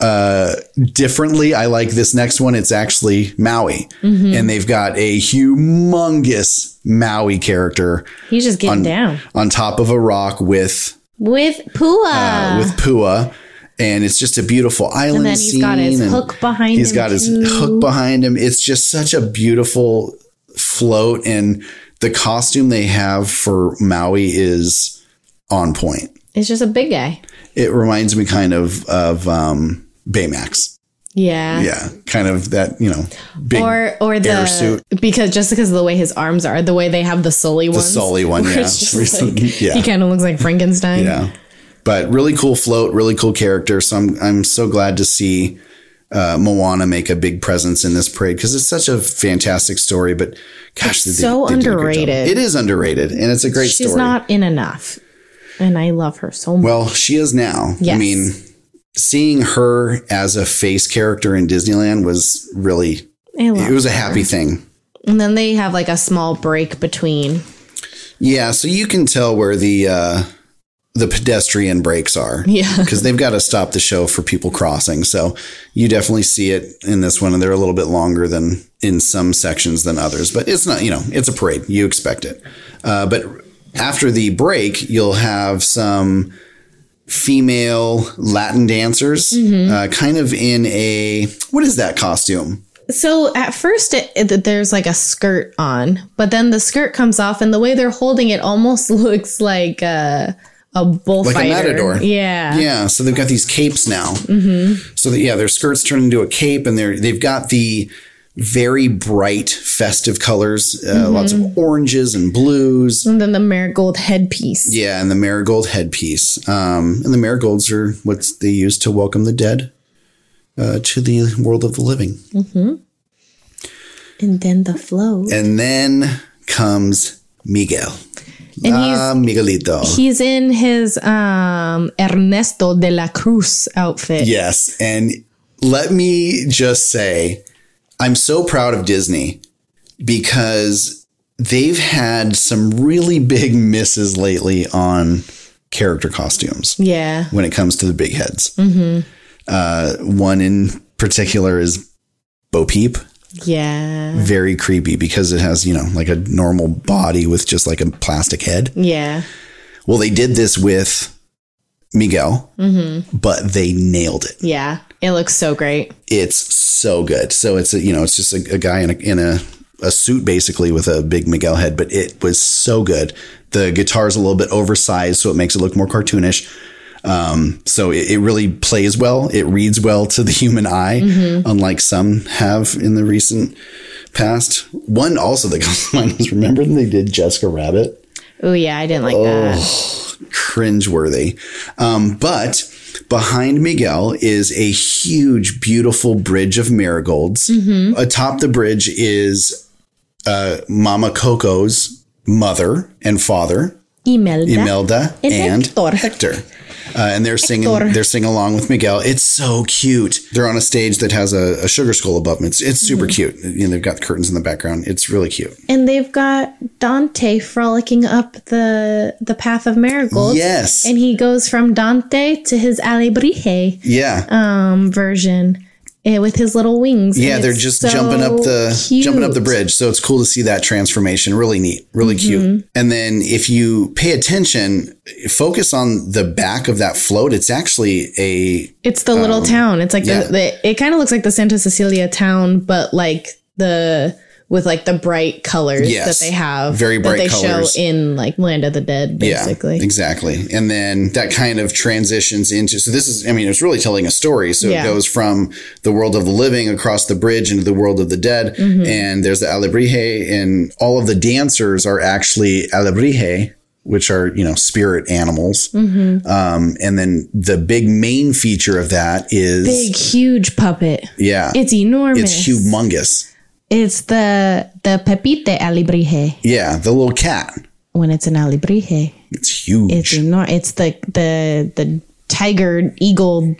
Uh, 0.00 0.54
differently, 0.92 1.52
I 1.54 1.66
like 1.66 1.90
this 1.90 2.14
next 2.14 2.40
one. 2.40 2.54
It's 2.54 2.72
actually 2.72 3.32
Maui, 3.36 3.86
and 4.02 4.48
they've 4.48 4.66
got 4.66 4.96
a 4.96 5.18
humongous 5.18 6.78
Maui 6.84 7.38
character 7.38 8.06
He's 8.30 8.44
just 8.44 8.58
getting 8.60 8.78
on, 8.78 8.82
down 8.82 9.18
on 9.34 9.50
top 9.50 9.78
of 9.80 9.90
a 9.90 10.00
rock 10.00 10.40
with 10.40 10.96
with 11.18 11.58
Pua. 11.74 12.10
uh, 12.12 12.58
with 12.58 12.76
Pua. 12.78 13.34
And 13.78 14.04
it's 14.04 14.18
just 14.18 14.36
a 14.36 14.42
beautiful 14.42 14.88
island 14.88 15.18
and 15.18 15.26
then 15.26 15.32
he's 15.32 15.52
scene. 15.52 15.60
got 15.62 15.78
his 15.78 16.00
hook 16.10 16.38
behind 16.40 16.72
He's 16.78 16.90
him. 16.90 16.94
got 16.96 17.10
his 17.12 17.26
too. 17.28 17.42
hook 17.46 17.80
behind 17.80 18.22
him. 18.22 18.36
It's 18.36 18.62
just 18.62 18.90
such 18.90 19.14
a 19.14 19.22
beautiful 19.22 20.14
float, 20.54 21.26
and 21.26 21.62
the 22.00 22.10
costume 22.10 22.68
they 22.68 22.84
have 22.84 23.30
for 23.30 23.74
Maui 23.80 24.26
is 24.34 25.02
on 25.50 25.72
point. 25.72 26.10
It's 26.34 26.46
just 26.46 26.60
a 26.60 26.66
big 26.66 26.90
guy. 26.90 27.22
It 27.54 27.72
reminds 27.72 28.14
me 28.16 28.26
kind 28.26 28.52
of 28.52 28.84
of 28.86 29.26
um, 29.28 29.86
Baymax. 30.10 30.78
Yeah. 31.14 31.60
Yeah, 31.60 31.88
kind 32.06 32.28
of 32.28 32.50
that 32.50 32.80
you 32.80 32.88
know 32.90 33.04
big 33.48 33.60
or 33.62 33.96
or 34.00 34.20
the 34.20 34.46
suit. 34.46 34.84
because 35.00 35.30
just 35.30 35.50
because 35.50 35.70
of 35.70 35.76
the 35.76 35.82
way 35.82 35.96
his 35.96 36.12
arms 36.12 36.46
are, 36.46 36.62
the 36.62 36.72
way 36.74 36.88
they 36.88 37.02
have 37.02 37.22
the 37.24 37.32
Sully 37.32 37.68
one. 37.68 37.78
The. 37.78 37.82
Sully 37.82 38.24
one, 38.24 38.44
yeah, 38.44 38.60
like- 38.94 39.60
yeah. 39.60 39.74
He 39.74 39.82
kind 39.82 40.02
of 40.04 40.08
looks 40.08 40.22
like 40.22 40.38
Frankenstein. 40.38 41.04
Yeah. 41.04 41.32
But 41.82 42.10
really 42.10 42.36
cool 42.36 42.54
float, 42.54 42.94
really 42.94 43.16
cool 43.16 43.32
character. 43.32 43.80
So 43.80 43.96
I'm 43.96 44.20
I'm 44.22 44.44
so 44.44 44.68
glad 44.68 44.96
to 44.98 45.04
see 45.04 45.58
uh, 46.12 46.36
Moana 46.38 46.86
make 46.86 47.10
a 47.10 47.16
big 47.16 47.42
presence 47.42 47.84
in 47.84 47.94
this 47.94 48.08
parade 48.08 48.36
because 48.36 48.54
it's 48.54 48.66
such 48.68 48.88
a 48.88 48.98
fantastic 48.98 49.78
story. 49.78 50.14
But 50.14 50.36
gosh, 50.76 51.02
they 51.02 51.10
so 51.10 51.46
they 51.46 51.56
did 51.56 51.66
a 51.66 51.74
great 51.76 51.94
job. 51.96 52.02
underrated. 52.08 52.28
It 52.28 52.38
is 52.38 52.54
underrated, 52.54 53.10
and 53.10 53.32
it's 53.32 53.42
a 53.44 53.50
great 53.50 53.70
She's 53.70 53.88
story. 53.88 53.98
not 53.98 54.28
in 54.30 54.42
enough, 54.44 54.98
and 55.58 55.76
I 55.76 55.90
love 55.90 56.18
her 56.18 56.30
so 56.30 56.56
much. 56.56 56.64
well, 56.64 56.88
she 56.88 57.16
is 57.16 57.34
now. 57.34 57.74
I 57.88 57.96
mean, 57.96 58.30
seeing 58.96 59.42
her 59.42 59.98
as 60.10 60.36
a 60.36 60.46
face 60.46 60.86
character 60.86 61.34
in 61.36 61.46
Disneyland 61.46 62.04
was 62.04 62.50
really 62.54 63.08
it 63.34 63.72
was 63.72 63.86
a 63.86 63.90
her. 63.90 63.96
happy 63.96 64.24
thing. 64.24 64.66
And 65.06 65.20
then 65.20 65.34
they 65.34 65.54
have 65.54 65.72
like 65.72 65.88
a 65.88 65.96
small 65.96 66.34
break 66.34 66.80
between. 66.80 67.40
Yeah, 68.18 68.50
so 68.50 68.68
you 68.68 68.86
can 68.86 69.06
tell 69.06 69.34
where 69.34 69.56
the 69.56 69.88
uh, 69.88 70.22
the 70.94 71.06
pedestrian 71.06 71.82
breaks 71.82 72.16
are. 72.16 72.44
Yeah. 72.46 72.76
because 72.78 73.02
they've 73.02 73.16
got 73.16 73.30
to 73.30 73.40
stop 73.40 73.72
the 73.72 73.80
show 73.80 74.06
for 74.06 74.22
people 74.22 74.50
crossing. 74.50 75.04
So 75.04 75.36
you 75.72 75.88
definitely 75.88 76.22
see 76.22 76.50
it 76.50 76.74
in 76.86 77.00
this 77.00 77.20
one, 77.22 77.32
and 77.32 77.42
they're 77.42 77.52
a 77.52 77.56
little 77.56 77.74
bit 77.74 77.86
longer 77.86 78.28
than 78.28 78.62
in 78.82 79.00
some 79.00 79.32
sections 79.32 79.84
than 79.84 79.98
others. 79.98 80.32
But 80.32 80.48
it's 80.48 80.66
not, 80.66 80.82
you 80.82 80.90
know, 80.90 81.02
it's 81.06 81.28
a 81.28 81.32
parade. 81.32 81.68
You 81.68 81.86
expect 81.86 82.24
it. 82.24 82.42
Uh, 82.84 83.06
but 83.06 83.24
after 83.74 84.10
the 84.10 84.30
break, 84.30 84.88
you'll 84.88 85.14
have 85.14 85.62
some 85.62 86.32
female 87.10 88.08
Latin 88.16 88.66
dancers, 88.66 89.32
uh, 89.32 89.88
kind 89.90 90.16
of 90.16 90.32
in 90.32 90.66
a 90.66 91.26
what 91.50 91.64
is 91.64 91.76
that 91.76 91.96
costume? 91.96 92.64
So 92.90 93.34
at 93.34 93.54
first, 93.54 93.94
it, 93.94 94.10
it, 94.16 94.44
there's 94.44 94.72
like 94.72 94.86
a 94.86 94.94
skirt 94.94 95.54
on, 95.58 96.00
but 96.16 96.30
then 96.30 96.50
the 96.50 96.60
skirt 96.60 96.92
comes 96.94 97.20
off, 97.20 97.40
and 97.40 97.52
the 97.52 97.60
way 97.60 97.74
they're 97.74 97.90
holding 97.90 98.30
it 98.30 98.40
almost 98.40 98.90
looks 98.90 99.40
like 99.40 99.82
a 99.82 100.36
a 100.74 100.84
bullfighter. 100.84 101.38
Like 101.38 101.46
a 101.46 101.48
matador. 101.48 101.96
Yeah. 101.96 102.56
Yeah, 102.56 102.86
so 102.86 103.02
they've 103.02 103.14
got 103.14 103.26
these 103.26 103.44
capes 103.44 103.88
now. 103.88 104.12
Mm-hmm. 104.12 104.94
So 104.94 105.10
that, 105.10 105.18
yeah, 105.18 105.34
their 105.34 105.48
skirts 105.48 105.82
turn 105.82 106.04
into 106.04 106.20
a 106.20 106.28
cape, 106.28 106.66
and 106.66 106.78
they're 106.78 106.98
they've 106.98 107.20
got 107.20 107.48
the 107.48 107.90
very 108.40 108.88
bright 108.88 109.50
festive 109.50 110.18
colors, 110.18 110.82
uh, 110.88 111.10
lots 111.10 111.32
of 111.32 111.56
oranges 111.58 112.14
and 112.14 112.32
blues. 112.32 113.04
And 113.04 113.20
then 113.20 113.32
the 113.32 113.38
marigold 113.40 113.98
headpiece. 113.98 114.74
Yeah, 114.74 115.00
and 115.00 115.10
the 115.10 115.14
marigold 115.14 115.68
headpiece. 115.68 116.48
Um, 116.48 117.02
and 117.04 117.12
the 117.12 117.18
marigolds 117.18 117.70
are 117.70 117.92
what 118.02 118.26
they 118.40 118.48
use 118.48 118.78
to 118.78 118.90
welcome 118.90 119.24
the 119.24 119.32
dead 119.32 119.72
uh, 120.56 120.80
to 120.82 121.00
the 121.02 121.34
world 121.38 121.64
of 121.64 121.74
the 121.74 121.82
living. 121.82 122.18
And 124.22 124.40
then 124.40 124.64
the 124.64 124.74
flow. 124.76 125.26
And 125.30 125.58
then 125.58 126.20
comes 126.46 127.22
Miguel. 127.44 127.92
And 128.64 128.74
Ah, 128.74 129.14
Miguelito. 129.16 129.84
He's 129.96 130.20
in 130.20 130.50
his 130.50 130.98
um, 130.98 131.90
Ernesto 131.98 132.74
de 132.78 132.90
la 132.90 133.08
Cruz 133.08 133.68
outfit. 133.76 134.26
Yes. 134.26 134.76
And 134.80 135.10
let 135.62 135.90
me 135.92 136.46
just 136.48 136.90
say, 136.90 137.42
I'm 138.00 138.14
so 138.16 138.42
proud 138.44 138.74
of 138.74 138.86
Disney 138.86 139.40
because 140.02 141.06
they've 141.38 141.78
had 141.78 142.36
some 142.36 142.70
really 142.80 143.18
big 143.18 143.54
misses 143.54 144.16
lately 144.16 144.66
on 144.72 145.22
character 145.70 146.08
costumes 146.08 146.76
Yeah. 146.78 147.24
when 147.30 147.44
it 147.44 147.52
comes 147.52 147.76
to 147.76 147.86
the 147.86 147.92
big 147.92 148.12
heads. 148.14 148.58
Uh, 149.46 149.96
one 150.00 150.40
in 150.40 150.70
particular 150.96 151.58
is 151.60 151.90
Bo 152.50 152.64
Peep. 152.66 152.96
Yeah. 153.44 154.14
Very 154.24 154.56
creepy 154.56 154.96
because 154.96 155.32
it 155.32 155.40
has, 155.40 155.64
you 155.66 155.72
know, 155.74 155.86
like 155.94 156.08
a 156.08 156.16
normal 156.16 156.66
body 156.68 157.26
with 157.26 157.46
just 157.46 157.66
like 157.66 157.80
a 157.80 157.90
plastic 157.90 158.42
head. 158.42 158.72
Yeah. 158.74 159.22
Well, 159.86 159.98
they 159.98 160.10
did 160.10 160.30
this 160.34 160.58
with 160.58 161.16
Miguel, 161.94 162.52
but 163.12 163.52
they 163.52 163.72
nailed 163.72 164.24
it. 164.24 164.36
Yeah. 164.40 164.78
It 165.00 165.12
looks 165.12 165.34
so 165.34 165.54
great. 165.54 165.92
it's 166.08 166.36
so 166.36 167.02
good. 167.04 167.32
So 167.32 167.56
it's 167.56 167.72
a, 167.74 167.80
you 167.80 167.92
know 167.92 168.02
it's 168.02 168.16
just 168.16 168.32
a, 168.32 168.54
a 168.54 168.58
guy 168.58 168.80
in 168.80 168.90
a 168.90 168.94
in 168.94 169.18
a, 169.18 169.38
a 169.82 169.90
suit 169.90 170.24
basically 170.24 170.72
with 170.72 170.88
a 170.88 171.02
big 171.02 171.26
Miguel 171.26 171.56
head, 171.56 171.76
but 171.76 171.90
it 171.92 172.22
was 172.22 172.40
so 172.40 172.82
good. 172.82 173.12
The 173.50 173.72
guitar 173.72 174.06
is 174.06 174.16
a 174.16 174.20
little 174.20 174.36
bit 174.36 174.50
oversized, 174.50 175.20
so 175.20 175.30
it 175.30 175.36
makes 175.36 175.54
it 175.56 175.60
look 175.60 175.74
more 175.76 175.86
cartoonish. 175.86 176.48
Um, 177.02 177.62
so 177.64 177.90
it, 177.92 178.10
it 178.10 178.18
really 178.18 178.48
plays 178.50 178.98
well. 178.98 179.28
It 179.30 179.44
reads 179.44 179.80
well 179.80 180.04
to 180.06 180.22
the 180.22 180.32
human 180.42 180.66
eye, 180.66 181.00
unlike 181.46 181.80
some 181.80 182.26
have 182.26 182.74
in 182.80 182.94
the 182.94 183.04
recent 183.04 183.56
past. 184.12 184.66
One 184.72 185.16
also 185.16 185.48
that 185.48 185.62
comes 185.62 185.90
to 185.90 185.96
mind 185.96 186.18
was 186.18 186.30
remember 186.30 186.60
when 186.62 186.74
they 186.74 186.88
did 186.88 187.10
Jessica 187.12 187.48
Rabbit? 187.48 187.96
Oh 188.42 188.52
yeah, 188.52 188.78
I 188.78 188.86
didn't 188.86 189.04
like 189.04 189.16
that. 189.16 189.56
cringeworthy. 190.30 191.38
Um, 191.78 192.16
but 192.16 192.62
behind 193.08 193.62
Miguel 193.62 194.12
is 194.20 194.52
a 194.52 194.70
huge, 194.70 195.60
beautiful 195.60 196.14
bridge 196.14 196.58
of 196.58 196.70
marigolds. 196.70 197.48
Atop 197.96 198.40
the 198.40 198.48
bridge 198.48 198.88
is 198.88 199.68
uh, 200.26 200.58
Mama 200.68 201.10
Coco's 201.10 202.04
mother 202.26 202.90
and 203.02 203.20
father, 203.20 203.76
Imelda. 204.04 204.50
Imelda 204.52 205.14
And 205.22 205.32
and 205.32 205.66
Hector. 205.66 205.96
Hector. 205.96 206.34
Uh, 206.96 207.10
and 207.14 207.24
they're 207.24 207.38
singing. 207.38 207.68
Hector. 207.70 207.92
They're 207.92 208.02
singing 208.04 208.28
along 208.28 208.54
with 208.56 208.68
Miguel. 208.68 208.98
It's 209.00 209.22
so 209.22 209.64
cute. 209.68 210.18
They're 210.32 210.48
on 210.48 210.56
a 210.56 210.60
stage 210.60 210.98
that 210.98 211.12
has 211.12 211.32
a, 211.32 211.62
a 211.64 211.68
sugar 211.68 211.92
skull 211.92 212.16
above 212.16 212.38
them. 212.38 212.46
It's 212.46 212.60
it's 212.60 212.80
super 212.80 213.06
cute. 213.06 213.36
You 213.44 213.64
know, 213.66 213.68
they've 213.68 213.82
got 213.82 213.96
the 214.00 214.02
curtains 214.06 214.28
in 214.28 214.34
the 214.34 214.40
background. 214.40 214.88
It's 214.88 215.08
really 215.08 215.28
cute. 215.28 215.52
And 215.68 215.86
they've 215.86 216.10
got 216.10 216.52
Dante 216.80 217.38
frolicking 217.38 218.04
up 218.06 218.32
the 218.46 219.14
the 219.20 219.34
path 219.36 219.66
of 219.68 219.76
marigolds. 219.76 220.36
Yes. 220.38 220.84
And 220.84 220.98
he 220.98 221.14
goes 221.14 221.48
from 221.48 221.74
Dante 221.74 222.42
to 222.44 222.58
his 222.58 222.80
Alebrije 222.80 223.78
Yeah. 223.84 224.26
um 224.30 224.90
version 224.90 225.64
eh, 226.04 226.18
with 226.18 226.36
his 226.36 226.54
little 226.54 226.80
wings. 226.80 227.18
Yeah, 227.18 227.38
they're 227.38 227.52
just 227.52 227.80
so 227.80 227.88
jumping 227.88 228.22
up 228.22 228.36
the 228.38 229.00
jumping 229.02 229.24
up 229.24 229.32
the 229.32 229.40
bridge. 229.40 229.72
So 229.74 229.88
it's 229.88 230.00
cool 230.00 230.18
to 230.18 230.24
see 230.24 230.42
that 230.42 230.62
transformation. 230.62 231.34
Really 231.34 231.58
neat, 231.58 231.88
really 231.92 232.14
Mm-hmm. 232.16 232.28
cute. 232.56 232.68
And 232.74 232.90
then 232.90 233.20
if 233.22 233.48
you 233.50 233.92
pay 233.96 234.12
attention, 234.12 234.98
focus 235.28 235.72
on 235.74 236.10
the 236.10 236.24
back 236.24 236.68
of 236.68 236.78
that 236.78 236.96
float. 236.96 237.32
It's 237.32 237.50
actually 237.50 238.08
a 238.18 238.72
It's 238.82 239.02
the 239.04 239.14
little 239.14 239.42
town. 239.42 239.80
It's 239.80 239.94
like 239.94 240.04
Um, 240.04 240.08
yeah. 240.08 240.22
the, 240.24 240.32
the 240.32 240.68
it 240.68 240.74
kind 240.74 240.92
of 240.94 240.98
looks 241.00 241.12
like 241.12 241.22
the 241.22 241.32
Santa 241.32 241.58
Cecilia 241.58 242.08
town, 242.08 242.60
but 242.60 242.92
like 242.94 243.28
the 243.56 244.18
with 244.50 244.66
like 244.66 244.84
the 244.84 244.92
bright 244.92 245.42
colors 245.44 245.88
Yes. 245.90 246.18
that 246.18 246.22
they 246.24 246.32
have, 246.32 246.74
Very 246.74 246.98
bright 246.98 247.16
that 247.16 247.22
they 247.22 247.28
colors. 247.28 247.72
show 247.74 247.80
in 247.80 248.16
like 248.16 248.36
Land 248.36 248.64
of 248.64 248.72
the 248.74 248.80
Dead, 248.82 249.18
basically. 249.18 249.76
Yeah, 249.78 249.82
exactly. 249.84 250.44
And 250.52 250.68
then 250.70 251.12
that 251.12 251.30
kind 251.30 251.58
of 251.60 251.72
transitions 251.72 252.50
into 252.52 252.78
so 252.80 252.90
this 252.90 253.06
is 253.08 253.26
I 253.28 253.32
mean 253.32 253.46
it's 253.48 253.62
really 253.62 253.78
telling 253.78 254.06
a 254.06 254.10
story. 254.10 254.52
So 254.52 254.68
Yeah. 254.68 254.82
it 254.82 254.84
goes 254.84 255.06
from 255.06 255.52
the 255.84 255.92
world 255.92 256.16
of 256.16 256.24
the 256.24 256.32
living 256.32 256.68
across 256.68 257.06
the 257.06 257.14
bridge 257.14 257.50
into 257.52 257.62
the 257.64 257.72
world 257.72 258.00
of 258.00 258.10
the 258.10 258.16
dead. 258.16 258.56
Mm-hmm. 258.56 258.84
And 258.86 259.24
there's 259.24 259.38
the 259.40 259.46
alebrije 259.46 260.28
and 260.30 260.72
all 260.80 260.98
of 260.98 261.06
the 261.06 261.14
dancers 261.14 261.86
are 261.86 262.00
actually 262.00 262.66
alebrije, 262.74 263.54
which 263.84 264.10
are, 264.10 264.34
you 264.34 264.42
know, 264.42 264.54
spirit 264.56 265.08
animals. 265.10 265.68
Mm-hmm. 265.68 266.26
Um, 266.26 266.76
and 266.82 266.98
then 266.98 267.28
the 267.32 267.56
big 267.56 267.88
main 267.88 268.32
feature 268.32 268.78
of 268.80 268.90
that 268.90 269.32
is 269.32 269.66
Big, 269.66 269.94
huge 269.96 270.56
puppet. 270.56 271.06
yeah. 271.18 271.52
It's 271.54 271.72
enormous. 271.72 272.24
it's 272.24 272.48
humongous. 272.48 273.29
It's 273.70 274.02
the 274.02 274.68
the 274.82 275.00
Pepita 275.06 275.56
Alebrije. 275.58 276.36
Yeah, 276.42 276.76
the 276.76 276.90
little 276.90 277.14
cat. 277.14 277.52
When 277.92 278.10
it's 278.10 278.26
an 278.26 278.34
Alebrije. 278.34 279.12
It's 279.30 279.66
huge. 279.68 279.92
it's 279.92 280.12
enormous. 280.12 280.50
It's 280.50 280.72
the 280.72 280.96
the 281.06 281.72
the 281.76 282.00
tiger 282.28 282.92
eagle 282.98 283.54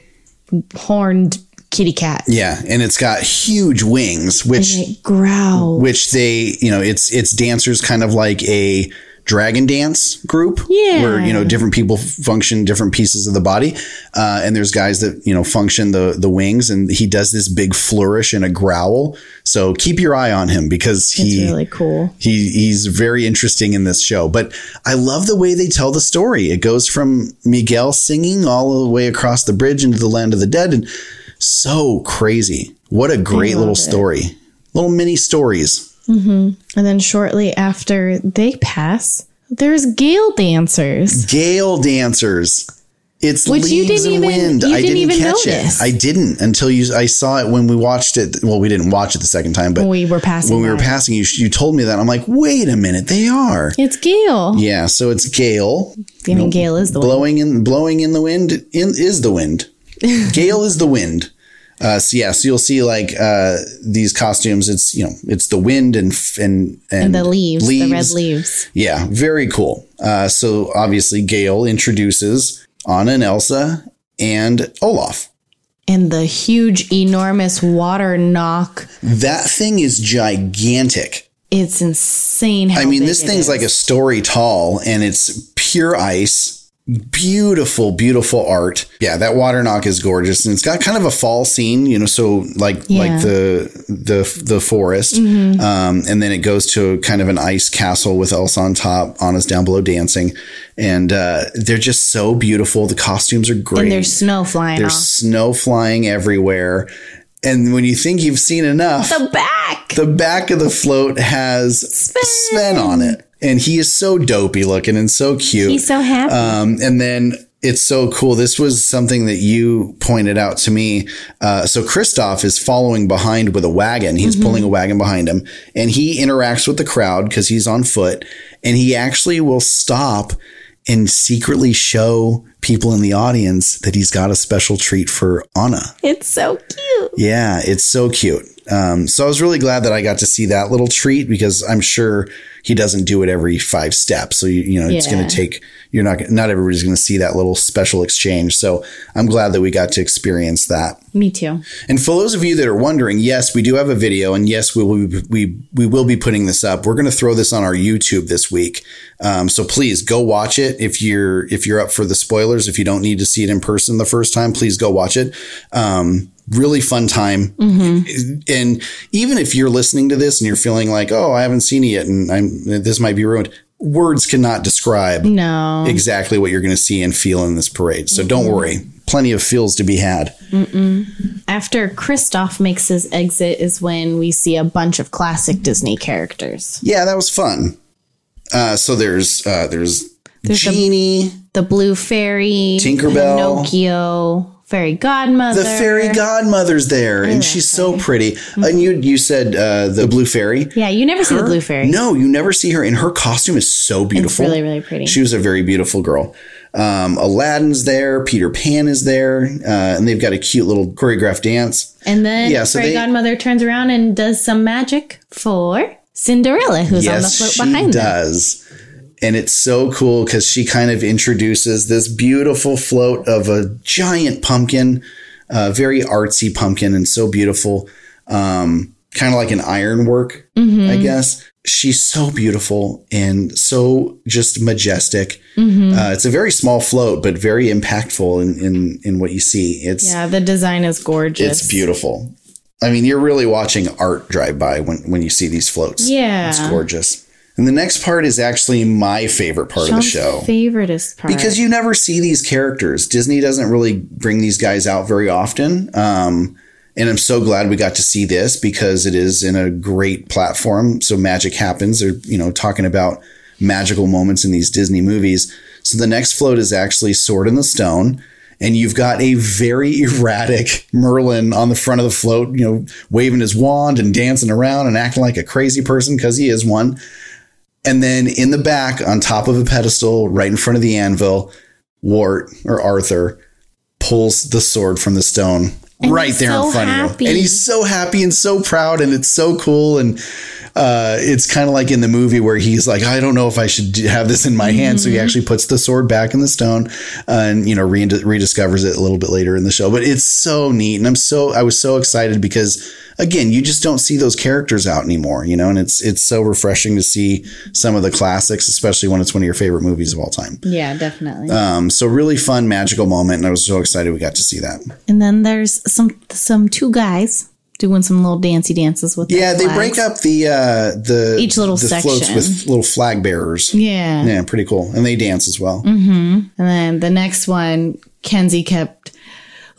horned 0.75 1.39
kitty 1.71 1.93
cat. 1.93 2.25
yeah, 2.27 2.61
and 2.69 2.83
it's 2.83 2.99
got 2.99 3.23
huge 3.23 3.85
wings, 3.85 4.45
which 4.45 5.01
growls. 5.05 5.81
which 5.81 6.11
they, 6.11 6.57
you 6.61 6.71
know, 6.71 6.81
it's 6.81 7.13
it's 7.13 7.31
dancers 7.31 7.81
kind 7.81 8.03
of 8.03 8.13
like 8.13 8.43
a 8.43 8.91
dragon 9.25 9.67
dance 9.67 10.17
group 10.25 10.61
Yeah. 10.69 11.03
where 11.03 11.21
you 11.21 11.33
know 11.33 11.45
different 11.45 11.73
people 11.75 11.97
function 11.97 12.65
different 12.65 12.93
pieces 12.93 13.27
of 13.27 13.35
the 13.35 13.41
body. 13.41 13.75
Uh, 14.15 14.41
and 14.45 14.57
there's 14.57 14.71
guys 14.73 15.01
that 15.01 15.25
you 15.27 15.35
know 15.35 15.45
function 15.45 15.93
the 15.93 16.15
the 16.19 16.29
wings 16.29 16.71
and 16.71 16.91
he 16.91 17.07
does 17.07 17.33
this 17.33 17.49
big 17.49 17.75
flourish 17.75 18.33
and 18.33 18.45
a 18.45 18.49
growl. 18.49 19.17
So 19.45 19.75
keep 19.75 19.99
your 20.01 20.15
eye 20.15 20.33
on 20.33 20.49
him 20.49 20.69
because 20.69 21.13
he 21.13 21.45
really 21.47 21.67
cool. 21.67 22.15
he 22.19 22.51
he's 22.51 22.87
very 22.87 23.27
interesting 23.27 23.73
in 23.73 23.85
this 23.85 24.03
show. 24.03 24.29
But 24.29 24.53
i 24.85 24.95
love 24.95 25.27
the 25.27 25.37
way 25.37 25.55
they 25.55 25.69
tell 25.69 25.93
the 25.93 26.01
story. 26.01 26.51
It 26.51 26.61
goes 26.63 26.89
from 26.89 27.31
miguel 27.45 27.93
singing 27.93 28.45
all 28.47 28.85
the 28.85 28.91
way 28.91 29.07
across 29.07 29.45
the 29.45 29.53
bridge 29.53 29.85
into 29.85 29.99
the 29.99 30.09
land 30.09 30.35
of 30.35 30.41
the 30.41 30.47
dead 30.47 30.73
and 30.73 30.89
so 31.39 32.01
crazy. 32.01 32.75
What 32.91 33.11
a 33.11 33.17
great 33.17 33.57
little 33.57 33.73
it. 33.73 33.77
story. 33.77 34.23
Little 34.75 34.91
mini 34.91 35.17
stories 35.17 35.90
Mm-hmm. 36.11 36.79
And 36.79 36.87
then 36.87 36.99
shortly 36.99 37.53
after 37.57 38.19
they 38.19 38.57
pass, 38.57 39.27
there's 39.49 39.87
gale 39.95 40.33
dancers. 40.33 41.25
gale 41.27 41.79
dancers 41.81 42.69
it's 43.23 43.47
Which 43.47 43.67
you 43.69 43.87
didn't 43.87 44.07
and 44.15 44.25
even- 44.25 44.27
wind. 44.27 44.63
you 44.63 44.69
I 44.69 44.81
didn't 44.81 44.87
didn't 44.97 44.97
even 44.97 45.19
catch 45.19 45.47
notice. 45.47 45.79
it. 45.79 45.85
I 45.85 45.91
didn't 45.91 46.41
until 46.41 46.71
you. 46.71 46.95
I 46.95 47.05
saw 47.05 47.37
it 47.37 47.51
when 47.51 47.67
we 47.67 47.77
watched 47.77 48.17
it. 48.17 48.39
Well, 48.43 48.59
we 48.59 48.71
didn't 48.71 48.89
watch 48.89 49.15
it 49.15 49.19
the 49.19 49.27
second 49.27 49.53
time, 49.53 49.75
but 49.75 49.83
When 49.83 49.91
we 49.91 50.07
were 50.07 50.21
passing 50.21 50.57
when 50.57 50.63
we 50.65 50.71
were 50.71 50.79
by. 50.79 50.85
passing, 50.85 51.15
you 51.15 51.27
you 51.35 51.51
told 51.51 51.75
me 51.77 51.85
that. 51.85 51.99
I'm 51.99 52.07
like, 52.07 52.25
wait 52.27 52.67
a 52.71 52.77
minute, 52.79 53.09
they 53.09 53.29
are. 53.29 53.73
It's 53.77 53.99
Gale. 53.99 54.55
Yeah, 54.57 54.87
so 54.87 55.11
it's 55.11 55.29
gale 55.29 55.95
I 56.27 56.33
mean, 56.33 56.49
Gale 56.49 56.77
is 56.77 56.93
the 56.93 57.01
blowing 57.01 57.37
in 57.37 57.63
blowing 57.63 58.01
in 58.01 58.15
the 58.15 58.23
wind. 58.23 58.53
In 58.73 58.89
is 58.97 59.21
the 59.21 59.31
wind. 59.31 59.69
Gale 60.33 60.63
is 60.63 60.79
the 60.79 60.87
wind. 60.87 61.31
Uh, 61.81 61.99
so 61.99 62.17
yeah, 62.17 62.31
so 62.31 62.47
you'll 62.47 62.59
see 62.59 62.83
like 62.83 63.11
uh, 63.19 63.57
these 63.83 64.13
costumes. 64.13 64.69
It's 64.69 64.95
you 64.95 65.05
know 65.05 65.13
it's 65.25 65.49
the 65.49 65.59
wind 65.59 65.97
and 65.97 66.13
f- 66.13 66.37
and 66.39 66.79
and, 66.91 67.05
And 67.05 67.15
the 67.15 67.25
leaves, 67.25 67.67
the 67.67 67.91
red 67.91 68.11
leaves. 68.11 68.69
Yeah, 68.75 69.07
very 69.11 69.49
cool. 69.49 69.87
Uh, 69.99 70.29
so 70.29 70.71
obviously, 70.75 71.23
Gale 71.23 71.65
introduces 71.65 72.67
Anna 72.87 73.13
and 73.13 73.23
Elsa 73.23 73.85
and 74.19 74.73
Olaf. 74.83 75.29
And 75.89 76.13
the 76.13 76.25
huge, 76.25 76.93
enormous 76.93 77.63
water 77.63 78.17
Nokk. 78.17 78.87
That 79.01 79.45
thing 79.49 79.79
is 79.81 79.99
gigantic. 79.99 81.31
It's 81.51 81.81
insane 81.81 82.69
how 82.69 82.81
I 82.81 82.85
mean, 82.85 83.05
this 83.05 83.23
thing's 83.23 83.41
is. 83.41 83.49
like 83.49 83.63
a 83.63 83.69
story 83.69 84.21
tall, 84.21 84.81
and 84.87 85.03
it's 85.03 85.51
pure 85.57 85.97
ice. 85.97 86.60
Beautiful, 87.13 87.93
beautiful 87.93 88.45
art. 88.47 88.87
Yeah, 89.01 89.17
that 89.19 89.37
water 89.37 89.63
Nokk 89.63 89.87
is 89.87 90.03
gorgeous, 90.03 90.45
and 90.45 90.53
it's 90.53 90.63
got 90.63 90.81
kind 90.81 90.97
of 90.97 91.05
a 91.05 91.11
fall 91.11 91.45
scene, 91.45 91.87
you 91.87 91.99
know. 91.99 92.07
So 92.07 92.47
like 92.57 92.83
Yeah. 92.89 92.99
like 93.01 93.23
the 93.23 93.85
the 93.89 94.43
the 94.45 94.61
forest, 94.61 95.15
Mm-hmm. 95.15 95.61
um, 95.61 96.03
and 96.09 96.21
then 96.23 96.33
it 96.33 96.39
goes 96.39 96.67
to 96.73 96.99
kind 97.01 97.21
of 97.21 97.29
an 97.29 97.39
ice 97.39 97.69
castle 97.69 98.17
with 98.19 98.33
Elsa 98.33 98.61
on 98.61 98.75
top, 98.75 99.17
Anna's 99.23 99.47
down 99.47 99.65
below 99.65 99.81
dancing, 99.81 100.33
and 100.77 101.13
uh, 101.13 101.45
they're 101.55 101.79
just 101.79 102.11
so 102.11 102.35
beautiful. 102.35 102.87
The 102.87 102.95
costumes 102.97 103.49
are 103.51 103.55
great. 103.55 103.83
And 103.83 103.93
there's 103.93 104.13
snow 104.13 104.43
flying 104.45 104.81
There's 104.81 104.95
off. 104.95 105.01
snow 105.01 105.53
flying 105.53 106.09
everywhere. 106.09 106.89
And 107.43 107.73
when 107.73 107.85
you 107.85 107.95
think 107.95 108.21
you've 108.21 108.39
seen 108.39 108.65
enough, 108.65 109.09
The 109.11 109.31
back. 109.33 109.95
the 109.95 110.07
back 110.07 110.51
of 110.51 110.59
the 110.59 110.69
float 110.71 111.19
has 111.19 111.81
Sven, 112.51 112.77
on 112.77 113.01
it. 113.01 113.27
And 113.43 113.61
he 113.61 113.79
is 113.79 113.97
so 113.97 114.19
dopey 114.19 114.65
looking 114.65 114.97
and 114.97 115.11
so 115.11 115.37
cute. 115.37 115.71
He's 115.71 115.87
so 115.87 116.01
happy. 116.01 116.33
Um, 116.33 116.77
and 116.83 117.01
then 117.01 117.33
it's 117.63 117.85
so 117.85 118.11
cool. 118.11 118.35
This 118.35 118.59
was 118.59 118.87
something 118.87 119.27
that 119.27 119.37
you 119.37 119.97
pointed 120.01 120.39
out 120.39 120.57
to 120.59 120.71
me. 120.71 121.09
Uh, 121.41 121.67
so 121.67 121.83
Kristoff 121.83 122.43
is 122.45 122.59
following 122.59 123.07
behind 123.07 123.55
with 123.55 123.65
a 123.65 123.71
wagon. 123.71 124.17
He's 124.17 124.37
pulling 124.37 124.65
a 124.65 124.69
wagon 124.69 124.97
behind 124.99 125.29
him 125.29 125.47
and 125.75 125.91
he 125.91 126.23
interacts 126.23 126.67
with 126.67 126.79
the 126.79 126.85
crowd 126.85 127.29
because 127.29 127.49
he's 127.49 127.67
on 127.67 127.85
foot 127.85 128.25
and 128.65 128.77
he 128.77 128.97
actually 128.97 129.41
will 129.41 129.61
stop 129.61 130.33
and 130.89 131.11
secretly 131.11 131.75
show 131.75 132.45
people 132.63 132.95
in 132.95 133.03
the 133.03 133.13
audience 133.13 133.79
that 133.81 133.95
he's 133.95 134.11
got 134.11 134.31
a 134.31 134.37
special 134.37 134.77
treat 134.77 135.11
for 135.11 135.45
Anna. 135.57 135.81
it's 136.03 136.27
so 136.27 136.57
cute. 136.57 137.11
Yeah, 137.17 137.61
it's 137.63 137.85
so 137.85 138.09
cute. 138.09 138.47
Um, 138.71 139.07
so 139.07 139.25
I 139.25 139.29
was 139.29 139.43
really 139.43 139.59
glad 139.59 139.85
that 139.85 139.93
I 139.93 140.01
got 140.03 140.19
to 140.19 140.27
see 140.27 140.47
that 140.47 140.71
little 140.71 140.89
treat 140.89 141.29
because 141.29 141.63
I'm 141.69 141.81
sure 141.81 142.29
he 142.63 142.75
doesn't 142.75 143.05
do 143.05 143.23
it 143.23 143.29
every 143.29 143.59
five 143.59 143.95
steps. 143.95 144.37
So 144.39 144.47
you, 144.47 144.63
you 144.63 144.81
know, 144.81 144.89
it's 144.89 145.07
Yeah. 145.07 145.13
going 145.13 145.29
to 145.29 145.35
take. 145.37 145.63
You're 145.93 146.05
not 146.05 146.31
not 146.31 146.51
everybody's 146.51 146.83
going 146.85 146.95
to 146.95 147.01
see 147.01 147.19
that 147.19 147.35
little 147.35 147.55
special 147.57 148.03
exchange. 148.05 148.57
So 148.57 148.85
I'm 149.15 149.27
glad 149.27 149.53
that 149.53 149.61
we 149.61 149.71
got 149.71 149.91
to 149.93 150.01
experience 150.01 150.67
that. 150.67 151.01
Me 151.13 151.31
too. 151.31 151.63
And 151.89 152.01
for 152.01 152.15
those 152.21 152.35
of 152.35 152.45
you 152.45 152.55
that 152.57 152.69
are 152.69 152.75
wondering, 152.77 153.19
yes, 153.19 153.55
we 153.55 153.63
do 153.63 153.75
have 153.75 153.89
a 153.89 153.95
video, 153.97 154.33
and 154.35 154.49
yes, 154.49 154.77
we 154.77 154.85
will 154.85 155.09
be, 155.09 155.23
we 155.29 155.57
we 155.75 155.87
will 155.87 156.05
be 156.05 156.17
putting 156.17 156.47
this 156.47 156.63
up. 156.63 156.87
We're 156.87 156.95
going 156.95 157.07
to 157.07 157.11
throw 157.11 157.35
this 157.35 157.53
on 157.53 157.65
our 157.65 157.75
YouTube 157.75 158.29
this 158.29 158.51
week, 158.53 158.85
um, 159.21 159.49
so 159.49 159.65
please 159.65 160.03
go 160.03 160.21
watch 160.21 160.59
it 160.59 160.81
if 160.81 161.03
you're 161.03 161.47
if 161.53 161.67
you're 161.67 161.81
up 161.81 161.91
for 161.91 162.05
the 162.05 162.15
spoilers. 162.15 162.69
If 162.69 162.79
you 162.79 162.85
don't 162.85 163.03
need 163.03 163.19
to 163.19 163.27
see 163.27 163.43
it 163.43 163.51
in 163.51 163.61
person 163.61 163.99
the 163.99 164.05
first 164.05 164.33
time, 164.33 164.53
please 164.53 164.77
go 164.77 164.91
watch 164.91 165.17
it. 165.17 165.35
Um, 165.73 166.31
really 166.51 166.81
fun 166.81 167.07
time, 167.07 167.55
and 167.59 168.83
even 169.13 169.39
if 169.39 169.55
you're 169.55 169.71
listening 169.71 170.09
to 170.11 170.17
this 170.17 170.41
and 170.41 170.47
you're 170.47 170.57
feeling 170.57 170.91
like, 170.91 171.13
oh, 171.13 171.33
I 171.33 171.43
haven't 171.43 171.61
seen 171.63 171.85
it 171.85 171.89
yet, 171.89 172.07
and 172.07 172.31
I'm 172.31 172.65
this 172.65 172.99
might 173.01 173.17
be 173.17 173.25
ruined. 173.25 173.51
Words 173.79 174.27
cannot 174.27 174.63
describe 174.63 175.25
No. 175.25 175.87
exactly 175.89 176.37
what 176.37 176.51
you're 176.51 176.61
going 176.61 176.71
to 176.71 176.77
see 176.77 177.03
and 177.03 177.17
feel 177.17 177.45
in 177.47 177.55
this 177.57 177.71
parade. 177.71 178.11
So 178.11 178.23
don't 178.27 178.47
worry, 178.47 178.87
plenty 179.07 179.33
of 179.33 179.43
feels 179.43 179.75
to 179.77 179.85
be 179.85 179.97
had. 179.97 180.35
After 181.49 181.89
Kristoff 181.89 182.61
makes 182.61 182.89
his 182.89 183.11
exit 183.13 183.59
is 183.59 183.81
when 183.81 184.19
we 184.19 184.33
see 184.33 184.57
a 184.57 184.65
bunch 184.65 184.99
of 184.99 185.11
classic 185.13 185.63
Disney 185.63 185.97
characters. 185.97 186.79
Yeah, 186.83 187.05
that 187.07 187.17
was 187.17 187.31
fun. 187.31 187.79
Uh, 188.53 188.77
so 188.77 188.97
there's 188.97 189.47
uh, 189.47 189.67
there's, 189.69 190.11
There's 190.43 190.63
the- 190.63 190.71
Genie, 190.73 191.31
The 191.55 191.63
Blue 191.63 191.95
Fairy, 191.95 192.79
Tinkerbell. 192.81 193.37
Pinocchio, 193.65 194.50
Fairy 194.71 194.95
Godmother. 194.95 195.65
the 195.65 195.69
fairy 195.69 196.09
godmother's 196.11 196.87
there, 196.87 197.25
and 197.25 197.43
she's 197.43 197.69
so 197.69 197.99
pretty. 197.99 198.37
And 198.57 198.81
you 198.81 198.93
you 198.93 199.19
said 199.19 199.57
uh, 199.57 199.89
the 199.89 200.07
blue 200.07 200.25
fairy. 200.25 200.69
Yeah, 200.77 200.89
you 200.89 201.05
never 201.05 201.25
see 201.25 201.35
the 201.35 201.43
Blue 201.43 201.61
Fairy. 201.61 201.89
No, 201.89 202.15
you 202.15 202.29
never 202.29 202.53
see 202.53 202.71
her, 202.71 202.85
and 202.85 202.97
her 202.97 203.11
costume 203.11 203.57
is 203.57 203.69
so 203.69 204.05
beautiful. 204.05 204.45
really, 204.45 204.63
really 204.63 204.81
pretty. 204.81 205.07
She 205.07 205.21
was 205.21 205.33
a 205.33 205.41
very 205.41 205.63
beautiful 205.63 206.03
girl. 206.03 206.37
Um, 206.73 207.19
Aladdin's 207.19 207.85
there, 207.85 208.23
Peter 208.25 208.49
Pan 208.49 208.87
is 208.87 209.05
there, 209.05 209.43
uh, 209.67 209.97
and 209.99 210.07
they've 210.07 210.21
got 210.21 210.33
a 210.33 210.39
cute 210.39 210.67
little 210.69 210.87
choreographed 210.93 211.43
dance. 211.43 211.97
And 212.07 212.25
then 212.25 212.53
Yeah, 212.53 212.63
so 212.63 212.79
Fairy 212.79 212.91
they- 212.91 212.95
Godmother 212.95 213.35
turns 213.35 213.65
around 213.65 213.91
and 213.91 214.15
does 214.17 214.41
some 214.45 214.63
magic 214.63 215.19
for 215.31 215.97
Cinderella, 216.13 216.85
who's 216.85 217.09
on 217.09 217.15
the 217.17 217.21
yes, 217.23 217.39
float 217.39 217.51
she 217.51 217.65
behind 217.65 217.93
them. 217.95 218.03
And 219.23 219.37
it's 219.37 219.55
so 219.55 219.93
cool 219.93 220.25
because 220.25 220.47
she 220.47 220.65
kind 220.65 220.91
of 220.91 221.03
introduces 221.03 221.89
this 221.89 222.09
beautiful 222.09 222.77
float 222.77 223.27
of 223.29 223.49
a 223.49 223.69
giant 223.83 224.43
pumpkin, 224.43 225.03
uh, 225.51 225.73
very 225.73 226.01
artsy 226.01 226.55
pumpkin 226.55 226.95
and 226.95 227.07
so 227.07 227.31
beautiful. 227.31 227.89
Um, 228.27 228.95
kind 229.15 229.35
of 229.35 229.39
like 229.39 229.51
an 229.51 229.61
ironwork, 229.61 230.47
Mm-hmm. 230.57 230.91
I 230.91 230.97
guess. 230.97 231.47
She's 231.67 232.03
so 232.03 232.31
beautiful 232.31 233.05
and 233.13 233.57
so 233.59 234.19
just 234.27 234.63
majestic. 234.63 235.41
Mm-hmm. 235.57 235.93
Uh, 235.99 236.11
it's 236.13 236.25
a 236.25 236.31
very 236.31 236.51
small 236.51 236.81
float, 236.81 237.23
but 237.23 237.37
very 237.37 237.67
impactful 237.67 238.41
in, 238.43 238.59
in, 238.65 238.99
in 239.05 239.19
what 239.19 239.33
you 239.33 239.41
see. 239.41 239.83
It's 239.85 240.11
Yeah, 240.11 240.27
the 240.27 240.41
design 240.41 240.85
is 240.85 241.03
gorgeous. 241.03 241.61
it's 241.61 241.69
beautiful. 241.71 242.35
I 242.83 242.91
mean, 242.91 243.05
you're 243.05 243.21
really 243.21 243.45
watching 243.45 243.89
art 243.99 244.29
drive 244.31 244.59
by 244.59 244.81
when, 244.81 244.99
when 245.11 245.21
you 245.23 245.29
see 245.29 245.49
these 245.49 245.69
floats. 245.69 246.09
Yeah. 246.09 246.49
It's 246.49 246.67
gorgeous. 246.71 247.27
And 247.57 247.67
the 247.67 247.73
next 247.73 248.03
part 248.03 248.25
is 248.25 248.39
actually 248.39 248.85
my 248.85 249.27
favorite 249.27 249.67
part 249.67 249.89
Sean's 249.89 250.07
of 250.07 250.13
the 250.13 250.19
show. 250.19 250.41
Favoriteest 250.47 251.19
part. 251.19 251.35
Because 251.35 251.59
you 251.59 251.69
never 251.69 251.93
see 251.95 252.21
these 252.21 252.43
characters. 252.43 253.07
Disney 253.07 253.41
doesn't 253.41 253.71
really 253.71 253.99
bring 253.99 254.39
these 254.39 254.57
guys 254.57 254.87
out 254.87 255.07
very 255.07 255.29
often. 255.29 255.91
Um, 255.95 256.57
and 256.97 257.09
I'm 257.09 257.19
so 257.19 257.43
glad 257.43 257.69
we 257.69 257.77
got 257.77 257.95
to 257.97 258.03
see 258.03 258.25
this 258.25 258.59
because 258.59 259.07
it 259.07 259.15
is 259.15 259.43
in 259.43 259.57
a 259.57 259.71
great 259.71 260.29
platform. 260.29 261.01
So 261.01 261.17
magic 261.17 261.55
happens. 261.55 262.01
They're, 262.01 262.15
you 262.25 262.39
know, 262.39 262.51
talking 262.51 262.85
about 262.85 263.23
magical 263.61 264.07
moments 264.07 264.45
in 264.45 264.51
these 264.51 264.71
Disney 264.71 265.01
movies. 265.01 265.55
So 265.83 265.99
the 265.99 266.07
next 266.07 266.33
float 266.33 266.59
is 266.59 266.73
actually 266.73 267.13
Sword 267.13 267.49
in 267.49 267.55
the 267.55 267.63
Stone. 267.63 268.23
And 268.61 268.77
you've 268.77 268.95
got 268.95 269.21
a 269.23 269.35
very 269.35 270.01
erratic 270.03 270.87
Merlin 270.93 271.53
on 271.53 271.69
the 271.69 271.75
front 271.75 272.01
of 272.01 272.05
the 272.05 272.11
float, 272.11 272.57
you 272.59 272.65
know, 272.65 272.85
waving 273.11 273.41
his 273.41 273.57
wand 273.57 273.99
and 273.99 274.13
dancing 274.13 274.51
around 274.51 274.87
and 274.87 274.97
acting 274.97 275.23
like 275.23 275.37
a 275.37 275.45
crazy 275.45 275.83
person 275.83 276.17
because 276.17 276.37
he 276.37 276.49
is 276.49 276.65
one. 276.65 276.99
And 277.85 278.03
then 278.03 278.27
in 278.27 278.51
the 278.51 278.59
back, 278.59 279.07
on 279.07 279.21
top 279.21 279.49
of 279.49 279.59
a 279.59 279.65
pedestal, 279.65 280.29
right 280.29 280.51
in 280.51 280.57
front 280.57 280.77
of 280.77 280.83
the 280.83 280.97
anvil, 280.97 281.53
Wart 282.03 282.51
or 282.65 282.81
Arthur 282.81 283.39
pulls 283.99 284.45
the 284.45 284.61
sword 284.61 284.99
from 284.99 285.15
the 285.15 285.23
stone 285.23 285.73
And 286.03 286.13
right 286.13 286.33
there 286.35 286.51
so 286.51 286.67
in 286.67 286.73
front 286.73 286.91
of 286.91 287.11
happy. 287.11 287.25
you. 287.25 287.31
And 287.31 287.39
he's 287.39 287.65
so 287.65 287.85
happy 287.85 288.23
and 288.23 288.33
so 288.33 288.63
proud, 288.63 289.01
and 289.01 289.13
it's 289.13 289.29
so 289.29 289.59
cool. 289.59 289.99
And 289.99 290.19
uh, 290.77 291.17
it's 291.19 291.53
kind 291.53 291.69
of 291.69 291.75
like 291.75 291.91
in 291.91 292.01
the 292.01 292.09
movie 292.09 292.41
where 292.41 292.57
he's 292.57 292.87
like, 292.87 293.03
I 293.03 293.21
don't 293.21 293.35
know 293.35 293.49
if 293.49 293.59
I 293.59 293.67
should 293.67 293.97
have 293.97 294.29
this 294.29 294.47
in 294.47 294.57
my 294.57 294.71
hand. 294.71 295.01
So 295.01 295.09
he 295.09 295.19
actually 295.19 295.45
puts 295.45 295.67
the 295.67 295.79
sword 295.79 296.09
back 296.09 296.35
in 296.35 296.41
the 296.41 296.49
stone 296.49 296.87
uh, 297.29 297.49
and, 297.49 297.69
you 297.69 297.75
know, 297.75 297.85
re- 297.85 298.07
rediscovers 298.07 298.85
it 298.85 298.97
a 298.97 299.01
little 299.01 299.19
bit 299.19 299.31
later 299.31 299.57
in 299.57 299.65
the 299.65 299.71
show. 299.71 299.91
But 299.91 300.03
it's 300.03 300.25
so 300.25 300.71
neat. 300.73 300.97
And 300.97 301.07
I'm 301.07 301.17
so, 301.17 301.53
I 301.53 301.63
was 301.63 301.79
so 301.79 301.97
excited 301.97 302.41
because, 302.41 302.93
again, 303.19 303.51
you 303.51 303.63
just 303.63 303.83
don't 303.83 303.99
see 303.99 304.17
those 304.17 304.37
characters 304.37 304.87
out 304.87 305.05
anymore, 305.05 305.45
you 305.45 305.57
know, 305.57 305.69
and 305.69 305.79
it's, 305.79 306.03
it's 306.03 306.23
so 306.23 306.41
refreshing 306.43 306.97
to 306.97 307.03
see 307.03 307.45
some 307.73 307.95
of 307.97 308.03
the 308.03 308.11
classics, 308.11 308.69
especially 308.69 309.09
when 309.09 309.21
it's 309.21 309.35
one 309.35 309.43
of 309.43 309.47
your 309.47 309.55
favorite 309.55 309.83
movies 309.83 310.13
of 310.13 310.19
all 310.19 310.31
time. 310.31 310.59
Yeah, 310.63 310.97
definitely. 310.97 311.51
Um, 311.51 311.91
so 311.91 312.07
really 312.07 312.37
fun, 312.37 312.69
magical 312.69 313.07
moment. 313.07 313.39
And 313.39 313.47
I 313.47 313.51
was 313.51 313.67
so 313.67 313.79
excited 313.81 314.13
we 314.13 314.19
got 314.19 314.35
to 314.37 314.43
see 314.43 314.59
that. 314.61 314.81
and 315.09 315.21
then 315.21 315.43
there's 315.43 315.81
some 315.93 316.11
some 316.31 316.69
two 316.69 316.91
guys 316.93 317.49
doing 317.81 318.03
some 318.03 318.23
little 318.23 318.39
dancey 318.39 318.73
dances 318.75 319.17
with. 319.17 319.33
Yeah, 319.33 319.55
they 319.55 319.65
flags. 319.65 319.77
break 319.77 319.99
up 319.99 320.21
the 320.21 320.47
uh 320.47 320.91
the 321.01 321.37
Each 321.41 321.57
little 321.57 321.77
the 321.77 321.89
floats 321.89 322.19
section. 322.29 322.37
with 322.37 322.67
little 322.69 322.85
flag 322.85 323.23
bearers. 323.25 323.75
Yeah. 323.75 324.25
Yeah, 324.25 324.43
pretty 324.45 324.65
cool. 324.67 324.93
And 324.95 325.05
they 325.05 325.17
dance 325.17 325.49
as 325.49 325.59
well. 325.59 325.83
Mm-hmm. 325.85 326.13
And 326.13 326.49
then 326.57 327.01
the 327.01 327.11
next 327.11 327.49
one, 327.49 327.99
Kenzie 328.23 328.63
kept, 328.63 329.11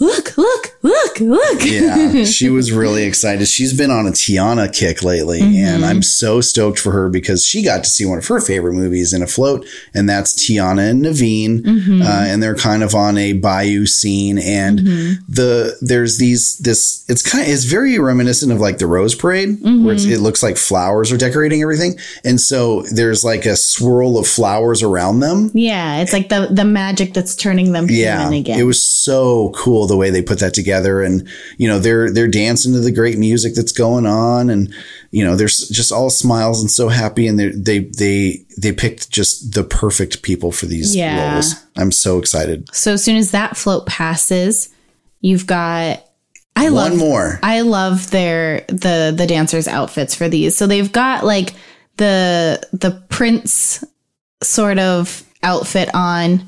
look, 0.01 0.35
look, 0.35 0.77
look, 0.81 1.19
look. 1.19 1.63
Yeah, 1.63 2.23
she 2.25 2.49
was 2.49 2.71
really 2.71 3.03
excited. 3.03 3.47
She's 3.47 3.77
been 3.77 3.91
on 3.91 4.07
a 4.07 4.09
Tiana 4.09 4.73
kick 4.73 5.03
lately, 5.03 5.39
and 5.41 5.85
I'm 5.85 5.97
mm-hmm. 5.97 6.01
so 6.01 6.41
stoked 6.41 6.79
for 6.79 6.91
her 6.91 7.07
because 7.07 7.45
she 7.45 7.61
got 7.63 7.83
to 7.83 7.89
see 7.89 8.05
one 8.05 8.17
of 8.17 8.27
her 8.27 8.41
favorite 8.41 8.73
movies 8.73 9.13
in 9.13 9.21
a 9.21 9.27
float, 9.27 9.65
and 9.93 10.09
that's 10.09 10.33
Tiana 10.33 10.89
and 10.89 11.05
Naveen, 11.05 11.59
mm-hmm. 11.61 12.01
uh, 12.01 12.25
and 12.25 12.41
they're 12.41 12.55
kind 12.55 12.81
of 12.81 12.95
on 12.95 13.17
a 13.17 13.33
bayou 13.33 13.85
scene, 13.85 14.39
and 14.39 14.79
mm-hmm. 14.79 15.21
the 15.29 15.77
there's 15.81 16.17
these 16.17 16.57
this 16.57 17.05
it's 17.07 17.21
kind 17.21 17.43
of 17.43 17.49
it's 17.49 17.65
very 17.65 17.99
reminiscent 17.99 18.51
of 18.51 18.59
like 18.59 18.79
the 18.79 18.87
Rose 18.87 19.13
Parade, 19.13 19.59
where 19.61 19.93
it's, 19.93 20.05
it 20.05 20.19
looks 20.19 20.41
like 20.41 20.57
flowers 20.57 21.11
are 21.11 21.17
decorating 21.17 21.61
everything, 21.61 21.97
and 22.23 22.41
so 22.41 22.81
there's 22.93 23.23
like 23.23 23.45
a 23.45 23.55
swirl 23.55 24.17
of 24.17 24.25
flowers 24.25 24.81
around 24.81 25.19
them, 25.19 25.51
Yeah, 25.53 26.01
it's 26.01 26.13
like 26.13 26.29
the 26.29 26.47
the 26.51 26.65
magic 26.65 27.13
that's 27.13 27.35
turning 27.35 27.71
them 27.71 27.85
yeah, 27.87 28.21
human 28.21 28.39
again. 28.39 28.59
it 28.59 28.63
was 28.63 28.81
so 28.81 29.51
cool 29.51 29.90
the 29.91 29.97
way 29.97 30.09
they 30.09 30.22
put 30.23 30.39
that 30.39 30.53
together, 30.55 31.01
and 31.03 31.27
you 31.57 31.68
know 31.68 31.77
they're 31.77 32.11
they're 32.11 32.27
dancing 32.27 32.73
to 32.73 32.80
the 32.80 32.91
great 32.91 33.18
music 33.19 33.53
that's 33.53 33.72
going 33.72 34.05
on, 34.07 34.49
and 34.49 34.73
you 35.11 35.23
know 35.23 35.35
they're 35.35 35.47
just 35.47 35.91
all 35.91 36.09
smiles 36.09 36.59
and 36.61 36.72
so 36.72 36.89
happy, 36.89 37.27
and 37.27 37.38
they 37.39 37.49
they 37.49 37.80
they 37.97 38.45
they 38.57 38.72
picked 38.72 39.11
just 39.11 39.53
the 39.53 39.63
perfect 39.63 40.22
people 40.23 40.51
for 40.51 40.65
these 40.65 40.95
Yeah. 40.95 41.34
roles. 41.34 41.53
I'm 41.76 41.91
so 41.91 42.18
excited. 42.18 42.68
so 42.73 42.93
as 42.93 43.03
soon 43.03 43.18
as 43.18 43.31
that 43.31 43.55
float 43.57 43.85
passes, 43.85 44.69
you've 45.22 45.45
got. 45.45 46.03
I 46.55 46.65
One 46.65 46.73
love 46.73 46.97
more. 46.97 47.39
I 47.43 47.61
love 47.61 48.11
their 48.11 48.65
the 48.68 49.13
the 49.15 49.26
dancers' 49.27 49.68
outfits 49.69 50.13
for 50.15 50.27
these. 50.27 50.57
So 50.57 50.68
they've 50.68 50.91
got 50.91 51.23
like 51.26 51.53
the 51.97 52.61
the 52.73 52.91
prince 53.09 53.84
sort 54.43 54.80
of 54.80 55.23
outfit 55.43 55.89
on. 55.93 56.45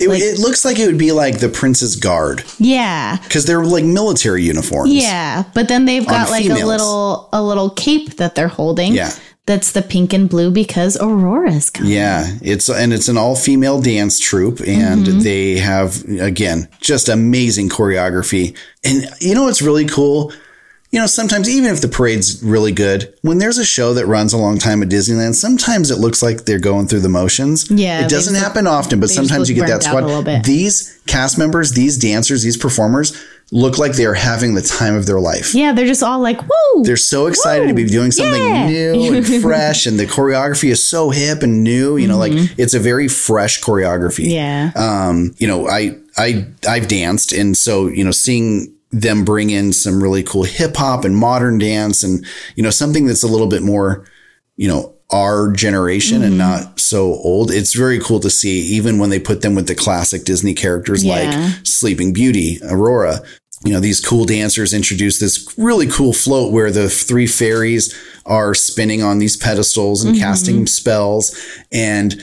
It, 0.00 0.08
it 0.10 0.38
looks 0.38 0.64
like 0.64 0.78
it 0.78 0.86
would 0.86 0.98
be 0.98 1.12
like 1.12 1.38
the 1.40 1.48
Prince's 1.48 1.96
Guard 1.96 2.42
Yeah. 2.58 3.18
because 3.22 3.44
they're 3.44 3.64
like 3.64 3.84
military 3.84 4.42
uniforms. 4.42 4.92
Yeah, 4.92 5.44
but 5.54 5.68
then 5.68 5.84
they've 5.84 6.06
got 6.06 6.30
like 6.30 6.42
females. 6.44 6.62
a 6.62 6.66
little 6.66 7.28
a 7.32 7.42
little 7.42 7.70
cape 7.70 8.16
that 8.16 8.34
they're 8.34 8.48
holding. 8.48 8.94
Yeah. 8.94 9.12
That's 9.46 9.72
the 9.72 9.82
pink 9.82 10.12
and 10.12 10.28
blue 10.28 10.50
because 10.52 10.96
Aurora's 11.00 11.70
coming. 11.70 11.92
Yeah, 11.92 12.36
it's 12.40 12.68
and 12.68 12.92
it's 12.92 13.08
an 13.08 13.16
all 13.16 13.34
female 13.34 13.80
dance 13.80 14.20
troupe, 14.20 14.60
and 14.60 15.06
Mm-hmm. 15.06 15.18
they 15.20 15.56
have 15.58 16.04
again 16.20 16.68
just 16.80 17.08
amazing 17.08 17.68
choreography. 17.68 18.56
And 18.84 19.08
you 19.20 19.34
know 19.34 19.44
what's 19.44 19.60
really 19.62 19.86
cool? 19.86 20.32
You 20.92 20.98
know, 20.98 21.06
sometimes 21.06 21.48
even 21.48 21.70
if 21.72 21.80
the 21.80 21.86
parade's 21.88 22.42
really 22.42 22.72
good, 22.72 23.14
when 23.22 23.38
there's 23.38 23.58
a 23.58 23.64
show 23.64 23.94
that 23.94 24.06
runs 24.06 24.32
a 24.32 24.36
long 24.36 24.58
time 24.58 24.82
at 24.82 24.88
Disneyland, 24.88 25.34
sometimes 25.36 25.92
it 25.92 25.98
looks 25.98 26.20
like 26.20 26.46
they're 26.46 26.58
going 26.58 26.88
through 26.88 27.00
the 27.00 27.08
motions. 27.08 27.70
Yeah, 27.70 28.04
it 28.04 28.10
doesn't 28.10 28.34
happen 28.34 28.66
often, 28.66 28.98
but 28.98 29.08
sometimes 29.08 29.48
you 29.48 29.54
get 29.54 29.68
that 29.68 29.84
burnt 29.84 29.96
out 29.98 30.02
a 30.02 30.06
little 30.06 30.22
squad. 30.22 30.44
These 30.44 31.00
cast 31.06 31.38
members, 31.38 31.72
these 31.72 31.96
dancers, 31.96 32.42
these 32.42 32.56
performers 32.56 33.16
look 33.52 33.78
like 33.78 33.92
they 33.92 34.04
are 34.04 34.14
having 34.14 34.54
the 34.54 34.62
time 34.62 34.96
of 34.96 35.06
their 35.06 35.20
life. 35.20 35.54
Yeah, 35.54 35.72
they're 35.72 35.86
just 35.86 36.02
all 36.02 36.18
like, 36.20 36.40
woo! 36.42 36.82
They're 36.82 36.96
so 36.96 37.26
excited 37.26 37.68
to 37.68 37.74
be 37.74 37.84
doing 37.84 38.10
something 38.10 38.42
Yeah. 38.42 38.66
new 38.68 39.14
and 39.14 39.42
fresh, 39.42 39.86
and 39.86 39.96
the 39.98 40.06
choreography 40.06 40.70
is 40.70 40.84
so 40.84 41.10
hip 41.10 41.44
and 41.44 41.62
new. 41.62 41.98
You 41.98 42.08
know, 42.08 42.18
like 42.18 42.32
it's 42.58 42.74
a 42.74 42.80
very 42.80 43.06
fresh 43.06 43.60
choreography. 43.60 44.26
Mm-hmm. 44.26 44.30
yeah. 44.30 44.72
Um, 45.08 45.34
you 45.38 45.46
know, 45.46 45.68
I 45.68 45.96
I 46.16 46.46
I've 46.68 46.88
danced, 46.88 47.30
and 47.32 47.56
so 47.56 47.86
you 47.86 48.02
know, 48.02 48.10
seeing 48.10 48.74
them 48.92 49.24
bring 49.24 49.50
in 49.50 49.72
some 49.72 50.02
really 50.02 50.22
cool 50.22 50.44
hip 50.44 50.76
hop 50.76 51.04
and 51.04 51.16
modern 51.16 51.58
dance, 51.58 52.02
and 52.02 52.24
you 52.56 52.62
know, 52.62 52.70
something 52.70 53.06
that's 53.06 53.22
a 53.22 53.28
little 53.28 53.46
bit 53.48 53.62
more, 53.62 54.04
you 54.56 54.68
know. 54.68 54.94
Our 55.12 55.50
generation 55.50 56.22
and 56.22 56.34
Mm-hmm. 56.34 56.38
not 56.66 56.78
so 56.78 57.02
old. 57.02 57.50
It's 57.50 57.74
very 57.74 57.98
cool 57.98 58.20
to 58.20 58.30
see, 58.30 58.60
even 58.60 59.00
when 59.00 59.10
they 59.10 59.18
put 59.18 59.42
them 59.42 59.56
with 59.56 59.66
the 59.66 59.74
classic 59.74 60.22
Disney 60.24 60.54
characters 60.54 61.02
Yeah. 61.02 61.14
like 61.48 61.66
Sleeping 61.66 62.12
Beauty, 62.12 62.60
Aurora. 62.62 63.20
You 63.64 63.72
know, 63.72 63.80
these 63.80 63.98
cool 63.98 64.24
dancers 64.24 64.72
introduce 64.72 65.18
this 65.18 65.52
really 65.58 65.88
cool 65.88 66.12
float 66.12 66.52
where 66.52 66.70
the 66.70 66.88
three 66.88 67.26
fairies 67.26 67.92
are 68.24 68.54
spinning 68.54 69.02
on 69.02 69.18
these 69.18 69.36
pedestals 69.36 70.02
Mm-hmm. 70.04 70.10
and 70.10 70.18
casting 70.20 70.66
spells. 70.68 71.34
And 71.72 72.14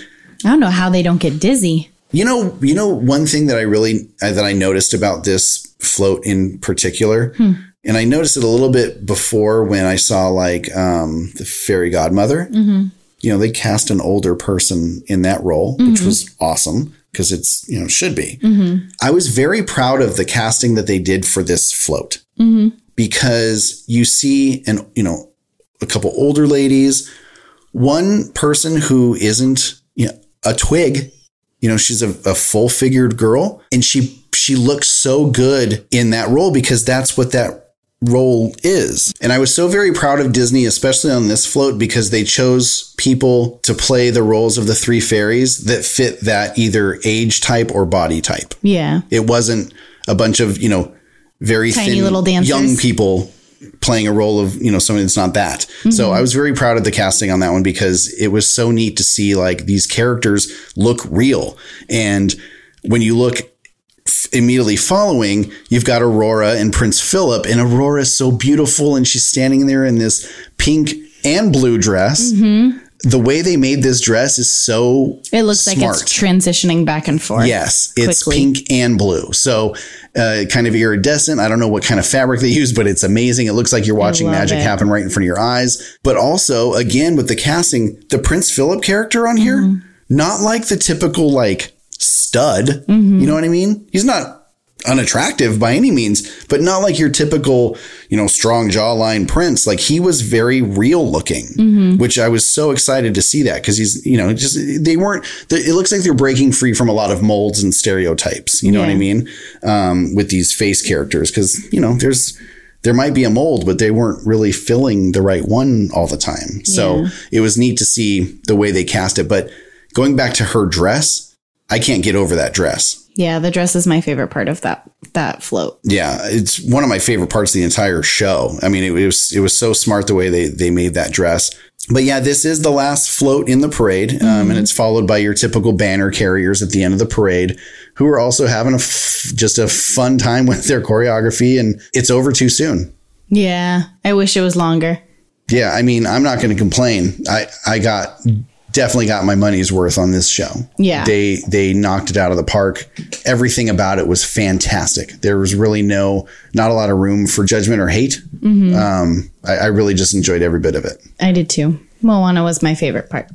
I 0.46 0.50
don't 0.52 0.62
know 0.62 0.70
how 0.70 0.90
they 0.90 1.04
don't 1.04 1.18
get 1.20 1.42
dizzy. 1.42 1.92
you 2.14 2.24
know, 2.24 2.58
you 2.62 2.74
know, 2.74 2.88
one 2.88 3.26
thing 3.26 3.48
that 3.48 3.58
I 3.58 3.64
really 3.64 4.08
uh, 4.22 4.32
that 4.32 4.46
I 4.46 4.54
noticed 4.54 4.94
about 4.94 5.26
this 5.26 5.67
float 5.80 6.26
in 6.26 6.60
particular, 6.60 7.34
hmm. 7.36 7.54
and 7.84 7.98
I 7.98 8.04
noticed 8.04 8.38
it 8.38 8.44
a 8.44 8.48
little 8.48 8.72
bit 8.72 9.06
before 9.06 9.64
when 9.64 9.86
I 9.86 9.96
saw 9.96 10.28
like 10.30 10.76
um, 10.76 11.32
the 11.36 11.46
fairy 11.46 11.90
godmother. 11.90 12.48
Mm-hmm. 12.52 12.88
You 13.22 13.32
know, 13.32 13.40
they 13.40 13.50
cast 13.50 13.90
an 13.90 14.00
older 14.00 14.36
person 14.36 15.02
in 15.08 15.24
that 15.24 15.44
role, 15.44 15.76
which 15.78 15.88
mm-hmm. 15.88 16.06
was 16.06 16.36
awesome 16.40 16.96
because 17.12 17.32
it's 17.32 17.68
you 17.68 17.80
know 17.80 17.88
should 17.88 18.16
be. 18.16 18.38
Mm-hmm. 18.42 18.90
I 19.02 19.12
was 19.12 19.30
very 19.30 19.64
proud 19.64 20.02
of 20.02 20.18
the 20.18 20.26
casting 20.26 20.76
that 20.76 20.88
they 20.88 21.00
did 21.00 21.26
for 21.26 21.42
this 21.42 21.72
float 21.72 22.24
because 22.96 23.84
you 23.88 24.06
see 24.06 24.64
an 24.68 24.86
you 24.96 25.04
know 25.04 25.32
a 25.82 25.86
couple 25.86 26.12
older 26.16 26.46
ladies, 26.46 27.12
one 27.72 28.32
person 28.34 28.80
who 28.82 29.16
isn't 29.16 29.82
you 29.96 30.08
know 30.08 30.20
a 30.46 30.54
twig 30.54 31.12
you 31.60 31.70
know 31.70 31.78
she's 31.78 32.02
a, 32.02 32.10
a 32.30 32.36
full 32.36 32.70
figured 32.70 33.18
girl 33.18 33.62
and 33.72 33.84
she 33.84 34.24
she 34.34 34.56
looks 34.56 34.88
so 34.88 35.30
good 35.30 35.86
in 35.92 36.12
that 36.12 36.30
role 36.30 36.52
because 36.54 36.86
that's 36.86 37.18
what 37.18 37.32
that 37.32 37.64
role 38.04 38.54
is 38.64 39.12
and 39.22 39.34
i 39.34 39.40
was 39.40 39.52
so 39.52 39.68
very 39.68 39.92
proud 39.92 40.20
of 40.20 40.32
disney 40.32 40.66
especially 40.66 41.12
on 41.12 41.28
this 41.28 41.48
float 41.52 41.80
because 41.80 42.12
they 42.12 42.24
chose 42.24 42.94
people 43.00 43.58
to 43.64 43.74
play 43.74 44.12
the 44.12 44.22
roles 44.22 44.60
of 44.60 44.68
the 44.68 44.76
three 44.76 45.00
fairies 45.02 45.64
that 45.66 45.84
fit 45.84 46.20
that 46.22 46.56
either 46.60 47.00
age 47.04 47.42
type 47.42 47.72
or 47.74 47.88
body 47.88 48.22
type 48.22 48.54
Yeah. 48.62 49.02
it 49.10 49.26
wasn't 49.26 49.74
a 50.08 50.14
bunch 50.14 50.40
of 50.40 50.60
you 50.62 50.70
know 50.70 50.94
very 51.42 51.72
Tiny 51.72 51.96
thin 51.96 52.04
little 52.04 52.22
dancers. 52.22 52.50
young 52.50 52.78
people 52.78 53.32
playing 53.82 54.08
a 54.08 54.14
role 54.14 54.40
of 54.40 54.56
you 54.62 54.72
know 54.72 54.80
somebody 54.80 55.04
that's 55.04 55.18
not 55.18 55.34
that. 55.34 55.64
So 55.64 56.06
mm-hmm. 56.06 56.14
i 56.14 56.22
was 56.22 56.34
very 56.34 56.54
proud 56.54 56.78
of 56.78 56.84
the 56.84 56.92
casting 56.92 57.32
on 57.32 57.40
that 57.42 57.52
one 57.52 57.64
because 57.64 58.14
it 58.20 58.28
was 58.28 58.52
so 58.52 58.72
neat 58.72 58.98
to 58.98 59.04
see 59.04 59.36
like 59.36 59.66
these 59.66 59.86
characters 59.86 60.52
look 60.76 61.02
real. 61.10 61.58
And 61.90 62.36
when 62.84 63.02
you 63.02 63.18
look 63.18 63.38
f- 64.08 64.28
immediately 64.32 64.76
following 64.76 65.52
you've 65.70 65.86
got 65.86 66.02
aurora 66.02 66.54
and 66.56 66.74
prince 66.74 67.02
philip 67.02 67.46
and 67.46 67.60
aurora 67.60 68.02
is 68.02 68.16
so 68.16 68.32
beautiful 68.32 68.96
and 68.96 69.08
she's 69.08 69.28
standing 69.28 69.68
there 69.68 69.86
in 69.86 69.98
this 69.98 70.32
pink 70.58 70.92
and 71.24 71.52
blue 71.52 71.78
dress 71.78 72.32
mm-hmm. 72.32 72.78
The 73.04 73.20
way 73.20 73.42
they 73.42 73.58
made 73.58 73.84
this 73.84 74.02
dress 74.02 74.40
is 74.40 74.52
so 74.52 75.20
It 75.32 75.44
looks 75.44 75.60
smart. 75.60 75.78
like 75.94 76.02
it's 76.02 76.04
transitioning 76.20 76.84
back 76.86 77.08
and 77.08 77.22
forth. 77.22 77.46
Yes, 77.48 77.94
it's 77.96 78.24
quickly. 78.24 78.54
pink 78.54 78.72
and 78.72 78.98
blue. 78.98 79.32
So 79.34 79.76
uh, 80.16 80.46
kind 80.50 80.66
of 80.66 80.74
iridescent. 80.76 81.40
I 81.40 81.48
don't 81.48 81.60
know 81.60 81.68
what 81.68 81.84
kind 81.84 82.00
of 82.00 82.08
fabric 82.08 82.42
they 82.42 82.48
use, 82.50 82.74
but 82.74 82.88
it's 82.88 83.04
amazing. 83.04 83.46
It 83.48 83.54
looks 83.54 83.72
like 83.72 83.86
you're 83.86 83.96
watching 83.96 84.32
magic 84.32 84.58
it. 84.58 84.64
happen 84.64 84.90
right 84.90 85.04
in 85.04 85.10
front 85.10 85.24
of 85.24 85.28
your 85.28 85.40
eyes. 85.40 85.98
But 86.04 86.18
also, 86.18 86.74
again, 86.74 87.16
with 87.16 87.28
the 87.28 87.36
casting, 87.36 88.02
the 88.10 88.18
Prince 88.18 88.50
Philip 88.50 88.84
character 88.84 89.28
on 89.28 89.38
here, 89.38 89.58
Mm-hmm. 89.62 90.16
not 90.16 90.42
like 90.42 90.68
the 90.68 90.78
typical 90.78 91.32
like 91.32 91.74
stud. 91.92 92.66
Mm-hmm. 92.66 93.20
You 93.20 93.28
know 93.28 93.34
what 93.36 93.44
I 93.44 93.50
mean? 93.50 93.88
He's 93.92 94.06
not 94.06 94.47
unattractive 94.86 95.60
by 95.60 95.74
any 95.74 95.92
means, 95.92 96.46
but 96.46 96.62
not 96.62 96.80
like 96.80 97.00
your 97.00 97.10
typical, 97.10 97.78
you 98.10 98.18
know, 98.18 98.28
strong 98.28 98.70
jawline 98.70 99.28
prince. 99.28 99.66
Like 99.66 99.80
he 99.80 100.00
was 100.00 100.22
very 100.22 100.62
real 100.62 101.10
looking, 101.10 101.46
Mm-hmm. 101.58 101.98
which 101.98 102.20
I 102.20 102.30
was 102.30 102.50
so 102.50 102.72
excited 102.72 103.16
to 103.16 103.22
see 103.22 103.42
that 103.44 103.62
because 103.62 103.78
he's, 103.78 104.06
you 104.06 104.18
know, 104.18 104.34
just 104.34 104.58
they 104.84 104.96
weren't. 104.98 105.26
It 105.50 105.74
looks 105.74 105.92
like 105.92 106.02
they're 106.02 106.14
breaking 106.14 106.52
free 106.52 106.74
from 106.74 106.90
a 106.90 106.94
lot 106.94 107.12
of 107.12 107.22
molds 107.24 107.62
and 107.64 107.74
stereotypes. 107.74 108.62
You 108.64 108.72
know 108.72 108.80
what 108.82 108.90
I 108.90 108.96
mean? 108.96 109.28
Um, 109.64 110.14
with 110.16 110.30
these 110.30 110.54
face 110.54 110.82
characters, 110.86 111.32
because 111.32 111.72
you 111.74 111.82
know, 111.82 111.94
there's 111.96 112.40
there 112.84 112.94
might 112.94 113.14
be 113.16 113.24
a 113.24 113.30
mold, 113.30 113.66
but 113.66 113.80
they 113.80 113.92
weren't 113.92 114.26
really 114.26 114.52
filling 114.52 115.12
the 115.12 115.22
right 115.22 115.44
one 115.46 115.90
all 115.94 116.08
the 116.08 116.18
time. 116.18 116.64
So 116.64 117.02
Yeah. 117.02 117.10
it 117.32 117.40
was 117.42 117.58
neat 117.58 117.78
to 117.80 117.86
see 117.86 118.40
the 118.48 118.56
way 118.56 118.72
they 118.72 118.84
cast 118.84 119.18
it. 119.20 119.28
But 119.28 119.50
going 119.94 120.16
back 120.16 120.34
to 120.36 120.44
her 120.46 120.66
dress, 120.68 121.27
I 121.70 121.80
can't 121.80 122.04
get 122.04 122.16
over 122.16 122.36
that 122.36 122.54
dress. 122.54 123.04
Yeah, 123.16 123.40
the 123.40 123.52
dress 123.52 123.76
is 123.76 123.88
my 123.88 124.00
favorite 124.00 124.30
part 124.30 124.48
of 124.48 124.62
that 124.62 124.90
that 125.14 125.42
float. 125.42 125.80
Yeah, 125.84 126.20
it's 126.24 126.62
one 126.62 126.84
of 126.84 126.90
my 126.90 127.00
favorite 127.00 127.32
parts 127.32 127.52
of 127.52 127.60
the 127.60 127.66
entire 127.66 128.04
show. 128.04 128.58
I 128.62 128.70
mean, 128.70 128.84
it, 128.84 128.92
was 128.92 129.36
it 129.36 129.40
was 129.40 129.58
so 129.58 129.74
smart 129.74 130.08
the 130.08 130.14
way 130.16 130.30
they 130.30 130.48
they 130.48 130.70
made 130.70 130.94
that 130.94 131.12
dress. 131.12 131.52
But 131.90 132.04
yeah, 132.04 132.20
this 132.20 132.46
is 132.46 132.62
the 132.62 132.70
last 132.70 133.10
float 133.10 133.50
in 133.50 133.62
the 133.62 133.70
parade, 133.70 134.22
um, 134.22 134.50
and 134.50 134.60
it's 134.60 134.72
followed 134.72 135.08
by 135.08 135.18
your 135.18 135.34
typical 135.34 135.72
banner 135.72 136.12
carriers 136.12 136.62
at 136.62 136.70
the 136.70 136.84
end 136.84 136.94
of 136.94 137.00
the 137.00 137.06
parade, 137.06 137.58
who 137.96 138.06
are 138.08 138.20
also 138.20 138.46
having 138.46 138.74
a 138.74 138.78
f- 138.78 139.32
just 139.36 139.58
a 139.58 139.68
fun 139.68 140.18
time 140.18 140.46
with 140.46 140.68
their 140.68 140.82
choreography, 140.82 141.60
and 141.60 141.82
it's 141.94 142.12
over 142.12 142.32
too 142.32 142.50
soon. 142.50 142.94
Yeah, 143.30 143.84
I 144.06 144.14
wish 144.14 144.36
it 144.38 144.42
was 144.42 144.56
longer. 144.56 145.02
Yeah, 145.50 145.72
I 145.72 145.82
mean, 145.82 146.06
I'm 146.06 146.24
not 146.24 146.38
going 146.38 146.50
to 146.50 146.56
complain. 146.56 147.24
I 147.30 147.48
I 147.66 147.80
got 147.80 148.20
definitely 148.78 149.08
got 149.08 149.26
my 149.26 149.34
money's 149.34 149.72
worth 149.72 149.98
on 149.98 150.12
this 150.12 150.30
show. 150.30 150.52
Yeah. 150.78 151.04
They 151.04 151.38
they 151.48 151.74
knocked 151.74 152.12
it 152.12 152.18
out 152.18 152.30
of 152.30 152.38
the 152.38 152.44
park. 152.44 152.88
Everything 153.26 153.70
about 153.70 153.98
it 153.98 154.08
was 154.08 154.24
fantastic. 154.24 155.14
There 155.22 155.40
was 155.40 155.56
really 155.56 155.82
no 155.82 156.28
not 156.54 156.70
a 156.70 156.76
lot 156.76 156.92
of 156.92 156.98
room 156.98 157.26
for 157.26 157.44
judgment 157.44 157.82
or 157.82 157.88
hate. 157.88 158.22
Um, 158.44 159.32
I, 159.44 159.56
I 159.56 159.66
really 159.66 159.96
just 159.96 160.14
enjoyed 160.14 160.44
every 160.44 160.60
bit 160.60 160.76
of 160.76 160.86
it. 160.86 161.04
I 161.20 161.32
did 161.32 161.50
too. 161.50 161.80
Moana 162.04 162.44
was 162.44 162.62
my 162.62 162.76
favorite 162.76 163.10
part. 163.10 163.28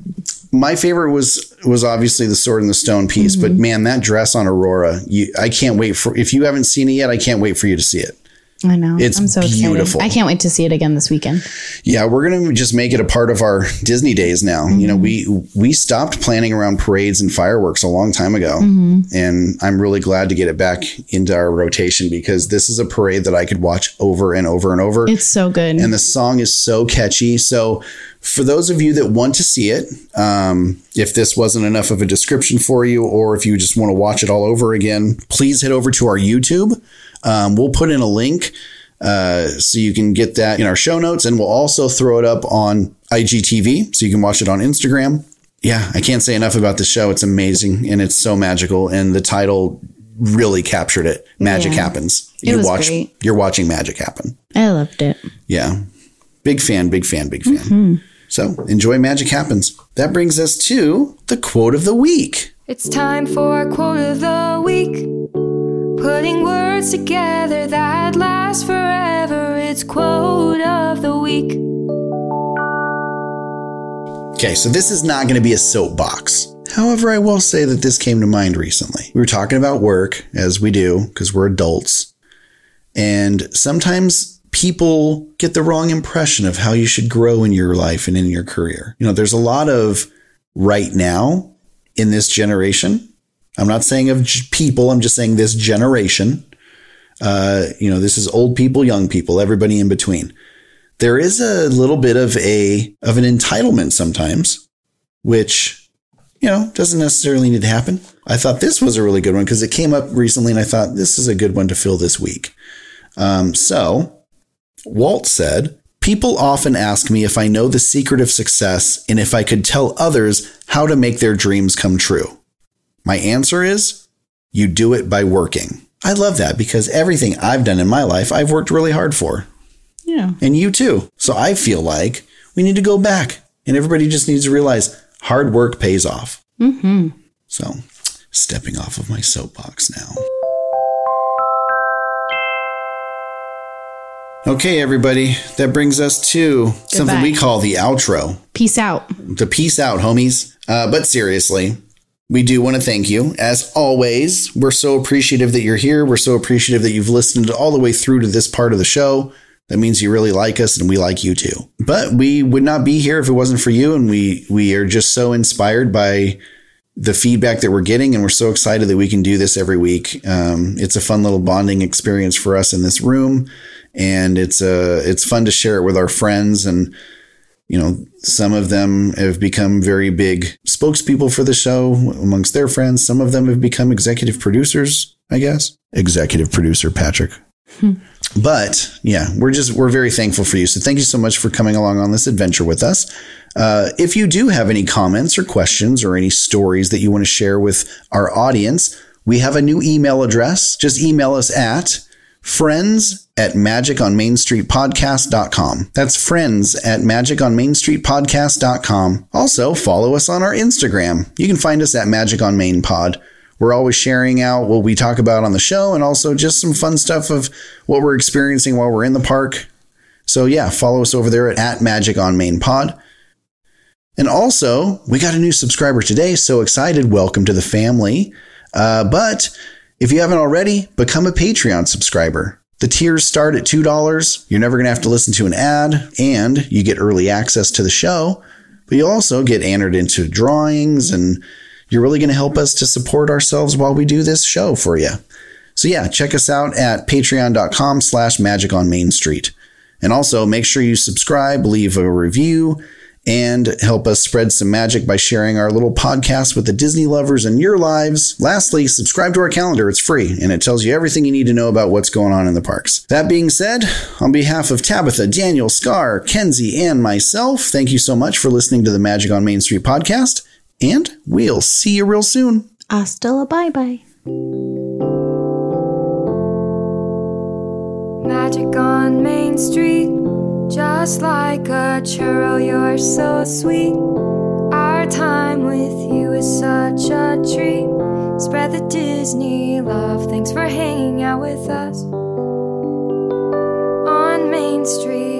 My 0.52 0.76
favorite 0.76 1.10
was 1.10 1.52
was 1.66 1.82
obviously 1.82 2.28
the 2.28 2.36
sword 2.36 2.62
and 2.62 2.70
the 2.70 2.74
stone 2.74 3.08
piece, 3.08 3.34
but 3.34 3.52
man, 3.52 3.82
that 3.82 4.00
dress 4.00 4.36
on 4.36 4.46
Aurora, 4.46 5.00
you, 5.08 5.32
I 5.40 5.48
can't 5.48 5.76
wait 5.76 5.94
for. 5.94 6.16
If 6.16 6.32
you 6.32 6.44
haven't 6.44 6.64
seen 6.64 6.88
it 6.88 6.92
yet, 6.92 7.10
I 7.10 7.16
can't 7.16 7.40
wait 7.40 7.58
for 7.58 7.66
you 7.66 7.74
to 7.76 7.82
see 7.82 7.98
it. 7.98 8.16
I 8.64 8.76
know. 8.76 8.96
It's 8.98 9.18
I'm 9.18 9.28
so 9.28 9.40
beautiful. 9.42 10.00
excited. 10.00 10.04
I 10.04 10.08
can't 10.08 10.26
wait 10.26 10.40
to 10.40 10.50
see 10.50 10.64
it 10.64 10.72
again 10.72 10.94
this 10.94 11.10
weekend. 11.10 11.44
Yeah, 11.84 12.04
we're 12.06 12.28
gonna 12.28 12.52
just 12.52 12.74
make 12.74 12.92
it 12.92 13.00
a 13.00 13.04
part 13.04 13.30
of 13.30 13.42
our 13.42 13.64
Disney 13.82 14.14
days 14.14 14.42
now. 14.42 14.68
You 14.68 14.86
know, 14.86 14.96
we 14.96 15.26
we 15.54 15.72
stopped 15.72 16.20
planning 16.20 16.52
around 16.52 16.78
parades 16.78 17.20
and 17.20 17.32
fireworks 17.32 17.82
a 17.82 17.88
long 17.88 18.12
time 18.12 18.34
ago, 18.34 18.58
and 18.60 19.58
I'm 19.62 19.80
really 19.80 20.00
glad 20.00 20.28
to 20.28 20.34
get 20.34 20.48
it 20.48 20.56
back 20.56 20.82
into 21.12 21.34
our 21.34 21.50
rotation 21.50 22.08
because 22.08 22.48
this 22.48 22.68
is 22.68 22.78
a 22.78 22.84
parade 22.84 23.24
that 23.24 23.34
I 23.34 23.44
could 23.46 23.60
watch 23.62 23.94
over 24.00 24.34
and 24.34 24.46
over 24.46 24.72
and 24.72 24.80
over. 24.80 25.08
It's 25.08 25.24
so 25.24 25.50
good. 25.50 25.76
and 25.76 25.92
the 25.92 25.98
song 25.98 26.40
is 26.40 26.54
so 26.54 26.84
catchy. 26.86 27.38
So, 27.38 27.82
for 28.20 28.44
those 28.44 28.70
of 28.70 28.80
you 28.80 28.92
that 28.94 29.06
want 29.10 29.34
to 29.36 29.42
see 29.42 29.70
it, 29.70 29.88
um, 30.16 30.80
if 30.94 31.14
this 31.14 31.36
wasn't 31.36 31.64
enough 31.64 31.90
of 31.90 32.00
a 32.00 32.06
description 32.06 32.58
for 32.58 32.84
you, 32.84 33.04
or 33.04 33.34
if 33.36 33.44
you 33.44 33.56
just 33.56 33.76
want 33.76 33.90
to 33.90 33.94
watch 33.94 34.22
it 34.22 34.30
all 34.30 34.44
over 34.44 34.72
again, 34.74 35.16
please 35.28 35.62
head 35.62 35.72
over 35.72 35.90
to 35.90 36.06
our 36.06 36.18
YouTube. 36.18 36.80
Um, 37.24 37.54
we'll 37.56 37.70
put 37.70 37.90
in 37.90 38.00
a 38.00 38.06
link 38.06 38.52
uh, 39.00 39.46
so 39.48 39.78
you 39.78 39.92
can 39.94 40.12
get 40.12 40.34
that 40.36 40.60
in 40.60 40.66
our 40.66 40.76
show 40.76 40.98
notes, 40.98 41.24
and 41.24 41.38
we'll 41.38 41.48
also 41.48 41.88
throw 41.88 42.18
it 42.18 42.24
up 42.24 42.44
on 42.44 42.94
IGTV 43.12 43.94
so 43.94 44.04
you 44.06 44.12
can 44.12 44.22
watch 44.22 44.42
it 44.42 44.48
on 44.48 44.60
Instagram. 44.60 45.24
Yeah, 45.62 45.90
I 45.94 46.00
can't 46.00 46.22
say 46.22 46.34
enough 46.34 46.56
about 46.56 46.78
the 46.78 46.84
show. 46.84 47.10
It's 47.10 47.22
amazing 47.22 47.88
and 47.90 48.02
it's 48.02 48.16
so 48.16 48.34
magical, 48.36 48.88
and 48.88 49.14
the 49.14 49.20
title 49.20 49.80
really 50.18 50.62
captured 50.62 51.06
it. 51.06 51.26
Magic 51.38 51.72
Yeah. 51.72 51.82
happens. 51.82 52.30
It 52.42 52.50
You 52.50 52.62
watch. 52.64 52.88
great. 52.88 53.14
You're 53.22 53.34
watching 53.34 53.66
magic 53.68 53.96
happen. 53.98 54.36
I 54.54 54.70
loved 54.70 55.00
it. 55.02 55.16
Yeah. 55.46 55.80
Big 56.44 56.60
fan, 56.60 56.88
big 56.88 57.04
fan, 57.06 57.28
big 57.28 57.44
fan. 57.44 58.00
So 58.28 58.56
enjoy 58.66 58.98
Magic 58.98 59.28
Happens. 59.28 59.76
That 59.94 60.12
brings 60.12 60.40
us 60.40 60.56
to 60.66 61.16
the 61.28 61.36
quote 61.36 61.74
of 61.74 61.84
the 61.84 61.94
week. 61.94 62.52
It's 62.66 62.88
time 62.88 63.26
for 63.26 63.64
quote 63.70 63.98
of 64.00 64.20
the 64.20 64.60
week. 64.64 64.94
Putting 66.02 66.42
words 66.42 66.71
together 66.90 67.66
that 67.68 68.16
last 68.16 68.66
forever. 68.66 69.56
It's 69.56 69.84
quote 69.84 70.60
of 70.60 71.00
the 71.00 71.16
week. 71.16 71.52
Okay, 74.34 74.54
so 74.54 74.68
this 74.68 74.90
is 74.90 75.04
not 75.04 75.24
going 75.24 75.36
to 75.36 75.40
be 75.40 75.52
a 75.52 75.58
soapbox. 75.58 76.52
However, 76.74 77.10
I 77.10 77.18
will 77.18 77.40
say 77.40 77.64
that 77.64 77.82
this 77.82 77.98
came 77.98 78.20
to 78.20 78.26
mind 78.26 78.56
recently. 78.56 79.12
We 79.14 79.20
were 79.20 79.26
talking 79.26 79.58
about 79.58 79.80
work, 79.80 80.26
as 80.34 80.60
we 80.60 80.70
do, 80.70 81.06
because 81.08 81.32
we're 81.32 81.46
adults. 81.46 82.12
And 82.96 83.54
sometimes 83.54 84.40
people 84.50 85.28
get 85.38 85.54
the 85.54 85.62
wrong 85.62 85.90
impression 85.90 86.46
of 86.46 86.56
how 86.56 86.72
you 86.72 86.86
should 86.86 87.08
grow 87.08 87.44
in 87.44 87.52
your 87.52 87.74
life 87.74 88.08
and 88.08 88.16
in 88.16 88.26
your 88.26 88.44
career. 88.44 88.96
You 88.98 89.06
know, 89.06 89.12
there's 89.12 89.32
a 89.32 89.38
lot 89.38 89.68
of 89.68 90.06
right 90.54 90.92
now 90.92 91.54
in 91.96 92.10
this 92.10 92.28
generation. 92.28 93.08
I'm 93.58 93.68
not 93.68 93.84
saying 93.84 94.10
of 94.10 94.26
people, 94.50 94.90
I'm 94.90 95.00
just 95.00 95.14
saying 95.14 95.36
this 95.36 95.54
generation. 95.54 96.44
Uh, 97.20 97.66
you 97.78 97.90
know, 97.90 98.00
this 98.00 98.18
is 98.18 98.28
old 98.28 98.56
people, 98.56 98.84
young 98.84 99.08
people, 99.08 99.40
everybody 99.40 99.78
in 99.78 99.88
between. 99.88 100.32
There 100.98 101.18
is 101.18 101.40
a 101.40 101.68
little 101.68 101.96
bit 101.96 102.16
of 102.16 102.36
a 102.36 102.94
of 103.02 103.18
an 103.18 103.24
entitlement 103.24 103.92
sometimes, 103.92 104.68
which 105.22 105.90
you 106.40 106.48
know 106.48 106.70
doesn't 106.74 107.00
necessarily 107.00 107.50
need 107.50 107.62
to 107.62 107.68
happen. 107.68 108.00
I 108.26 108.36
thought 108.36 108.60
this 108.60 108.80
was 108.80 108.96
a 108.96 109.02
really 109.02 109.20
good 109.20 109.34
one 109.34 109.44
because 109.44 109.62
it 109.62 109.72
came 109.72 109.92
up 109.92 110.04
recently, 110.10 110.52
and 110.52 110.60
I 110.60 110.64
thought 110.64 110.94
this 110.94 111.18
is 111.18 111.28
a 111.28 111.34
good 111.34 111.54
one 111.56 111.68
to 111.68 111.74
fill 111.74 111.96
this 111.96 112.20
week. 112.20 112.54
Um, 113.16 113.54
so, 113.54 114.20
Walt 114.84 115.26
said, 115.26 115.78
People 116.02 116.36
often 116.36 116.74
ask 116.74 117.12
me 117.12 117.22
if 117.22 117.38
I 117.38 117.46
know 117.46 117.68
the 117.68 117.78
secret 117.78 118.20
of 118.20 118.28
success 118.28 119.04
and 119.08 119.20
if 119.20 119.34
I 119.34 119.44
could 119.44 119.64
tell 119.64 119.94
others 119.98 120.60
how 120.66 120.84
to 120.88 120.96
make 120.96 121.20
their 121.20 121.36
dreams 121.36 121.76
come 121.76 121.96
true. 121.96 122.40
My 123.04 123.18
answer 123.18 123.62
is 123.62 124.08
you 124.50 124.66
do 124.66 124.94
it 124.94 125.08
by 125.08 125.22
working. 125.22 125.86
I 126.04 126.14
love 126.14 126.38
that 126.38 126.58
because 126.58 126.88
everything 126.88 127.38
I've 127.38 127.64
done 127.64 127.78
in 127.78 127.86
my 127.86 128.02
life, 128.02 128.32
I've 128.32 128.50
worked 128.50 128.70
really 128.70 128.90
hard 128.90 129.14
for. 129.14 129.46
Yeah. 130.04 130.32
And 130.40 130.56
you 130.56 130.70
too. 130.70 131.10
So 131.16 131.36
I 131.36 131.54
feel 131.54 131.80
like 131.80 132.26
we 132.56 132.62
need 132.62 132.76
to 132.76 132.82
go 132.82 132.98
back 132.98 133.38
and 133.66 133.76
everybody 133.76 134.08
just 134.08 134.26
needs 134.26 134.44
to 134.44 134.50
realize 134.50 135.00
hard 135.22 135.52
work 135.52 135.78
pays 135.78 136.04
off. 136.04 136.44
Mm-hmm. 136.60 137.08
So 137.46 137.74
stepping 138.30 138.76
off 138.78 138.98
of 138.98 139.08
my 139.08 139.20
soapbox 139.20 139.90
now. 139.96 140.12
Okay, 144.44 144.82
everybody, 144.82 145.36
that 145.56 145.72
brings 145.72 146.00
us 146.00 146.32
to 146.32 146.72
something 146.88 147.22
we 147.22 147.32
call 147.32 147.60
the 147.60 147.74
outro. 147.74 148.38
Peace 148.54 148.76
out. 148.76 149.04
The 149.16 149.46
peace 149.46 149.78
out, 149.78 150.00
homies. 150.00 150.56
Uh, 150.66 150.90
but 150.90 151.06
seriously, 151.06 151.76
we 152.28 152.42
do 152.42 152.62
want 152.62 152.76
to 152.76 152.82
thank 152.82 153.10
you. 153.10 153.34
As 153.38 153.70
always, 153.74 154.54
we're 154.56 154.70
so 154.70 154.98
appreciative 154.98 155.52
that 155.52 155.62
you're 155.62 155.76
here. 155.76 156.04
We're 156.04 156.16
so 156.16 156.34
appreciative 156.34 156.82
that 156.82 156.92
you've 156.92 157.08
listened 157.08 157.50
all 157.50 157.70
the 157.70 157.78
way 157.80 157.92
through 157.92 158.20
to 158.20 158.26
this 158.26 158.48
part 158.48 158.72
of 158.72 158.78
the 158.78 158.84
show. 158.84 159.32
That 159.68 159.78
means 159.78 160.02
you 160.02 160.10
really 160.10 160.32
like 160.32 160.60
us 160.60 160.78
and 160.78 160.88
we 160.88 160.96
like 160.96 161.24
you 161.24 161.34
too. 161.34 161.70
But 161.78 162.14
we 162.14 162.42
would 162.42 162.62
not 162.62 162.84
be 162.84 163.00
here 163.00 163.18
if 163.18 163.28
it 163.28 163.32
wasn't 163.32 163.60
for 163.60 163.70
you. 163.70 163.94
And 163.94 164.08
we, 164.08 164.46
we 164.50 164.74
are 164.74 164.86
just 164.86 165.14
so 165.14 165.32
inspired 165.32 165.92
by 165.92 166.38
the 166.96 167.14
feedback 167.14 167.60
that 167.60 167.70
we're 167.70 167.80
getting. 167.80 168.14
And 168.14 168.22
we're 168.22 168.28
so 168.28 168.50
excited 168.50 168.88
that 168.88 168.96
we 168.96 169.08
can 169.08 169.22
do 169.22 169.38
this 169.38 169.56
every 169.56 169.76
week. 169.78 170.26
Um, 170.26 170.74
it's 170.78 170.96
a 170.96 171.00
fun 171.00 171.22
little 171.22 171.38
bonding 171.38 171.82
experience 171.82 172.36
for 172.36 172.56
us 172.56 172.72
in 172.72 172.82
this 172.82 173.00
room. 173.00 173.50
And 173.94 174.38
it's, 174.38 174.62
uh, 174.62 175.02
it's 175.04 175.24
fun 175.24 175.44
to 175.44 175.50
share 175.50 175.76
it 175.76 175.84
with 175.84 175.96
our 175.96 176.08
friends 176.08 176.66
and, 176.66 176.94
you 177.72 177.78
know, 177.78 178.04
some 178.18 178.52
of 178.52 178.68
them 178.68 179.14
have 179.14 179.40
become 179.40 179.80
very 179.80 180.10
big 180.10 180.58
spokespeople 180.68 181.34
for 181.34 181.42
the 181.42 181.54
show 181.54 181.94
amongst 181.94 182.52
their 182.52 182.68
friends. 182.68 183.04
Some 183.04 183.18
of 183.18 183.32
them 183.32 183.46
have 183.46 183.62
become 183.62 183.90
executive 183.90 184.38
producers, 184.38 185.16
I 185.30 185.38
guess. 185.38 185.78
Executive 185.94 186.52
producer 186.52 186.90
Patrick. 186.90 187.32
But 188.42 188.94
yeah, 189.02 189.28
we're 189.38 189.52
just 189.52 189.72
we're 189.72 189.88
very 189.88 190.10
thankful 190.10 190.44
for 190.44 190.58
you. 190.58 190.66
So 190.66 190.80
thank 190.80 190.98
you 190.98 191.04
so 191.04 191.16
much 191.16 191.38
for 191.38 191.48
coming 191.48 191.74
along 191.74 191.98
on 191.98 192.12
this 192.12 192.26
adventure 192.26 192.64
with 192.64 192.82
us. 192.82 193.10
Uh, 193.56 193.88
if 193.98 194.16
you 194.16 194.26
do 194.26 194.48
have 194.48 194.68
any 194.68 194.84
comments 194.84 195.38
or 195.38 195.44
questions 195.44 196.04
or 196.04 196.14
any 196.14 196.28
stories 196.28 196.90
that 196.90 196.98
you 196.98 197.10
want 197.10 197.22
to 197.22 197.30
share 197.30 197.58
with 197.58 197.88
our 198.12 198.30
audience, 198.36 199.02
we 199.24 199.38
have 199.38 199.56
a 199.56 199.62
new 199.62 199.80
email 199.80 200.22
address. 200.22 200.76
Just 200.76 201.00
email 201.00 201.32
us 201.32 201.54
at 201.56 202.00
friends 202.42 203.28
at 203.36 203.52
magiconmainstreetpodcast.com. 203.52 205.90
That's 205.94 206.22
friends 206.22 206.74
at 206.84 207.00
magiconmainstreetpodcast.com. 207.00 209.28
Also, 209.32 209.74
follow 209.74 210.14
us 210.14 210.28
on 210.28 210.42
our 210.42 210.52
Instagram. 210.52 211.32
You 211.38 211.46
can 211.46 211.56
find 211.56 211.80
us 211.80 211.94
at 211.94 212.08
Magic 212.08 212.42
on. 212.42 212.60
We're 213.58 213.72
always 213.72 213.94
sharing 213.94 214.42
out 214.42 214.66
what 214.66 214.82
we 214.82 214.94
talk 214.96 215.20
about 215.20 215.44
on 215.44 215.52
the 215.52 215.60
show 215.60 215.94
and 215.94 216.02
also 216.02 216.34
just 216.34 216.60
some 216.60 216.74
fun 216.74 216.98
stuff 216.98 217.30
of 217.30 217.48
what 217.86 218.02
we're 218.02 218.16
experiencing 218.16 218.76
while 218.76 218.90
we're 218.90 219.04
in 219.04 219.12
the 219.12 219.20
park. 219.20 219.68
So 220.26 220.46
yeah, 220.46 220.68
follow 220.68 221.02
us 221.02 221.14
over 221.14 221.30
there 221.30 221.48
at, 221.48 221.58
at 221.58 221.80
Magic 221.80 222.18
on 222.18 222.36
Main 222.36 222.58
Pod. 222.58 223.00
And 224.18 224.28
also, 224.28 225.00
we 225.08 225.18
got 225.18 225.34
a 225.34 225.38
new 225.38 225.52
subscriber 225.52 226.02
today. 226.02 226.34
So 226.34 226.60
excited. 226.60 227.12
Welcome 227.12 227.44
to 227.44 227.52
the 227.52 227.62
family. 227.62 228.34
Uh, 228.74 229.04
but 229.04 229.56
if 230.02 230.10
you 230.10 230.20
haven't 230.20 230.38
already, 230.38 230.88
become 230.96 231.26
a 231.26 231.32
Patreon 231.32 231.86
subscriber. 231.86 232.60
The 232.80 232.88
tiers 232.88 233.24
start 233.24 233.54
at 233.54 233.62
$2. 233.62 234.46
You're 234.48 234.58
never 234.58 234.76
going 234.76 234.86
to 234.86 234.90
have 234.90 235.02
to 235.02 235.08
listen 235.08 235.32
to 235.34 235.46
an 235.46 235.54
ad, 235.54 236.08
and 236.18 236.70
you 236.72 236.82
get 236.82 236.98
early 236.98 237.30
access 237.30 237.70
to 237.70 237.84
the 237.84 237.88
show. 237.88 238.42
But 238.88 238.96
you'll 238.96 239.12
also 239.12 239.44
get 239.44 239.62
entered 239.62 239.94
into 239.94 240.26
drawings, 240.26 241.12
and 241.12 241.40
you're 241.88 242.02
really 242.02 242.18
going 242.18 242.30
to 242.30 242.34
help 242.34 242.58
us 242.58 242.74
to 242.74 242.86
support 242.86 243.30
ourselves 243.30 243.76
while 243.76 243.94
we 243.94 244.04
do 244.04 244.24
this 244.24 244.44
show 244.44 244.74
for 244.74 244.96
you. 244.96 245.10
So 245.76 245.86
yeah, 245.86 246.08
check 246.08 246.34
us 246.34 246.50
out 246.50 246.76
at 246.76 247.06
patreon.com 247.06 248.00
slash 248.00 248.40
magic 248.40 248.72
on 248.72 248.90
Main 248.90 249.12
Street. 249.12 249.52
And 250.02 250.12
also 250.12 250.44
make 250.44 250.66
sure 250.66 250.82
you 250.82 250.96
subscribe, 250.96 251.64
leave 251.64 251.96
a 251.96 252.10
review, 252.10 252.82
and 253.26 253.76
help 253.80 254.06
us 254.06 254.20
spread 254.20 254.50
some 254.50 254.70
magic 254.70 255.06
by 255.06 255.16
sharing 255.16 255.56
our 255.56 255.70
little 255.70 255.92
podcast 255.94 256.56
with 256.56 256.66
the 256.66 256.72
Disney 256.72 257.06
lovers 257.06 257.46
in 257.46 257.58
your 257.58 257.78
lives. 257.78 258.34
Lastly, 258.40 258.86
subscribe 258.88 259.34
to 259.34 259.40
our 259.40 259.48
calendar. 259.48 259.88
It's 259.88 260.00
free 260.00 260.36
and 260.42 260.50
it 260.50 260.60
tells 260.60 260.84
you 260.84 260.92
everything 260.92 261.24
you 261.24 261.32
need 261.32 261.46
to 261.46 261.52
know 261.52 261.68
about 261.68 261.90
what's 261.90 262.10
going 262.10 262.32
on 262.32 262.48
in 262.48 262.54
the 262.54 262.62
parks. 262.62 263.06
That 263.06 263.28
being 263.28 263.48
said, 263.48 263.84
on 264.20 264.32
behalf 264.32 264.70
of 264.70 264.82
Tabitha, 264.82 265.28
Daniel, 265.28 265.68
Scar, 265.68 266.18
Kenzie, 266.20 266.84
and 266.84 267.02
myself, 267.02 267.62
thank 267.62 267.92
you 267.92 267.98
so 267.98 268.16
much 268.16 268.38
for 268.38 268.50
listening 268.50 268.84
to 268.84 268.90
the 268.90 268.98
Magic 268.98 269.30
on 269.30 269.44
Main 269.44 269.60
Street 269.60 269.82
podcast, 269.82 270.44
and 270.80 271.16
we'll 271.26 271.60
see 271.60 271.96
you 271.96 272.04
real 272.04 272.22
soon. 272.22 272.68
Hasta 272.90 273.30
la 273.30 273.44
bye 273.44 273.70
bye. 273.70 274.00
Magic 278.26 278.76
on 278.76 279.22
Main 279.22 279.58
Street, 279.58 280.08
just 280.74 281.20
like 281.20 281.68
a 281.68 282.00
churro, 282.00 282.56
you're 282.64 282.96
so 282.96 283.44
sweet. 283.44 283.92
Our 284.72 285.04
time 285.04 285.64
with 285.64 285.92
you 286.10 286.32
is 286.32 286.46
such 286.60 287.10
a 287.10 287.36
treat. 287.54 287.90
Spread 288.40 288.72
the 288.72 288.80
Disney 288.88 289.82
love. 289.82 290.30
Thanks 290.30 290.50
for 290.50 290.62
hanging 290.62 291.22
out 291.22 291.42
with 291.42 291.68
us 291.68 292.02
on 294.08 294.50
Main 294.50 294.86
Street. 294.86 295.31